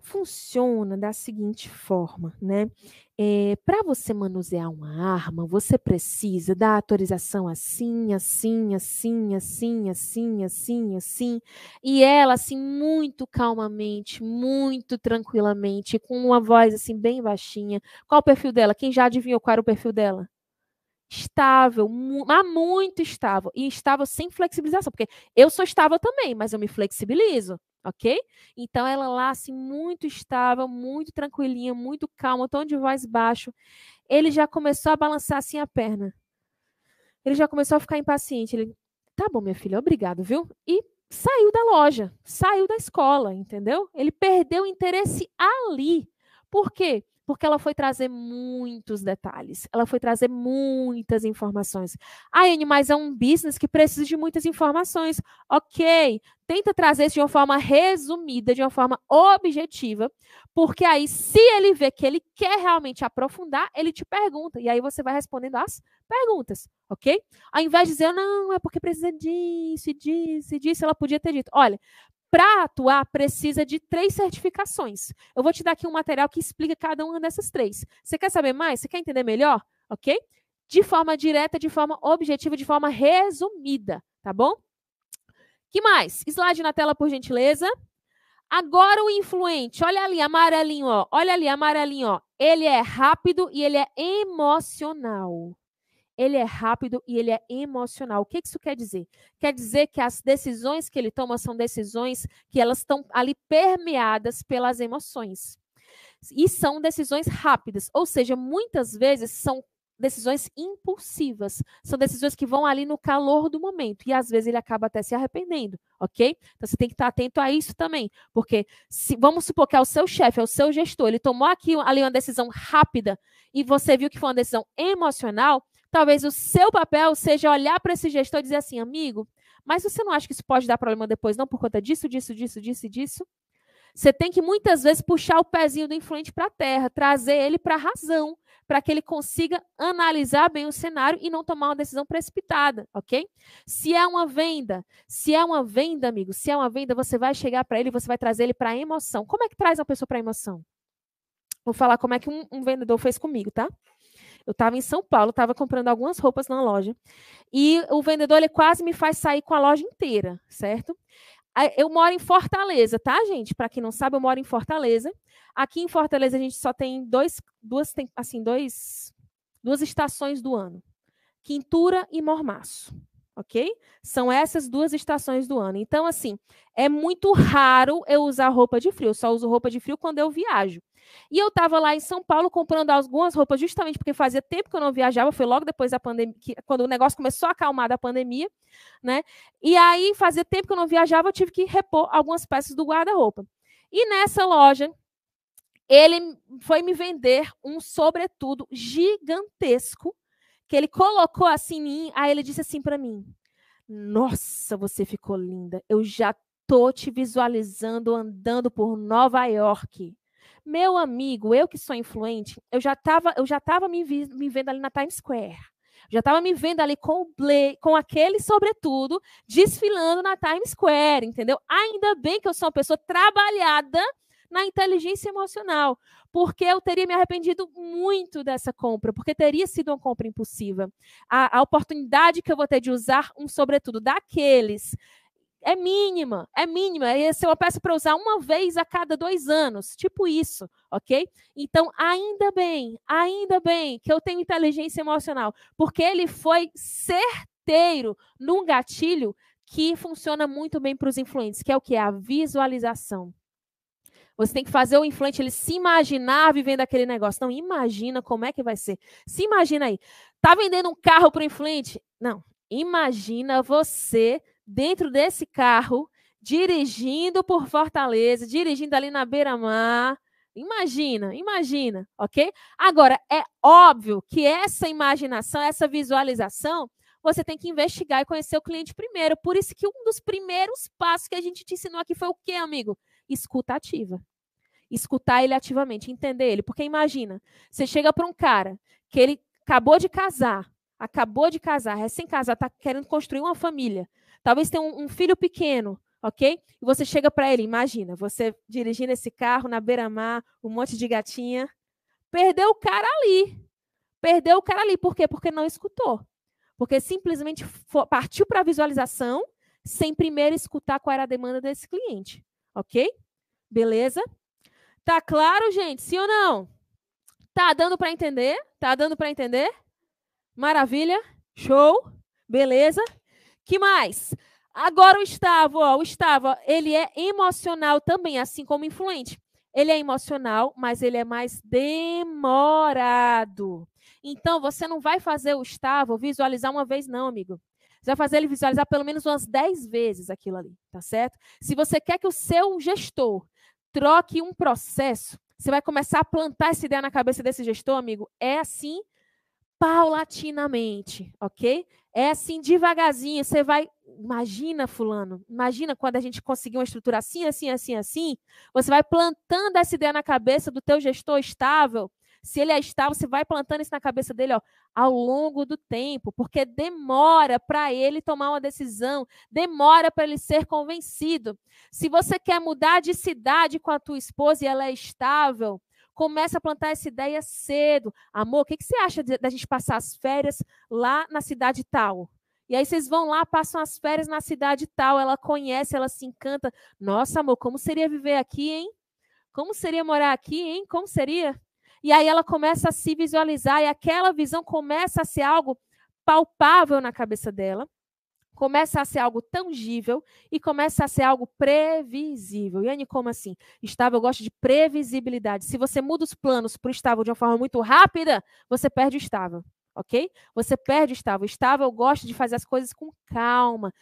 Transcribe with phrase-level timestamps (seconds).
[0.00, 2.70] Funciona da seguinte forma, né?
[3.18, 10.44] É, Para você manusear uma arma, você precisa da autorização assim, assim, assim, assim, assim,
[10.44, 11.40] assim, assim,
[11.82, 17.80] e ela assim muito calmamente, muito tranquilamente, com uma voz assim bem baixinha.
[18.06, 18.74] Qual o perfil dela?
[18.76, 20.28] Quem já adivinhou qual era o perfil dela?
[21.08, 23.50] Estável, mas muito estável.
[23.54, 28.18] E estável sem flexibilização, porque eu sou estável também, mas eu me flexibilizo, ok?
[28.56, 33.52] Então ela lá, assim, muito estável, muito tranquilinha, muito calma, tom de voz baixo.
[34.08, 36.14] Ele já começou a balançar assim a perna.
[37.24, 38.56] Ele já começou a ficar impaciente.
[38.56, 38.72] Ele,
[39.16, 40.48] tá bom, minha filha, obrigado, viu?
[40.66, 43.88] E saiu da loja, saiu da escola, entendeu?
[43.94, 46.08] Ele perdeu o interesse ali.
[46.50, 47.04] Por quê?
[47.44, 51.96] Ela foi trazer muitos detalhes, ela foi trazer muitas informações.
[52.32, 55.20] Ah, Anne, mas é um business que precisa de muitas informações.
[55.50, 60.10] Ok, tenta trazer isso de uma forma resumida, de uma forma objetiva,
[60.54, 64.80] porque aí, se ele vê que ele quer realmente aprofundar, ele te pergunta, e aí
[64.80, 67.20] você vai respondendo as perguntas, ok?
[67.52, 71.50] Ao invés de dizer, não, é porque precisa disso, disso, disso, ela podia ter dito,
[71.52, 71.78] olha,
[72.36, 75.10] para atuar, precisa de três certificações.
[75.34, 77.86] Eu vou te dar aqui um material que explica cada uma dessas três.
[78.04, 78.78] Você quer saber mais?
[78.78, 79.62] Você quer entender melhor?
[79.88, 80.20] Ok?
[80.68, 84.52] De forma direta, de forma objetiva, de forma resumida, tá bom?
[85.70, 86.22] que mais?
[86.28, 87.66] Slide na tela, por gentileza.
[88.50, 91.06] Agora o influente, olha ali, amarelinho, ó.
[91.10, 92.20] Olha ali, amarelinho, ó.
[92.38, 95.56] Ele é rápido e ele é emocional
[96.16, 98.22] ele é rápido e ele é emocional.
[98.22, 99.06] O que isso quer dizer?
[99.38, 104.42] Quer dizer que as decisões que ele toma são decisões que elas estão ali permeadas
[104.42, 105.58] pelas emoções.
[106.32, 109.62] E são decisões rápidas, ou seja, muitas vezes são
[109.98, 114.56] decisões impulsivas, são decisões que vão ali no calor do momento e às vezes ele
[114.56, 116.36] acaba até se arrependendo, ok?
[116.38, 119.80] Então você tem que estar atento a isso também, porque se vamos supor que é
[119.80, 123.18] o seu chefe, é o seu gestor, ele tomou aqui ali uma decisão rápida
[123.54, 125.64] e você viu que foi uma decisão emocional,
[125.96, 129.26] Talvez o seu papel seja olhar para esse gestor e dizer assim, amigo,
[129.64, 132.34] mas você não acha que isso pode dar problema depois, não, por conta disso, disso,
[132.34, 133.26] disso, disso e disso?
[133.94, 137.58] Você tem que muitas vezes puxar o pezinho do influente para a terra, trazer ele
[137.58, 138.36] para a razão,
[138.68, 143.26] para que ele consiga analisar bem o cenário e não tomar uma decisão precipitada, ok?
[143.66, 147.34] Se é uma venda, se é uma venda, amigo, se é uma venda, você vai
[147.34, 149.24] chegar para ele, você vai trazer ele para a emoção.
[149.24, 150.62] Como é que traz uma pessoa para a emoção?
[151.64, 153.66] Vou falar como é que um, um vendedor fez comigo, tá?
[154.46, 156.96] Eu estava em São Paulo, estava comprando algumas roupas na loja.
[157.52, 160.96] E o vendedor ele quase me faz sair com a loja inteira, certo?
[161.76, 163.54] Eu moro em Fortaleza, tá, gente?
[163.54, 165.10] Para quem não sabe, eu moro em Fortaleza.
[165.54, 169.12] Aqui em Fortaleza a gente só tem dois, duas, assim, dois,
[169.64, 170.82] duas estações do ano:
[171.42, 172.94] Quintura e Mormaço.
[173.34, 173.70] Ok?
[174.02, 175.76] São essas duas estações do ano.
[175.76, 176.38] Então, assim,
[176.74, 179.10] é muito raro eu usar roupa de frio.
[179.10, 180.80] Eu só uso roupa de frio quando eu viajo.
[181.30, 184.76] E eu estava lá em São Paulo comprando algumas roupas, justamente porque fazia tempo que
[184.76, 186.34] eu não viajava, foi logo depois da pandemia,
[186.64, 188.48] quando o negócio começou a acalmar da pandemia,
[189.02, 189.22] né?
[189.62, 192.84] E aí fazia tempo que eu não viajava, eu tive que repor algumas peças do
[192.84, 193.46] guarda-roupa.
[193.90, 194.90] E nessa loja,
[195.88, 200.14] ele foi me vender um sobretudo gigantesco,
[200.68, 203.24] que ele colocou assim em mim, aí ele disse assim para mim:
[203.88, 205.82] "Nossa, você ficou linda.
[205.88, 206.34] Eu já
[206.66, 210.16] tô te visualizando andando por Nova York."
[210.66, 214.48] Meu amigo, eu que sou influente, eu já estava eu já tava me, vi, me
[214.48, 215.56] vendo ali na Times Square.
[216.10, 221.24] Já estava me vendo ali com o Blay, com aquele sobretudo, desfilando na Times Square,
[221.24, 221.56] entendeu?
[221.68, 224.00] Ainda bem que eu sou uma pessoa trabalhada
[224.50, 225.98] na inteligência emocional,
[226.32, 230.90] porque eu teria me arrependido muito dessa compra, porque teria sido uma compra impulsiva.
[231.28, 234.96] A, a oportunidade que eu vou ter de usar um sobretudo daqueles
[235.66, 237.12] é mínima, é mínima.
[237.16, 241.28] Ia ser uma peça para usar uma vez a cada dois anos, tipo isso, ok?
[241.56, 248.64] Então, ainda bem, ainda bem que eu tenho inteligência emocional, porque ele foi certeiro num
[248.64, 249.34] gatilho
[249.66, 251.96] que funciona muito bem para os influentes, que é o que?
[251.96, 253.34] A visualização.
[254.36, 257.40] Você tem que fazer o influente ele se imaginar vivendo aquele negócio.
[257.42, 258.96] Não, imagina como é que vai ser.
[259.26, 259.98] Se imagina aí.
[260.40, 262.00] Tá vendendo um carro para o influente?
[262.20, 262.44] Não.
[262.70, 266.10] Imagina você dentro desse carro,
[266.40, 270.18] dirigindo por Fortaleza, dirigindo ali na beira-mar.
[270.54, 272.50] Imagina, imagina, ok?
[272.78, 276.90] Agora, é óbvio que essa imaginação, essa visualização,
[277.22, 279.36] você tem que investigar e conhecer o cliente primeiro.
[279.36, 282.36] Por isso que um dos primeiros passos que a gente te ensinou aqui foi o
[282.44, 282.96] quê, amigo?
[283.28, 284.20] Escuta ativa.
[284.90, 286.62] Escutar ele ativamente, entender ele.
[286.62, 288.78] Porque imagina, você chega para um cara
[289.08, 294.08] que ele acabou de casar, acabou de casar, recém-casado, está querendo construir uma família.
[294.46, 296.62] Talvez tenha um, um filho pequeno, ok?
[296.80, 301.08] E você chega para ele, imagina, você dirigindo esse carro na beira-mar, um monte de
[301.08, 301.68] gatinha.
[302.30, 303.60] Perdeu o cara ali.
[304.20, 304.96] Perdeu o cara ali.
[304.96, 305.26] Por quê?
[305.26, 306.24] Porque não escutou.
[306.78, 307.64] Porque simplesmente
[308.08, 309.44] partiu para a visualização
[309.84, 312.46] sem primeiro escutar qual era a demanda desse cliente.
[312.72, 313.10] Ok?
[313.68, 314.22] Beleza?
[315.04, 316.02] Tá claro, gente?
[316.02, 316.68] Sim ou não?
[317.52, 318.56] Tá dando para entender?
[318.78, 319.68] Tá dando para entender?
[320.54, 321.20] Maravilha?
[321.56, 322.12] Show?
[322.48, 323.02] Beleza?
[323.66, 324.34] Que mais?
[324.72, 329.38] Agora o Estavo, ó, o Estavo, ele é emocional também, assim como influente.
[329.74, 332.96] Ele é emocional, mas ele é mais demorado.
[334.22, 337.60] Então, você não vai fazer o Estavo visualizar uma vez, não, amigo.
[338.00, 341.36] Você vai fazer ele visualizar pelo menos umas 10 vezes aquilo ali, tá certo?
[341.60, 343.44] Se você quer que o seu gestor
[343.92, 348.30] troque um processo, você vai começar a plantar essa ideia na cabeça desse gestor, amigo.
[348.38, 349.00] É assim
[349.78, 351.86] paulatinamente, ok?
[352.14, 353.88] É assim, devagarzinho, você vai.
[354.18, 358.36] Imagina, Fulano, imagina quando a gente conseguir uma estrutura assim, assim, assim, assim,
[358.72, 362.10] você vai plantando essa ideia na cabeça do teu gestor estável.
[362.42, 364.60] Se ele é estável, você vai plantando isso na cabeça dele ó,
[364.94, 370.64] ao longo do tempo, porque demora para ele tomar uma decisão, demora para ele ser
[370.64, 371.58] convencido.
[371.90, 375.80] Se você quer mudar de cidade com a tua esposa e ela é estável,
[376.16, 378.12] Começa a plantar essa ideia cedo.
[378.32, 382.30] Amor, o que, que você acha da gente passar as férias lá na cidade tal?
[382.70, 386.24] E aí vocês vão lá, passam as férias na cidade tal, ela conhece, ela se
[386.24, 386.72] encanta.
[386.98, 388.90] Nossa, amor, como seria viver aqui, hein?
[389.52, 390.86] Como seria morar aqui, hein?
[390.88, 391.54] Como seria?
[392.02, 395.78] E aí ela começa a se visualizar e aquela visão começa a ser algo
[396.24, 397.86] palpável na cabeça dela
[398.56, 402.82] começa a ser algo tangível e começa a ser algo previsível.
[402.82, 403.54] E Anne, como assim?
[403.82, 405.66] Estável, gosto de previsibilidade.
[405.66, 409.16] Se você muda os planos para o estável de uma forma muito rápida, você perde
[409.16, 409.62] o estável.
[409.94, 410.30] Ok?
[410.54, 411.42] Você perde o estável.
[411.42, 413.92] O estável eu gosto de fazer as coisas com calma.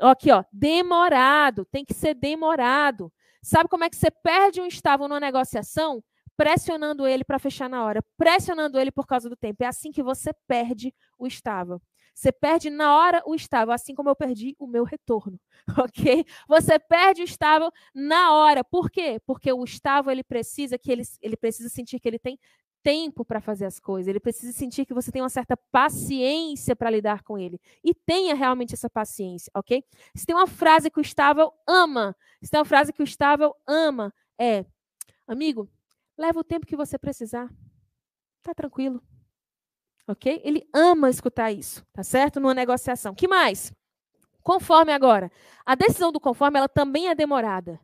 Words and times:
Aqui, 0.00 0.30
ó, 0.32 0.44
demorado. 0.52 1.64
Tem 1.66 1.84
que 1.84 1.94
ser 1.94 2.14
demorado. 2.14 3.12
Sabe 3.42 3.68
como 3.68 3.84
é 3.84 3.90
que 3.90 3.96
você 3.96 4.10
perde 4.10 4.60
um 4.60 4.66
estável 4.66 5.06
numa 5.06 5.20
negociação? 5.20 6.02
Pressionando 6.36 7.06
ele 7.06 7.22
para 7.22 7.38
fechar 7.38 7.68
na 7.68 7.84
hora, 7.84 8.02
pressionando 8.16 8.80
ele 8.80 8.90
por 8.90 9.06
causa 9.06 9.28
do 9.28 9.36
tempo. 9.36 9.62
É 9.62 9.66
assim 9.66 9.92
que 9.92 10.02
você 10.02 10.32
perde 10.48 10.92
o 11.16 11.26
estável. 11.26 11.80
Você 12.14 12.30
perde 12.30 12.70
na 12.70 12.96
hora 12.96 13.22
o 13.26 13.34
estável, 13.34 13.74
assim 13.74 13.94
como 13.94 14.08
eu 14.08 14.14
perdi 14.14 14.54
o 14.58 14.66
meu 14.68 14.84
retorno, 14.84 15.38
ok? 15.76 16.24
Você 16.48 16.78
perde 16.78 17.22
o 17.22 17.24
estável 17.24 17.72
na 17.92 18.32
hora. 18.32 18.62
Por 18.62 18.88
quê? 18.88 19.20
Porque 19.26 19.52
o 19.52 19.64
estável 19.64 20.12
ele 20.12 20.22
precisa 20.22 20.78
que 20.78 20.92
ele, 20.92 21.02
ele 21.20 21.36
precisa 21.36 21.68
sentir 21.68 21.98
que 21.98 22.06
ele 22.06 22.18
tem 22.18 22.38
tempo 22.84 23.24
para 23.24 23.40
fazer 23.40 23.64
as 23.64 23.80
coisas. 23.80 24.06
Ele 24.06 24.20
precisa 24.20 24.52
sentir 24.52 24.86
que 24.86 24.94
você 24.94 25.10
tem 25.10 25.22
uma 25.22 25.28
certa 25.28 25.56
paciência 25.56 26.76
para 26.76 26.90
lidar 26.90 27.24
com 27.24 27.36
ele. 27.36 27.58
E 27.82 27.92
tenha 27.92 28.34
realmente 28.34 28.74
essa 28.74 28.88
paciência, 28.88 29.50
ok? 29.54 29.82
Se 30.14 30.24
tem 30.24 30.36
uma 30.36 30.46
frase 30.46 30.90
que 30.90 31.00
o 31.00 31.02
estável 31.02 31.52
ama, 31.66 32.14
se 32.42 32.50
tem 32.50 32.60
uma 32.60 32.66
frase 32.66 32.92
que 32.92 33.02
o 33.02 33.04
estável 33.04 33.54
ama, 33.66 34.14
é: 34.38 34.64
amigo, 35.26 35.68
leva 36.16 36.38
o 36.38 36.44
tempo 36.44 36.66
que 36.66 36.76
você 36.76 36.96
precisar. 36.96 37.50
Tá 38.42 38.54
tranquilo 38.54 39.02
ok? 40.06 40.40
Ele 40.44 40.68
ama 40.72 41.10
escutar 41.10 41.52
isso, 41.52 41.84
tá 41.92 42.02
certo? 42.02 42.40
Numa 42.40 42.54
negociação. 42.54 43.14
Que 43.14 43.28
mais? 43.28 43.72
Conforme 44.42 44.92
agora. 44.92 45.30
A 45.64 45.74
decisão 45.74 46.12
do 46.12 46.20
conforme, 46.20 46.58
ela 46.58 46.68
também 46.68 47.08
é 47.08 47.14
demorada. 47.14 47.80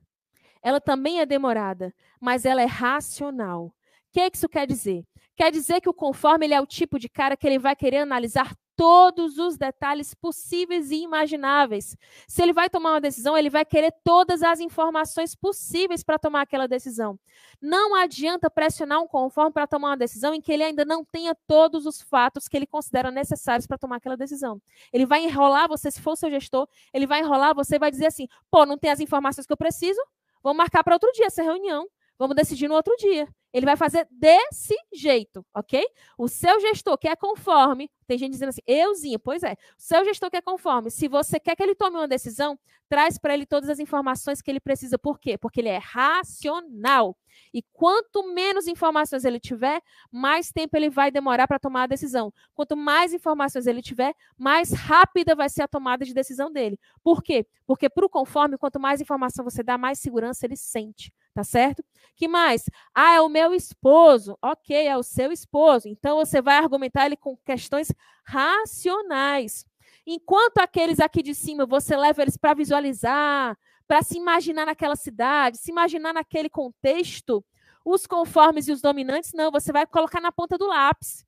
Ela 0.63 0.81
também 0.81 1.21
é 1.21 1.27
demorada, 1.27 1.95
mas 2.21 2.45
ela 2.45 2.61
é 2.61 2.67
racional. 2.67 3.67
O 3.67 3.73
que, 4.13 4.21
é 4.21 4.31
que 4.31 4.37
isso 4.37 4.49
quer 4.49 4.67
dizer? 4.67 5.07
Quer 5.41 5.51
dizer 5.51 5.81
que 5.81 5.89
o 5.89 5.95
conforme 5.95 6.45
ele 6.45 6.53
é 6.53 6.61
o 6.61 6.67
tipo 6.67 6.99
de 6.99 7.09
cara 7.09 7.35
que 7.35 7.47
ele 7.47 7.59
vai 7.59 7.75
querer 7.75 8.01
analisar 8.01 8.55
todos 8.77 9.39
os 9.39 9.57
detalhes 9.57 10.13
possíveis 10.13 10.91
e 10.91 10.97
imagináveis. 10.97 11.97
Se 12.29 12.43
ele 12.43 12.53
vai 12.53 12.69
tomar 12.69 12.91
uma 12.91 13.01
decisão, 13.01 13.39
ele 13.39 13.49
vai 13.49 13.65
querer 13.65 13.91
todas 14.05 14.43
as 14.43 14.61
informações 14.61 15.35
possíveis 15.35 16.05
para 16.05 16.19
tomar 16.19 16.43
aquela 16.43 16.69
decisão. 16.69 17.19
Não 17.59 17.95
adianta 17.95 18.51
pressionar 18.51 19.01
um 19.01 19.07
conforme 19.09 19.51
para 19.51 19.67
tomar 19.67 19.89
uma 19.89 19.97
decisão 19.97 20.35
em 20.35 20.43
que 20.43 20.53
ele 20.53 20.63
ainda 20.63 20.85
não 20.85 21.03
tenha 21.07 21.35
todos 21.47 21.87
os 21.87 22.03
fatos 22.03 22.47
que 22.47 22.55
ele 22.55 22.67
considera 22.67 23.11
necessários 23.11 23.67
para 23.67 23.79
tomar 23.79 23.97
aquela 23.97 24.19
decisão. 24.19 24.61
Ele 24.93 25.07
vai 25.07 25.25
enrolar 25.25 25.69
você, 25.69 25.91
se 25.91 26.03
for 26.03 26.19
seu 26.19 26.29
gestor, 26.29 26.69
ele 26.93 27.07
vai 27.07 27.21
enrolar 27.21 27.55
você 27.55 27.77
e 27.77 27.79
vai 27.79 27.91
dizer 27.91 28.09
assim: 28.09 28.29
pô, 28.51 28.67
não 28.67 28.77
tem 28.77 28.91
as 28.91 29.01
informações 29.01 29.47
que 29.47 29.53
eu 29.55 29.57
preciso, 29.57 30.03
vamos 30.43 30.59
marcar 30.59 30.85
para 30.85 30.97
outro 30.97 31.11
dia 31.13 31.29
essa 31.29 31.43
reunião. 31.43 31.89
Vamos 32.19 32.37
decidir 32.37 32.69
no 32.69 32.75
outro 32.75 32.95
dia. 32.99 33.27
Ele 33.53 33.67
vai 33.67 33.77
fazer 33.77 34.07
desse 34.11 34.75
jeito, 34.93 35.45
ok? 35.55 35.85
O 36.17 36.29
seu 36.29 36.61
gestor 36.61 36.97
quer 36.97 37.17
conforme. 37.17 37.91
Tem 38.07 38.19
gente 38.19 38.33
dizendo 38.33 38.51
assim, 38.51 38.63
euzinha, 38.67 39.19
pois 39.19 39.43
é. 39.43 39.53
O 39.53 39.57
seu 39.77 40.05
gestor 40.05 40.31
quer 40.31 40.43
conforme. 40.43 40.91
Se 40.91 41.09
você 41.09 41.41
quer 41.41 41.57
que 41.57 41.63
ele 41.63 41.75
tome 41.75 41.97
uma 41.97 42.09
decisão, 42.09 42.59
traz 42.89 43.19
para 43.19 43.35
ele 43.35 43.47
todas 43.47 43.69
as 43.69 43.79
informações 43.79 44.43
que 44.43 44.51
ele 44.51 44.61
precisa. 44.61 44.99
Por 44.99 45.19
quê? 45.19 45.39
Porque 45.39 45.61
ele 45.61 45.69
é 45.69 45.79
racional. 45.79 47.17
E 47.55 47.63
quanto 47.73 48.33
menos 48.35 48.67
informações 48.67 49.25
ele 49.25 49.39
tiver, 49.39 49.81
mais 50.11 50.51
tempo 50.51 50.77
ele 50.77 50.91
vai 50.91 51.11
demorar 51.11 51.47
para 51.47 51.59
tomar 51.59 51.85
a 51.85 51.87
decisão. 51.87 52.33
Quanto 52.55 52.77
mais 52.77 53.13
informações 53.15 53.67
ele 53.67 53.81
tiver, 53.81 54.15
mais 54.37 54.73
rápida 54.73 55.35
vai 55.35 55.49
ser 55.49 55.63
a 55.63 55.69
tomada 55.69 56.05
de 56.05 56.13
decisão 56.13 56.53
dele. 56.53 56.79
Por 57.03 57.23
quê? 57.23 57.47
Porque 57.67 57.89
para 57.89 58.05
o 58.05 58.09
conforme, 58.09 58.59
quanto 58.59 58.81
mais 58.81 59.01
informação 59.01 59.45
você 59.45 59.63
dá, 59.63 59.79
mais 59.79 59.99
segurança 60.01 60.45
ele 60.45 60.57
sente. 60.57 61.13
Tá 61.41 61.45
certo? 61.45 61.83
Que 62.17 62.29
mais? 62.29 62.65
Ah, 62.95 63.15
é 63.15 63.21
o 63.23 63.29
meu 63.31 63.55
esposo. 63.55 64.37
Ok, 64.43 64.77
é 64.77 64.95
o 64.95 65.03
seu 65.03 65.33
esposo. 65.33 65.89
Então 65.89 66.19
você 66.19 66.43
vai 66.43 66.59
argumentar 66.59 67.07
ele 67.07 67.17
com 67.17 67.35
questões 67.39 67.91
racionais. 68.23 69.65
Enquanto 70.07 70.59
aqueles 70.59 71.01
aqui 71.01 71.23
de 71.23 71.35
cima 71.35 71.65
você 71.65 71.97
leva 71.97 72.21
eles 72.21 72.37
para 72.37 72.53
visualizar, 72.53 73.57
para 73.89 74.03
se 74.03 74.19
imaginar 74.19 74.67
naquela 74.67 74.97
cidade, 74.97 75.57
se 75.57 75.71
imaginar 75.71 76.13
naquele 76.13 76.51
contexto, 76.51 77.43
os 77.83 78.07
conformes 78.07 78.69
e 78.69 78.73
os 78.73 78.83
dominantes, 78.83 79.33
não, 79.33 79.51
você 79.51 79.73
vai 79.73 79.87
colocar 79.87 80.21
na 80.21 80.31
ponta 80.31 80.59
do 80.59 80.67
lápis. 80.67 81.25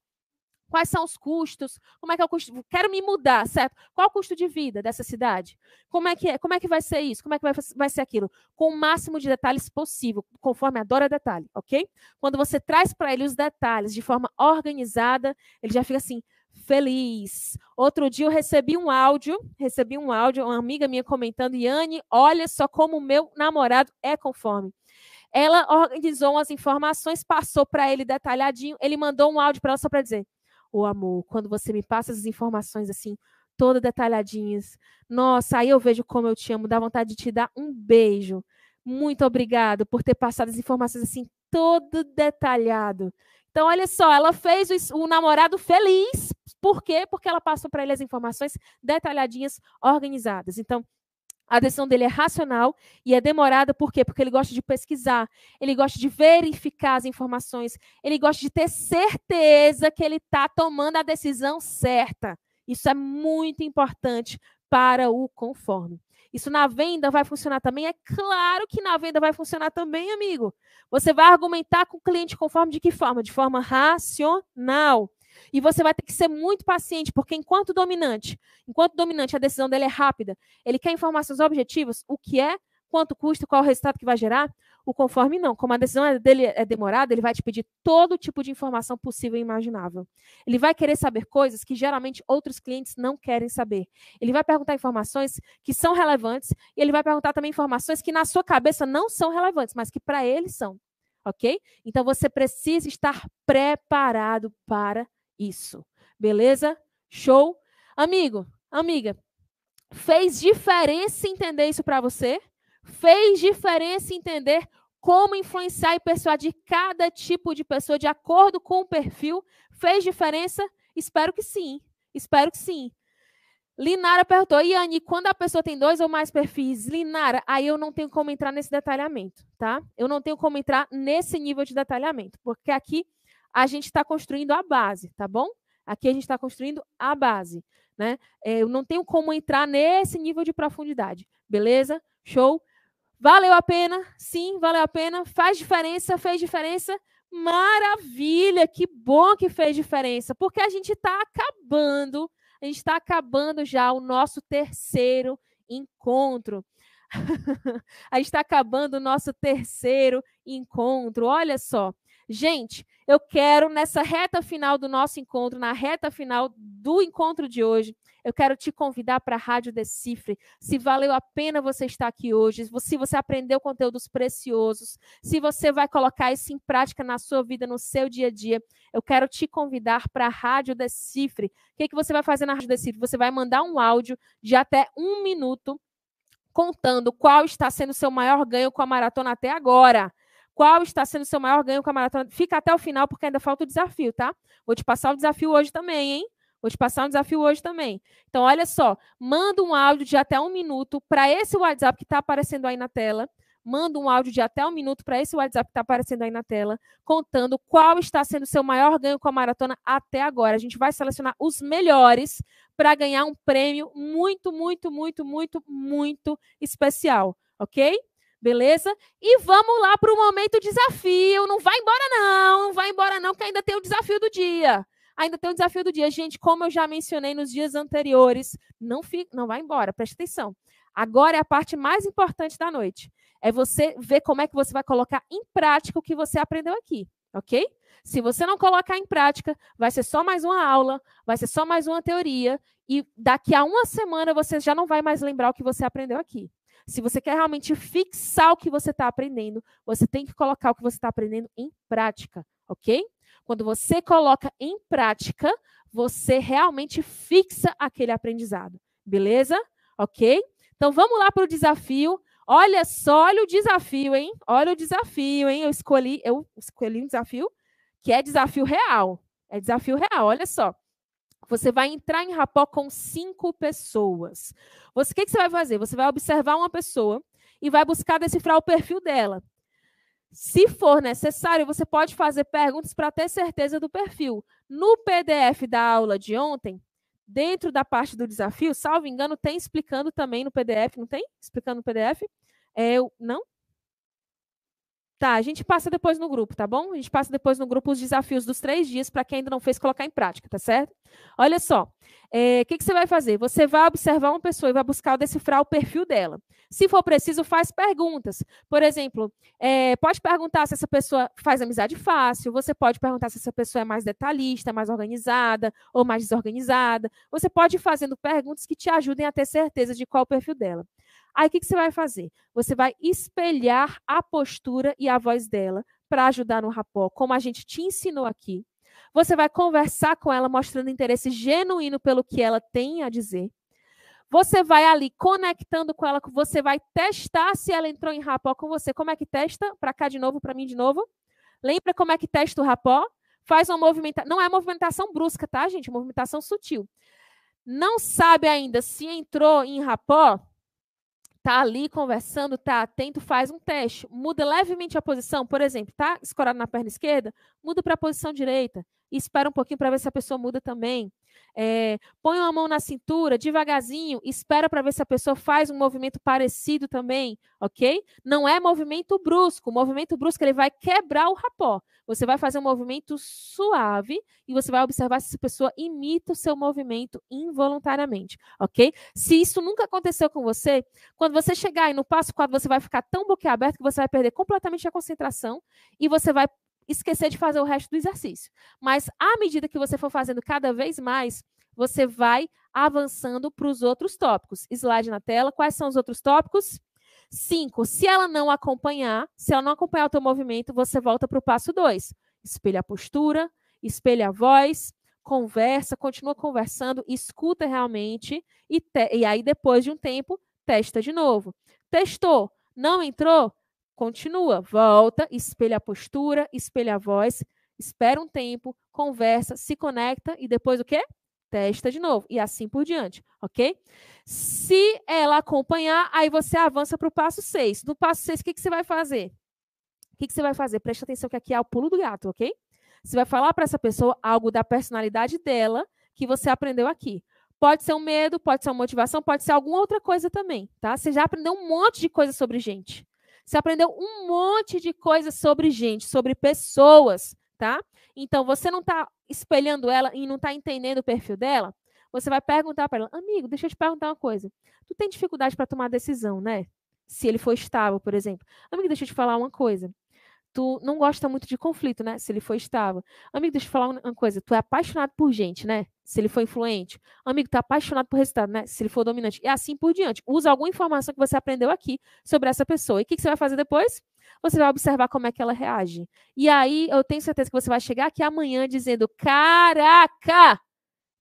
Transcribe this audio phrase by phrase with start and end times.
[0.73, 1.79] Quais são os custos?
[2.01, 2.51] Como é que é o custo?
[2.71, 3.77] Quero me mudar, certo?
[3.95, 5.59] Qual é o custo de vida dessa cidade?
[5.91, 6.39] Como é que é?
[6.39, 7.23] Como é que vai ser isso?
[7.23, 8.31] Como é que vai, vai ser aquilo?
[8.57, 11.87] Com o máximo de detalhes possível, conforme adora detalhe, ok?
[12.19, 16.23] Quando você traz para ele os detalhes de forma organizada, ele já fica assim,
[16.65, 17.59] feliz.
[17.77, 22.49] Outro dia eu recebi um áudio, recebi um áudio, uma amiga minha comentando, Yane, olha
[22.49, 24.73] só como o meu namorado é conforme.
[25.31, 29.91] Ela organizou umas informações, passou para ele detalhadinho, ele mandou um áudio para ela só
[29.91, 30.27] para dizer:
[30.73, 33.17] "O amor, quando você me passa essas informações assim,
[33.57, 34.77] todas detalhadinhas,
[35.09, 38.45] nossa, aí eu vejo como eu te amo, dá vontade de te dar um beijo.
[38.85, 43.13] Muito obrigado por ter passado as informações assim todo detalhado.
[43.51, 46.33] Então, olha só, ela fez o, o namorado feliz.
[46.61, 47.07] Por quê?
[47.11, 50.57] Porque ela passou para ele as informações detalhadinhas, organizadas.
[50.57, 50.83] Então,
[51.49, 52.75] a decisão dele é racional
[53.05, 54.05] e é demorada, por quê?
[54.05, 55.29] Porque ele gosta de pesquisar,
[55.61, 60.97] ele gosta de verificar as informações, ele gosta de ter certeza que ele está tomando
[60.97, 62.39] a decisão certa.
[62.67, 64.39] Isso é muito importante
[64.71, 66.01] para o conforme.
[66.33, 67.87] Isso na venda vai funcionar também?
[67.87, 70.55] É claro que na venda vai funcionar também, amigo.
[70.91, 73.23] Você vai argumentar com o cliente conforme de que forma?
[73.23, 75.11] De forma racional.
[75.53, 79.69] E você vai ter que ser muito paciente, porque enquanto dominante, enquanto dominante a decisão
[79.69, 82.57] dele é rápida, ele quer informações objetivas, o que é,
[82.93, 84.55] quanto custa, qual o resultado que vai gerar,
[84.85, 85.57] o conforme não.
[85.57, 88.99] Como a decisão é dele é demorada, ele vai te pedir todo tipo de informação
[88.99, 90.07] possível e imaginável.
[90.47, 93.87] Ele vai querer saber coisas que geralmente outros clientes não querem saber.
[94.21, 98.27] Ele vai perguntar informações que são relevantes e ele vai perguntar também informações que na
[98.27, 100.79] sua cabeça não são relevantes, mas que para ele são.
[101.25, 101.59] Ok?
[101.85, 105.07] Então você precisa estar preparado para
[105.49, 105.85] isso.
[106.19, 106.79] Beleza?
[107.11, 107.57] Show?
[107.97, 109.17] Amigo, amiga,
[109.93, 112.41] fez diferença entender isso para você?
[112.85, 114.67] Fez diferença entender
[115.01, 119.45] como influenciar e persuadir cada tipo de pessoa de acordo com o perfil?
[119.73, 120.67] Fez diferença?
[120.95, 121.81] Espero que sim.
[122.15, 122.93] Espero que sim.
[123.79, 127.91] Linara perguntou, Iane, quando a pessoa tem dois ou mais perfis, Linara, aí eu não
[127.91, 129.83] tenho como entrar nesse detalhamento, tá?
[129.97, 133.07] Eu não tenho como entrar nesse nível de detalhamento, porque aqui
[133.53, 135.49] a gente está construindo a base, tá bom?
[135.85, 137.65] Aqui a gente está construindo a base,
[137.99, 138.19] né?
[138.45, 142.01] É, eu não tenho como entrar nesse nível de profundidade, beleza?
[142.25, 142.63] Show?
[143.21, 144.05] Valeu a pena?
[144.19, 145.25] Sim, valeu a pena.
[145.25, 146.19] Faz diferença?
[146.19, 146.99] Fez diferença?
[147.31, 148.67] Maravilha!
[148.67, 152.31] Que bom que fez diferença, porque a gente está acabando,
[152.61, 155.39] a gente está acabando já o nosso terceiro
[155.69, 156.65] encontro.
[158.11, 161.27] a gente está acabando o nosso terceiro encontro.
[161.27, 161.95] Olha só.
[162.33, 167.63] Gente, eu quero, nessa reta final do nosso encontro, na reta final do encontro de
[167.63, 167.95] hoje,
[168.25, 170.39] eu quero te convidar para a Rádio Decifre.
[170.59, 175.71] Se valeu a pena você estar aqui hoje, se você aprendeu conteúdos preciosos, se você
[175.71, 178.63] vai colocar isso em prática na sua vida, no seu dia a dia,
[178.95, 181.49] eu quero te convidar para a Rádio Decifre.
[181.49, 182.99] O que, que você vai fazer na Rádio Decifre?
[182.99, 185.79] Você vai mandar um áudio de até um minuto
[186.51, 190.11] contando qual está sendo o seu maior ganho com a maratona até agora.
[190.63, 192.25] Qual está sendo o seu maior ganho com a maratona?
[192.31, 194.33] Fica até o final, porque ainda falta o desafio, tá?
[194.65, 196.27] Vou te passar o desafio hoje também, hein?
[196.63, 198.01] Vou te passar um desafio hoje também.
[198.29, 202.19] Então, olha só, manda um áudio de até um minuto para esse WhatsApp que está
[202.19, 203.29] aparecendo aí na tela.
[203.65, 206.45] Manda um áudio de até um minuto para esse WhatsApp que está aparecendo aí na
[206.45, 210.55] tela, contando qual está sendo o seu maior ganho com a maratona até agora.
[210.55, 212.41] A gente vai selecionar os melhores
[212.77, 217.99] para ganhar um prêmio muito, muito, muito, muito, muito especial, ok?
[218.43, 218.93] Beleza?
[219.21, 221.47] E vamos lá para o momento desafio.
[221.47, 222.63] Não vai embora, não.
[222.65, 224.85] Não vai embora, não, que ainda tem o desafio do dia.
[225.17, 226.11] Ainda tem o desafio do dia.
[226.11, 230.57] Gente, como eu já mencionei nos dias anteriores, não, fica, não vai embora, preste atenção.
[230.93, 233.13] Agora é a parte mais importante da noite.
[233.41, 236.75] É você ver como é que você vai colocar em prática o que você aprendeu
[236.75, 237.65] aqui, ok?
[238.05, 241.65] Se você não colocar em prática, vai ser só mais uma aula, vai ser só
[241.65, 245.55] mais uma teoria, e daqui a uma semana você já não vai mais lembrar o
[245.55, 246.51] que você aprendeu aqui.
[246.87, 250.75] Se você quer realmente fixar o que você está aprendendo, você tem que colocar o
[250.75, 253.05] que você está aprendendo em prática, ok?
[253.45, 255.53] Quando você coloca em prática,
[255.93, 259.61] você realmente fixa aquele aprendizado, beleza?
[259.99, 260.43] Ok?
[260.77, 262.21] Então vamos lá para o desafio.
[262.47, 264.33] Olha só, olha o desafio, hein?
[264.47, 265.63] Olha o desafio, hein?
[265.63, 267.49] Eu escolhi, eu escolhi um desafio
[268.01, 269.23] que é desafio real.
[269.49, 270.75] É desafio real, olha só.
[271.49, 274.55] Você vai entrar em rapó com cinco pessoas.
[274.95, 275.79] Você, o que, que você vai fazer?
[275.79, 277.23] Você vai observar uma pessoa
[277.61, 279.43] e vai buscar decifrar o perfil dela.
[280.33, 284.45] Se for necessário, você pode fazer perguntas para ter certeza do perfil.
[284.69, 286.81] No PDF da aula de ontem,
[287.27, 291.25] dentro da parte do desafio, salvo engano, tem explicando também no PDF, não tem?
[291.41, 292.23] Explicando no PDF?
[292.75, 293.43] É, não?
[295.23, 296.91] Tá, a gente passa depois no grupo, tá bom?
[296.91, 299.61] A gente passa depois no grupo os desafios dos três dias para quem ainda não
[299.61, 300.93] fez colocar em prática, tá certo?
[301.39, 301.89] Olha só, o
[302.33, 303.39] é, que, que você vai fazer?
[303.39, 306.41] Você vai observar uma pessoa e vai buscar decifrar o perfil dela.
[306.69, 308.43] Se for preciso, faz perguntas.
[308.69, 313.39] Por exemplo, é, pode perguntar se essa pessoa faz amizade fácil, você pode perguntar se
[313.39, 317.09] essa pessoa é mais detalhista, mais organizada ou mais desorganizada.
[317.31, 320.27] Você pode ir fazendo perguntas que te ajudem a ter certeza de qual é o
[320.27, 320.85] perfil dela.
[321.35, 322.31] Aí o que, que você vai fazer?
[322.55, 327.39] Você vai espelhar a postura e a voz dela para ajudar no rapó, como a
[327.39, 328.67] gente te ensinou aqui.
[329.15, 333.51] Você vai conversar com ela, mostrando interesse genuíno pelo que ela tem a dizer.
[334.31, 338.69] Você vai ali conectando com ela, você vai testar se ela entrou em rapó com
[338.69, 338.93] você.
[338.95, 339.75] Como é que testa?
[339.79, 341.07] Para cá de novo, para mim de novo.
[341.63, 343.07] Lembra como é que testa o rapó?
[343.45, 344.29] Faz uma movimentação.
[344.29, 345.91] Não é movimentação brusca, tá, gente?
[345.91, 346.89] Movimentação sutil.
[347.65, 350.41] Não sabe ainda se entrou em rapó?
[351.43, 354.07] Tá ali conversando, tá atento, faz um teste.
[354.11, 358.33] Muda levemente a posição, por exemplo, tá escorado na perna esquerda, muda para a posição
[358.33, 358.85] direita.
[359.11, 361.13] Espera um pouquinho para ver se a pessoa muda também.
[361.55, 365.77] É, põe uma mão na cintura, devagarzinho, espera para ver se a pessoa faz um
[365.77, 368.03] movimento parecido também, ok?
[368.25, 369.71] Não é movimento brusco.
[369.71, 371.81] O movimento brusco ele vai quebrar o rapó.
[372.15, 376.37] Você vai fazer um movimento suave e você vai observar se essa pessoa imita o
[376.37, 378.93] seu movimento involuntariamente, ok?
[379.15, 380.85] Se isso nunca aconteceu com você,
[381.17, 384.09] quando você chegar aí no passo 4, você vai ficar tão boquiaberto que você vai
[384.09, 385.63] perder completamente a concentração
[385.99, 386.47] e você vai
[386.89, 388.51] esquecer de fazer o resto do exercício.
[388.81, 391.43] Mas à medida que você for fazendo cada vez mais,
[391.75, 394.67] você vai avançando para os outros tópicos.
[394.71, 395.53] Slide na tela.
[395.53, 396.81] Quais são os outros tópicos?
[397.33, 397.87] Cinco.
[397.87, 401.43] Se ela não acompanhar, se ela não acompanhar o teu movimento, você volta para o
[401.43, 402.13] passo dois.
[402.45, 403.51] Espelha a postura,
[403.83, 404.93] espelha a voz,
[405.23, 408.83] conversa, continua conversando, escuta realmente e,
[409.13, 411.55] e aí depois de um tempo testa de novo.
[411.91, 413.51] Testou, não entrou?
[413.97, 417.43] Continua, volta, espelha a postura, espelha a voz,
[417.79, 421.03] espera um tempo, conversa, se conecta e depois o quê?
[421.53, 423.79] Testa de novo e assim por diante, ok?
[424.25, 427.85] Se ela acompanhar, aí você avança para o passo 6.
[427.85, 429.31] No passo 6, o que, que você vai fazer?
[430.15, 430.81] O que, que você vai fazer?
[430.81, 432.51] Preste atenção que aqui é o pulo do gato, ok?
[433.05, 437.23] Você vai falar para essa pessoa algo da personalidade dela que você aprendeu aqui.
[437.61, 440.97] Pode ser um medo, pode ser uma motivação, pode ser alguma outra coisa também, tá?
[440.97, 443.07] Você já aprendeu um monte de coisa sobre gente.
[443.45, 447.81] Você aprendeu um monte de coisas sobre gente, sobre pessoas, tá?
[448.17, 451.73] Então, você não está espelhando ela e não está entendendo o perfil dela,
[452.11, 454.51] você vai perguntar para ela, amigo, deixa eu te perguntar uma coisa.
[454.89, 456.67] Tu tem dificuldade para tomar decisão, né?
[457.07, 458.45] Se ele for estável, por exemplo.
[458.69, 459.95] Amigo, deixa eu te falar uma coisa
[460.53, 462.19] tu não gosta muito de conflito, né?
[462.19, 463.03] Se ele for estável.
[463.33, 464.39] Amigo, deixa eu falar uma coisa.
[464.41, 465.87] Tu é apaixonado por gente, né?
[466.05, 467.01] Se ele for influente.
[467.25, 468.67] Amigo, tu é apaixonado por resultado, né?
[468.67, 469.41] Se ele for dominante.
[469.43, 470.23] E assim por diante.
[470.27, 473.01] Usa alguma informação que você aprendeu aqui sobre essa pessoa.
[473.01, 474.03] E o que, que você vai fazer depois?
[474.43, 476.09] Você vai observar como é que ela reage.
[476.37, 480.61] E aí, eu tenho certeza que você vai chegar aqui amanhã dizendo: Caraca!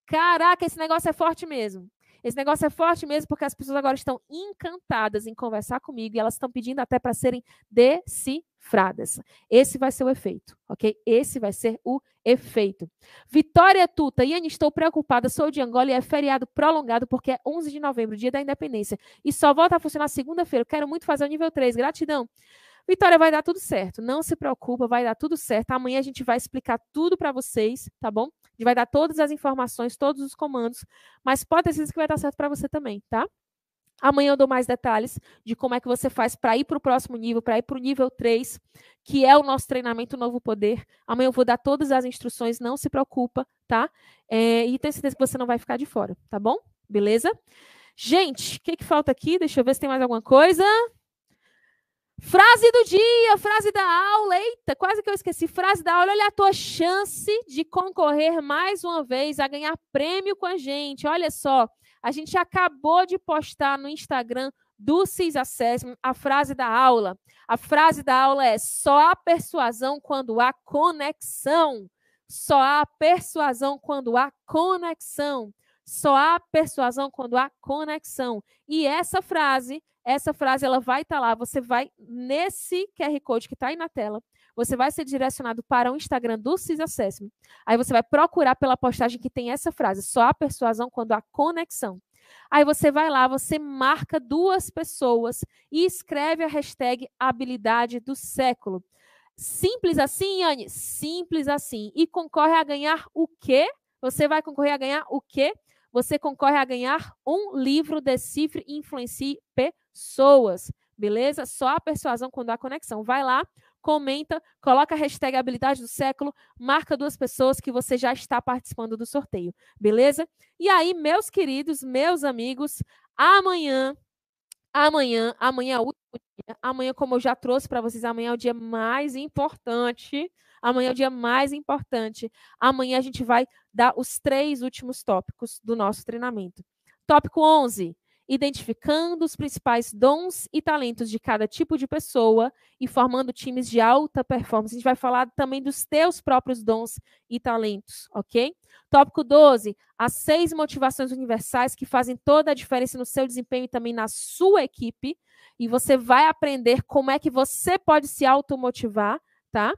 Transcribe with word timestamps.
Caraca, 0.06 0.66
esse 0.66 0.78
negócio 0.78 1.10
é 1.10 1.14
forte 1.14 1.46
mesmo. 1.46 1.90
Esse 2.24 2.38
negócio 2.38 2.66
é 2.66 2.70
forte 2.70 3.06
mesmo 3.06 3.28
porque 3.28 3.46
as 3.46 3.56
pessoas 3.56 3.78
agora 3.78 3.96
estão 3.96 4.22
encantadas 4.30 5.26
em 5.26 5.34
conversar 5.34 5.80
comigo 5.80 6.16
e 6.16 6.20
elas 6.20 6.36
estão 6.36 6.52
pedindo 6.52 6.80
até 6.80 7.00
para 7.00 7.14
serem 7.14 7.44
decifradas. 7.70 9.20
Esse 9.50 9.78
vai 9.78 9.92
ser 9.92 10.04
o 10.04 10.10
efeito, 10.10 10.56
ok? 10.70 10.96
Esse 11.06 11.40
vai 11.40 11.52
ser 11.52 11.80
o 11.84 12.00
efeito. 12.24 12.90
Vitória 13.28 13.88
Tuta, 13.88 14.24
Iane, 14.24 14.48
estou 14.48 14.72
preocupada, 14.72 15.30
sou 15.30 15.50
de 15.50 15.62
Angola 15.62 15.90
e 15.90 15.94
é 15.94 16.02
feriado 16.02 16.46
prolongado 16.46 17.08
porque 17.08 17.32
é 17.32 17.40
11 17.46 17.72
de 17.72 17.80
novembro, 17.80 18.16
dia 18.16 18.32
da 18.32 18.42
independência, 18.42 19.00
e 19.26 19.34
só 19.34 19.54
volta 19.54 19.78
a 19.78 19.80
funcionar 19.80 20.08
segunda-feira. 20.08 20.64
Quero 20.64 20.88
muito 20.88 21.06
fazer 21.06 21.26
o 21.26 21.28
nível 21.28 21.50
3, 21.50 21.76
gratidão. 21.76 22.30
Vitória, 22.92 23.18
vai 23.18 23.32
dar 23.32 23.42
tudo 23.42 23.58
certo. 23.58 24.02
Não 24.02 24.22
se 24.22 24.36
preocupa, 24.36 24.86
vai 24.86 25.06
dar 25.06 25.16
tudo 25.16 25.38
certo. 25.38 25.72
Amanhã 25.72 25.98
a 25.98 26.02
gente 26.02 26.26
vai 26.26 26.36
explicar 26.36 26.78
tudo 26.92 27.18
para 27.18 27.32
vocês, 27.32 27.90
tá 28.02 28.12
bom? 28.12 28.24
A 28.24 28.52
gente 28.52 28.66
vai 28.66 28.76
dar 28.76 28.86
todas 28.86 29.18
as 29.18 29.32
informações, 29.32 29.96
todos 29.96 30.22
os 30.22 30.36
comandos, 30.36 30.84
mas 31.24 31.42
pode 31.42 31.64
ter 31.64 31.74
certeza 31.74 31.94
que 31.94 32.00
vai 32.00 32.08
dar 32.08 32.20
certo 32.20 32.36
para 32.36 32.50
você 32.50 32.68
também, 32.68 33.02
tá? 33.10 33.26
Amanhã 34.02 34.34
eu 34.34 34.36
dou 34.36 34.46
mais 34.46 34.68
detalhes 34.68 35.18
de 35.46 35.56
como 35.56 35.74
é 35.74 35.80
que 35.80 35.88
você 35.88 36.10
faz 36.10 36.36
para 36.36 36.58
ir 36.58 36.66
para 36.66 36.78
o 36.78 36.82
próximo 36.82 37.16
nível, 37.16 37.42
para 37.42 37.58
ir 37.58 37.62
para 37.62 37.78
o 37.78 37.80
nível 37.80 38.12
3, 38.12 38.60
que 39.06 39.24
é 39.24 39.38
o 39.38 39.42
nosso 39.44 39.70
treinamento 39.70 40.18
Novo 40.18 40.42
Poder. 40.42 40.86
Amanhã 41.08 41.30
eu 41.30 41.32
vou 41.32 41.46
dar 41.46 41.58
todas 41.58 41.94
as 41.94 42.04
instruções, 42.04 42.60
não 42.60 42.76
se 42.76 42.90
preocupa, 42.90 43.48
tá? 43.70 43.90
É, 44.30 44.66
e 44.66 44.78
tenho 44.78 44.92
certeza 44.92 45.16
que 45.16 45.26
você 45.26 45.38
não 45.38 45.48
vai 45.48 45.58
ficar 45.58 45.78
de 45.78 45.86
fora, 45.86 46.18
tá 46.30 46.38
bom? 46.38 46.58
Beleza? 46.90 47.32
Gente, 47.96 48.58
o 48.58 48.62
que, 48.62 48.76
que 48.76 48.84
falta 48.84 49.14
aqui? 49.14 49.40
Deixa 49.40 49.62
eu 49.62 49.64
ver 49.64 49.76
se 49.76 49.80
tem 49.80 49.88
mais 49.88 50.02
alguma 50.02 50.22
coisa. 50.22 50.66
Frase 52.24 52.72
do 52.72 52.84
dia, 52.86 53.38
frase 53.40 53.72
da 53.72 53.84
aula. 53.84 54.38
Eita, 54.38 54.76
quase 54.76 55.02
que 55.02 55.10
eu 55.10 55.14
esqueci. 55.14 55.48
Frase 55.48 55.84
da 55.84 55.96
aula. 55.96 56.12
Olha 56.12 56.28
a 56.28 56.32
tua 56.32 56.54
chance 56.54 57.32
de 57.48 57.66
concorrer 57.66 58.42
mais 58.42 58.84
uma 58.84 59.04
vez 59.04 59.40
a 59.40 59.48
ganhar 59.48 59.78
prêmio 59.92 60.36
com 60.36 60.46
a 60.46 60.56
gente. 60.56 61.08
Olha 61.08 61.32
só, 61.32 61.68
a 62.02 62.12
gente 62.12 62.38
acabou 62.38 63.08
de 63.08 63.18
postar 63.18 63.78
no 63.78 63.90
Instagram 63.90 64.52
do 64.78 65.06
CIS 65.06 65.36
Assessment 65.36 65.98
a 66.02 66.14
frase 66.14 66.54
da 66.54 66.68
aula. 66.68 67.18
A 67.48 67.58
frase 67.58 68.04
da 68.04 68.16
aula 68.16 68.46
é: 68.46 68.58
só 68.60 69.10
há 69.10 69.16
persuasão 69.16 70.00
quando 70.00 70.40
há 70.40 70.54
conexão. 70.64 71.90
Só 72.30 72.62
há 72.62 72.86
persuasão 73.00 73.80
quando 73.80 74.16
há 74.16 74.32
conexão. 74.46 75.52
Só 75.84 76.16
há 76.16 76.40
persuasão 76.52 77.10
quando 77.10 77.36
há 77.36 77.52
conexão. 77.60 78.44
E 78.68 78.86
essa 78.86 79.24
frase 79.24 79.84
essa 80.04 80.34
frase 80.34 80.66
ela 80.66 80.80
vai 80.80 81.02
estar 81.02 81.18
tá 81.18 81.22
lá. 81.22 81.36
Você 81.36 81.62
vai 81.62 81.92
nesse 81.98 82.88
QR 82.96 83.20
Code 83.22 83.48
que 83.48 83.54
está 83.54 83.68
aí 83.68 83.76
na 83.76 83.90
tela. 83.90 84.22
Você 84.56 84.76
vai 84.76 84.92
ser 84.92 85.06
direcionado 85.06 85.64
para 85.64 85.92
o 85.92 85.96
Instagram 85.96 86.38
do 86.38 86.58
CIS 86.58 86.80
Assessment. 86.80 87.30
Aí 87.66 87.78
você 87.78 87.94
vai 87.94 88.04
procurar 88.04 88.56
pela 88.56 88.76
postagem 88.76 89.20
que 89.20 89.30
tem 89.30 89.52
essa 89.52 89.72
frase. 89.72 90.04
Só 90.04 90.24
a 90.24 90.34
persuasão 90.34 90.90
quando 90.90 91.14
há 91.14 91.22
conexão. 91.32 92.02
Aí 92.50 92.66
você 92.66 92.92
vai 92.92 93.10
lá, 93.10 93.28
você 93.28 93.58
marca 93.58 94.20
duas 94.20 94.70
pessoas 94.70 95.44
e 95.72 95.86
escreve 95.86 96.44
a 96.44 96.48
hashtag 96.48 97.08
habilidade 97.20 98.00
do 98.00 98.16
século. 98.16 98.84
Simples 99.36 99.98
assim, 99.98 100.44
Anne? 100.44 100.70
Simples 100.70 101.48
assim. 101.48 101.92
E 101.96 102.06
concorre 102.06 102.54
a 102.54 102.64
ganhar 102.64 103.06
o 103.14 103.28
quê? 103.28 103.68
Você 104.02 104.28
vai 104.28 104.42
concorrer 104.42 104.74
a 104.74 104.78
ganhar 104.78 105.06
o 105.10 105.22
quê? 105.22 105.54
Você 105.92 106.18
concorre 106.18 106.58
a 106.58 106.66
ganhar 106.66 107.14
um 107.26 107.58
livro 107.58 108.02
Decifre 108.02 108.64
Influencie 108.68 109.40
pessoas, 109.94 110.72
beleza? 110.98 111.46
Só 111.46 111.70
a 111.70 111.80
persuasão 111.80 112.30
quando 112.30 112.50
há 112.50 112.58
conexão. 112.58 113.04
Vai 113.04 113.24
lá, 113.24 113.44
comenta, 113.82 114.42
coloca 114.62 114.96
a 114.96 114.98
hashtag 114.98 115.36
habilidade 115.36 115.82
do 115.82 115.88
século, 115.88 116.34
marca 116.60 116.96
duas 116.96 117.18
pessoas 117.18 117.60
que 117.60 117.72
você 117.72 117.98
já 117.98 118.14
está 118.14 118.42
participando 118.42 118.96
do 118.96 119.06
sorteio, 119.06 119.54
beleza? 119.80 120.28
E 120.60 120.70
aí, 120.70 120.94
meus 120.94 121.30
queridos, 121.30 121.84
meus 121.84 122.24
amigos, 122.24 122.84
amanhã, 123.18 123.96
amanhã, 124.74 125.36
amanhã 125.40 125.76
é 125.76 125.80
o 125.80 125.84
último 125.84 126.20
dia, 126.48 126.58
amanhã, 126.62 126.94
como 126.94 127.16
eu 127.16 127.20
já 127.20 127.36
trouxe 127.36 127.68
para 127.68 127.82
vocês, 127.82 128.04
amanhã 128.04 128.30
é 128.30 128.34
o 128.34 128.38
dia 128.38 128.54
mais 128.54 129.16
importante. 129.16 130.32
Amanhã 130.62 130.90
é 130.90 130.92
o 130.92 130.96
dia 130.96 131.10
mais 131.10 131.52
importante. 131.52 132.32
Amanhã 132.60 133.00
a 133.00 133.02
gente 133.02 133.24
vai 133.24 133.48
dar 133.74 133.94
os 133.98 134.20
três 134.20 134.62
últimos 134.62 135.04
tópicos 135.04 135.60
do 135.64 135.76
nosso 135.76 136.06
treinamento. 136.06 136.64
Tópico 137.08 137.42
11: 137.42 137.96
identificando 138.28 139.26
os 139.26 139.36
principais 139.36 139.92
dons 139.92 140.48
e 140.54 140.62
talentos 140.62 141.10
de 141.10 141.20
cada 141.20 141.48
tipo 141.48 141.78
de 141.78 141.88
pessoa 141.88 142.52
e 142.80 142.88
formando 142.88 143.34
times 143.34 143.70
de 143.70 143.82
alta 143.82 144.24
performance. 144.24 144.74
A 144.74 144.78
gente 144.78 144.84
vai 144.84 144.96
falar 144.96 145.30
também 145.36 145.62
dos 145.62 145.86
teus 145.86 146.22
próprios 146.22 146.64
dons 146.64 147.00
e 147.30 147.40
talentos, 147.40 148.08
ok? 148.14 148.56
Tópico 148.90 149.24
12, 149.24 149.76
as 149.98 150.14
seis 150.14 150.54
motivações 150.54 151.12
universais 151.12 151.76
que 151.76 151.86
fazem 151.86 152.16
toda 152.16 152.52
a 152.52 152.56
diferença 152.56 152.98
no 152.98 153.06
seu 153.06 153.28
desempenho 153.28 153.66
e 153.66 153.70
também 153.70 153.94
na 153.94 154.08
sua 154.08 154.64
equipe. 154.64 155.18
E 155.60 155.68
você 155.68 155.98
vai 155.98 156.28
aprender 156.28 156.84
como 156.84 157.12
é 157.12 157.20
que 157.20 157.30
você 157.30 157.78
pode 157.78 158.08
se 158.08 158.26
automotivar, 158.26 159.20
tá? 159.52 159.74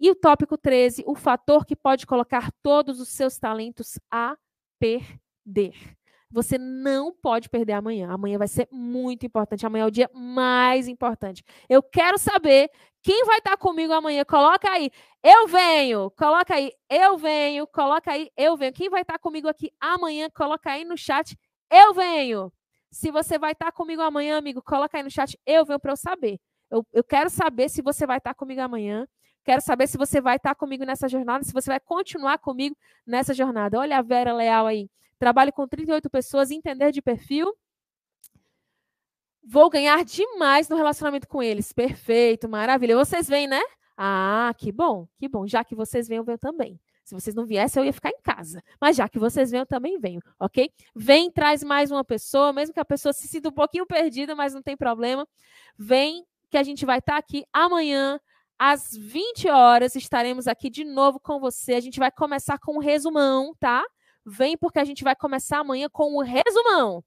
E 0.00 0.10
o 0.10 0.14
tópico 0.14 0.56
13, 0.56 1.04
o 1.06 1.14
fator 1.14 1.66
que 1.66 1.76
pode 1.76 2.06
colocar 2.06 2.52
todos 2.62 3.00
os 3.00 3.08
seus 3.08 3.36
talentos 3.38 3.98
a 4.10 4.36
perder. 4.78 5.97
Você 6.30 6.58
não 6.58 7.12
pode 7.12 7.48
perder 7.48 7.72
amanhã. 7.72 8.10
Amanhã 8.10 8.38
vai 8.38 8.48
ser 8.48 8.68
muito 8.70 9.24
importante. 9.24 9.64
Amanhã 9.64 9.84
é 9.84 9.86
o 9.86 9.90
dia 9.90 10.10
mais 10.12 10.86
importante. 10.86 11.42
Eu 11.68 11.82
quero 11.82 12.18
saber 12.18 12.70
quem 13.02 13.24
vai 13.24 13.38
estar 13.38 13.56
comigo 13.56 13.92
amanhã. 13.92 14.24
Coloca 14.24 14.70
aí. 14.70 14.90
Eu 15.22 15.48
venho. 15.48 16.10
Coloca 16.10 16.54
aí. 16.54 16.72
Eu 16.90 17.16
venho. 17.16 17.66
Coloca 17.66 18.12
aí. 18.12 18.30
Eu 18.36 18.56
venho. 18.56 18.72
Quem 18.72 18.90
vai 18.90 19.02
estar 19.02 19.18
comigo 19.18 19.48
aqui 19.48 19.72
amanhã? 19.80 20.28
Coloca 20.30 20.70
aí 20.70 20.84
no 20.84 20.96
chat. 20.96 21.36
Eu 21.70 21.94
venho. 21.94 22.52
Se 22.90 23.10
você 23.10 23.38
vai 23.38 23.52
estar 23.52 23.70
comigo 23.72 24.02
amanhã, 24.02 24.38
amigo, 24.38 24.62
coloca 24.62 24.96
aí 24.96 25.02
no 25.02 25.10
chat. 25.10 25.38
Eu 25.46 25.64
venho 25.64 25.80
para 25.80 25.92
eu 25.92 25.96
saber. 25.96 26.38
Eu, 26.70 26.86
eu 26.92 27.04
quero 27.04 27.30
saber 27.30 27.68
se 27.68 27.82
você 27.82 28.06
vai 28.06 28.18
estar 28.18 28.34
comigo 28.34 28.60
amanhã. 28.60 29.06
Quero 29.44 29.62
saber 29.62 29.86
se 29.86 29.96
você 29.96 30.20
vai 30.20 30.36
estar 30.36 30.54
comigo 30.54 30.84
nessa 30.84 31.08
jornada, 31.08 31.42
se 31.42 31.52
você 31.52 31.70
vai 31.70 31.80
continuar 31.80 32.38
comigo 32.38 32.76
nessa 33.06 33.32
jornada. 33.32 33.78
Olha 33.78 33.98
a 33.98 34.02
Vera 34.02 34.32
Leal 34.34 34.66
aí. 34.66 34.90
Trabalho 35.18 35.52
com 35.52 35.66
38 35.66 36.08
pessoas, 36.08 36.50
entender 36.50 36.92
de 36.92 37.02
perfil. 37.02 37.52
Vou 39.42 39.70
ganhar 39.70 40.04
demais 40.04 40.68
no 40.68 40.76
relacionamento 40.76 41.26
com 41.26 41.42
eles. 41.42 41.72
Perfeito, 41.72 42.48
maravilha. 42.48 42.96
Vocês 42.96 43.26
vêm, 43.26 43.46
né? 43.46 43.60
Ah, 43.96 44.54
que 44.56 44.70
bom, 44.70 45.08
que 45.16 45.28
bom. 45.28 45.46
Já 45.46 45.64
que 45.64 45.74
vocês 45.74 46.06
vêm, 46.06 46.18
eu 46.18 46.24
venho 46.24 46.38
também. 46.38 46.78
Se 47.02 47.14
vocês 47.14 47.34
não 47.34 47.46
viessem, 47.46 47.80
eu 47.80 47.86
ia 47.86 47.92
ficar 47.92 48.10
em 48.10 48.20
casa. 48.22 48.62
Mas 48.78 48.94
já 48.94 49.08
que 49.08 49.18
vocês 49.18 49.50
vêm, 49.50 49.60
eu 49.60 49.66
também 49.66 49.98
venho, 49.98 50.20
ok? 50.38 50.70
Vem, 50.94 51.30
traz 51.30 51.62
mais 51.62 51.90
uma 51.90 52.04
pessoa, 52.04 52.52
mesmo 52.52 52.74
que 52.74 52.80
a 52.80 52.84
pessoa 52.84 53.14
se 53.14 53.26
sinta 53.26 53.48
um 53.48 53.52
pouquinho 53.52 53.86
perdida, 53.86 54.34
mas 54.34 54.52
não 54.52 54.62
tem 54.62 54.76
problema. 54.76 55.26
Vem, 55.78 56.26
que 56.50 56.58
a 56.58 56.62
gente 56.62 56.84
vai 56.84 56.98
estar 56.98 57.16
aqui 57.16 57.46
amanhã, 57.50 58.20
às 58.58 58.94
20 58.94 59.48
horas. 59.48 59.94
Estaremos 59.96 60.46
aqui 60.46 60.68
de 60.68 60.84
novo 60.84 61.18
com 61.18 61.40
você. 61.40 61.72
A 61.74 61.80
gente 61.80 61.98
vai 61.98 62.10
começar 62.10 62.58
com 62.58 62.76
um 62.76 62.78
resumão, 62.78 63.54
tá? 63.58 63.82
Vem 64.28 64.56
porque 64.56 64.78
a 64.78 64.84
gente 64.84 65.02
vai 65.02 65.16
começar 65.16 65.58
amanhã 65.58 65.88
com 65.90 66.16
o 66.16 66.22
resumão. 66.22 67.02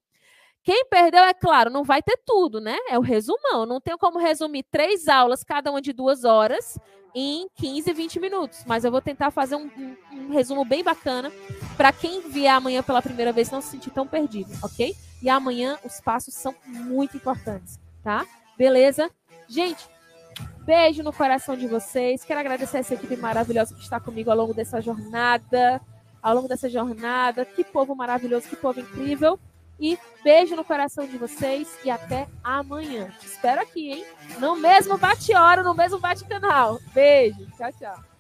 Quem 0.64 0.86
perdeu, 0.86 1.24
é 1.24 1.34
claro, 1.34 1.72
não 1.72 1.84
vai 1.84 2.04
ter 2.04 2.20
tudo, 2.26 2.62
né? 2.62 2.78
É 2.88 2.98
o 2.98 3.02
resumão. 3.02 3.66
Não 3.66 3.82
tenho 3.82 3.98
como 3.98 4.20
resumir 4.20 4.64
três 4.70 5.08
aulas, 5.08 5.44
cada 5.44 5.72
uma 5.72 5.82
de 5.82 5.92
duas 5.92 6.24
horas, 6.24 6.78
em 7.16 7.48
15, 7.56 7.92
20 7.92 8.20
minutos. 8.20 8.64
Mas 8.68 8.84
eu 8.84 8.92
vou 8.92 9.02
tentar 9.02 9.32
fazer 9.32 9.56
um, 9.56 9.66
um, 9.66 9.98
um 10.12 10.30
resumo 10.32 10.64
bem 10.64 10.84
bacana 10.84 11.32
para 11.76 11.92
quem 11.92 12.30
vier 12.30 12.54
amanhã 12.54 12.84
pela 12.84 13.02
primeira 13.02 13.32
vez 13.32 13.50
não 13.50 13.60
se 13.60 13.70
sentir 13.70 13.90
tão 13.90 14.06
perdido, 14.06 14.52
ok? 14.62 14.96
E 15.22 15.30
amanhã 15.30 15.80
os 15.84 16.00
passos 16.00 16.36
são 16.36 16.54
muito 16.66 17.18
importantes, 17.18 17.80
tá? 18.04 18.26
Beleza? 18.56 19.10
Gente, 19.48 19.84
beijo 20.64 21.02
no 21.02 21.12
coração 21.12 21.58
de 21.58 21.66
vocês. 21.68 22.24
Quero 22.24 22.40
agradecer 22.40 22.78
essa 22.78 22.94
equipe 22.94 23.18
maravilhosa 23.18 23.74
que 23.74 23.82
está 23.82 24.00
comigo 24.00 24.30
ao 24.30 24.38
longo 24.38 24.54
dessa 24.54 24.80
jornada 24.80 25.82
ao 26.22 26.36
longo 26.36 26.48
dessa 26.48 26.70
jornada. 26.70 27.46
Que 27.46 27.64
povo 27.64 27.96
maravilhoso, 27.96 28.48
que 28.48 28.56
povo 28.56 28.80
incrível. 28.80 29.40
E 29.80 29.98
beijo 30.24 30.56
no 30.56 30.64
coração 30.64 31.08
de 31.08 31.18
vocês 31.18 31.68
e 31.84 31.90
até 31.90 32.28
amanhã. 32.44 33.12
Te 33.20 33.26
espero 33.26 33.62
aqui, 33.62 33.92
hein? 33.92 34.06
No 34.40 34.56
mesmo 34.56 34.98
bate-hora, 34.98 35.64
no 35.64 35.74
mesmo 35.74 36.00
bate-canal. 36.00 36.80
Beijo. 36.94 37.48
Tchau, 37.58 37.72
tchau. 37.80 38.11